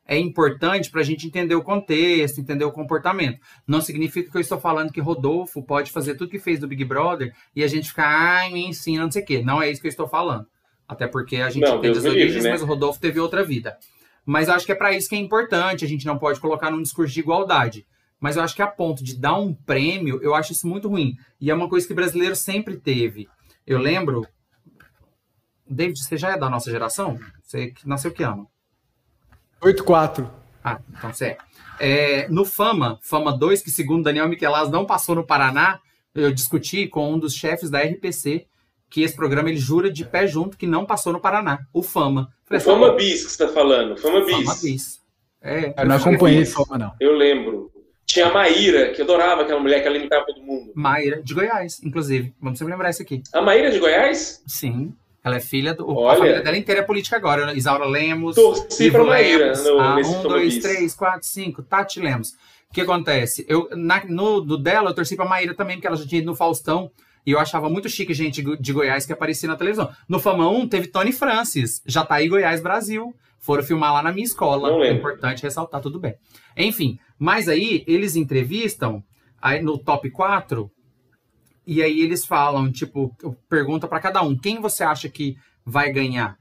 é 0.10 0.18
importante 0.18 0.90
para 0.90 1.02
a 1.02 1.04
gente 1.04 1.28
entender 1.28 1.54
o 1.54 1.62
contexto, 1.62 2.42
entender 2.42 2.66
o 2.66 2.72
comportamento. 2.72 3.40
Não 3.68 3.80
significa 3.80 4.32
que 4.32 4.36
eu 4.36 4.42
estou 4.42 4.60
falando 4.60 4.92
que 4.92 5.00
Rodolfo 5.00 5.62
pode 5.62 5.92
fazer 5.92 6.16
tudo 6.16 6.32
que 6.32 6.40
fez 6.40 6.60
do 6.60 6.68
Big 6.68 6.84
Brother 6.84 7.32
e 7.56 7.64
a 7.64 7.68
gente 7.68 7.90
ficar, 7.90 8.08
ai, 8.08 8.52
me 8.52 8.66
ensina, 8.66 9.04
não 9.04 9.12
sei 9.12 9.22
o 9.22 9.26
quê. 9.26 9.44
Não 9.44 9.62
é 9.62 9.70
isso 9.70 9.80
que 9.80 9.86
eu 9.86 9.92
estou 9.92 10.08
falando. 10.08 10.48
Até 10.88 11.06
porque 11.06 11.36
a 11.36 11.52
gente 11.52 11.62
não, 11.62 11.78
as 11.80 12.04
origens, 12.04 12.34
livre, 12.34 12.42
né? 12.42 12.50
mas 12.50 12.64
o 12.64 12.66
Rodolfo 12.66 13.00
teve 13.00 13.20
outra 13.20 13.44
vida. 13.44 13.78
Mas 14.26 14.48
eu 14.48 14.56
acho 14.56 14.66
que 14.66 14.72
é 14.72 14.76
para 14.76 14.94
isso 14.94 15.08
que 15.08 15.16
é 15.16 15.20
importante, 15.20 15.86
a 15.86 15.88
gente 15.88 16.08
não 16.08 16.18
pode 16.18 16.40
colocar 16.40 16.72
num 16.72 16.82
discurso 16.82 17.14
de 17.14 17.20
igualdade. 17.20 17.86
Mas 18.20 18.36
eu 18.36 18.42
acho 18.42 18.56
que 18.56 18.64
a 18.64 18.68
ponto 18.68 19.04
de 19.04 19.16
dar 19.16 19.38
um 19.38 19.54
prêmio, 19.54 20.20
eu 20.24 20.34
acho 20.34 20.54
isso 20.54 20.68
muito 20.68 20.90
ruim. 20.90 21.14
E 21.40 21.52
é 21.52 21.54
uma 21.54 21.70
coisa 21.70 21.86
que 21.86 21.94
o 21.94 21.96
brasileiro 21.96 22.36
sempre 22.36 22.78
teve. 22.78 23.30
Eu 23.66 23.78
lembro. 23.78 24.26
David, 25.70 26.04
você 26.04 26.18
já 26.18 26.32
é 26.32 26.38
da 26.38 26.50
nossa 26.50 26.72
geração? 26.72 27.20
Você 27.44 27.76
nasceu 27.86 28.12
que 28.12 28.24
ano? 28.24 28.50
8-4. 29.62 30.30
Ah, 30.64 30.80
então 30.90 31.14
você 31.14 31.38
é. 31.80 32.28
No 32.30 32.46
Fama, 32.46 33.00
Fama 33.02 33.36
2, 33.36 33.62
que 33.62 33.72
segundo 33.72 34.04
Daniel 34.04 34.28
Miquelas 34.28 34.70
não 34.70 34.86
passou 34.86 35.16
no 35.16 35.26
Paraná, 35.26 35.80
eu 36.14 36.32
discuti 36.32 36.88
com 36.88 37.14
um 37.14 37.20
dos 37.20 37.34
chefes 37.34 37.70
da 37.70 37.80
RPC 37.80 38.46
que 38.90 39.02
esse 39.02 39.16
programa 39.16 39.50
ele 39.50 39.58
jura 39.58 39.92
de 39.92 40.04
pé 40.04 40.26
junto 40.26 40.58
que 40.58 40.66
não 40.66 40.86
passou 40.86 41.14
no 41.14 41.20
Paraná. 41.20 41.60
O 41.72 41.84
Fama. 41.84 42.34
Falei, 42.46 42.62
o 42.62 42.66
Fama 42.66 42.94
Bis 42.94 43.24
que 43.24 43.32
você 43.32 43.44
está 43.44 43.48
falando. 43.48 43.98
Fama 43.98 44.26
Bis. 44.26 44.36
Fama 44.36 44.56
Bis. 44.62 45.00
É, 45.42 45.74
eu 45.78 45.86
não 45.86 45.96
acompanhei 45.96 46.46
Fama, 46.46 46.78
não. 46.78 46.92
Eu 47.00 47.14
lembro. 47.14 47.72
Tinha 48.06 48.26
a 48.26 48.34
Maíra, 48.34 48.92
que 48.92 49.04
adorava 49.04 49.44
aquela 49.44 49.60
mulher 49.60 49.82
que 49.82 49.88
ela 49.88 49.96
imitava 49.96 50.26
todo 50.26 50.42
mundo. 50.42 50.72
Maíra, 50.74 51.22
de 51.22 51.32
Goiás, 51.32 51.80
inclusive. 51.84 52.34
Vamos 52.42 52.58
sempre 52.58 52.74
lembrar 52.74 52.90
isso 52.90 53.04
aqui. 53.04 53.22
A 53.32 53.40
Maíra 53.40 53.68
é 53.68 53.70
de 53.70 53.78
Goiás? 53.78 54.44
Sim. 54.48 54.96
Ela 55.30 55.38
é 55.38 55.40
filha 55.40 55.74
do. 55.74 55.90
Olha, 55.90 56.14
a 56.14 56.18
família 56.18 56.42
dela 56.42 56.58
inteira 56.58 56.82
é 56.82 56.84
política 56.84 57.16
agora. 57.16 57.46
Né? 57.46 57.56
Isaura 57.56 57.86
Lemos. 57.86 58.36
Torci 58.36 58.92
pra 58.92 59.04
Maíra. 59.04 59.54
No, 59.58 59.80
ah, 59.80 59.98
um, 59.98 60.22
dois, 60.24 60.60
três, 60.60 60.94
quatro, 60.94 61.28
cinco. 61.28 61.64
Tati 61.64 62.00
Lemos. 62.00 62.32
O 62.70 62.74
que 62.74 62.82
acontece? 62.82 63.46
Eu, 63.48 63.70
na, 63.72 64.04
no 64.06 64.42
do 64.42 64.58
dela, 64.58 64.92
eu 64.92 64.94
torci 64.94 65.16
pra 65.16 65.26
Maíra 65.26 65.54
também, 65.54 65.78
porque 65.78 65.88
ela 65.88 65.96
já 65.96 66.06
tinha 66.06 66.20
ido 66.20 66.26
no 66.26 66.36
Faustão. 66.36 66.92
E 67.26 67.32
eu 67.32 67.40
achava 67.40 67.70
muito 67.70 67.90
chique 67.90 68.14
gente 68.14 68.42
de 68.42 68.74
Goiás 68.74 69.06
que 69.06 69.14
aparecia 69.14 69.48
na 69.48 69.56
televisão. 69.56 69.92
No 70.08 70.20
Fama 70.20 70.50
1 70.50 70.68
teve 70.68 70.88
Tony 70.88 71.12
Francis. 71.12 71.82
Já 71.86 72.04
tá 72.04 72.16
aí 72.16 72.28
Goiás, 72.28 72.62
Brasil. 72.62 73.14
Foram 73.40 73.64
filmar 73.64 73.94
lá 73.94 74.04
na 74.04 74.12
minha 74.12 74.26
escola. 74.26 74.84
É 74.86 74.92
importante 74.92 75.44
ressaltar, 75.44 75.82
tudo 75.82 76.00
bem. 76.00 76.16
Enfim, 76.58 77.00
mas 77.18 77.48
aí 77.48 77.84
eles 77.88 78.16
entrevistam 78.16 79.04
aí 79.42 79.62
no 79.62 79.78
top 79.78 80.10
4 80.10 80.72
e 81.70 81.84
aí 81.84 82.02
eles 82.02 82.26
falam, 82.26 82.72
tipo, 82.72 83.16
pergunta 83.48 83.88
para 83.88 84.00
cada 84.00 84.24
um, 84.24 84.36
quem 84.36 84.60
você 84.60 84.84
acha 84.84 85.08
que 85.08 85.38
vai 85.64 85.92
ganhar? 85.92 86.36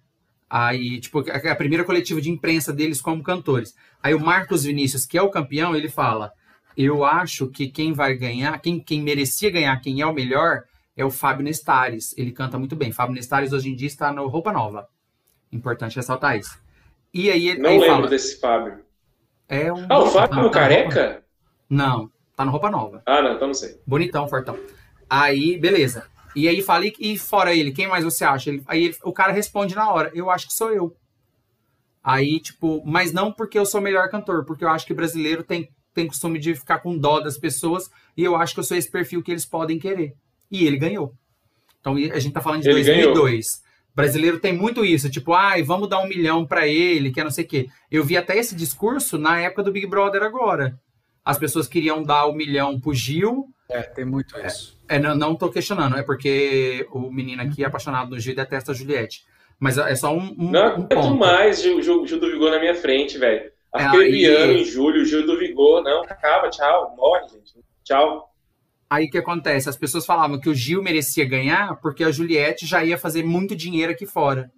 Aí, 0.48 0.98
tipo, 0.98 1.22
a 1.30 1.54
primeira 1.54 1.84
coletiva 1.84 2.18
de 2.18 2.30
imprensa 2.30 2.72
deles 2.72 2.98
como 3.02 3.22
cantores. 3.22 3.74
Aí 4.02 4.14
o 4.14 4.20
Marcos 4.20 4.64
Vinícius, 4.64 5.04
que 5.04 5.18
é 5.18 5.22
o 5.22 5.28
campeão, 5.28 5.76
ele 5.76 5.90
fala: 5.90 6.32
Eu 6.74 7.04
acho 7.04 7.46
que 7.48 7.68
quem 7.68 7.92
vai 7.92 8.14
ganhar, 8.14 8.58
quem, 8.58 8.80
quem 8.80 9.02
merecia 9.02 9.50
ganhar, 9.50 9.78
quem 9.82 10.00
é 10.00 10.06
o 10.06 10.14
melhor, 10.14 10.62
é 10.96 11.04
o 11.04 11.10
Fábio 11.10 11.44
Nestares. 11.44 12.16
Ele 12.16 12.32
canta 12.32 12.58
muito 12.58 12.74
bem. 12.74 12.90
Fábio 12.90 13.14
Nestares 13.14 13.52
hoje 13.52 13.68
em 13.68 13.76
dia 13.76 13.86
está 13.86 14.10
no 14.10 14.28
Roupa 14.28 14.50
Nova. 14.50 14.88
Importante 15.52 15.96
ressaltar 15.96 16.38
isso. 16.38 16.58
E 17.12 17.30
aí 17.30 17.58
Não 17.58 17.68
aí 17.68 17.78
lembro 17.78 17.96
fala, 17.96 18.08
desse 18.08 18.40
Fábio. 18.40 18.78
É 19.46 19.70
um. 19.70 19.84
Ah, 19.90 19.98
o 19.98 20.06
Fábio 20.06 20.44
tá, 20.44 20.50
careca? 20.50 21.22
Não, 21.68 22.10
tá 22.34 22.46
no 22.46 22.50
Roupa 22.50 22.70
Nova. 22.70 23.02
Ah, 23.04 23.20
não, 23.20 23.34
então 23.34 23.48
não 23.48 23.54
sei. 23.54 23.78
Bonitão, 23.86 24.26
fortão. 24.26 24.58
Aí, 25.08 25.58
beleza. 25.58 26.06
E 26.34 26.46
aí 26.46 26.62
fala, 26.62 26.84
e 26.86 27.18
fora 27.18 27.54
ele, 27.54 27.72
quem 27.72 27.88
mais 27.88 28.04
você 28.04 28.24
acha? 28.24 28.50
Ele, 28.50 28.62
aí 28.66 28.84
ele, 28.84 28.96
o 29.02 29.12
cara 29.12 29.32
responde 29.32 29.74
na 29.74 29.90
hora, 29.90 30.10
eu 30.14 30.30
acho 30.30 30.46
que 30.46 30.52
sou 30.52 30.70
eu. 30.72 30.94
Aí, 32.02 32.38
tipo, 32.40 32.82
mas 32.86 33.12
não 33.12 33.32
porque 33.32 33.58
eu 33.58 33.66
sou 33.66 33.80
o 33.80 33.82
melhor 33.84 34.08
cantor, 34.08 34.44
porque 34.44 34.64
eu 34.64 34.68
acho 34.68 34.86
que 34.86 34.94
brasileiro 34.94 35.42
tem, 35.42 35.68
tem 35.92 36.06
costume 36.06 36.38
de 36.38 36.54
ficar 36.54 36.78
com 36.78 36.96
dó 36.96 37.20
das 37.20 37.36
pessoas, 37.36 37.90
e 38.16 38.22
eu 38.22 38.36
acho 38.36 38.54
que 38.54 38.60
eu 38.60 38.64
sou 38.64 38.76
esse 38.76 38.90
perfil 38.90 39.22
que 39.22 39.30
eles 39.30 39.44
podem 39.44 39.78
querer. 39.78 40.14
E 40.50 40.64
ele 40.64 40.78
ganhou. 40.78 41.12
Então 41.80 41.96
a 41.96 42.18
gente 42.18 42.32
tá 42.32 42.40
falando 42.40 42.62
de 42.62 42.68
ele 42.68 42.84
2002. 42.84 43.16
Ganhou. 43.16 43.68
Brasileiro 43.94 44.38
tem 44.38 44.52
muito 44.52 44.84
isso, 44.84 45.10
tipo, 45.10 45.32
ai, 45.32 45.64
vamos 45.64 45.88
dar 45.88 45.98
um 45.98 46.06
milhão 46.06 46.46
para 46.46 46.68
ele, 46.68 47.10
que 47.10 47.20
é 47.20 47.24
não 47.24 47.32
sei 47.32 47.44
o 47.44 47.48
quê. 47.48 47.68
Eu 47.90 48.04
vi 48.04 48.16
até 48.16 48.38
esse 48.38 48.54
discurso 48.54 49.18
na 49.18 49.40
época 49.40 49.64
do 49.64 49.72
Big 49.72 49.88
Brother 49.88 50.22
agora. 50.22 50.78
As 51.24 51.36
pessoas 51.36 51.66
queriam 51.66 52.02
dar 52.04 52.26
o 52.26 52.30
um 52.30 52.36
milhão 52.36 52.78
pro 52.78 52.94
Gil. 52.94 53.48
É, 53.68 53.82
tem 53.82 54.04
muito 54.04 54.38
isso. 54.38 54.77
É, 54.88 54.98
não, 54.98 55.14
não 55.14 55.36
tô 55.36 55.50
questionando, 55.50 55.96
é 55.96 56.02
porque 56.02 56.86
o 56.90 57.10
menino 57.10 57.42
aqui 57.42 57.62
é 57.62 57.66
apaixonado 57.66 58.10
no 58.10 58.18
Gil 58.18 58.32
e 58.32 58.36
detesta 58.36 58.72
a 58.72 58.74
Juliette. 58.74 59.24
Mas 59.58 59.76
é 59.76 59.94
só 59.94 60.14
um. 60.14 60.34
um 60.38 60.50
não 60.50 60.88
um 60.92 61.16
mais 61.16 61.60
Gil, 61.60 61.82
Gil, 61.82 62.06
Gil 62.06 62.20
do 62.20 62.30
Vigor 62.30 62.50
na 62.50 62.60
minha 62.60 62.74
frente, 62.74 63.18
velho. 63.18 63.50
Arcrebiano 63.72 64.52
é, 64.52 64.56
em 64.56 64.64
julho, 64.64 65.04
Gil 65.04 65.26
do 65.26 65.38
Vigor. 65.38 65.82
Não, 65.82 66.02
acaba, 66.02 66.48
tchau, 66.48 66.94
morre, 66.96 67.28
gente. 67.28 67.54
Tchau. 67.84 68.32
Aí 68.88 69.06
o 69.06 69.10
que 69.10 69.18
acontece? 69.18 69.68
As 69.68 69.76
pessoas 69.76 70.06
falavam 70.06 70.40
que 70.40 70.48
o 70.48 70.54
Gil 70.54 70.82
merecia 70.82 71.28
ganhar 71.28 71.76
porque 71.80 72.04
a 72.04 72.10
Juliette 72.10 72.66
já 72.66 72.82
ia 72.82 72.96
fazer 72.96 73.22
muito 73.22 73.54
dinheiro 73.54 73.92
aqui 73.92 74.06
fora. 74.06 74.50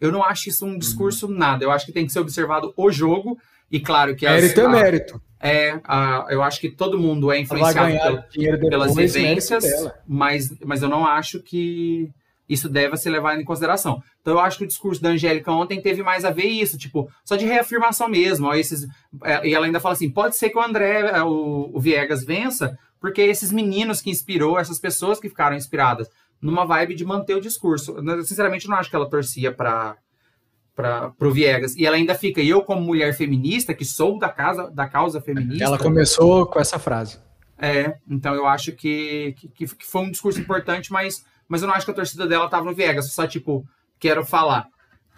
Eu 0.00 0.12
não 0.12 0.22
acho 0.22 0.48
isso 0.48 0.64
um 0.64 0.78
discurso 0.78 1.26
uhum. 1.26 1.34
nada. 1.34 1.64
Eu 1.64 1.70
acho 1.70 1.84
que 1.86 1.92
tem 1.92 2.06
que 2.06 2.12
ser 2.12 2.20
observado 2.20 2.72
o 2.76 2.90
jogo. 2.90 3.38
E 3.70 3.80
claro 3.80 4.14
que. 4.14 4.26
Mérito 4.26 4.60
é 4.60 4.68
mérito. 4.68 5.22
É, 5.38 5.78
a, 5.84 6.26
eu 6.30 6.42
acho 6.42 6.60
que 6.60 6.70
todo 6.70 6.98
mundo 6.98 7.30
é 7.30 7.38
influenciado 7.38 8.24
pelas 8.68 8.94
vivências, 8.94 9.64
mas, 10.06 10.50
mas 10.64 10.82
eu 10.82 10.88
não 10.88 11.06
acho 11.06 11.40
que 11.40 12.10
isso 12.48 12.68
deve 12.68 12.96
ser 12.96 13.10
levado 13.10 13.40
em 13.40 13.44
consideração. 13.44 14.02
Então 14.20 14.34
eu 14.34 14.40
acho 14.40 14.58
que 14.58 14.64
o 14.64 14.66
discurso 14.66 15.02
da 15.02 15.10
Angélica 15.10 15.52
ontem 15.52 15.80
teve 15.80 16.02
mais 16.02 16.24
a 16.24 16.30
ver 16.30 16.46
isso, 16.46 16.78
tipo, 16.78 17.10
só 17.24 17.36
de 17.36 17.44
reafirmação 17.44 18.08
mesmo. 18.08 18.46
Ó, 18.46 18.54
esses, 18.54 18.86
é, 19.24 19.46
e 19.46 19.54
ela 19.54 19.66
ainda 19.66 19.80
fala 19.80 19.94
assim: 19.94 20.10
pode 20.10 20.36
ser 20.36 20.50
que 20.50 20.58
o 20.58 20.62
André, 20.62 21.00
é, 21.00 21.22
o, 21.22 21.70
o 21.72 21.80
Viegas 21.80 22.24
vença, 22.24 22.76
porque 23.00 23.20
esses 23.20 23.52
meninos 23.52 24.00
que 24.00 24.10
inspirou, 24.10 24.58
essas 24.58 24.80
pessoas 24.80 25.20
que 25.20 25.28
ficaram 25.28 25.56
inspiradas, 25.56 26.08
numa 26.40 26.64
vibe 26.64 26.94
de 26.94 27.04
manter 27.04 27.34
o 27.34 27.40
discurso. 27.40 27.96
Eu, 27.98 28.24
sinceramente, 28.24 28.68
não 28.68 28.76
acho 28.76 28.90
que 28.90 28.96
ela 28.96 29.08
torcia 29.08 29.52
para 29.52 29.96
para 30.76 31.14
o 31.22 31.30
Viegas. 31.30 31.74
E 31.74 31.86
ela 31.86 31.96
ainda 31.96 32.14
fica, 32.14 32.42
e 32.42 32.50
eu 32.50 32.62
como 32.62 32.82
mulher 32.82 33.14
feminista, 33.14 33.72
que 33.72 33.84
sou 33.84 34.18
da 34.18 34.28
casa 34.28 34.70
da 34.70 34.86
causa 34.86 35.20
feminista. 35.22 35.64
Ela 35.64 35.78
começou 35.78 36.46
com 36.46 36.60
essa 36.60 36.78
frase. 36.78 37.18
É, 37.58 37.96
então 38.08 38.34
eu 38.34 38.46
acho 38.46 38.72
que, 38.72 39.34
que, 39.54 39.66
que 39.66 39.86
foi 39.86 40.02
um 40.02 40.10
discurso 40.10 40.38
importante, 40.38 40.92
mas, 40.92 41.24
mas 41.48 41.62
eu 41.62 41.68
não 41.68 41.74
acho 41.74 41.86
que 41.86 41.92
a 41.92 41.94
torcida 41.94 42.26
dela 42.26 42.44
estava 42.44 42.66
no 42.66 42.74
Viegas, 42.74 43.10
só 43.10 43.26
tipo, 43.26 43.66
quero 43.98 44.22
falar. 44.26 44.68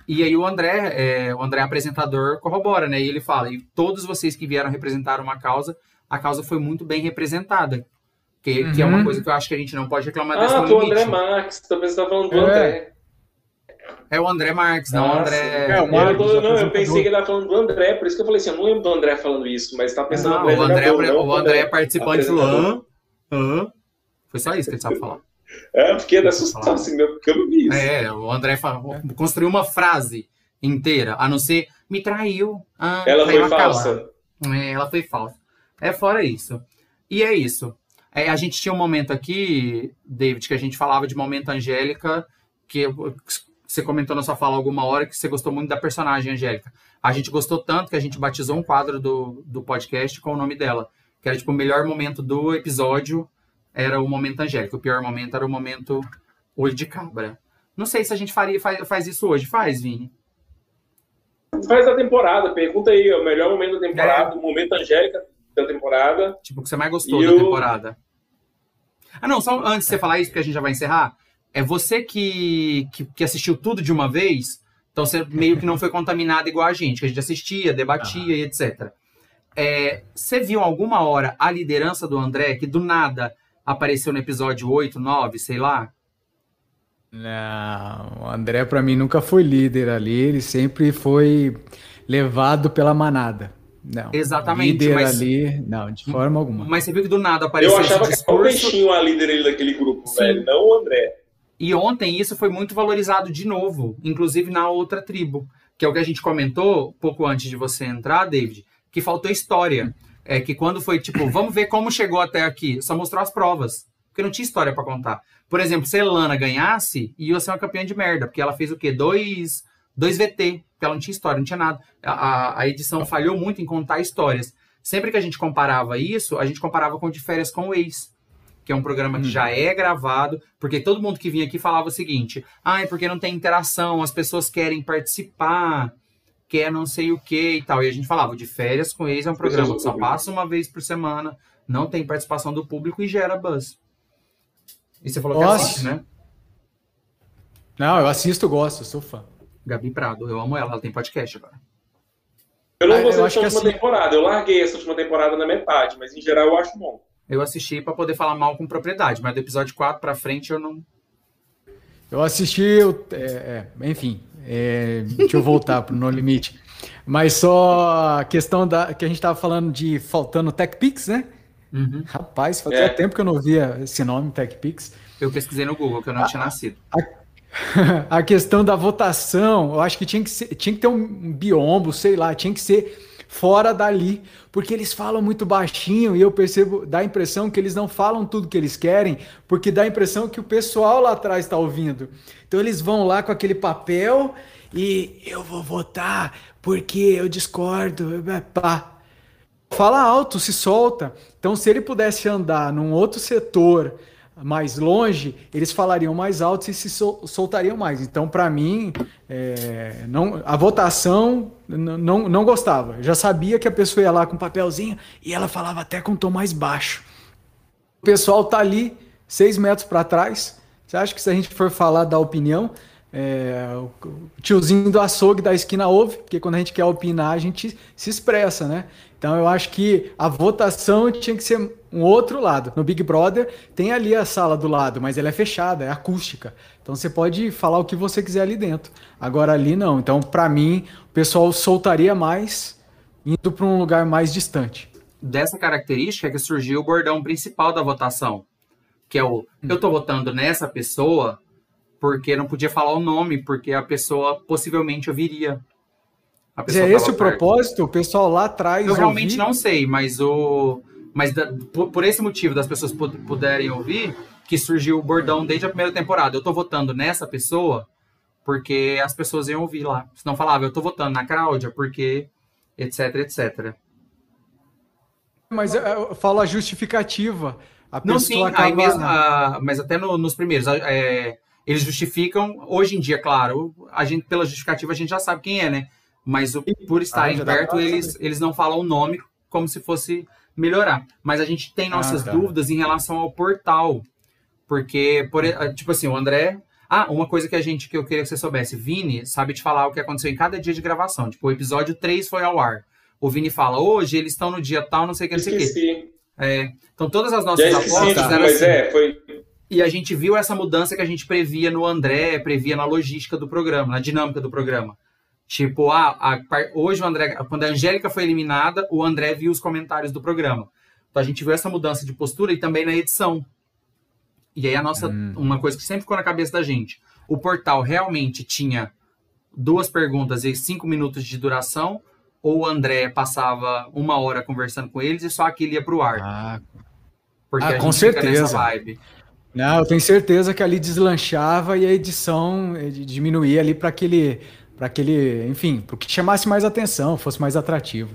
E 0.06 0.22
aí 0.22 0.36
o 0.36 0.47
André, 0.47 0.93
é, 0.94 1.35
o 1.35 1.43
André 1.43 1.60
apresentador, 1.60 2.39
corrobora, 2.40 2.89
né? 2.89 3.01
E 3.01 3.09
ele 3.09 3.20
fala, 3.20 3.52
e 3.52 3.60
todos 3.74 4.06
vocês 4.06 4.36
que 4.36 4.47
vieram 4.47 4.70
representar 4.70 5.20
uma 5.20 5.39
causa, 5.39 5.76
a 6.09 6.18
causa 6.18 6.44
foi 6.44 6.60
muito 6.60 6.85
bem 6.85 7.02
representada. 7.02 7.85
Que, 8.40 8.62
uhum. 8.62 8.72
que 8.72 8.80
é 8.80 8.86
uma 8.86 8.98
uhum. 8.98 9.05
coisa 9.05 9.20
que 9.20 9.28
eu 9.28 9.32
acho 9.32 9.48
que 9.48 9.55
a 9.55 9.59
gente 9.59 9.74
não 9.74 9.89
pode 9.89 10.06
reclamar 10.06 10.39
Ah, 10.39 10.62
o 10.62 10.80
André 10.80 11.05
Marques, 11.05 11.60
talvez 11.60 11.93
você 11.93 12.02
tá 12.02 12.09
falando 12.09 12.30
do 12.30 12.39
é. 12.39 12.40
André. 12.40 12.93
É 14.10 14.20
o 14.20 14.28
André 14.28 14.52
Marques, 14.52 14.93
não 14.93 15.09
o 15.09 15.20
André. 15.20 15.70
É, 15.70 15.82
o 15.82 15.90
Marques, 15.90 16.26
eu, 16.26 16.40
não, 16.40 16.56
eu 16.56 16.70
pensei 16.70 16.94
que 16.94 17.09
ele 17.09 17.09
estava 17.09 17.26
falando 17.26 17.48
do 17.48 17.55
André, 17.55 17.94
por 17.94 18.06
isso 18.06 18.16
que 18.16 18.22
eu 18.22 18.26
falei 18.26 18.40
assim, 18.40 18.51
eu 18.51 18.56
não 18.56 18.64
lembro 18.64 18.82
do 18.82 18.94
André 18.94 19.16
falando 19.16 19.47
isso, 19.47 19.76
mas 19.76 19.94
tá 19.94 20.05
pensando 20.05 20.36
não, 20.36 20.44
no 20.44 20.62
André. 20.62 20.89
André 20.89 21.12
não, 21.12 21.26
o 21.26 21.35
André 21.35 21.59
é 21.59 21.66
participante 21.66 22.24
falou, 22.24 22.86
ah, 23.30 23.72
Foi 24.28 24.40
só 24.40 24.55
isso 24.55 24.70
que 24.70 24.76
ele 24.76 24.82
sabe 24.82 24.98
falar. 24.98 25.18
É, 25.74 25.94
porque 25.94 26.16
é 26.16 26.26
assustado 26.26 26.70
assim, 26.70 26.97
porque 26.97 27.30
eu 27.30 27.36
não 27.36 27.48
vi 27.48 27.68
isso. 27.68 27.76
É, 27.76 28.12
o 28.12 28.30
André 28.30 28.56
falou, 28.56 28.97
construiu 29.14 29.48
uma 29.48 29.64
frase 29.64 30.28
inteira, 30.62 31.16
a 31.18 31.28
não 31.28 31.39
ser 31.39 31.68
me 31.89 32.02
traiu. 32.02 32.60
Ah, 32.78 33.05
ela 33.06 33.26
foi 33.26 33.48
falsa. 33.48 34.10
É, 34.47 34.72
ela 34.72 34.90
foi 34.90 35.02
falsa. 35.02 35.36
É 35.80 35.93
fora 35.93 36.22
isso. 36.22 36.60
E 37.10 37.22
é 37.22 37.32
isso. 37.32 37.74
É, 38.14 38.28
a 38.28 38.36
gente 38.36 38.60
tinha 38.60 38.72
um 38.72 38.76
momento 38.76 39.12
aqui, 39.12 39.94
David, 40.05 40.47
que 40.47 40.55
a 40.55 40.59
gente 40.59 40.76
falava 40.76 41.06
de 41.06 41.14
momento 41.14 41.51
Angélica, 41.51 42.26
que 42.66 42.86
você 43.69 43.82
comentou 43.82 44.16
na 44.16 44.23
sua 44.23 44.35
fala 44.35 44.57
alguma 44.57 44.86
hora 44.86 45.05
que 45.05 45.15
você 45.15 45.28
gostou 45.28 45.53
muito 45.53 45.69
da 45.69 45.77
personagem 45.77 46.32
Angélica. 46.32 46.73
A 47.03 47.12
gente 47.12 47.31
gostou 47.31 47.59
tanto 47.59 47.90
que 47.90 47.97
a 47.97 48.01
gente 48.01 48.19
batizou 48.19 48.57
um 48.57 48.62
quadro 48.62 48.99
do, 48.99 49.45
do 49.45 49.62
podcast 49.62 50.19
com 50.23 50.32
o 50.32 50.36
nome 50.39 50.57
dela. 50.57 50.89
Que 51.20 51.28
era 51.28 51.36
tipo 51.36 51.51
o 51.51 51.55
melhor 51.55 51.85
momento 51.85 52.23
do 52.23 52.55
episódio 52.55 53.28
era 53.74 54.01
o 54.01 54.09
momento 54.09 54.40
Angélica. 54.40 54.74
O 54.74 54.81
pior 54.81 55.03
momento 55.03 55.36
era 55.36 55.45
o 55.45 55.49
momento 55.51 56.01
olho 56.57 56.74
de 56.74 56.86
cabra. 56.86 57.39
Não 57.77 57.85
sei 57.85 58.05
se 58.05 58.12
a 58.15 58.16
gente 58.16 58.32
faria, 58.32 58.59
faz, 58.59 58.89
faz 58.89 59.07
isso 59.07 59.28
hoje. 59.28 59.45
Faz, 59.45 59.82
Vini? 59.82 60.11
Faz 61.69 61.86
a 61.86 61.95
temporada. 61.95 62.55
Pergunta 62.55 62.90
aí, 62.90 63.12
o 63.12 63.23
melhor 63.23 63.51
momento 63.51 63.78
da 63.78 63.86
temporada, 63.86 64.35
é. 64.35 64.39
o 64.39 64.40
momento 64.40 64.73
Angélica 64.73 65.27
da 65.55 65.66
temporada. 65.66 66.39
Tipo, 66.43 66.61
o 66.61 66.62
que 66.62 66.70
você 66.70 66.77
mais 66.77 66.90
gostou 66.90 67.23
da 67.23 67.32
temporada. 67.32 67.99
Ah, 69.20 69.28
não, 69.28 69.43
só 69.43 69.61
antes 69.61 69.81
de 69.81 69.90
você 69.90 69.99
falar 69.99 70.20
isso, 70.20 70.31
porque 70.31 70.39
a 70.39 70.43
gente 70.43 70.55
já 70.55 70.61
vai 70.62 70.70
encerrar. 70.70 71.19
É 71.53 71.62
você 71.62 72.03
que, 72.03 72.89
que, 72.93 73.05
que, 73.05 73.25
assistiu 73.25 73.57
tudo 73.57 73.83
de 73.83 73.93
uma 73.93 74.11
vez, 74.11 74.62
então 74.93 75.05
você 75.05 75.25
meio 75.25 75.57
que 75.57 75.66
não 75.66 75.79
foi 75.79 75.91
contaminado 75.91 76.49
igual 76.49 76.66
a 76.66 76.73
gente, 76.73 77.01
que 77.01 77.07
a 77.07 77.09
gente 77.09 77.19
assistia, 77.19 77.73
debatia 77.73 78.35
ah. 78.35 78.39
e 78.39 78.43
etc. 78.43 78.93
É, 79.57 80.03
você 80.15 80.41
viu 80.41 80.61
alguma 80.61 81.01
hora 81.03 81.35
a 81.39 81.51
liderança 81.51 82.07
do 82.07 82.19
André, 82.19 82.55
que 82.57 82.66
do 82.66 82.81
nada 82.81 83.35
apareceu 83.65 84.12
no 84.12 84.19
episódio 84.19 84.70
8, 84.70 85.01
9, 85.01 85.39
sei 85.39 85.59
lá? 85.59 85.93
Não, 87.11 88.23
o 88.23 88.29
André 88.29 88.65
para 88.65 88.83
mim 88.83 88.95
nunca 88.95 89.20
foi 89.20 89.43
líder 89.43 89.89
ali, 89.89 90.12
ele 90.12 90.41
sempre 90.41 90.93
foi 90.93 91.57
levado 92.07 92.70
pela 92.70 92.93
manada. 92.93 93.53
Não. 93.83 94.11
Exatamente. 94.12 94.73
Líder 94.73 94.95
mas... 94.95 95.16
ali, 95.16 95.65
não, 95.66 95.91
de 95.91 96.05
forma 96.05 96.39
alguma. 96.39 96.65
Mas 96.66 96.85
você 96.85 96.93
viu 96.93 97.03
que 97.03 97.09
do 97.09 97.19
nada 97.19 97.47
apareceu 97.47 97.75
Eu 97.75 97.81
achava 97.81 98.03
esse 98.03 98.12
discurso... 98.12 98.43
que 98.43 98.66
o 98.66 98.70
Peixinho 98.70 98.93
a 98.93 99.03
líder 99.03 99.43
daquele 99.43 99.75
grupo, 99.75 100.07
Sim. 100.07 100.19
velho, 100.19 100.45
não 100.45 100.69
o 100.69 100.81
André. 100.81 101.18
E 101.59 101.74
ontem 101.74 102.18
isso 102.18 102.36
foi 102.36 102.48
muito 102.48 102.74
valorizado 102.74 103.32
de 103.32 103.47
novo, 103.47 103.97
inclusive 104.02 104.51
na 104.51 104.68
outra 104.68 105.02
tribo, 105.02 105.48
que 105.76 105.85
é 105.85 105.89
o 105.89 105.93
que 105.93 105.98
a 105.98 106.05
gente 106.05 106.22
comentou 106.22 106.93
pouco 107.01 107.26
antes 107.26 107.51
de 107.51 107.56
você 107.56 107.85
entrar, 107.85 108.26
David, 108.26 108.64
que 108.90 109.01
faltou 109.01 109.30
história. 109.30 109.94
É 110.24 110.40
que 110.40 110.55
quando 110.55 110.80
foi 110.80 110.98
tipo, 111.01 111.28
vamos 111.30 111.55
ver 111.55 111.66
como 111.66 111.90
chegou 111.90 112.20
até 112.20 112.43
aqui, 112.43 112.82
só 112.82 112.94
mostrou 112.94 113.22
as 113.22 113.30
provas, 113.30 113.86
porque 114.09 114.22
não 114.22 114.30
tinha 114.30 114.44
história 114.44 114.74
para 114.74 114.85
contar. 114.85 115.20
Por 115.48 115.59
exemplo, 115.59 115.86
se 115.86 115.97
a 115.97 116.01
Elana 116.01 116.36
ganhasse, 116.36 117.14
ia 117.18 117.40
ser 117.40 117.51
uma 117.51 117.59
campeã 117.59 117.85
de 117.85 117.97
merda, 117.97 118.26
porque 118.26 118.43
ela 118.43 118.52
fez 118.52 118.70
o 118.70 118.76
quê? 118.76 118.93
Dois, 118.93 119.62
dois 119.97 120.18
VT, 120.18 120.64
porque 120.72 120.85
ela 120.85 120.94
não 120.94 121.01
tinha 121.01 121.12
história, 121.12 121.39
não 121.39 121.44
tinha 121.44 121.56
nada. 121.56 121.80
A, 122.02 122.60
a 122.60 122.68
edição 122.68 123.06
falhou 123.06 123.39
muito 123.39 123.62
em 123.62 123.64
contar 123.64 124.01
histórias. 124.01 124.52
Sempre 124.82 125.10
que 125.10 125.16
a 125.16 125.20
gente 125.20 125.39
comparava 125.39 125.98
isso, 125.98 126.39
a 126.39 126.44
gente 126.44 126.60
comparava 126.60 126.98
com 126.98 127.10
De 127.10 127.20
Férias 127.20 127.51
com 127.51 127.68
o 127.68 127.74
Ex, 127.74 128.10
que 128.69 128.73
é 128.73 128.77
um 128.77 128.82
programa 128.82 129.19
que 129.19 129.31
já 129.31 129.45
uhum. 129.45 129.55
é 129.55 129.74
gravado, 129.74 130.43
porque 130.61 130.78
todo 130.78 131.01
mundo 131.01 131.19
que 131.19 131.31
vinha 131.31 131.47
aqui 131.47 131.59
falava 131.59 131.89
o 131.89 131.90
seguinte: 131.90 132.45
ah, 132.62 132.82
é 132.82 132.86
porque 132.86 133.09
não 133.09 133.19
tem 133.19 133.35
interação, 133.35 134.03
as 134.03 134.11
pessoas 134.11 134.51
querem 134.51 134.82
participar, 134.82 135.95
quer 136.47 136.70
não 136.70 136.85
sei 136.85 137.11
o 137.11 137.19
que 137.19 137.53
e 137.53 137.62
tal. 137.62 137.82
E 137.82 137.89
a 137.89 137.90
gente 137.90 138.07
falava: 138.07 138.36
De 138.36 138.45
Férias 138.45 138.93
com 138.93 139.09
Ex 139.09 139.24
é 139.24 139.31
um 139.31 139.35
programa 139.35 139.74
que 139.74 139.81
só 139.81 139.95
passa 139.95 140.31
uma 140.31 140.47
vez 140.47 140.69
por 140.69 140.82
semana, 140.82 141.35
não 141.66 141.86
tem 141.86 142.07
participação 142.07 142.53
do 142.53 142.66
público 142.66 143.03
e 143.03 143.09
gera 143.09 143.39
buzz. 143.39 143.81
E 145.03 145.09
você 145.09 145.19
falou 145.19 145.40
Nossa. 145.40 145.57
que 145.57 145.65
assiste, 145.65 145.85
né? 145.86 146.05
Não, 147.78 147.99
eu 147.99 148.07
assisto, 148.07 148.47
gosto, 148.51 148.85
sou 148.85 149.01
fã. 149.01 149.24
Gabi 149.65 149.90
Prado, 149.90 150.28
eu 150.28 150.39
amo 150.39 150.59
ela, 150.59 150.73
ela 150.73 150.81
tem 150.81 150.93
podcast 150.93 151.39
agora. 151.39 151.59
Eu 152.78 152.86
não 152.86 152.97
ah, 152.97 153.01
gostei 153.01 153.23
dessa 153.23 153.40
última 153.40 153.61
assim... 153.61 153.73
temporada, 153.73 154.15
eu 154.15 154.20
larguei 154.20 154.61
essa 154.61 154.77
última 154.77 154.95
temporada 154.95 155.39
na 155.39 155.47
metade, 155.47 155.97
mas 155.99 156.15
em 156.15 156.20
geral 156.20 156.49
eu 156.49 156.59
acho 156.59 156.78
bom. 156.78 157.07
Eu 157.28 157.42
assisti 157.42 157.80
para 157.80 157.92
poder 157.92 158.14
falar 158.14 158.34
mal 158.34 158.56
com 158.56 158.66
propriedade, 158.66 159.22
mas 159.22 159.34
do 159.34 159.40
episódio 159.40 159.74
4 159.74 160.00
para 160.00 160.14
frente 160.14 160.50
eu 160.50 160.59
não. 160.59 160.82
Eu 162.10 162.22
assisti, 162.22 162.62
eu, 162.62 163.06
é, 163.12 163.66
é, 163.80 163.90
enfim, 163.90 164.20
é, 164.46 165.02
deixa 165.06 165.36
eu 165.36 165.42
voltar 165.42 165.82
para 165.82 165.94
o 165.94 165.98
No 165.98 166.09
Limite. 166.09 166.59
Mas 167.05 167.34
só 167.34 168.18
a 168.18 168.24
questão 168.24 168.66
da 168.66 168.94
que 168.94 169.05
a 169.05 169.09
gente 169.09 169.18
estava 169.18 169.38
falando 169.38 169.70
de 169.70 169.98
faltando 169.98 170.50
TechPix, 170.50 171.09
né? 171.09 171.24
Uhum. 171.70 172.02
Rapaz, 172.06 172.62
fazia 172.62 172.84
é. 172.84 172.88
tempo 172.88 173.14
que 173.14 173.20
eu 173.20 173.24
não 173.24 173.40
via 173.40 173.78
esse 173.82 174.02
nome, 174.05 174.30
TechPix. 174.30 174.94
Eu 175.20 175.30
pesquisei 175.30 175.66
no 175.66 175.76
Google, 175.76 176.02
que 176.02 176.09
eu 176.09 176.14
não 176.14 176.22
a, 176.22 176.26
tinha 176.26 176.42
nascido. 176.42 176.76
A, 176.90 176.98
a, 178.18 178.22
questão 178.22 178.64
da 178.64 178.74
votação, 178.74 179.74
eu 179.74 179.80
acho 179.80 179.98
que 179.98 180.06
tinha 180.06 180.22
que, 180.22 180.30
ser, 180.30 180.55
tinha 180.55 180.74
que 180.74 180.80
ter 180.80 180.86
um 180.86 181.32
biombo, 181.32 181.92
sei 181.92 182.16
lá, 182.16 182.34
tinha 182.34 182.55
que 182.55 182.60
ser 182.60 183.07
fora 183.28 183.72
dali, 183.72 184.22
porque 184.50 184.74
eles 184.74 184.92
falam 184.92 185.22
muito 185.22 185.46
baixinho 185.46 186.16
e 186.16 186.20
eu 186.20 186.32
percebo, 186.32 186.84
dá 186.84 186.98
a 186.98 187.05
impressão 187.05 187.48
que 187.48 187.60
eles 187.60 187.74
não 187.74 187.86
falam 187.86 188.26
tudo 188.26 188.48
que 188.48 188.56
eles 188.56 188.76
querem, 188.76 189.18
porque 189.46 189.70
dá 189.70 189.82
a 189.82 189.86
impressão 189.86 190.28
que 190.28 190.40
o 190.40 190.42
pessoal 190.42 191.00
lá 191.00 191.12
atrás 191.12 191.44
está 191.44 191.56
ouvindo. 191.56 192.09
Então 192.48 192.59
eles 192.59 192.80
vão 192.80 193.06
lá 193.06 193.22
com 193.22 193.30
aquele 193.30 193.55
papel 193.55 194.34
e 194.74 195.22
eu 195.24 195.44
vou 195.44 195.62
votar 195.62 196.36
porque 196.60 196.98
eu 196.98 197.28
discordo, 197.28 198.24
pá 198.52 198.98
fala 199.70 200.00
alto, 200.00 200.38
se 200.40 200.52
solta. 200.52 201.12
Então, 201.38 201.55
se 201.55 201.68
ele 201.70 201.80
pudesse 201.80 202.28
andar 202.28 202.72
num 202.72 202.92
outro 202.92 203.20
setor 203.20 203.94
mais 204.43 204.78
longe, 204.78 205.35
eles 205.52 205.73
falariam 205.73 206.15
mais 206.15 206.40
alto 206.40 206.70
e 206.70 206.74
se 206.74 206.89
sol 206.89 207.27
soltariam 207.27 207.77
mais. 207.77 208.01
Então, 208.01 208.28
para 208.28 208.48
mim, 208.48 208.93
é, 209.28 210.05
não, 210.09 210.43
a 210.44 210.56
votação 210.56 211.52
não, 211.69 212.28
não 212.28 212.44
gostava. 212.44 212.97
Eu 212.97 213.02
já 213.02 213.15
sabia 213.15 213.59
que 213.59 213.66
a 213.66 213.70
pessoa 213.70 214.02
ia 214.02 214.10
lá 214.10 214.27
com 214.27 214.36
papelzinho 214.36 214.97
e 215.24 215.35
ela 215.35 215.48
falava 215.48 215.81
até 215.81 216.01
com 216.01 216.15
tom 216.16 216.31
mais 216.31 216.52
baixo. 216.52 217.05
O 218.01 218.05
pessoal 218.05 218.44
tá 218.44 218.59
ali, 218.59 218.97
seis 219.27 219.59
metros 219.59 219.86
para 219.86 220.05
trás. 220.05 220.59
Você 220.86 220.97
acha 220.97 221.15
que 221.15 221.20
se 221.20 221.28
a 221.28 221.35
gente 221.35 221.48
for 221.48 221.70
falar 221.70 222.05
da 222.05 222.19
opinião, 222.19 222.70
é, 223.12 223.69
o 223.74 223.90
tiozinho 224.43 224.90
do 224.90 225.01
açougue 225.01 225.43
da 225.43 225.55
esquina 225.55 225.89
ouve, 225.89 226.19
porque 226.19 226.39
quando 226.39 226.56
a 226.56 226.59
gente 226.59 226.73
quer 226.73 226.85
opinar, 226.85 227.32
a 227.32 227.39
gente 227.39 227.78
se 227.97 228.10
expressa, 228.10 228.66
né? 228.66 228.85
Então 229.19 229.36
eu 229.36 229.48
acho 229.48 229.70
que 229.70 230.12
a 230.19 230.28
votação 230.28 231.10
tinha 231.10 231.36
que 231.36 231.43
ser 231.43 231.77
um 231.93 232.02
outro 232.02 232.40
lado. 232.40 232.73
No 232.77 232.85
Big 232.85 233.02
Brother 233.02 233.52
tem 233.74 233.93
ali 233.93 234.15
a 234.15 234.24
sala 234.24 234.56
do 234.56 234.69
lado, 234.69 235.01
mas 235.01 235.16
ela 235.19 235.28
é 235.28 235.32
fechada, 235.32 235.85
é 235.85 235.90
acústica. 235.90 236.55
Então 236.82 236.94
você 236.94 237.09
pode 237.09 237.51
falar 237.51 237.78
o 237.78 237.85
que 237.85 237.97
você 237.97 238.23
quiser 238.23 238.43
ali 238.43 238.56
dentro. 238.56 238.93
Agora 239.20 239.52
ali 239.52 239.77
não. 239.77 239.98
Então 239.98 240.20
para 240.20 240.48
mim 240.48 240.85
o 241.06 241.12
pessoal 241.12 241.52
soltaria 241.52 242.15
mais 242.15 242.78
indo 243.24 243.52
para 243.52 243.66
um 243.66 243.78
lugar 243.78 244.06
mais 244.06 244.32
distante. 244.32 244.90
Dessa 245.20 245.59
característica 245.59 246.28
é 246.28 246.31
que 246.31 246.39
surgiu 246.39 246.81
o 246.81 246.85
bordão 246.85 247.23
principal 247.23 247.73
da 247.73 247.82
votação, 247.82 248.44
que 249.09 249.19
é 249.19 249.24
o 249.24 249.44
eu 249.69 249.74
estou 249.74 249.90
votando 249.90 250.32
nessa 250.32 250.69
pessoa 250.69 251.40
porque 252.01 252.36
não 252.36 252.47
podia 252.47 252.70
falar 252.70 252.93
o 252.93 253.01
nome, 253.01 253.39
porque 253.39 253.73
a 253.73 253.82
pessoa 253.82 254.40
possivelmente 254.47 255.10
ouviria. 255.10 255.60
é 256.56 256.90
esse 256.90 257.10
o 257.10 257.15
perto. 257.15 257.16
propósito? 257.16 257.85
O 257.85 257.89
pessoal 257.89 258.31
lá 258.31 258.44
atrás. 258.44 258.86
Eu 258.86 258.94
realmente 258.94 259.36
não 259.36 259.52
sei, 259.52 259.86
mas 259.86 260.20
o. 260.20 260.81
Mas 261.14 261.32
da, 261.32 261.52
por, 261.72 261.90
por, 261.90 262.05
esse 262.05 262.22
motivo 262.22 262.55
das 262.55 262.66
pessoas 262.66 262.93
puderem 262.93 263.70
ouvir, 263.70 264.14
que 264.47 264.56
surgiu 264.56 264.98
o 264.98 265.02
bordão 265.02 265.44
desde 265.44 265.66
a 265.66 265.68
primeira 265.68 265.93
temporada. 265.93 266.36
Eu 266.36 266.43
tô 266.43 266.52
votando 266.52 266.94
nessa 266.94 267.26
pessoa 267.26 267.86
porque 268.44 269.01
as 269.05 269.12
pessoas 269.12 269.48
iam 269.48 269.60
ouvir 269.60 269.85
lá. 269.85 270.09
Se 270.14 270.24
não 270.24 270.36
falava, 270.36 270.64
eu 270.64 270.72
tô 270.72 270.80
votando 270.80 271.10
na 271.10 271.26
Cláudia 271.26 271.70
porque 271.70 272.28
etc, 272.76 273.14
etc. 273.16 273.74
Mas 275.51 275.74
eu 275.74 276.14
falo 276.14 276.40
a 276.40 276.47
justificativa. 276.47 277.59
A 277.90 278.01
não, 278.05 278.18
sim, 278.18 278.44
acaba... 278.44 278.74
mesmo, 278.74 279.02
a, 279.02 279.59
mas 279.62 279.80
até 279.80 279.98
no, 279.98 280.16
nos 280.16 280.35
primeiros. 280.35 280.66
É, 280.66 281.39
eles 281.66 281.82
justificam, 281.82 282.64
hoje 282.66 282.97
em 282.97 283.01
dia, 283.01 283.20
claro, 283.20 283.74
a 283.93 284.02
gente, 284.02 284.24
pela 284.24 284.47
justificativa 284.47 284.93
a 284.93 284.94
gente 284.94 285.10
já 285.10 285.18
sabe 285.18 285.43
quem 285.43 285.60
é, 285.60 285.68
né? 285.68 285.89
Mas 286.24 286.55
o, 286.55 286.62
por 286.86 287.02
estarem 287.02 287.39
ah, 287.40 287.44
perto, 287.44 287.78
eles, 287.78 288.16
eles 288.20 288.40
não 288.40 288.55
falam 288.55 288.78
o 288.78 288.82
nome 288.82 289.20
como 289.51 289.68
se 289.68 289.80
fosse 289.80 290.26
melhorar. 290.60 291.06
Mas 291.22 291.40
a 291.40 291.44
gente 291.44 291.74
tem 291.74 291.89
nossas 291.89 292.22
ah, 292.22 292.24
tá. 292.26 292.32
dúvidas 292.32 292.70
em 292.70 292.76
relação 292.76 293.16
ao 293.16 293.32
portal. 293.32 294.02
Porque, 294.66 295.28
por, 295.30 295.44
tipo 295.74 295.90
assim, 295.90 296.09
o 296.09 296.16
André. 296.16 296.59
Ah, 296.90 297.06
uma 297.10 297.28
coisa 297.28 297.48
que 297.48 297.56
a 297.56 297.60
gente 297.60 297.89
que 297.89 297.97
eu 297.97 298.05
queria 298.05 298.22
que 298.22 298.28
você 298.28 298.36
soubesse, 298.36 298.74
Vini 298.74 299.26
sabe 299.26 299.52
te 299.52 299.62
falar 299.62 299.86
o 299.86 299.93
que 299.93 300.01
aconteceu 300.01 300.30
em 300.30 300.36
cada 300.36 300.59
dia 300.59 300.72
de 300.72 300.80
gravação. 300.80 301.28
Tipo, 301.28 301.48
o 301.48 301.52
episódio 301.52 301.94
3 301.94 302.26
foi 302.26 302.43
ao 302.43 302.59
ar. 302.59 302.82
O 303.20 303.28
Vini 303.28 303.51
fala, 303.51 303.78
hoje 303.78 304.16
eles 304.16 304.32
estão 304.32 304.51
no 304.51 304.60
dia 304.60 304.80
tal, 304.80 305.06
não 305.06 305.12
sei 305.12 305.26
o 305.26 305.30
que, 305.30 305.36
não 305.36 305.43
sei 305.43 305.55
o 305.55 305.59
que. 305.59 306.09
É, 306.39 306.70
então 306.94 307.10
todas 307.10 307.32
as 307.32 307.44
nossas 307.44 307.74
apostas 307.74 308.30
eram 308.30 308.43
mas 308.43 308.55
assim. 308.55 308.64
É, 308.64 308.90
foi, 308.90 309.20
e 309.70 309.82
a 309.82 309.89
gente 309.89 310.14
viu 310.14 310.36
essa 310.36 310.55
mudança 310.55 310.97
que 310.97 311.02
a 311.02 311.05
gente 311.05 311.26
previa 311.26 311.70
no 311.70 311.85
André, 311.85 312.39
previa 312.39 312.74
na 312.74 312.86
logística 312.86 313.36
do 313.36 313.47
programa, 313.47 313.94
na 313.94 314.01
dinâmica 314.01 314.40
do 314.40 314.51
programa. 314.51 314.97
Tipo, 315.49 315.91
ah, 315.91 316.11
a, 316.20 316.41
hoje 316.75 317.03
o 317.03 317.07
André, 317.07 317.35
quando 317.49 317.65
a 317.65 317.69
Angélica 317.69 318.11
foi 318.11 318.23
eliminada, 318.23 318.87
o 318.91 319.03
André 319.03 319.35
viu 319.35 319.51
os 319.51 319.59
comentários 319.59 320.12
do 320.12 320.20
programa. 320.20 320.69
Então 321.11 321.23
a 321.23 321.25
gente 321.25 321.43
viu 321.43 321.55
essa 321.55 321.70
mudança 321.70 322.05
de 322.05 322.12
postura 322.12 322.53
e 322.53 322.59
também 322.59 322.85
na 322.85 322.93
edição. 322.93 323.45
E 324.55 324.69
aí 324.69 324.77
a 324.77 324.83
nossa, 324.83 325.09
hum. 325.09 325.33
uma 325.37 325.59
coisa 325.59 325.79
que 325.79 325.83
sempre 325.83 326.03
ficou 326.03 326.19
na 326.19 326.23
cabeça 326.23 326.53
da 326.53 326.62
gente, 326.62 327.01
o 327.27 327.39
portal 327.39 327.81
realmente 327.81 328.45
tinha 328.45 328.93
duas 329.57 329.89
perguntas 329.89 330.45
e 330.45 330.55
cinco 330.55 330.87
minutos 330.87 331.25
de 331.25 331.39
duração, 331.39 332.03
ou 332.43 332.59
o 332.59 332.66
André 332.66 333.09
passava 333.09 333.89
uma 333.95 334.19
hora 334.19 334.43
conversando 334.43 334.91
com 334.91 335.01
eles 335.01 335.23
e 335.23 335.31
só 335.31 335.47
aquilo 335.47 335.73
ia 335.73 335.83
pro 335.83 336.03
ar. 336.03 336.20
Ah, 336.23 336.61
Porque 337.51 337.65
ah, 337.65 337.79
com 337.79 337.91
certeza. 337.91 338.47
vibe. 338.47 339.01
Não, 339.55 339.79
eu 339.79 339.87
tenho 339.87 340.01
certeza 340.01 340.53
que 340.53 340.62
ali 340.62 340.79
deslanchava 340.79 341.77
e 341.79 341.87
a 341.87 341.91
edição 341.91 342.77
eh, 342.77 342.91
diminuía 342.91 343.61
ali 343.61 343.75
para 343.75 343.89
aquele, 343.89 344.41
para 344.78 344.86
aquele, 344.86 345.46
enfim, 345.48 345.80
para 345.80 345.96
que 345.96 346.10
chamasse 346.10 346.48
mais 346.48 346.64
atenção, 346.64 347.18
fosse 347.18 347.40
mais 347.40 347.56
atrativo. 347.56 348.14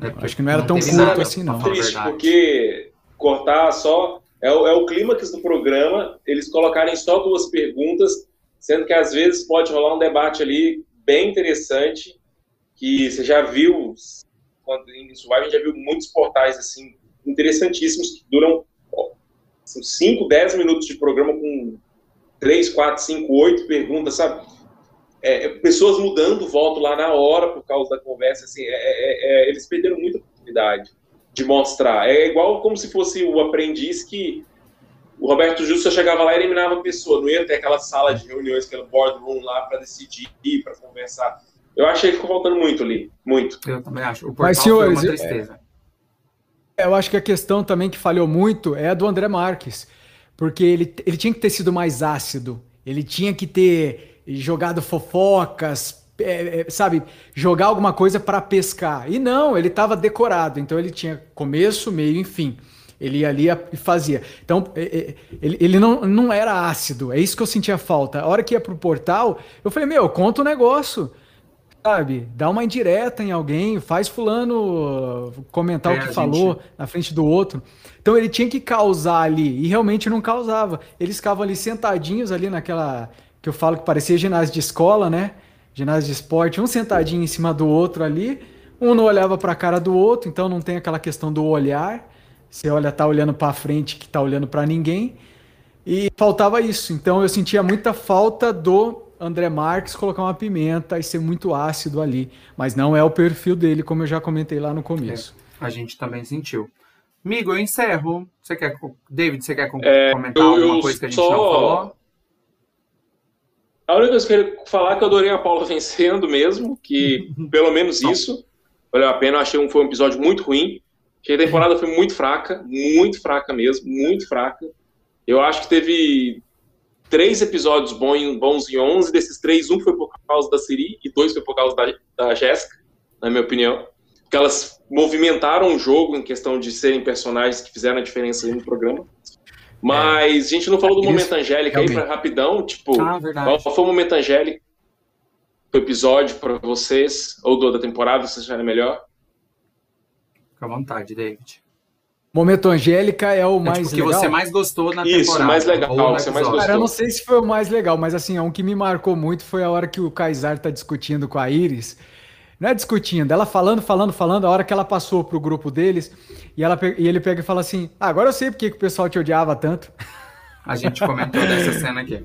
É, 0.00 0.24
acho 0.24 0.36
que 0.36 0.42
não 0.42 0.52
era 0.52 0.60
não 0.60 0.66
tão 0.68 0.78
curto 0.78 0.96
nada, 0.96 1.22
assim, 1.22 1.42
não. 1.42 1.60
Triste, 1.60 2.00
porque 2.02 2.92
cortar 3.18 3.72
só 3.72 4.22
é 4.40 4.50
o, 4.52 4.66
é 4.66 4.72
o 4.72 4.86
clímax 4.86 5.32
do 5.32 5.40
programa, 5.40 6.18
eles 6.26 6.48
colocarem 6.48 6.94
só 6.94 7.18
duas 7.18 7.46
perguntas, 7.46 8.28
sendo 8.60 8.86
que 8.86 8.92
às 8.92 9.12
vezes 9.12 9.44
pode 9.44 9.72
rolar 9.72 9.96
um 9.96 9.98
debate 9.98 10.42
ali 10.42 10.84
bem 11.04 11.30
interessante, 11.30 12.18
que 12.76 13.10
você 13.10 13.24
já 13.24 13.42
viu, 13.42 13.94
quando 14.64 14.88
em 14.90 15.14
Survivor, 15.14 15.40
a 15.40 15.44
gente 15.44 15.52
já 15.52 15.62
viu 15.62 15.74
muitos 15.74 16.06
portais 16.08 16.56
assim 16.56 16.94
interessantíssimos 17.26 18.10
que 18.10 18.24
duram 18.30 18.64
5, 19.64 20.28
10 20.28 20.58
minutos 20.58 20.86
de 20.86 20.94
programa 20.94 21.32
com 21.32 21.76
3, 22.38 22.68
4, 22.70 23.02
5, 23.02 23.32
8 23.32 23.66
perguntas, 23.66 24.14
sabe? 24.14 24.46
É, 25.24 25.46
é, 25.46 25.48
pessoas 25.48 25.98
mudando 25.98 26.42
o 26.42 26.48
voto 26.48 26.78
lá 26.80 26.94
na 26.94 27.14
hora 27.14 27.48
por 27.48 27.64
causa 27.64 27.88
da 27.88 27.98
conversa, 27.98 28.44
assim, 28.44 28.62
é, 28.62 28.68
é, 28.68 29.46
é, 29.46 29.48
eles 29.48 29.66
perderam 29.66 29.98
muita 29.98 30.18
oportunidade 30.18 30.90
de 31.32 31.44
mostrar. 31.44 32.06
É 32.10 32.28
igual 32.28 32.60
como 32.60 32.76
se 32.76 32.92
fosse 32.92 33.24
o 33.24 33.40
aprendiz 33.40 34.04
que 34.04 34.44
o 35.18 35.26
Roberto 35.26 35.64
Justo 35.64 35.90
chegava 35.90 36.22
lá 36.24 36.34
e 36.34 36.40
eliminava 36.40 36.74
a 36.74 36.82
pessoa, 36.82 37.22
não 37.22 37.28
ia 37.30 37.46
ter 37.46 37.54
aquela 37.54 37.78
sala 37.78 38.14
de 38.14 38.26
reuniões, 38.28 38.66
aquela 38.66 38.84
boardroom 38.84 39.40
lá 39.40 39.62
para 39.62 39.78
decidir, 39.78 40.28
para 40.62 40.74
conversar. 40.74 41.42
Eu 41.74 41.86
achei 41.86 42.10
que 42.10 42.16
ficou 42.16 42.28
faltando 42.28 42.56
muito 42.56 42.82
ali, 42.82 43.10
muito. 43.24 43.58
Eu 43.66 43.82
também 43.82 44.04
acho. 44.04 44.28
O 44.28 44.34
Mas, 44.38 44.58
senhores, 44.58 45.00
foi 45.00 45.08
uma 45.08 45.16
tristeza. 45.16 45.58
Eu 46.76 46.94
acho 46.94 47.08
que 47.08 47.16
a 47.16 47.22
questão 47.22 47.64
também 47.64 47.88
que 47.88 47.96
falhou 47.96 48.28
muito 48.28 48.74
é 48.74 48.90
a 48.90 48.94
do 48.94 49.06
André 49.06 49.26
Marques, 49.26 49.88
porque 50.36 50.64
ele, 50.64 50.94
ele 51.06 51.16
tinha 51.16 51.32
que 51.32 51.40
ter 51.40 51.48
sido 51.48 51.72
mais 51.72 52.02
ácido, 52.02 52.62
ele 52.84 53.02
tinha 53.02 53.32
que 53.32 53.46
ter 53.46 54.13
jogado 54.26 54.80
fofocas, 54.80 56.04
é, 56.18 56.60
é, 56.60 56.70
sabe, 56.70 57.02
jogar 57.34 57.66
alguma 57.66 57.92
coisa 57.92 58.20
para 58.20 58.40
pescar. 58.40 59.10
E 59.10 59.18
não, 59.18 59.56
ele 59.56 59.68
estava 59.68 59.96
decorado, 59.96 60.60
então 60.60 60.78
ele 60.78 60.90
tinha 60.90 61.22
começo, 61.34 61.90
meio 61.90 62.20
e 62.20 62.24
fim. 62.24 62.56
Ele 63.00 63.18
ia 63.18 63.28
ali 63.28 63.46
e 63.72 63.76
fazia. 63.76 64.22
Então, 64.44 64.70
é, 64.74 64.82
é, 64.82 65.14
ele, 65.42 65.56
ele 65.60 65.78
não, 65.78 66.02
não 66.02 66.32
era 66.32 66.68
ácido, 66.68 67.12
é 67.12 67.18
isso 67.18 67.36
que 67.36 67.42
eu 67.42 67.46
sentia 67.46 67.76
falta. 67.76 68.20
A 68.20 68.26
hora 68.26 68.42
que 68.42 68.54
ia 68.54 68.60
pro 68.60 68.76
portal, 68.76 69.38
eu 69.64 69.70
falei, 69.70 69.88
meu, 69.88 70.08
conta 70.08 70.40
o 70.40 70.44
um 70.44 70.48
negócio 70.48 71.10
sabe? 71.84 72.26
Dá 72.34 72.48
uma 72.48 72.64
indireta 72.64 73.22
em 73.22 73.30
alguém, 73.30 73.78
faz 73.78 74.08
fulano 74.08 75.30
comentar 75.52 75.92
é, 75.92 75.96
o 75.96 75.98
que 75.98 76.06
gente... 76.06 76.14
falou 76.14 76.58
na 76.78 76.86
frente 76.86 77.12
do 77.12 77.26
outro. 77.26 77.62
Então 78.00 78.16
ele 78.16 78.26
tinha 78.26 78.48
que 78.48 78.58
causar 78.58 79.20
ali 79.20 79.62
e 79.62 79.66
realmente 79.66 80.08
não 80.08 80.18
causava. 80.18 80.80
Eles 80.98 81.16
ficavam 81.16 81.42
ali 81.42 81.54
sentadinhos 81.54 82.32
ali 82.32 82.48
naquela 82.48 83.10
que 83.44 83.48
eu 83.50 83.52
falo 83.52 83.76
que 83.76 83.84
parecia 83.84 84.16
ginásio 84.16 84.54
de 84.54 84.58
escola, 84.58 85.10
né? 85.10 85.32
Ginásio 85.74 86.06
de 86.06 86.12
esporte, 86.12 86.62
um 86.62 86.66
sentadinho 86.66 87.22
em 87.22 87.26
cima 87.26 87.52
do 87.52 87.68
outro 87.68 88.02
ali. 88.02 88.40
Um 88.80 88.94
não 88.94 89.04
olhava 89.04 89.36
para 89.36 89.52
a 89.52 89.54
cara 89.54 89.78
do 89.78 89.94
outro, 89.94 90.30
então 90.30 90.48
não 90.48 90.62
tem 90.62 90.78
aquela 90.78 90.98
questão 90.98 91.30
do 91.30 91.44
olhar. 91.44 92.10
Você 92.48 92.70
olha, 92.70 92.90
tá 92.90 93.06
olhando 93.06 93.34
para 93.34 93.52
frente 93.52 93.96
que 93.96 94.08
tá 94.08 94.18
olhando 94.18 94.46
para 94.46 94.64
ninguém. 94.64 95.16
E 95.86 96.10
faltava 96.16 96.58
isso. 96.62 96.94
Então 96.94 97.20
eu 97.20 97.28
sentia 97.28 97.62
muita 97.62 97.92
falta 97.92 98.50
do 98.50 99.02
André 99.20 99.50
Marques 99.50 99.94
colocar 99.94 100.22
uma 100.22 100.32
pimenta 100.32 100.98
e 100.98 101.02
ser 101.02 101.18
muito 101.18 101.54
ácido 101.54 102.00
ali. 102.00 102.30
Mas 102.56 102.74
não 102.74 102.96
é 102.96 103.04
o 103.04 103.10
perfil 103.10 103.54
dele, 103.54 103.82
como 103.82 104.04
eu 104.04 104.06
já 104.06 104.22
comentei 104.22 104.58
lá 104.58 104.72
no 104.72 104.82
começo. 104.82 105.36
É, 105.60 105.66
a 105.66 105.68
gente 105.68 105.98
também 105.98 106.24
sentiu. 106.24 106.70
Migo, 107.22 107.52
eu 107.52 107.58
encerro. 107.58 108.26
Você 108.42 108.56
quer, 108.56 108.74
David, 109.10 109.44
você 109.44 109.54
quer 109.54 109.70
é, 109.82 110.12
comentar 110.12 110.42
eu, 110.42 110.50
alguma 110.50 110.80
coisa 110.80 110.98
que 110.98 111.04
a 111.04 111.08
gente 111.10 111.16
só... 111.16 111.30
não 111.30 111.36
falou? 111.36 111.96
A 113.86 113.96
única 113.96 114.10
coisa 114.10 114.26
que 114.26 114.32
eu 114.32 114.44
queria 114.44 114.66
falar 114.66 114.92
é 114.92 114.96
que 114.96 115.04
eu 115.04 115.08
adorei 115.08 115.30
a 115.30 115.38
Paula 115.38 115.64
vencendo 115.66 116.28
mesmo, 116.28 116.78
que 116.82 117.30
pelo 117.50 117.70
menos 117.70 118.02
isso 118.02 118.44
valeu 118.92 119.08
a 119.08 119.14
pena. 119.14 119.36
Eu 119.36 119.40
achei 119.40 119.60
um, 119.60 119.68
foi 119.68 119.82
um 119.82 119.86
episódio 119.86 120.20
muito 120.20 120.42
ruim, 120.42 120.80
que 121.22 121.32
a 121.32 121.38
temporada 121.38 121.76
foi 121.76 121.94
muito 121.94 122.14
fraca, 122.14 122.62
muito 122.66 123.20
fraca 123.20 123.52
mesmo, 123.52 123.86
muito 123.86 124.28
fraca. 124.28 124.66
Eu 125.26 125.40
acho 125.40 125.62
que 125.62 125.68
teve 125.68 126.42
três 127.08 127.40
episódios 127.40 127.92
bons 127.92 128.68
em 128.68 128.78
11, 128.78 129.12
desses 129.12 129.38
três, 129.40 129.70
um 129.70 129.80
foi 129.80 129.96
por 129.96 130.10
causa 130.26 130.50
da 130.50 130.58
Siri 130.58 130.98
e 131.02 131.10
dois 131.10 131.32
foi 131.32 131.42
por 131.42 131.54
causa 131.54 131.74
da, 131.76 131.94
da 132.16 132.34
Jéssica, 132.34 132.76
na 133.22 133.30
minha 133.30 133.42
opinião. 133.42 133.86
Porque 134.22 134.36
elas 134.36 134.82
movimentaram 134.90 135.74
o 135.74 135.78
jogo 135.78 136.16
em 136.16 136.22
questão 136.22 136.58
de 136.58 136.70
serem 136.72 137.02
personagens 137.02 137.60
que 137.60 137.72
fizeram 137.72 137.98
a 137.98 138.02
diferença 138.02 138.46
no 138.48 138.62
programa. 138.62 139.06
Mas 139.84 140.44
é. 140.44 140.56
a 140.56 140.58
gente 140.58 140.70
não 140.70 140.80
falou 140.80 140.96
do 140.96 141.02
momento 141.02 141.30
Angélica 141.34 141.78
aí, 141.78 141.92
para 141.92 142.06
rapidão, 142.06 142.64
tipo, 142.64 142.98
ah, 143.02 143.20
qual 143.44 143.60
foi 143.60 143.84
o 143.84 143.86
momento 143.86 144.14
Angélica 144.14 144.58
do 145.70 145.76
episódio 145.76 146.36
para 146.36 146.56
vocês, 146.56 147.38
ou 147.44 147.58
do, 147.58 147.70
da 147.70 147.78
temporada, 147.78 148.26
vocês 148.26 148.46
acharam 148.46 148.64
melhor? 148.64 149.04
Fica 150.54 150.64
à 150.64 150.68
vontade, 150.68 151.14
David. 151.14 151.62
Momento 152.32 152.70
Angélica 152.70 153.34
é 153.34 153.44
o 153.44 153.60
mais 153.60 153.88
é, 153.88 153.90
tipo, 153.90 154.06
legal. 154.06 154.08
que 154.08 154.16
você 154.16 154.28
mais 154.28 154.50
gostou 154.50 154.94
na 154.94 155.02
Isso, 155.04 155.18
temporada. 155.18 155.44
mais 155.44 155.64
legal, 155.66 156.14
você 156.14 156.30
mais 156.30 156.46
gostou. 156.46 156.60
Cara, 156.60 156.72
eu 156.72 156.80
não 156.80 156.86
sei 156.86 157.10
se 157.10 157.22
foi 157.22 157.38
o 157.38 157.44
mais 157.44 157.68
legal, 157.68 157.98
mas 157.98 158.14
assim, 158.14 158.38
um 158.38 158.50
que 158.50 158.62
me 158.62 158.74
marcou 158.74 159.14
muito 159.14 159.44
foi 159.44 159.62
a 159.62 159.70
hora 159.70 159.86
que 159.86 160.00
o 160.00 160.10
Kaysar 160.10 160.58
tá 160.58 160.70
discutindo 160.70 161.28
com 161.28 161.38
a 161.38 161.50
Iris. 161.50 161.98
Não 162.58 162.68
é 162.70 162.74
discutindo, 162.74 163.30
ela 163.32 163.44
falando, 163.46 163.82
falando, 163.82 164.12
falando, 164.12 164.46
a 164.46 164.50
hora 164.50 164.64
que 164.64 164.72
ela 164.72 164.84
passou 164.84 165.24
pro 165.24 165.40
grupo 165.40 165.70
deles, 165.70 166.12
e, 166.56 166.62
ela, 166.62 166.78
e 166.96 167.06
ele 167.08 167.20
pega 167.20 167.40
e 167.40 167.44
fala 167.44 167.60
assim: 167.60 167.90
ah, 167.98 168.08
agora 168.08 168.28
eu 168.28 168.32
sei 168.32 168.50
porque 168.50 168.70
que 168.70 168.76
o 168.76 168.80
pessoal 168.80 169.08
te 169.08 169.18
odiava 169.18 169.54
tanto. 169.56 169.92
A 170.64 170.76
gente 170.76 171.04
comentou 171.04 171.42
dessa 171.42 171.72
cena 171.78 172.00
aqui. 172.00 172.24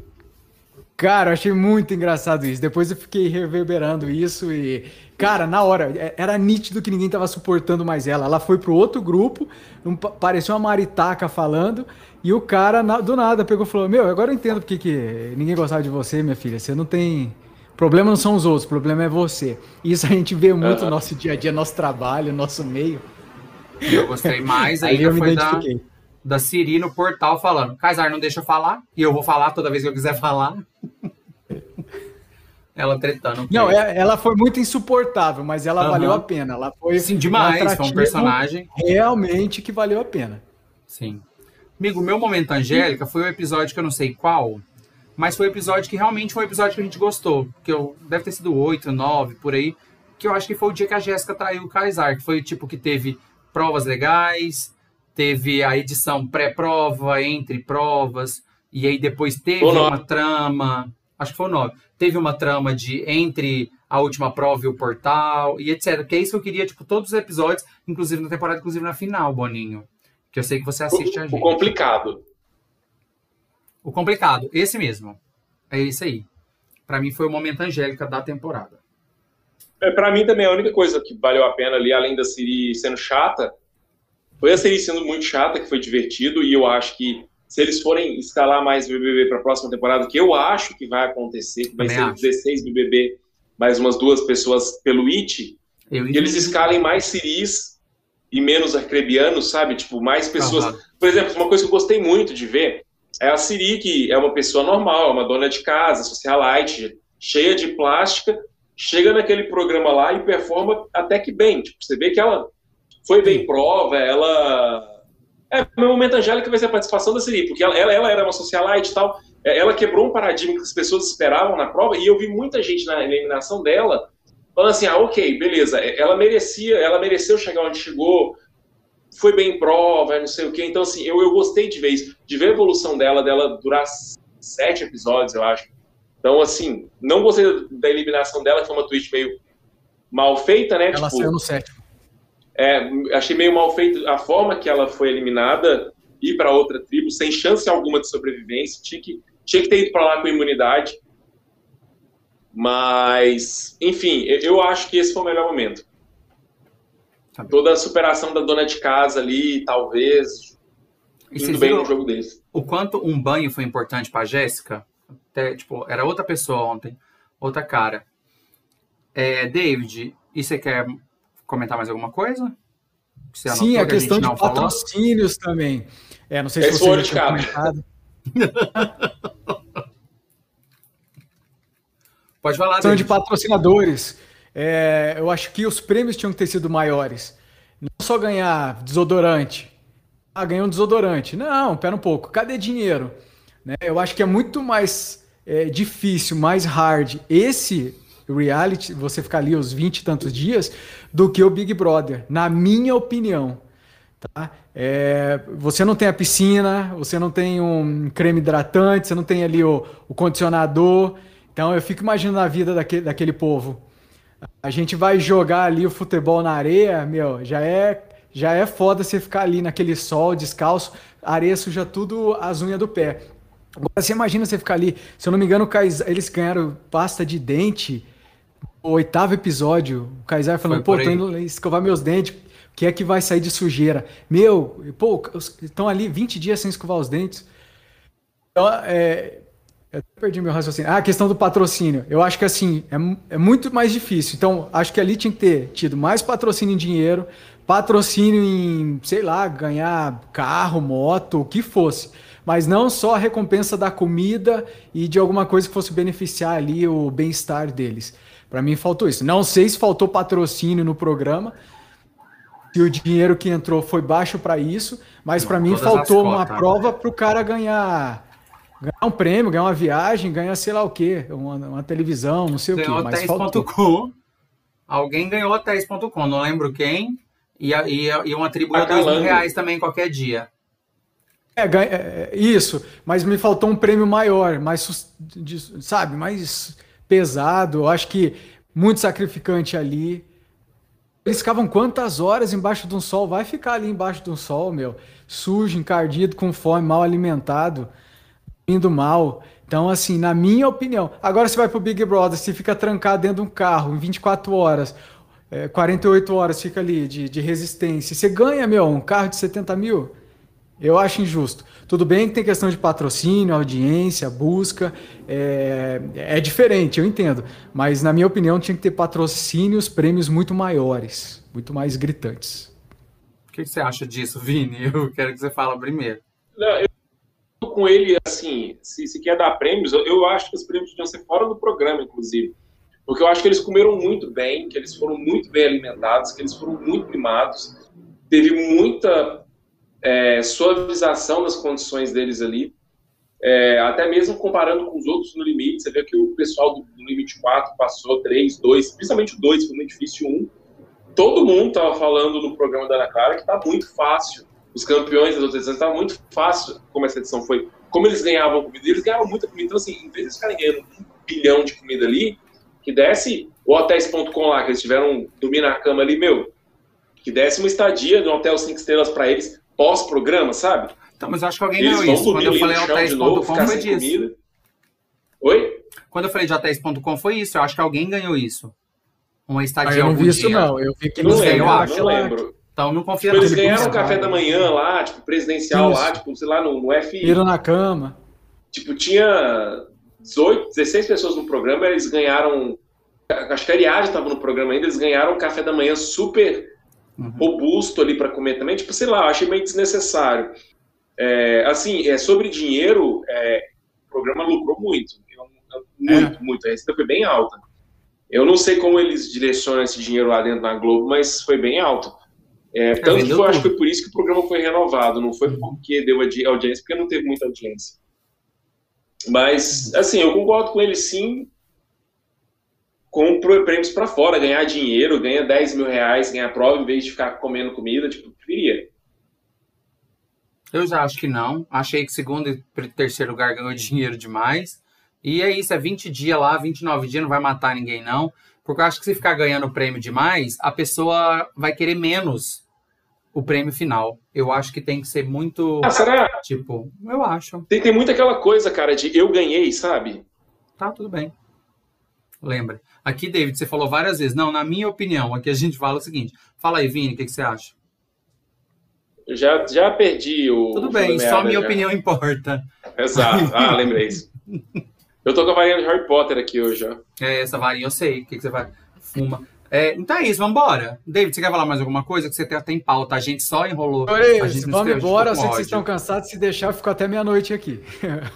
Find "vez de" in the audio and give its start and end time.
360.11-360.21, 426.85-427.11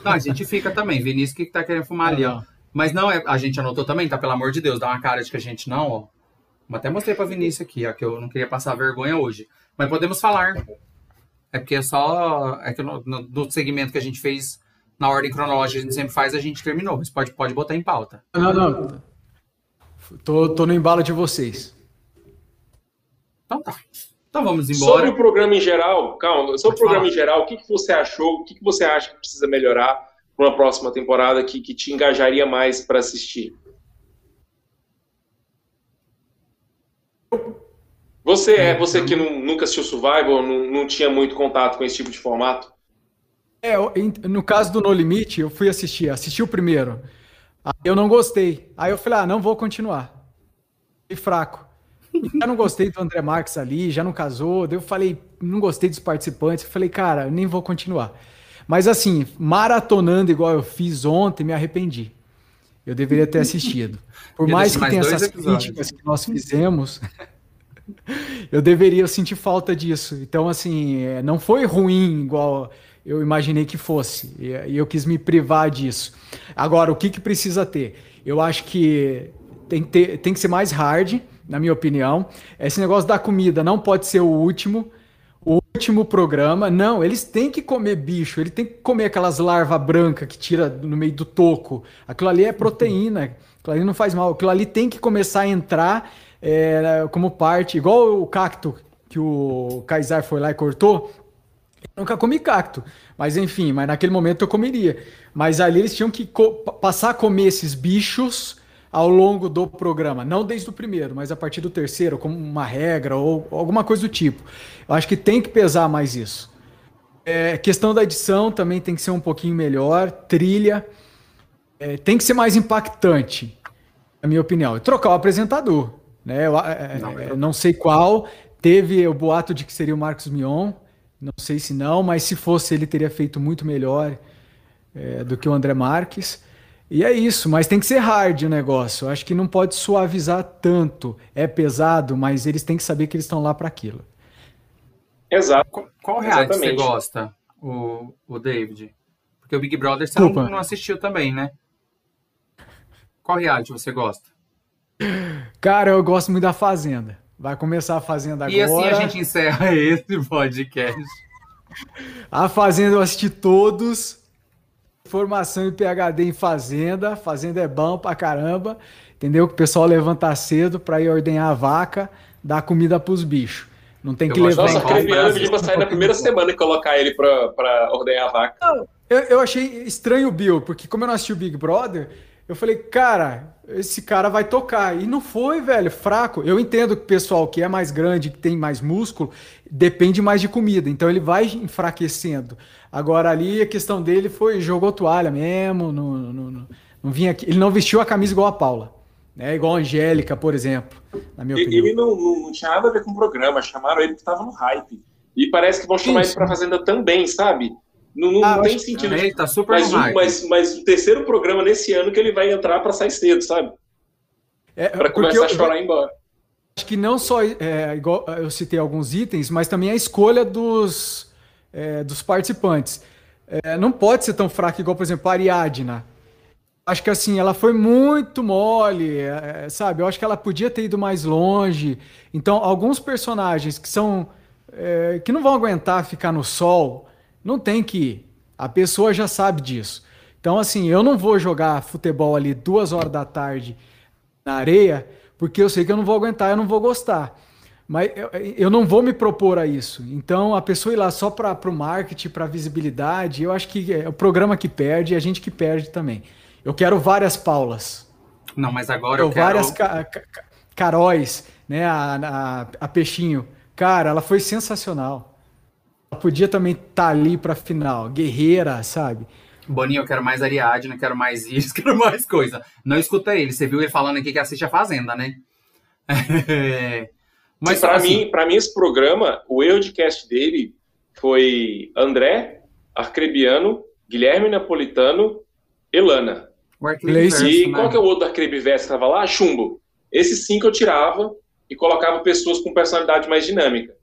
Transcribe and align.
Não, 0.04 0.12
a 0.12 0.20
gente 0.20 0.46
fica 0.46 0.72
também. 0.72 1.02
Vinícius 1.02 1.36
que 1.36 1.46
tá 1.46 1.64
querendo 1.64 1.86
fumar 1.86 2.14
ali, 2.14 2.26
ó. 2.26 2.42
Mas 2.72 2.92
não, 2.92 3.12
é, 3.12 3.24
a 3.26 3.38
gente 3.38 3.60
anotou 3.60 3.86
também, 3.86 4.08
tá? 4.08 4.18
Pelo 4.18 4.34
amor 4.34 4.52
de 4.52 4.62
Deus, 4.62 4.80
dá 4.80 4.88
uma 4.88 5.02
cara 5.02 5.24
de 5.24 5.30
que 5.30 5.38
a 5.38 5.42
gente 5.42 5.70
não, 5.70 5.90
ó. 5.90 6.08
Até 6.72 6.90
mostrei 6.90 7.16
pra 7.16 7.26
Vinícius 7.26 7.68
aqui, 7.68 7.86
ó, 7.86 7.94
que 7.94 8.04
eu 8.04 8.20
não 8.20 8.30
queria 8.30 8.48
passar 8.48 8.76
vergonha 8.76 9.18
hoje. 9.18 9.48
Mas 9.78 9.90
podemos 9.90 10.20
falar. 10.20 10.56
É 11.52 11.60
porque 11.60 11.76
é 11.76 11.82
só. 11.82 12.60
É 12.64 12.74
que 12.74 12.82
no, 12.82 13.04
no, 13.06 13.22
no 13.22 13.52
segmento 13.52 13.92
que 13.92 13.98
a 13.98 14.02
gente 14.02 14.20
fez 14.20 14.60
na 14.98 15.10
ordem 15.10 15.32
cronológica 15.32 15.80
a 15.80 15.82
gente 15.84 15.94
sempre 15.94 16.14
faz, 16.14 16.34
a 16.34 16.40
gente 16.40 16.64
terminou. 16.64 16.98
Mas 16.98 17.10
pode, 17.10 17.32
pode 17.34 17.54
botar 17.54 17.76
em 17.76 17.84
pauta. 17.84 18.24
Não, 18.34 18.54
não. 18.54 19.02
Tô, 20.24 20.54
tô 20.54 20.66
no 20.66 20.74
embalo 20.74 21.04
de 21.04 21.12
vocês. 21.12 21.76
Então 23.46 23.62
tá. 23.62 23.76
Então 24.30 24.44
vamos 24.44 24.70
embora. 24.70 24.94
Sobre 24.94 25.10
o 25.10 25.16
programa 25.16 25.56
em 25.56 25.62
geral, 25.62 26.18
calma, 26.18 26.58
sobre 26.58 26.62
Pode 26.62 26.76
o 26.76 26.78
programa 26.80 27.06
falar. 27.06 27.08
em 27.08 27.14
geral, 27.14 27.42
o 27.42 27.46
que, 27.46 27.58
que 27.58 27.70
você 27.70 27.92
achou? 27.92 28.42
O 28.42 28.44
que, 28.44 28.56
que 28.56 28.64
você 28.64 28.84
acha 28.84 29.12
que 29.12 29.18
precisa 29.18 29.48
melhorar 29.48 30.10
para 30.36 30.48
uma 30.48 30.56
próxima 30.56 30.92
temporada 30.92 31.44
que, 31.44 31.62
que 31.62 31.76
te 31.76 31.94
engajaria 31.94 32.46
mais 32.46 32.82
para 32.82 33.00
assistir? 33.00 33.56
Você 38.24 38.56
é, 38.56 38.78
você 38.78 39.04
que 39.04 39.16
não, 39.16 39.40
nunca 39.40 39.66
assistiu 39.66 39.84
Survival, 39.84 40.42
não, 40.42 40.72
não 40.72 40.88
tinha 40.88 41.10
muito 41.10 41.36
contato 41.36 41.78
com 41.78 41.84
esse 41.84 41.98
tipo 41.98 42.10
de 42.10 42.18
formato? 42.18 42.72
É, 43.62 43.76
no 44.28 44.42
caso 44.42 44.74
do 44.74 44.82
No 44.82 44.92
Limite, 44.92 45.42
eu 45.42 45.50
fui 45.50 45.70
assistir, 45.70 46.10
assisti 46.10 46.42
o 46.42 46.48
primeiro. 46.48 47.02
Aí 47.64 47.74
eu 47.86 47.96
não 47.96 48.08
gostei. 48.08 48.72
Aí 48.78 48.92
eu 48.92 48.98
falei, 48.98 49.20
ah, 49.20 49.26
não 49.26 49.42
vou 49.42 49.56
continuar. 49.56 50.14
E 51.10 51.16
fraco. 51.16 51.66
Já 52.40 52.46
não 52.46 52.56
gostei 52.56 52.92
do 52.92 53.02
André 53.02 53.22
Marques 53.22 53.58
ali, 53.58 53.90
já 53.90 54.04
não 54.04 54.14
casou. 54.14 54.68
Daí 54.68 54.78
eu 54.78 54.82
falei, 54.82 55.22
não 55.42 55.60
gostei 55.60 55.90
dos 55.90 56.00
participantes. 56.00 56.64
Eu 56.64 56.72
falei, 56.72 56.90
cara, 56.90 57.30
nem 57.30 57.48
vou 57.48 57.62
continuar. 57.62 58.14
Mas 58.68 58.88
assim, 58.88 59.26
maratonando 59.38 60.32
igual 60.32 60.54
eu 60.54 60.64
fiz 60.64 61.06
ontem, 61.06 61.44
me 61.44 61.54
arrependi. 61.54 62.12
Eu 62.86 62.94
deveria 62.94 63.26
ter 63.26 63.40
assistido. 63.40 63.98
Por 64.36 64.48
mais 64.48 64.76
que 64.76 64.90
tenha 64.90 65.02
essas 65.02 65.24
episódios. 65.24 65.64
críticas 65.64 65.92
que 65.92 66.06
nós 66.06 66.26
fizemos, 66.26 67.02
eu 68.52 68.62
deveria 68.62 69.08
sentir 69.08 69.36
falta 69.36 69.76
disso. 69.76 70.16
Então, 70.16 70.50
assim, 70.50 71.02
é, 71.02 71.24
não 71.24 71.40
foi 71.40 71.66
ruim 71.66 72.22
igual 72.22 72.72
eu 73.06 73.22
imaginei 73.22 73.66
que 73.66 73.78
fosse. 73.78 74.34
E 74.40 74.78
eu 74.78 74.86
quis 74.86 75.06
me 75.06 75.18
privar 75.18 75.70
disso. 75.70 76.14
Agora, 76.56 76.92
o 76.92 76.96
que, 76.96 77.10
que 77.10 77.20
precisa 77.20 77.66
ter? 77.66 77.96
Eu 78.26 78.40
acho 78.40 78.64
que 78.64 79.30
tem 79.68 79.84
que, 79.84 79.90
ter, 79.90 80.18
tem 80.20 80.34
que 80.34 80.40
ser 80.40 80.48
mais 80.48 80.72
hard, 80.72 81.20
na 81.48 81.60
minha 81.60 81.74
opinião. 81.74 82.26
Esse 82.60 82.80
negócio 82.80 83.08
da 83.08 83.20
comida 83.20 83.64
não 83.64 83.78
pode 83.78 84.08
ser 84.08 84.22
o 84.22 84.28
último. 84.28 84.92
O 85.46 85.60
último 85.76 86.06
programa, 86.06 86.70
não, 86.70 87.04
eles 87.04 87.26
têm 87.26 87.52
que 87.52 87.62
comer 87.62 87.98
bicho, 87.98 88.40
ele 88.40 88.50
tem 88.50 88.66
que 88.66 88.76
comer 88.76 89.06
aquelas 89.06 89.40
larvas 89.40 89.82
brancas 89.82 90.26
que 90.30 90.38
tira 90.38 90.70
no 90.70 90.96
meio 90.96 91.12
do 91.12 91.26
toco. 91.26 91.84
Aquilo 92.08 92.30
ali 92.30 92.46
é 92.46 92.54
proteína, 92.54 93.36
aquilo 93.60 93.76
ali 93.76 93.84
não 93.84 93.94
faz 93.94 94.14
mal. 94.14 94.32
Aquilo 94.32 94.50
ali 94.50 94.66
tem 94.66 94.90
que 94.90 95.00
começar 95.00 95.42
a 95.42 95.48
entrar 95.48 96.14
é, 96.42 97.06
como 97.12 97.30
parte, 97.30 97.78
igual 97.78 98.22
o 98.22 98.26
cacto 98.26 98.76
que 99.10 99.20
o 99.20 99.84
Kaysar 99.86 100.24
foi 100.24 100.40
lá 100.40 100.50
e 100.50 100.54
cortou, 100.54 101.12
eu 101.96 102.02
nunca 102.02 102.18
comi 102.18 102.40
cacto. 102.40 102.84
Mas 103.18 103.38
enfim, 103.38 103.72
mas 103.72 103.88
naquele 103.88 104.12
momento 104.12 104.42
eu 104.42 104.48
comeria. 104.48 105.04
Mas 105.34 105.60
ali 105.60 105.80
eles 105.80 105.96
tinham 105.96 106.10
que 106.10 106.30
passar 106.82 107.12
a 107.12 107.14
comer 107.14 107.48
esses 107.48 107.74
bichos 107.74 108.58
ao 108.92 109.10
longo 109.10 109.50
do 109.50 109.66
programa. 109.66 110.24
Não 110.24 110.44
desde 110.44 110.70
o 110.70 110.74
primeiro, 110.74 111.16
mas 111.16 111.32
a 111.32 111.36
partir 111.36 111.62
do 111.62 111.70
terceiro, 111.70 112.18
como 112.18 112.38
uma 112.38 112.66
regra 112.66 113.16
ou 113.16 113.48
alguma 113.52 113.84
coisa 113.84 114.04
do 114.04 114.10
tipo. 114.10 114.44
Eu 114.88 114.94
acho 114.94 115.08
que 115.08 115.18
tem 115.18 115.42
que 115.42 115.50
pesar 115.50 115.90
mais 115.90 116.16
isso. 116.16 116.54
É, 117.26 117.58
questão 117.58 117.94
da 117.94 118.04
edição 118.04 118.52
também 118.52 118.80
tem 118.80 118.96
que 118.96 119.02
ser 119.02 119.12
um 119.12 119.20
pouquinho 119.20 119.56
melhor. 119.56 120.12
Trilha. 120.12 120.86
É, 121.80 121.98
tem 121.98 122.18
que 122.18 122.24
ser 122.24 122.34
mais 122.34 122.56
impactante, 122.56 123.58
na 124.22 124.30
minha 124.30 124.42
opinião. 124.42 124.78
E 124.78 124.80
trocar 124.80 125.10
o 125.10 125.14
apresentador. 125.14 125.94
Né? 126.24 126.46
Eu, 126.46 126.58
é, 126.60 126.98
não, 127.00 127.20
eu 127.20 127.36
não 127.36 127.52
sei 127.52 127.74
qual. 127.74 128.28
Teve 128.62 129.06
o 129.08 129.14
boato 129.14 129.54
de 129.54 129.66
que 129.66 129.74
seria 129.74 129.94
o 129.94 129.98
Marcos 129.98 130.28
Mion. 130.28 130.72
Não 131.24 131.32
sei 131.38 131.58
se 131.58 131.74
não, 131.74 132.04
mas 132.04 132.24
se 132.24 132.36
fosse, 132.36 132.74
ele 132.74 132.86
teria 132.86 133.10
feito 133.10 133.40
muito 133.40 133.66
melhor 133.66 134.18
é, 134.94 135.24
do 135.24 135.38
que 135.38 135.48
o 135.48 135.54
André 135.54 135.74
Marques. 135.74 136.44
E 136.92 137.02
é 137.02 137.14
isso, 137.14 137.48
mas 137.48 137.66
tem 137.66 137.80
que 137.80 137.86
ser 137.86 138.00
hard 138.00 138.42
o 138.42 138.50
negócio. 138.50 139.06
Eu 139.06 139.10
acho 139.10 139.26
que 139.26 139.34
não 139.34 139.48
pode 139.48 139.74
suavizar 139.74 140.44
tanto. 140.44 141.16
É 141.34 141.48
pesado, 141.48 142.18
mas 142.18 142.46
eles 142.46 142.62
têm 142.62 142.76
que 142.76 142.84
saber 142.84 143.08
que 143.08 143.16
eles 143.16 143.24
estão 143.24 143.42
lá 143.42 143.54
para 143.54 143.70
aquilo. 143.70 144.04
Exato. 145.32 145.70
Qual, 145.72 145.88
qual 146.04 146.20
reality 146.20 146.58
você 146.58 146.74
gosta, 146.74 147.34
o, 147.62 148.14
o 148.28 148.38
David? 148.38 148.94
Porque 149.40 149.56
o 149.56 149.62
Big 149.62 149.78
Brother 149.78 150.06
você 150.06 150.20
não, 150.20 150.30
não, 150.30 150.58
assistiu 150.58 151.00
também, 151.00 151.34
né? 151.34 151.52
Qual 153.24 153.38
reality 153.38 153.72
você 153.72 153.94
gosta? 153.94 154.30
Cara, 155.62 155.92
eu 155.92 156.04
gosto 156.04 156.34
muito 156.34 156.44
da 156.44 156.52
Fazenda. 156.52 157.23
Vai 157.44 157.58
começar 157.58 157.98
a 157.98 158.00
Fazenda 158.00 158.46
agora. 158.46 158.58
E 158.58 158.62
assim 158.62 158.84
a 158.86 158.94
gente 158.94 159.20
encerra 159.20 159.68
esse 159.76 160.18
podcast. 160.30 161.04
A 162.32 162.48
Fazenda 162.48 162.96
eu 162.96 163.02
assisti 163.02 163.30
todos. 163.30 164.18
Formação 165.04 165.68
e 165.68 165.72
PHD 165.74 166.24
em 166.24 166.32
Fazenda. 166.32 167.18
Fazenda 167.18 167.60
é 167.60 167.68
bom 167.68 167.98
pra 167.98 168.16
caramba. 168.16 168.78
Entendeu? 169.18 169.46
Que 169.46 169.56
o 169.56 169.58
pessoal 169.58 169.86
levanta 169.86 170.34
cedo 170.38 170.80
pra 170.80 171.02
ir 171.02 171.10
ordenhar 171.10 171.50
a 171.50 171.54
vaca, 171.54 172.10
dar 172.42 172.62
comida 172.62 172.98
pros 172.98 173.26
bichos. 173.26 173.68
Não 174.02 174.16
tem 174.16 174.30
que 174.30 174.40
eu 174.40 174.46
levar. 174.46 174.62
Nossa, 174.62 174.80
Creviano 174.80 175.34
pediu 175.34 175.50
pra 175.50 175.60
sair 175.60 175.78
na 175.78 175.86
primeira 175.86 176.14
semana 176.14 176.50
e 176.50 176.56
colocar 176.56 176.98
ele 176.98 177.14
pra, 177.14 177.50
pra 177.50 177.90
ordenhar 177.92 178.30
a 178.30 178.32
vaca. 178.32 178.56
Não, 178.62 178.88
eu, 179.10 179.20
eu 179.20 179.40
achei 179.42 179.84
estranho 179.84 180.30
o 180.30 180.32
Bill, 180.32 180.62
porque 180.62 180.88
como 180.88 181.04
eu 181.04 181.08
não 181.08 181.14
assisti 181.14 181.34
o 181.34 181.36
Big 181.36 181.58
Brother, 181.58 182.10
eu 182.48 182.56
falei, 182.56 182.78
cara, 182.78 183.53
esse 183.68 184.02
cara 184.02 184.30
vai 184.30 184.44
tocar. 184.44 185.00
E 185.00 185.06
não 185.06 185.22
foi, 185.22 185.62
velho, 185.62 185.90
fraco. 185.90 186.42
Eu 186.44 186.60
entendo 186.60 186.96
que 186.96 187.04
o 187.04 187.06
pessoal 187.06 187.48
que 187.48 187.62
é 187.62 187.68
mais 187.68 187.92
grande, 187.92 188.30
que 188.30 188.38
tem 188.38 188.58
mais 188.58 188.82
músculo, 188.82 189.32
depende 189.70 190.22
mais 190.22 190.42
de 190.42 190.50
comida. 190.50 190.90
Então 190.90 191.10
ele 191.10 191.20
vai 191.20 191.46
enfraquecendo. 191.46 192.58
Agora 192.92 193.30
ali 193.30 193.62
a 193.62 193.66
questão 193.66 194.02
dele 194.02 194.30
foi 194.30 194.62
jogou 194.62 194.92
toalha 194.92 195.32
mesmo, 195.32 195.92
não, 195.92 196.14
não, 196.14 196.52
não, 196.52 196.68
não 197.02 197.12
vinha 197.12 197.32
aqui. 197.32 197.46
Ele 197.46 197.58
não 197.58 197.72
vestiu 197.72 198.02
a 198.02 198.06
camisa 198.06 198.34
igual 198.34 198.48
a 198.48 198.52
Paula. 198.52 198.94
Né? 199.36 199.56
Igual 199.56 199.76
a 199.76 199.80
Angélica, 199.80 200.36
por 200.36 200.54
exemplo, 200.54 201.02
na 201.36 201.44
minha 201.44 201.58
opinião. 201.58 201.86
Ele 201.86 201.96
não, 201.96 202.16
não, 202.16 202.52
tinha 202.52 202.70
nada 202.70 202.90
a 202.90 202.92
ver 202.92 203.04
com 203.04 203.12
o 203.12 203.16
programa, 203.16 203.62
chamaram 203.62 204.02
ele 204.02 204.14
que 204.14 204.20
estava 204.20 204.44
no 204.44 204.52
hype. 204.52 205.02
E 205.36 205.50
parece 205.50 205.82
que 205.82 205.88
vão 205.88 205.98
chamar 205.98 206.22
ele 206.22 206.34
para 206.34 206.48
Fazenda 206.48 206.84
também, 206.84 207.26
sabe? 207.26 207.72
Não, 208.16 208.32
não, 208.32 208.44
ah, 208.44 208.62
tem 208.62 208.78
sentido. 208.78 209.14
Ele 209.16 209.34
tá 209.34 209.48
super 209.48 209.80
mas, 209.80 209.94
um, 209.94 210.14
mas, 210.14 210.48
mas 210.48 210.78
o 210.78 210.84
terceiro 210.84 211.24
programa 211.26 211.64
nesse 211.64 211.94
ano 211.94 212.12
que 212.12 212.20
ele 212.20 212.32
vai 212.32 212.52
entrar 212.52 212.80
para 212.80 212.94
sair 212.94 213.12
cedo, 213.12 213.42
sabe? 213.42 213.72
É, 214.76 214.90
para 214.90 215.12
começar 215.12 215.38
eu, 215.38 215.44
a 215.46 215.50
chorar 215.50 215.78
e 215.78 215.84
embora. 215.84 216.12
Acho 216.76 216.86
que 216.86 216.98
não 216.98 217.18
só 217.18 217.44
é, 217.44 217.96
igual 217.96 218.26
eu 218.38 218.50
citei 218.50 218.80
alguns 218.80 219.14
itens, 219.14 219.50
mas 219.50 219.68
também 219.68 219.92
a 219.92 219.96
escolha 219.96 220.44
dos, 220.46 221.32
é, 221.72 222.04
dos 222.04 222.22
participantes. 222.22 223.02
É, 223.48 223.78
não 223.78 223.92
pode 223.92 224.26
ser 224.26 224.34
tão 224.34 224.50
fraca 224.50 224.82
igual, 224.82 224.96
por 224.96 225.04
exemplo, 225.04 225.30
a 225.30 225.34
Ariadna. 225.34 226.06
Acho 226.86 227.04
que 227.04 227.10
assim, 227.10 227.40
ela 227.40 227.54
foi 227.54 227.72
muito 227.72 228.44
mole, 228.44 229.20
é, 229.20 229.70
sabe? 229.70 230.02
Eu 230.02 230.08
acho 230.08 230.20
que 230.20 230.26
ela 230.26 230.36
podia 230.36 230.70
ter 230.70 230.84
ido 230.84 230.98
mais 230.98 231.24
longe. 231.24 231.98
Então, 232.34 232.58
alguns 232.58 233.00
personagens 233.00 233.78
que 233.78 233.88
são. 233.88 234.30
É, 234.76 235.22
que 235.24 235.32
não 235.32 235.44
vão 235.44 235.54
aguentar 235.54 236.04
ficar 236.04 236.32
no 236.32 236.44
sol 236.44 237.08
não 237.44 237.60
tem 237.60 237.84
que 237.84 237.98
ir. 237.98 238.30
A 238.58 238.70
pessoa 238.70 239.14
já 239.14 239.28
sabe 239.28 239.62
disso. 239.62 240.04
Então, 240.40 240.58
assim, 240.58 240.88
eu 240.90 241.02
não 241.02 241.18
vou 241.18 241.40
jogar 241.40 241.82
futebol 241.82 242.36
ali 242.36 242.54
duas 242.54 242.92
horas 242.92 243.12
da 243.12 243.26
tarde 243.26 243.78
na 244.46 244.56
areia, 244.56 245.08
porque 245.38 245.62
eu 245.62 245.70
sei 245.70 245.86
que 245.86 245.92
eu 245.92 245.98
não 245.98 246.06
vou 246.06 246.16
aguentar, 246.16 246.52
eu 246.52 246.58
não 246.58 246.68
vou 246.68 246.80
gostar. 246.80 247.40
Mas 247.88 248.12
eu, 248.16 248.30
eu 248.58 248.70
não 248.70 248.86
vou 248.86 249.02
me 249.02 249.14
propor 249.14 249.58
a 249.58 249.66
isso. 249.66 250.04
Então, 250.04 250.56
a 250.56 250.62
pessoa 250.62 250.94
ir 250.94 250.98
lá 250.98 251.12
só 251.12 251.30
para 251.30 251.70
o 251.70 251.72
marketing, 251.72 252.30
para 252.30 252.46
visibilidade, 252.46 253.44
eu 253.44 253.52
acho 253.52 253.68
que 253.68 253.94
é 253.94 254.08
o 254.08 254.14
programa 254.14 254.56
que 254.58 254.70
perde 254.70 255.14
e 255.14 255.16
a 255.16 255.20
gente 255.20 255.42
que 255.42 255.52
perde 255.52 255.90
também. 255.90 256.24
Eu 256.64 256.74
quero 256.74 257.00
várias 257.00 257.36
Paulas. 257.36 258.08
Não, 258.56 258.72
mas 258.72 258.90
agora 258.90 259.22
eu, 259.22 259.28
eu 259.28 259.32
quero... 259.32 259.46
várias 259.46 259.72
ca 259.72 260.04
ca 260.04 260.44
Caróis, 260.76 261.48
né? 261.68 261.86
A, 261.86 262.16
a, 262.16 262.68
a 262.86 262.88
Peixinho. 262.88 263.48
Cara, 263.76 264.10
ela 264.10 264.22
foi 264.22 264.40
sensacional 264.40 265.33
podia 266.16 266.48
também 266.48 266.74
estar 266.74 266.88
tá 266.94 267.08
ali 267.10 267.38
para 267.38 267.56
final. 267.56 268.10
Guerreira, 268.10 268.82
sabe? 268.84 269.26
Boninho, 269.68 270.02
eu 270.02 270.06
quero 270.06 270.24
mais 270.24 270.42
Ariadne, 270.42 270.98
quero 270.98 271.16
mais 271.16 271.46
isso, 271.46 271.74
quero 271.76 271.98
mais 271.98 272.26
coisa. 272.26 272.64
Não 272.84 272.98
escuta 272.98 273.36
ele. 273.36 273.52
Você 273.52 273.68
viu 273.68 273.82
ele 273.82 273.90
falando 273.90 274.18
aqui 274.18 274.32
que 274.32 274.40
assiste 274.40 274.66
a 274.66 274.70
Fazenda, 274.70 275.16
né? 275.16 275.36
Mas 277.60 277.80
para 277.80 277.96
assim... 277.96 278.26
mim, 278.26 278.32
para 278.32 278.46
mim 278.46 278.56
esse 278.56 278.74
programa, 278.74 279.42
o 279.48 279.64
erro 279.64 279.80
de 279.80 279.94
cast 279.94 280.28
dele 280.28 280.76
foi 281.14 281.92
André, 281.96 282.62
Arcrebiano, 282.94 283.84
Guilherme 284.10 284.50
Napolitano, 284.50 285.40
Elana. 285.92 286.50
E 287.08 287.72
qual 287.72 287.90
que 287.90 287.96
é 287.96 288.00
o 288.00 288.04
outro 288.04 288.28
Arcrebiverso 288.28 288.88
que 288.88 288.94
estava 288.94 289.08
lá? 289.08 289.26
Chumbo. 289.26 289.80
Esses 290.12 290.46
cinco 290.46 290.68
eu 290.68 290.72
tirava 290.72 291.34
e 291.70 291.76
colocava 291.76 292.20
pessoas 292.20 292.60
com 292.60 292.74
personalidade 292.74 293.30
mais 293.30 293.46
dinâmica. 293.46 293.96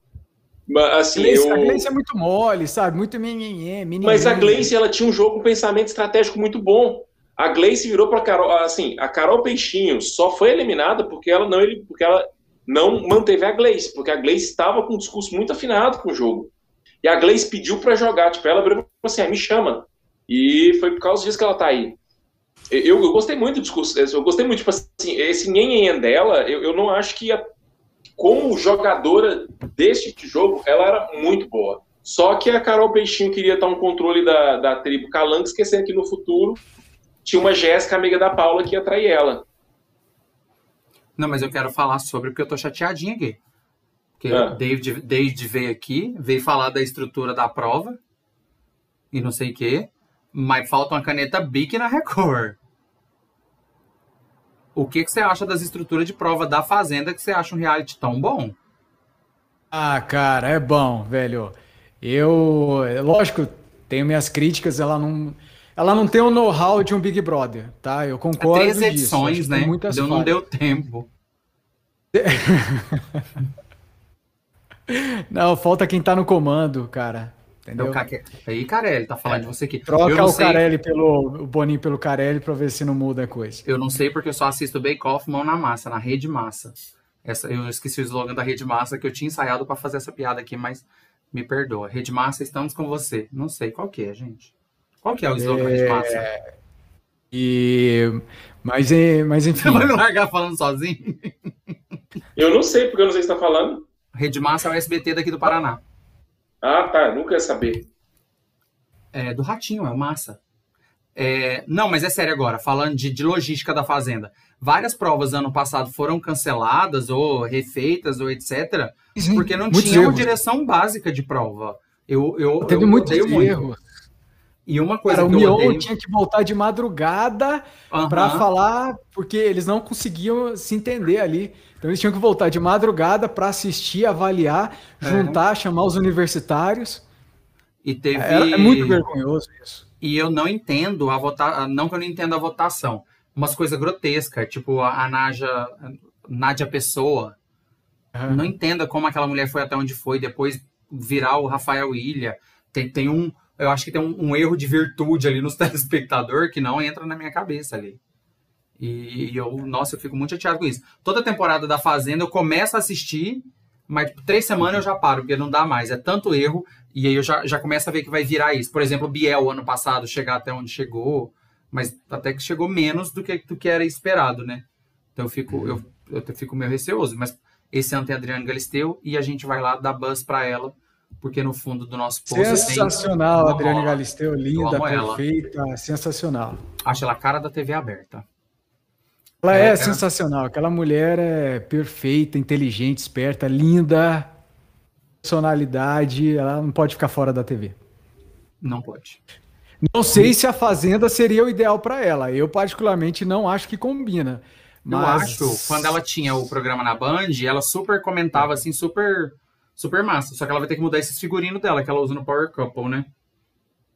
Assim, 0.78 1.22
Gleice, 1.22 1.48
eu... 1.48 1.54
A 1.54 1.56
Gleice 1.56 1.88
é 1.88 1.90
muito 1.90 2.16
mole, 2.16 2.66
sabe? 2.66 2.96
Muito 2.96 3.18
mimimi. 3.18 3.98
Mas 4.00 4.26
a 4.26 4.34
Gleice, 4.34 4.74
ela 4.74 4.88
tinha 4.88 5.08
um 5.08 5.12
jogo 5.12 5.34
com 5.34 5.40
um 5.40 5.42
pensamento 5.44 5.88
estratégico 5.88 6.38
muito 6.38 6.60
bom. 6.60 7.04
A 7.36 7.48
Gleice 7.48 7.88
virou 7.88 8.08
para 8.08 8.20
Carol, 8.20 8.50
assim, 8.58 8.96
a 8.98 9.08
Carol 9.08 9.42
Peixinho 9.42 10.00
só 10.00 10.30
foi 10.30 10.50
eliminada 10.50 11.04
porque 11.04 11.30
ela 11.30 11.48
não, 11.48 11.60
porque 11.88 12.04
ela 12.04 12.24
não 12.66 13.08
manteve 13.08 13.44
a 13.44 13.52
Gleice, 13.52 13.94
porque 13.94 14.10
a 14.10 14.16
Gleice 14.16 14.50
estava 14.50 14.82
com 14.82 14.94
um 14.94 14.98
discurso 14.98 15.34
muito 15.34 15.52
afinado 15.52 15.98
com 15.98 16.10
o 16.10 16.14
jogo. 16.14 16.50
E 17.02 17.08
a 17.08 17.16
Gleice 17.16 17.48
pediu 17.48 17.78
para 17.78 17.94
jogar, 17.94 18.30
tipo, 18.30 18.46
ela 18.46 18.62
virou 18.62 18.86
assim, 19.02 19.22
ah, 19.22 19.28
me 19.28 19.36
chama. 19.36 19.86
E 20.28 20.76
foi 20.78 20.90
por 20.92 21.00
causa 21.00 21.24
disso 21.24 21.38
que 21.38 21.44
ela 21.44 21.54
tá 21.54 21.66
aí. 21.66 21.94
Eu, 22.70 23.02
eu 23.02 23.12
gostei 23.12 23.34
muito 23.34 23.56
do 23.56 23.62
discurso, 23.62 23.98
eu 23.98 24.22
gostei 24.22 24.46
muito, 24.46 24.58
tipo 24.58 24.70
assim, 24.70 25.16
esse 25.16 25.50
nhenhen 25.50 25.98
dela, 25.98 26.42
eu, 26.42 26.62
eu 26.62 26.76
não 26.76 26.90
acho 26.90 27.16
que 27.16 27.26
ia 27.26 27.42
como 28.20 28.58
jogadora 28.58 29.46
deste 29.74 30.28
jogo, 30.28 30.62
ela 30.66 30.84
era 30.84 31.10
muito 31.22 31.48
boa. 31.48 31.80
Só 32.02 32.36
que 32.36 32.50
a 32.50 32.60
Carol 32.60 32.92
Peixinho 32.92 33.32
queria 33.32 33.54
estar 33.54 33.66
um 33.66 33.80
controle 33.80 34.22
da, 34.22 34.58
da 34.58 34.76
tribo 34.76 35.08
Calango, 35.08 35.44
esquecendo 35.44 35.86
que 35.86 35.94
no 35.94 36.04
futuro 36.04 36.52
tinha 37.24 37.40
uma 37.40 37.54
Jéssica, 37.54 37.96
amiga 37.96 38.18
da 38.18 38.28
Paula, 38.28 38.62
que 38.62 38.76
ia 38.76 38.84
trair 38.84 39.06
ela. 39.06 39.46
Não, 41.16 41.28
mas 41.28 41.40
eu 41.40 41.50
quero 41.50 41.70
falar 41.70 41.98
sobre 41.98 42.28
porque 42.28 42.42
eu 42.42 42.48
tô 42.48 42.58
chateadinha 42.58 43.14
aqui. 43.14 43.38
Porque 44.12 44.28
ah. 44.28 44.50
David, 44.50 45.00
David 45.00 45.48
veio 45.48 45.70
aqui, 45.70 46.14
veio 46.18 46.42
falar 46.42 46.68
da 46.68 46.82
estrutura 46.82 47.32
da 47.32 47.48
prova 47.48 47.98
e 49.10 49.22
não 49.22 49.30
sei 49.30 49.50
o 49.50 49.54
quê, 49.54 49.88
mas 50.30 50.68
falta 50.68 50.94
uma 50.94 51.02
caneta 51.02 51.40
Bic 51.40 51.78
na 51.78 51.86
Record. 51.86 52.56
O 54.80 54.86
que, 54.86 55.04
que 55.04 55.12
você 55.12 55.20
acha 55.20 55.44
das 55.44 55.60
estruturas 55.60 56.06
de 56.06 56.14
prova 56.14 56.46
da 56.46 56.62
Fazenda 56.62 57.12
que 57.12 57.20
você 57.20 57.32
acha 57.32 57.54
um 57.54 57.58
reality 57.58 57.98
tão 57.98 58.18
bom? 58.18 58.50
Ah, 59.70 60.00
cara, 60.00 60.48
é 60.48 60.58
bom, 60.58 61.04
velho. 61.04 61.52
Eu, 62.00 62.80
lógico, 63.04 63.46
tenho 63.86 64.06
minhas 64.06 64.30
críticas, 64.30 64.80
ela 64.80 64.98
não 64.98 65.34
ela 65.76 65.94
não 65.94 66.08
tem 66.08 66.22
o 66.22 66.30
know-how 66.30 66.82
de 66.82 66.94
um 66.94 67.00
Big 67.00 67.20
Brother, 67.20 67.68
tá? 67.82 68.06
Eu 68.06 68.18
concordo 68.18 68.60
Três 68.60 68.80
edições, 68.80 69.36
disso. 69.36 69.50
né? 69.50 69.66
Muitas 69.66 69.96
deu, 69.96 70.06
não 70.06 70.22
deu 70.22 70.40
tempo. 70.40 71.06
não, 75.30 75.54
falta 75.58 75.86
quem 75.86 76.00
tá 76.00 76.16
no 76.16 76.24
comando, 76.24 76.88
cara. 76.88 77.34
Entendeu? 77.62 77.92
Aí, 78.46 78.64
Carelli, 78.64 79.06
tá 79.06 79.16
falando 79.16 79.38
é. 79.38 79.40
de 79.40 79.46
você 79.46 79.66
aqui. 79.66 79.78
Troca 79.78 80.24
o 80.24 80.28
sei... 80.28 80.46
Carelli 80.46 80.78
pelo 80.78 81.42
o 81.42 81.46
Boninho 81.46 81.78
pelo 81.78 81.98
Carelli 81.98 82.40
pra 82.40 82.54
ver 82.54 82.70
se 82.70 82.84
não 82.84 82.94
muda 82.94 83.24
a 83.24 83.26
coisa. 83.26 83.62
Eu 83.66 83.76
não 83.76 83.90
sei 83.90 84.10
porque 84.10 84.30
eu 84.30 84.32
só 84.32 84.46
assisto 84.46 84.80
Bake 84.80 85.06
Off 85.06 85.30
mão 85.30 85.44
na 85.44 85.56
massa, 85.56 85.90
na 85.90 85.98
rede 85.98 86.26
massa. 86.26 86.72
Essa, 87.22 87.48
eu 87.48 87.68
esqueci 87.68 88.00
o 88.00 88.04
slogan 88.04 88.34
da 88.34 88.42
Rede 88.42 88.64
Massa 88.64 88.98
que 88.98 89.06
eu 89.06 89.12
tinha 89.12 89.28
ensaiado 89.28 89.66
para 89.66 89.76
fazer 89.76 89.98
essa 89.98 90.10
piada 90.10 90.40
aqui, 90.40 90.56
mas 90.56 90.86
me 91.32 91.44
perdoa. 91.44 91.88
Rede 91.88 92.10
Massa, 92.10 92.42
estamos 92.42 92.72
com 92.72 92.86
você. 92.86 93.28
Não 93.30 93.48
sei 93.48 93.70
qual 93.70 93.88
que 93.88 94.04
é, 94.04 94.14
gente. 94.14 94.54
Qual 95.00 95.14
que 95.14 95.26
é 95.26 95.30
o 95.30 95.36
slogan 95.36 95.62
é... 95.62 95.64
da 95.64 95.70
Rede 95.70 95.88
Massa? 95.88 96.16
É, 96.16 96.54
e 97.32 98.20
mas, 98.62 98.88
mas 99.26 99.46
enfim. 99.46 99.62
Você 99.62 99.70
vai 99.70 99.86
me 99.86 99.92
largar 99.92 100.28
falando 100.28 100.56
sozinho? 100.56 101.18
Eu 102.36 102.54
não 102.54 102.62
sei, 102.62 102.88
porque 102.88 103.02
eu 103.02 103.06
não 103.06 103.12
sei 103.12 103.22
se 103.22 103.28
está 103.28 103.38
falando. 103.38 103.86
Rede 104.14 104.40
Massa 104.40 104.68
é 104.68 104.72
o 104.72 104.74
SBT 104.74 105.14
daqui 105.14 105.30
do 105.30 105.38
Paraná. 105.38 105.80
Ah, 106.62 106.88
tá. 106.88 107.14
Nunca 107.14 107.34
ia 107.34 107.40
saber. 107.40 107.86
É 109.12 109.34
do 109.34 109.42
Ratinho, 109.42 109.86
é 109.86 109.90
o 109.90 109.96
Massa. 109.96 110.40
É, 111.14 111.64
não, 111.66 111.88
mas 111.88 112.04
é 112.04 112.08
sério 112.08 112.32
agora, 112.32 112.58
falando 112.58 112.94
de, 112.94 113.10
de 113.10 113.22
logística 113.22 113.74
da 113.74 113.82
Fazenda. 113.82 114.32
Várias 114.60 114.94
provas 114.94 115.34
ano 115.34 115.52
passado 115.52 115.92
foram 115.92 116.20
canceladas 116.20 117.10
ou 117.10 117.42
refeitas 117.42 118.20
ou 118.20 118.30
etc. 118.30 118.92
Sim, 119.18 119.34
porque 119.34 119.56
não 119.56 119.70
tinha 119.70 120.00
uma 120.00 120.04
erros. 120.04 120.14
direção 120.14 120.64
básica 120.64 121.12
de 121.12 121.22
prova. 121.22 121.76
Eu, 122.06 122.36
eu, 122.38 122.60
Teve 122.64 122.84
eu 122.84 122.88
muitos 122.88 123.10
odeio 123.10 123.28
muito. 123.28 123.76
E 124.70 124.80
uma 124.80 124.98
coisa 124.98 125.16
Cara, 125.16 125.26
o 125.26 125.30
que 125.30 125.34
eu 125.34 125.40
Mion 125.40 125.54
odeio... 125.54 125.78
tinha 125.80 125.96
que 125.96 126.08
voltar 126.08 126.44
de 126.44 126.54
madrugada 126.54 127.64
Aham. 127.92 128.08
para 128.08 128.30
falar, 128.30 128.96
porque 129.12 129.36
eles 129.36 129.66
não 129.66 129.80
conseguiam 129.80 130.56
se 130.56 130.76
entender 130.76 131.18
ali. 131.18 131.52
Então 131.76 131.90
eles 131.90 131.98
tinham 131.98 132.12
que 132.12 132.20
voltar 132.20 132.50
de 132.50 132.60
madrugada 132.60 133.28
para 133.28 133.48
assistir, 133.48 134.06
avaliar, 134.06 134.76
É. 135.02 135.06
juntar, 135.08 135.56
chamar 135.56 135.82
os 135.82 135.96
universitários. 135.96 137.02
E 137.84 137.96
teve... 137.96 138.18
É, 138.22 138.52
é 138.52 138.56
muito 138.56 138.86
vergonhoso 138.86 139.48
isso. 139.60 139.90
E 140.00 140.16
eu 140.16 140.30
não 140.30 140.46
entendo 140.46 141.10
a 141.10 141.18
votação. 141.18 141.66
Não 141.68 141.88
que 141.88 141.96
eu 141.96 141.98
não 141.98 142.06
entenda 142.06 142.36
a 142.36 142.38
votação. 142.38 143.02
Umas 143.34 143.56
coisas 143.56 143.76
grotescas, 143.76 144.48
tipo 144.48 144.80
a, 144.80 145.04
a 145.04 145.08
Naja, 145.08 145.66
Nádia 146.28 146.66
Pessoa. 146.68 147.34
Aham. 148.14 148.36
Não 148.36 148.44
entenda 148.44 148.86
como 148.86 149.08
aquela 149.08 149.26
mulher 149.26 149.48
foi 149.48 149.62
até 149.62 149.74
onde 149.76 149.94
foi, 149.94 150.20
depois 150.20 150.64
virar 150.92 151.38
o 151.38 151.48
Rafael 151.48 151.92
Ilha. 151.92 152.36
Tem, 152.72 152.88
tem 152.88 153.08
um. 153.08 153.32
Eu 153.60 153.70
acho 153.70 153.84
que 153.84 153.92
tem 153.92 154.00
um, 154.00 154.30
um 154.30 154.36
erro 154.36 154.56
de 154.56 154.66
virtude 154.66 155.28
ali 155.28 155.40
nos 155.40 155.54
telespectador 155.56 156.50
que 156.50 156.60
não 156.60 156.80
entra 156.80 157.04
na 157.04 157.16
minha 157.16 157.30
cabeça 157.30 157.76
ali. 157.76 158.00
E, 158.80 159.30
e 159.30 159.36
eu, 159.36 159.52
nossa, 159.66 159.94
eu 159.94 160.00
fico 160.00 160.16
muito 160.16 160.30
chateado 160.30 160.58
com 160.58 160.64
isso. 160.64 160.80
Toda 161.04 161.22
temporada 161.22 161.68
da 161.68 161.78
Fazenda 161.78 162.24
eu 162.24 162.28
começo 162.28 162.74
a 162.74 162.78
assistir, 162.78 163.42
mas 163.86 164.08
tipo, 164.08 164.22
três 164.22 164.46
semanas 164.46 164.76
eu 164.76 164.82
já 164.82 164.94
paro, 164.94 165.22
porque 165.22 165.36
não 165.36 165.50
dá 165.50 165.66
mais. 165.66 165.90
É 165.90 165.96
tanto 165.98 166.34
erro, 166.34 166.64
e 166.94 167.06
aí 167.06 167.14
eu 167.14 167.22
já, 167.22 167.46
já 167.46 167.58
começo 167.58 167.90
a 167.90 167.92
ver 167.92 168.02
que 168.02 168.08
vai 168.08 168.24
virar 168.24 168.54
isso. 168.54 168.72
Por 168.72 168.80
exemplo, 168.80 169.06
o 169.06 169.10
Biel, 169.10 169.50
ano 169.50 169.64
passado, 169.64 170.06
chegar 170.06 170.36
até 170.36 170.50
onde 170.50 170.70
chegou, 170.70 171.34
mas 171.70 171.94
até 172.08 172.32
que 172.32 172.42
chegou 172.42 172.68
menos 172.68 173.12
do 173.12 173.22
que, 173.22 173.44
do 173.46 173.56
que 173.56 173.68
era 173.68 173.84
esperado, 173.84 174.46
né? 174.46 174.64
Então 175.12 175.26
eu 175.26 175.28
fico, 175.28 175.66
eu, 175.68 175.84
eu 176.10 176.22
fico 176.34 176.56
meio 176.56 176.70
receoso. 176.70 177.14
Mas 177.18 177.38
esse 177.70 177.94
ano 177.94 178.06
tem 178.06 178.14
a 178.14 178.18
Adriane 178.18 178.46
Galisteu 178.46 178.98
e 179.04 179.18
a 179.18 179.20
gente 179.20 179.44
vai 179.44 179.60
lá 179.60 179.76
dar 179.76 179.92
buzz 179.92 180.22
pra 180.22 180.44
ela, 180.46 180.72
porque 181.20 181.42
no 181.42 181.52
fundo 181.52 181.86
do 181.86 181.96
nosso 181.96 182.22
post 182.24 182.44
tem. 182.44 182.56
Sensacional, 182.56 183.44
uma 183.46 183.54
Adriane. 183.54 183.84
Galisteu, 183.84 184.34
linda, 184.34 184.76
amo 184.76 184.86
ela. 184.86 185.16
perfeita, 185.16 185.76
sensacional. 185.76 186.56
Acho 186.84 187.04
ela 187.04 187.12
a 187.12 187.16
cara 187.16 187.38
da 187.38 187.50
TV 187.50 187.72
aberta. 187.72 188.24
Ela 189.42 189.56
É, 189.56 189.68
é, 189.68 189.68
é. 189.70 189.76
sensacional. 189.76 190.46
Aquela 190.46 190.70
mulher 190.70 191.18
é 191.18 191.60
perfeita, 191.60 192.38
inteligente, 192.38 192.98
esperta, 192.98 193.48
linda, 193.48 194.28
personalidade. 195.20 196.36
Ela 196.36 196.60
não 196.60 196.70
pode 196.70 196.94
ficar 196.94 197.08
fora 197.08 197.32
da 197.32 197.44
TV. 197.44 197.74
Não 198.60 198.82
pode. 198.82 199.22
Não 199.94 200.02
sei 200.02 200.34
se 200.34 200.46
a 200.46 200.52
Fazenda 200.52 201.08
seria 201.08 201.42
o 201.44 201.48
ideal 201.48 201.78
para 201.78 202.04
ela. 202.04 202.30
Eu, 202.30 202.48
particularmente, 202.48 203.24
não 203.24 203.48
acho 203.48 203.66
que 203.66 203.78
combina. 203.78 204.42
Eu 204.84 204.98
Mas... 204.98 205.22
acho, 205.22 205.66
quando 205.66 205.86
ela 205.86 206.00
tinha 206.00 206.34
o 206.34 206.46
programa 206.48 206.82
na 206.84 206.94
Band, 206.94 207.28
ela 207.42 207.62
super 207.62 208.02
comentava 208.02 208.52
assim, 208.52 208.72
super 208.72 209.34
super 209.80 210.04
massa. 210.04 210.34
Só 210.34 210.44
que 210.44 210.50
ela 210.50 210.60
vai 210.60 210.68
ter 210.68 210.74
que 210.74 210.82
mudar 210.82 210.98
esses 210.98 211.18
figurinos 211.18 211.62
dela 211.62 211.82
que 211.82 211.88
ela 211.88 212.00
usa 212.00 212.12
no 212.12 212.22
Power 212.22 212.50
Couple, 212.52 212.86
né? 212.86 213.06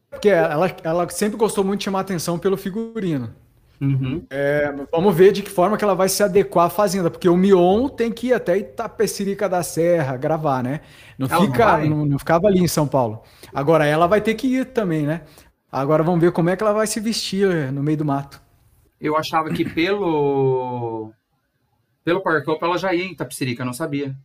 Porque 0.09 0.31
ela, 0.31 0.75
ela 0.83 1.09
sempre 1.11 1.37
gostou 1.37 1.63
muito 1.63 1.81
de 1.81 1.85
chamar 1.85 2.01
atenção 2.01 2.39
pelo 2.39 2.57
figurino. 2.57 3.35
Uhum. 3.81 4.25
É, 4.31 4.73
vamos 4.91 5.15
ver 5.15 5.33
de 5.33 5.43
que 5.43 5.51
forma 5.51 5.77
que 5.77 5.85
ela 5.85 5.95
vai 5.95 6.09
se 6.09 6.23
adequar 6.23 6.67
à 6.67 6.71
Fazenda. 6.71 7.11
Porque 7.11 7.29
o 7.29 7.37
Mion 7.37 7.89
tem 7.89 8.11
que 8.11 8.29
ir 8.29 8.33
até 8.33 8.57
Itapecerica 8.57 9.47
da 9.47 9.63
Serra 9.63 10.17
gravar, 10.17 10.63
né? 10.63 10.81
Não, 11.19 11.27
Ela 11.27 11.45
fica, 11.45 11.79
não, 11.85 12.07
não 12.07 12.19
ficava 12.19 12.47
ali 12.47 12.61
em 12.61 12.69
São 12.69 12.87
Paulo. 12.87 13.23
Agora 13.53 13.85
ela 13.85 14.07
vai 14.07 14.23
ter 14.23 14.35
que 14.35 14.47
ir 14.47 14.67
também, 14.67 15.03
né? 15.03 15.23
Agora 15.71 16.03
vamos 16.03 16.21
ver 16.21 16.33
como 16.33 16.49
é 16.49 16.57
que 16.57 16.63
ela 16.63 16.73
vai 16.73 16.87
se 16.87 16.99
vestir 16.99 17.71
no 17.73 17.83
meio 17.83 17.99
do 17.99 18.05
mato. 18.07 18.41
Eu 18.99 19.19
achava 19.19 19.51
que 19.51 19.69
pelo 19.69 21.13
pelo 22.03 22.23
Power 22.23 22.43
Couple 22.43 22.69
ela 22.69 22.79
já 22.79 22.95
ia 22.95 23.05
em 23.05 23.13
Itapecerica, 23.13 23.65
não 23.65 23.73
sabia. 23.75 24.17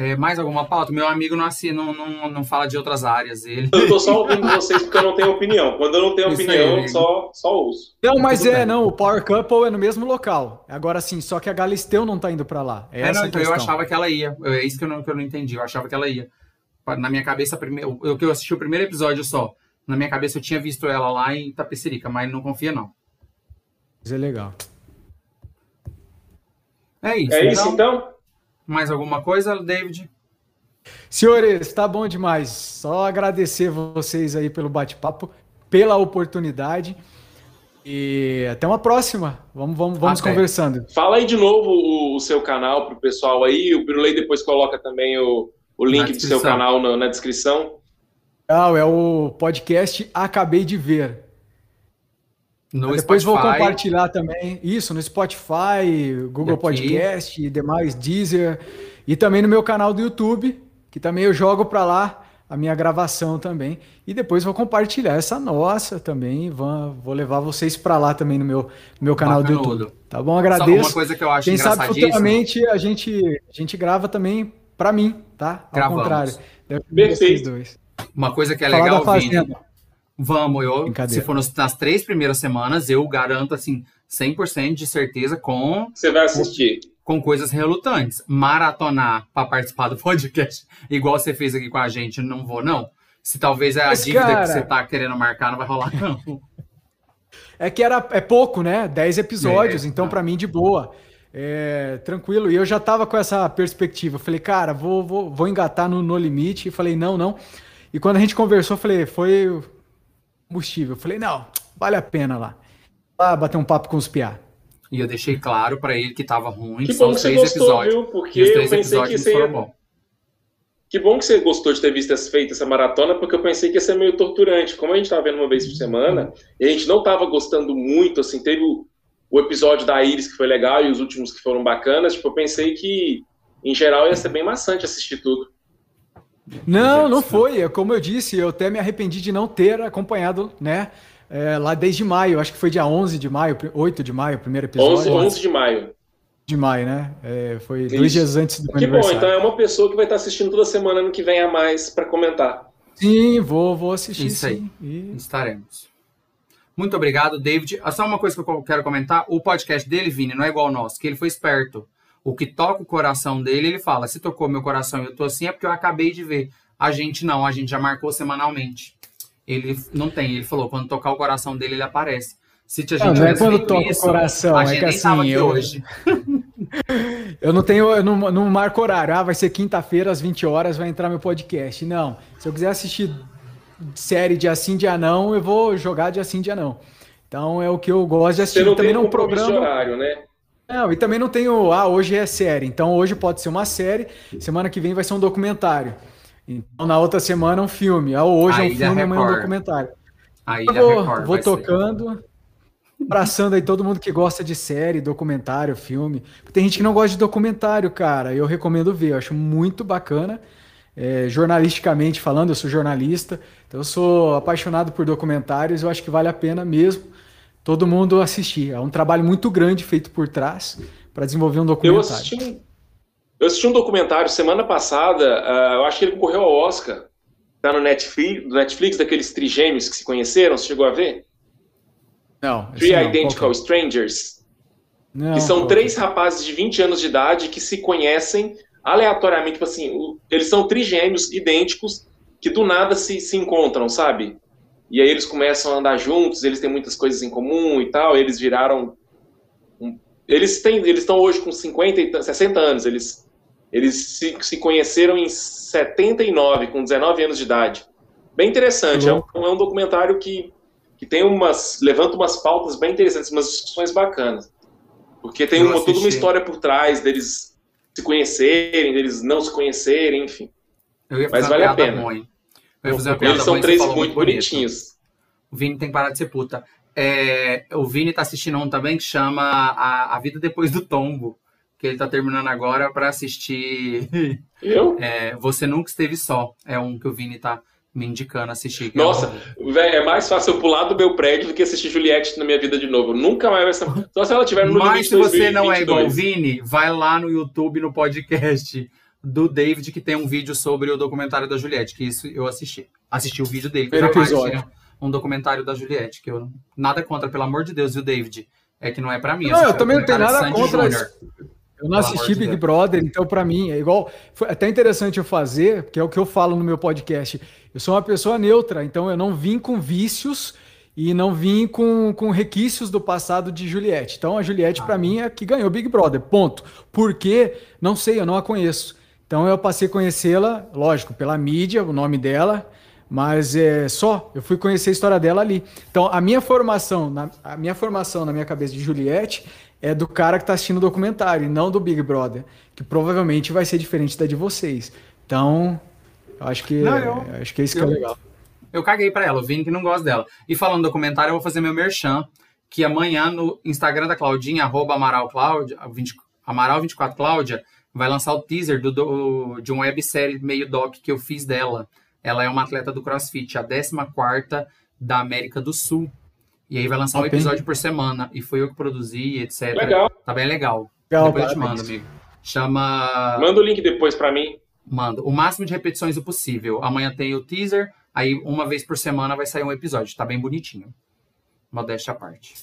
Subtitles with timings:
[0.00, 0.92] É, mais alguma pauta?
[0.92, 3.44] Meu amigo não, assi- não, não, não fala de outras áreas.
[3.44, 3.68] Ele...
[3.72, 5.76] Eu tô só ouvindo vocês porque eu não tenho opinião.
[5.76, 6.82] Quando eu não tenho Isso opinião, aí.
[6.82, 7.96] eu só, só ouço.
[8.00, 8.66] Não, mas tudo é, bem.
[8.66, 10.64] não, o Power Couple é no mesmo local.
[10.68, 12.88] Agora sim, só que a Galisteu não tá indo pra lá.
[12.92, 14.36] É É, essa não, a então eu achava que ela ia.
[14.44, 15.56] É isso que eu não, que eu não entendi.
[15.56, 16.28] Eu achava que ela ia.
[16.86, 19.52] Na minha cabeça, primeiro, eu que eu assisti o primeiro episódio só.
[19.84, 22.92] Na minha cabeça eu tinha visto ela lá em Itapecerica, mas não confia não.
[24.00, 24.54] Mas é legal.
[27.02, 27.34] É isso.
[27.34, 28.08] É então, isso então?
[28.68, 30.10] Mais alguma coisa, David?
[31.08, 32.50] Senhores, tá bom demais.
[32.50, 35.30] Só agradecer vocês aí pelo bate-papo,
[35.70, 36.94] pela oportunidade.
[37.82, 39.38] E até uma próxima.
[39.54, 40.28] Vamos, vamos, vamos Até.
[40.28, 40.84] conversando.
[40.92, 43.74] Fala aí de novo o, o seu canal pro pessoal aí.
[43.74, 47.78] O Birulei depois coloca também o, o link do seu canal na, na descrição.
[48.46, 51.24] Ah, é o podcast Acabei de Ver.
[52.72, 53.58] No Depois vou Spotify.
[53.58, 56.62] compartilhar também isso no Spotify, Google Aqui.
[56.62, 58.58] Podcast e demais, Deezer.
[59.06, 62.74] E também no meu canal do YouTube, que também eu jogo para lá a minha
[62.74, 63.78] gravação também.
[64.06, 66.50] E depois vou compartilhar essa nossa também.
[66.50, 68.62] Vou, vou levar vocês para lá também no meu,
[69.00, 69.84] no meu canal do Bacanudo.
[69.84, 69.98] YouTube.
[70.08, 70.32] Tá bom?
[70.32, 70.86] Só Agradeço.
[70.86, 73.12] uma coisa que eu acho Quem sabe futuramente a gente,
[73.48, 75.64] a gente grava também para mim, tá?
[75.66, 76.02] Ao Gravamos.
[76.02, 76.32] contrário.
[76.68, 77.78] Deve ser Perfeito.
[78.14, 79.67] Uma coisa que é Falar legal, Vini.
[80.18, 85.36] Vamos, eu, se for nos- nas três primeiras semanas, eu garanto, assim, 100% de certeza
[85.36, 86.80] com, Você vai assistir.
[87.04, 88.22] com coisas relutantes.
[88.26, 92.90] Maratonar para participar do podcast, igual você fez aqui com a gente, não vou, não.
[93.22, 95.92] Se talvez é a Mas, dívida cara- que você tá querendo marcar, não vai rolar,
[95.94, 96.18] não.
[97.58, 98.88] É que era, é pouco, né?
[98.88, 100.10] 10 episódios, É, então tá.
[100.10, 100.92] pra mim de boa.
[101.34, 102.50] É, tranquilo.
[102.50, 104.14] E eu já tava com essa perspectiva.
[104.16, 106.68] Eu falei, cara, vou, vou, vou engatar no, no limite.
[106.68, 107.36] E falei, não, não.
[107.92, 109.60] E quando a gente conversou, eu falei, foi
[110.48, 110.94] combustível.
[110.94, 111.46] Eu falei, não,
[111.76, 112.56] vale a pena lá.
[113.18, 114.38] Lá bater um papo com os piá.
[114.90, 117.28] E eu deixei claro para ele que tava ruim, Que que são bom que você
[117.28, 117.94] três gostou, episódios.
[117.94, 118.04] viu?
[118.04, 119.52] Porque os eu três pensei que episódios você foram ia...
[119.52, 119.78] bons.
[120.90, 123.68] Que bom que você gostou de ter visto essa, feito essa maratona, porque eu pensei
[123.68, 124.74] que ia ser meio torturante.
[124.74, 127.74] Como a gente tava vendo uma vez por semana, e a gente não tava gostando
[127.76, 128.86] muito, assim, teve o,
[129.30, 132.32] o episódio da Iris que foi legal e os últimos que foram bacanas, tipo, eu
[132.32, 133.22] pensei que,
[133.62, 135.50] em geral, ia ser bem maçante assistir tudo.
[136.66, 137.60] Não, não foi.
[137.62, 140.90] É Como eu disse, eu até me arrependi de não ter acompanhado, né?
[141.30, 142.40] é, lá desde maio.
[142.40, 144.96] Acho que foi dia 11 de maio, 8 de maio, o primeiro episódio.
[144.96, 145.90] 11, 11 de maio.
[146.46, 147.12] de maio, né?
[147.22, 147.96] É, foi Isso.
[147.96, 149.16] dois dias antes do meu Que bom, aniversário.
[149.18, 151.90] então é uma pessoa que vai estar assistindo toda semana ano que vem a mais
[151.90, 152.66] para comentar.
[152.94, 154.56] Sim, vou, vou assistir Isso aí.
[154.56, 154.70] sim.
[154.80, 155.86] E- Estaremos.
[156.76, 157.78] Muito obrigado, David.
[157.82, 160.66] Ah, Só uma coisa que eu quero comentar: o podcast dele, Vini, não é igual
[160.66, 161.86] ao nosso, que ele foi esperto.
[162.24, 165.24] O que toca o coração dele, ele fala: se tocou meu coração e eu tô
[165.24, 166.50] assim, é porque eu acabei de ver.
[166.78, 168.96] A gente não, a gente já marcou semanalmente.
[169.46, 172.36] Ele não tem, ele falou: quando tocar o coração dele, ele aparece.
[172.66, 174.84] Se a gente não, não é quando toca isso, o coração, a é gente que
[174.84, 175.46] assim, eu...
[175.46, 175.82] hoje.
[177.40, 179.14] eu não tenho, eu não, não marco horário.
[179.14, 181.82] Ah, vai ser quinta-feira às 20 horas, vai entrar meu podcast.
[181.86, 182.18] Não.
[182.38, 183.10] Se eu quiser assistir
[183.94, 186.78] série de assim dia não, eu vou jogar de assim dia não.
[187.26, 188.60] Então é o que eu gosto de assistir.
[188.60, 190.24] Você não também tem não programa horário, né?
[190.68, 192.66] Não, e também não tenho, ah, hoje é série.
[192.66, 194.06] Então hoje pode ser uma série,
[194.38, 195.94] semana que vem vai ser um documentário.
[196.46, 198.14] Então na outra semana um filme.
[198.14, 199.88] Ah, hoje é um filme, amanhã é um documentário.
[200.44, 202.16] Aí eu vou, vou tocando.
[202.16, 202.24] Ser
[203.00, 206.22] abraçando aí todo mundo que gosta de série, documentário, filme.
[206.52, 208.34] Tem gente que não gosta de documentário, cara.
[208.34, 210.40] Eu recomendo ver, eu acho muito bacana.
[210.96, 216.10] É, jornalisticamente falando, eu sou jornalista, então eu sou apaixonado por documentários, eu acho que
[216.10, 217.04] vale a pena mesmo
[217.68, 218.72] todo mundo assistir.
[218.72, 220.80] É um trabalho muito grande feito por trás
[221.12, 221.96] para desenvolver um documentário.
[221.96, 222.60] Eu assisti um,
[223.38, 227.04] eu assisti um documentário semana passada, uh, eu acho que ele concorreu ao Oscar,
[227.60, 231.26] tá no Netflix, Netflix daqueles trigêmeos que se conheceram, você chegou a ver?
[232.40, 232.72] Não.
[232.72, 234.42] Three não, Identical Strangers.
[235.14, 239.64] Não, que são três rapazes de 20 anos de idade que se conhecem aleatoriamente, tipo
[239.64, 242.06] assim, eles são trigêmeos idênticos
[242.40, 244.38] que do nada se, se encontram, sabe?
[244.90, 248.16] E aí eles começam a andar juntos, eles têm muitas coisas em comum e tal,
[248.16, 248.96] eles viraram
[249.80, 253.28] um, eles têm, eles estão hoje com 50 60 anos, eles
[253.70, 257.84] eles se, se conheceram em 79, com 19 anos de idade.
[258.34, 260.52] Bem interessante, é um, é um documentário que
[260.98, 261.78] que tem umas.
[261.80, 264.52] levanta umas pautas bem interessantes, umas discussões bacanas.
[265.22, 267.56] Porque tem uma, toda uma história por trás deles
[267.94, 270.50] se conhecerem, deles não se conhecerem, enfim.
[271.30, 272.02] Mas vale a pena.
[272.82, 274.96] Eles são três muito, muito bonitinhos.
[275.50, 276.64] O Vini tem que parar de ser puta.
[276.94, 281.38] É, o Vini tá assistindo um também que chama a, a Vida Depois do Tombo.
[281.78, 284.08] Que ele tá terminando agora para assistir.
[284.60, 284.96] Eu?
[284.98, 286.54] É, Você Nunca Esteve Só.
[286.66, 287.62] É um que o Vini tá
[287.94, 288.92] me indicando assistir.
[288.94, 292.38] Nossa, é, velho, é mais fácil eu pular do meu prédio do que assistir Juliette
[292.38, 293.12] na minha vida de novo.
[293.12, 294.08] Nunca mais vai ser.
[294.12, 295.54] Só se ela tiver no Mas se você 2022.
[295.54, 298.88] não é igual o Vini, vai lá no YouTube, no podcast
[299.22, 302.88] do David, que tem um vídeo sobre o documentário da Juliette, que isso eu assisti.
[303.10, 303.88] Assisti o vídeo dele.
[303.88, 304.64] Primeiro episódio.
[305.00, 308.48] Um documentário da Juliette, que eu nada contra, pelo amor de Deus, viu, David?
[308.80, 309.48] É que não é para mim.
[309.48, 310.88] Não, eu também não tenho nada contra.
[311.80, 314.10] Eu não assisti Big Brother, então para mim é igual.
[314.34, 317.40] Foi até interessante eu fazer, que é o que eu falo no meu podcast.
[317.72, 320.54] Eu sou uma pessoa neutra, então eu não vim com vícios
[320.96, 324.16] e não vim com, com requisitos do passado de Juliette.
[324.18, 324.84] Então a Juliette, ah.
[324.84, 326.20] para mim, é que ganhou Big Brother.
[326.20, 326.64] Ponto.
[326.90, 327.56] Por quê?
[327.80, 328.97] Não sei, eu não a conheço.
[329.28, 332.66] Então eu passei a conhecê-la, lógico, pela mídia, o nome dela,
[333.10, 334.32] mas é só.
[334.34, 335.62] Eu fui conhecer a história dela ali.
[335.90, 339.44] Então a minha formação, na, a minha formação na minha cabeça de Juliette
[339.82, 342.42] é do cara que está assistindo o documentário, e não do Big Brother,
[342.74, 344.90] que provavelmente vai ser diferente da de vocês.
[345.26, 345.78] Então,
[346.40, 348.18] acho que não, eu, acho que é isso eu, que é legal.
[348.72, 350.26] Eu caguei para ela, o Vini que não gosta dela.
[350.48, 352.24] E falando do documentário, eu vou fazer meu merchan,
[352.70, 356.14] que amanhã no Instagram da Claudinha, arroba Amaral Cláudia, 20,
[356.46, 357.62] Amaral24 Cláudia,
[357.98, 361.88] vai lançar o teaser do, do, de uma websérie meio doc que eu fiz dela.
[362.22, 363.96] Ela é uma atleta do CrossFit, a 14
[365.00, 366.10] da América do Sul.
[366.70, 368.30] E aí vai lançar um episódio por semana.
[368.32, 369.74] E foi eu que produzi, etc.
[369.74, 370.10] Legal.
[370.24, 370.90] Tá bem legal.
[371.10, 372.04] legal depois eu te mando, amigo.
[372.42, 373.36] Chama.
[373.40, 374.58] Manda o link depois para mim.
[374.86, 375.26] Mando.
[375.26, 376.82] O máximo de repetições o possível.
[376.84, 377.92] Amanhã tem o teaser.
[378.14, 380.16] Aí, uma vez por semana, vai sair um episódio.
[380.16, 380.92] Tá bem bonitinho.
[381.70, 382.54] Modéstia à parte.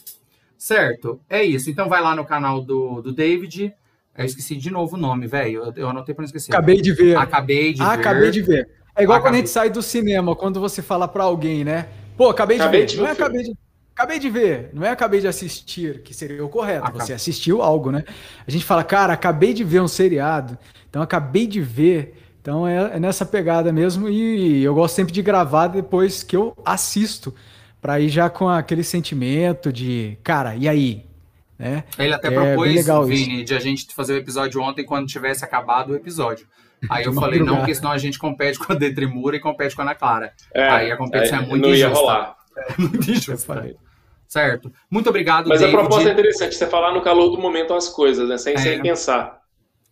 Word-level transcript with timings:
Certo. 0.58 1.20
É 1.30 1.44
isso. 1.44 1.70
Então 1.70 1.90
vai 1.90 2.02
lá 2.02 2.16
no 2.16 2.26
canal 2.26 2.62
do, 2.62 3.02
do 3.02 3.12
David. 3.12 3.74
Eu 4.18 4.26
esqueci 4.26 4.56
de 4.56 4.72
novo 4.72 4.96
o 4.96 5.00
nome, 5.00 5.28
velho. 5.28 5.66
Eu, 5.66 5.74
eu 5.76 5.90
anotei 5.90 6.16
pra 6.16 6.22
não 6.22 6.26
esquecer. 6.26 6.52
Acabei 6.52 6.82
de 6.82 6.94
ver. 6.94 7.18
Acabei 7.18 7.74
de 7.74 7.82
ah, 7.82 7.96
ver. 7.96 8.00
Acabei 8.00 8.32
de 8.32 8.42
ver. 8.42 8.70
É 8.96 9.04
igual 9.04 9.18
acabei. 9.18 9.22
quando 9.22 9.34
a 9.36 9.38
gente 9.38 9.50
sai 9.50 9.70
do 9.70 9.82
cinema, 9.82 10.36
quando 10.36 10.60
você 10.60 10.82
fala 10.82 11.08
pra 11.08 11.24
alguém, 11.24 11.64
né? 11.66 11.88
Pô, 12.16 12.30
acabei 12.30 12.58
de 12.58 12.64
acabei 12.64 12.82
ver. 12.82 12.86
De 12.88 12.98
não 12.98 13.08
é 13.08 13.12
acabei 13.12 13.44
de 13.44 13.58
Acabei 13.96 14.20
de 14.20 14.30
ver, 14.30 14.72
não 14.74 14.86
é 14.86 14.90
acabei 14.90 15.22
de 15.22 15.28
assistir, 15.28 16.02
que 16.02 16.14
seria 16.14 16.44
o 16.44 16.50
correto. 16.50 16.92
Você 16.92 17.14
assistiu 17.14 17.62
algo, 17.62 17.94
né? 17.94 18.04
A 18.46 18.52
gente 18.52 18.66
fala, 18.66 18.84
cara, 18.84 19.14
acabei 19.14 19.54
de 19.54 19.64
ver 19.64 19.82
um 19.82 19.88
seriado, 19.88 20.58
então 20.90 21.02
acabei 21.02 21.48
de 21.48 21.62
ver. 21.62 22.22
Então 22.42 22.68
é, 22.68 22.98
é 22.98 23.00
nessa 23.00 23.26
pegada 23.26 23.72
mesmo. 23.72 24.10
E 24.10 24.62
eu 24.62 24.76
gosto 24.76 24.96
sempre 24.96 25.14
de 25.14 25.22
gravar 25.22 25.68
depois 25.68 26.24
que 26.24 26.36
eu 26.36 26.54
assisto, 26.66 27.34
para 27.82 27.98
ir 27.98 28.10
já 28.10 28.30
com 28.30 28.50
aquele 28.50 28.84
sentimento 28.84 29.72
de, 29.72 30.18
cara, 30.22 30.58
e 30.58 30.68
aí? 30.68 31.06
Né? 31.58 31.84
Ele 31.98 32.14
até 32.14 32.28
é 32.28 32.32
propôs, 32.32 32.88
Vini, 33.08 33.38
isso. 33.38 33.46
de 33.46 33.56
a 33.56 33.60
gente 33.60 33.94
fazer 33.94 34.14
o 34.14 34.18
episódio 34.18 34.62
ontem 34.62 34.86
quando 34.86 35.08
tivesse 35.08 35.44
acabado 35.44 35.92
o 35.92 35.96
episódio. 35.96 36.48
Aí 36.90 37.06
eu 37.06 37.14
falei, 37.14 37.40
não, 37.40 37.58
porque 37.58 37.74
senão 37.74 37.92
a 37.92 37.98
gente 37.98 38.20
compete 38.20 38.60
com 38.60 38.72
a 38.72 38.76
Detrimura 38.76 39.36
e 39.36 39.40
compete 39.40 39.76
com 39.76 39.82
a 39.82 39.86
Ana 39.86 39.96
Clara. 39.96 40.34
É, 40.54 40.68
aí 40.68 40.92
a 40.92 40.98
competição 40.98 41.40
é, 41.40 41.44
é 41.44 41.46
muito 41.46 41.64
não 41.64 41.74
injusta. 41.74 41.90
Ia 41.90 41.96
rolar. 41.96 42.36
É 42.58 42.74
muito 42.78 43.12
injusta. 43.12 43.76
Certo. 44.28 44.72
Muito 44.92 45.10
obrigado, 45.10 45.48
Mas 45.48 45.62
David. 45.62 45.76
a 45.76 45.80
proposta 45.80 46.10
é 46.10 46.12
interessante, 46.12 46.56
você 46.56 46.68
falar 46.68 46.94
no 46.94 47.02
calor 47.02 47.30
do 47.30 47.42
momento 47.42 47.74
as 47.74 47.90
coisas, 47.90 48.28
né? 48.28 48.38
Sem, 48.38 48.54
é. 48.54 48.58
sem 48.58 48.82
pensar. 48.82 49.40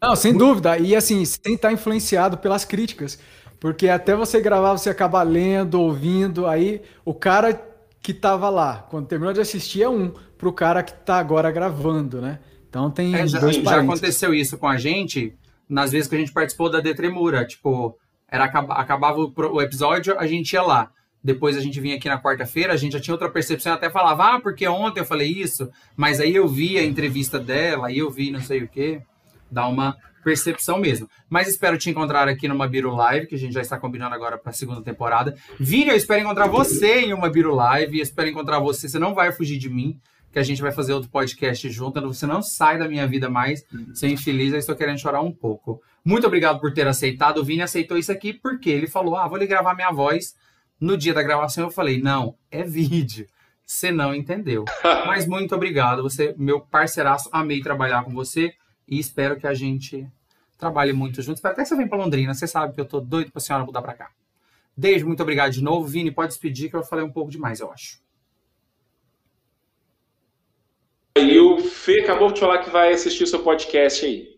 Não, 0.02 0.16
sem 0.16 0.36
dúvida. 0.36 0.78
E 0.78 0.96
assim, 0.96 1.24
sem 1.24 1.56
estar 1.56 1.72
influenciado 1.72 2.38
pelas 2.38 2.66
críticas. 2.66 3.18
Porque 3.60 3.88
até 3.88 4.14
você 4.14 4.42
gravar, 4.42 4.74
você 4.74 4.90
acaba 4.90 5.24
lendo, 5.24 5.80
ouvindo, 5.80 6.46
aí 6.46 6.82
o 7.06 7.14
cara 7.14 7.54
que 8.04 8.12
estava 8.12 8.50
lá, 8.50 8.86
quando 8.90 9.08
terminou 9.08 9.34
de 9.34 9.40
assistir, 9.40 9.82
é 9.82 9.90
um, 9.90 10.14
para 10.38 10.50
o 10.50 10.54
cara 10.54 10.84
que 10.84 10.92
está 10.92 11.18
agora 11.18 11.50
gravando, 11.50 12.22
né? 12.22 12.40
Então 12.70 12.92
tem 12.92 13.16
é, 13.16 13.26
já, 13.26 13.40
já 13.50 13.80
aconteceu 13.80 14.34
isso 14.34 14.58
com 14.58 14.68
a 14.68 14.78
gente 14.78 15.34
nas 15.70 15.94
vezes 15.94 16.10
que 16.10 16.16
a 16.16 16.20
gente 16.20 16.34
participou 16.34 16.70
da 16.70 16.82
Detremura. 16.82 17.46
Tipo, 17.46 17.98
era, 18.28 18.44
acabava 18.44 19.20
o 19.20 19.62
episódio, 19.62 20.20
a 20.20 20.28
gente 20.28 20.52
ia 20.52 20.62
lá. 20.62 20.92
Depois 21.24 21.56
a 21.56 21.62
gente 21.62 21.80
vinha 21.80 21.96
aqui 21.96 22.10
na 22.10 22.22
quarta-feira, 22.22 22.74
a 22.74 22.78
gente 22.78 22.92
já 22.92 23.00
tinha 23.00 23.14
outra 23.14 23.30
percepção, 23.30 23.72
até 23.72 23.90
falava, 23.90 24.36
ah, 24.36 24.42
porque 24.42 24.68
ontem 24.68 25.00
eu 25.00 25.06
falei 25.06 25.32
isso, 25.32 25.70
mas 25.96 26.20
aí 26.20 26.36
eu 26.36 26.46
vi 26.46 26.78
a 26.78 26.84
entrevista 26.84 27.40
dela, 27.40 27.88
aí 27.88 28.00
eu 28.00 28.12
vi 28.12 28.30
não 28.30 28.42
sei 28.42 28.64
o 28.64 28.68
quê. 28.68 29.02
dá 29.50 29.66
uma 29.66 29.96
percepção 30.24 30.80
mesmo. 30.80 31.10
Mas 31.30 31.48
espero 31.48 31.78
te 31.78 31.90
encontrar 31.90 32.28
aqui 32.28 32.48
numa 32.48 32.68
Biro 32.68 32.96
Live, 32.96 33.28
que 33.28 33.36
a 33.36 33.40
gente 33.40 33.54
já 33.54 33.62
está 33.62 33.78
combinando 33.78 34.16
agora 34.16 34.38
para 34.38 34.52
a 34.52 34.54
segunda 34.54 34.82
temporada. 34.82 35.36
Vini, 35.60 35.90
eu 35.90 35.96
espero 35.96 36.22
encontrar 36.22 36.48
você 36.48 37.02
em 37.02 37.14
uma 37.14 37.30
Biro 37.30 37.54
Live, 37.54 37.98
eu 37.98 38.04
espero 38.04 38.30
encontrar 38.30 38.60
você, 38.60 38.88
você 38.88 38.98
não 38.98 39.14
vai 39.14 39.32
fugir 39.32 39.58
de 39.58 39.70
mim, 39.70 40.00
que 40.32 40.40
a 40.40 40.44
gente 40.44 40.62
vai 40.62 40.72
fazer 40.72 40.94
outro 40.94 41.10
podcast 41.12 41.70
junto, 41.70 42.02
você 42.02 42.26
não 42.26 42.42
sai 42.42 42.80
da 42.80 42.88
minha 42.88 43.06
vida 43.06 43.30
mais, 43.30 43.64
ser 43.94 44.08
infeliz, 44.08 44.52
eu 44.52 44.60
estou 44.60 44.76
querendo 44.76 44.98
chorar 44.98 45.22
um 45.22 45.32
pouco. 45.32 45.80
Muito 46.04 46.26
obrigado 46.26 46.60
por 46.60 46.74
ter 46.74 46.88
aceitado, 46.88 47.38
o 47.38 47.44
Vini 47.44 47.62
aceitou 47.62 47.98
isso 47.98 48.12
aqui 48.12 48.34
porque 48.34 48.70
ele 48.70 48.88
falou, 48.88 49.16
ah, 49.16 49.28
vou 49.28 49.38
lhe 49.38 49.46
gravar 49.46 49.76
minha 49.76 49.92
voz. 49.92 50.34
No 50.80 50.98
dia 50.98 51.14
da 51.14 51.22
gravação 51.22 51.66
eu 51.66 51.72
falei, 51.72 52.02
não, 52.02 52.36
é 52.50 52.64
vídeo. 52.64 53.28
Você 53.66 53.92
não 53.92 54.14
entendeu. 54.14 54.66
Mas 55.06 55.28
muito 55.28 55.56
obrigado, 55.56 56.02
você, 56.02 56.34
meu 56.38 56.60
parceiraço, 56.60 57.30
amei 57.32 57.62
trabalhar 57.62 58.04
com 58.04 58.12
você 58.12 58.54
e 58.88 59.00
espero 59.00 59.38
que 59.38 59.48
a 59.48 59.54
gente 59.54 60.08
trabalhe 60.58 60.94
muito 60.94 61.22
junto. 61.22 61.38
Espero 61.38 61.54
até 61.54 61.64
que 61.64 61.70
você 61.70 61.76
venha 61.76 61.90
para 61.90 61.98
Londrina. 61.98 62.34
Você 62.34 62.48
sabe 62.48 62.74
que 62.74 62.82
eu 62.82 62.86
tô 62.86 63.00
doido 63.00 63.32
para 63.32 63.40
a 63.40 63.42
senhora 63.42 63.66
mudar 63.66 63.82
para 63.82 63.94
cá. 63.94 64.12
Desde 64.76 65.06
muito 65.06 65.22
obrigado 65.22 65.52
de 65.52 65.64
novo. 65.64 65.88
Vini, 65.88 66.12
pode 66.12 66.30
despedir 66.30 66.70
que 66.70 66.76
eu 66.76 66.84
falei 66.84 67.06
um 67.06 67.12
pouco 67.12 67.30
demais, 67.30 67.60
eu 67.60 67.72
acho. 67.72 68.02
E 71.16 71.40
o 71.40 71.60
Fê 71.60 72.00
acabou 72.00 72.32
de 72.32 72.40
falar 72.40 72.60
que 72.60 72.70
vai 72.70 72.92
assistir 72.92 73.24
o 73.24 73.28
seu 73.28 73.40
podcast 73.44 74.06
aí. 74.06 74.34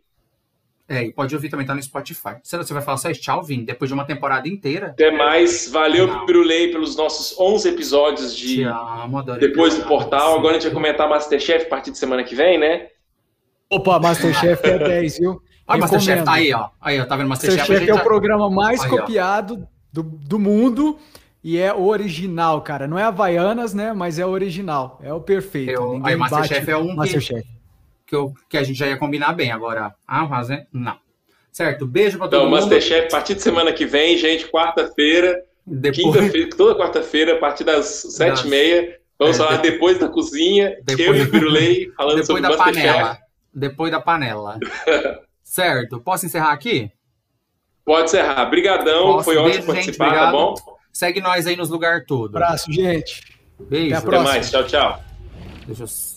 É, 0.88 1.04
e 1.04 1.12
pode 1.12 1.34
ouvir 1.34 1.50
também, 1.50 1.66
tá 1.66 1.74
no 1.74 1.82
Spotify. 1.82 2.36
Você 2.44 2.58
vai 2.74 2.82
falar 2.84 2.98
só 2.98 3.12
tchau, 3.12 3.42
Vini, 3.42 3.66
depois 3.66 3.90
de 3.90 3.94
uma 3.96 4.06
temporada 4.06 4.48
inteira. 4.48 4.88
Até 4.88 5.10
mais. 5.10 5.68
Valeu, 5.72 6.26
Brulei, 6.26 6.72
pelos 6.72 6.96
nossos 6.96 7.40
11 7.40 7.70
episódios 7.70 8.36
de 8.36 8.64
amo, 8.64 9.24
depois 9.40 9.76
do 9.76 9.86
portal. 9.88 10.38
Agora 10.38 10.58
a 10.58 10.60
gente 10.60 10.66
vai 10.66 10.74
comentar 10.74 11.10
Masterchef 11.10 11.66
a 11.66 11.70
partir 11.70 11.90
de 11.92 11.98
semana 11.98 12.24
que 12.24 12.36
vem, 12.36 12.60
né? 12.60 12.90
Opa, 13.70 14.00
Masterchef 14.00 14.68
é 14.68 14.78
10, 14.80 15.20
viu? 15.20 15.42
Olha, 15.68 15.82
Masterchef, 15.82 16.24
tá 16.24 16.34
aí, 16.34 16.54
ó. 16.54 16.70
Aí, 16.80 17.00
ó, 17.00 17.06
tá 17.06 17.16
vendo 17.16 17.30
Masterchef? 17.30 17.60
Masterchef 17.60 17.90
é 17.90 17.94
o 17.94 18.04
programa 18.04 18.50
mais 18.50 18.82
aí, 18.82 18.90
copiado 18.90 19.68
do, 19.92 20.04
do 20.04 20.38
mundo 20.38 20.98
e 21.44 21.58
é 21.58 21.74
original, 21.74 22.62
cara. 22.62 22.88
Não 22.88 23.00
é 23.00 23.04
Havaianas, 23.04 23.74
né? 23.74 23.94
Mas 23.94 24.20
é 24.20 24.26
original. 24.26 25.00
É 25.04 25.14
o 25.14 25.20
perfeito. 25.20 25.72
Eu, 25.72 26.02
aí, 26.04 26.16
Masterchef 26.16 26.70
é 26.70 26.78
um 26.78 26.96
Masterchef. 26.96 27.42
Que, 27.42 27.48
que, 28.08 28.16
eu, 28.16 28.34
que 28.50 28.58
a 28.58 28.64
gente 28.64 28.78
já 28.78 28.88
ia 28.88 28.98
combinar 28.98 29.34
bem. 29.34 29.52
Agora, 29.52 29.94
ah, 30.08 30.26
mas 30.26 30.50
é, 30.50 30.68
não. 30.72 30.98
Certo, 31.52 31.88
beijo 31.88 32.18
pra 32.18 32.28
todo 32.28 32.42
então, 32.42 32.50
mundo. 32.50 32.58
Então, 32.58 32.70
Masterchef, 32.70 33.08
a 33.08 33.12
partir 33.12 33.36
de 33.36 33.42
semana 33.42 33.72
que 33.72 33.86
vem, 33.86 34.18
gente, 34.18 34.48
quarta-feira, 34.48 35.42
depois... 35.66 36.16
quinta-feira, 36.16 36.50
toda 36.56 36.80
quarta-feira, 36.80 37.34
a 37.36 37.40
partir 37.40 37.64
das 37.64 37.86
sete 37.86 38.46
e 38.46 38.50
meia. 38.50 39.00
Vamos 39.18 39.40
é, 39.40 39.40
falar 39.40 39.58
depois, 39.58 39.98
depois 39.98 40.00
da 40.00 40.10
cozinha, 40.10 40.76
depois, 40.84 41.08
eu 41.08 41.16
e 41.16 41.22
o 41.22 41.32
Pirulei 41.32 41.92
falando 41.96 42.18
depois 42.18 42.28
sobre 42.28 42.42
da 42.42 42.50
Masterchef. 42.50 42.88
panela. 42.88 43.25
Depois 43.56 43.92
da 43.92 44.02
panela. 44.02 44.60
certo, 45.42 46.02
posso 46.02 46.26
encerrar 46.26 46.52
aqui? 46.52 46.92
Pode 47.86 48.06
encerrar. 48.06 48.46
Brigadão, 48.46 49.14
Posso, 49.14 49.24
foi 49.26 49.38
ótimo 49.38 49.68
participar, 49.68 50.10
gente, 50.10 50.20
tá 50.20 50.32
bom? 50.32 50.56
Segue 50.92 51.22
nós 51.22 51.48
aí 51.48 51.56
nos 51.56 51.70
lugares 51.70 52.04
todos. 52.06 52.36
Abraço, 52.36 52.72
gente. 52.72 53.22
Beijo. 53.60 53.96
Até, 53.96 54.08
Até 54.08 54.20
mais. 54.20 54.52
Tchau, 54.52 54.64
tchau. 54.66 55.00
Deixa 55.68 55.84
eu 55.84 56.15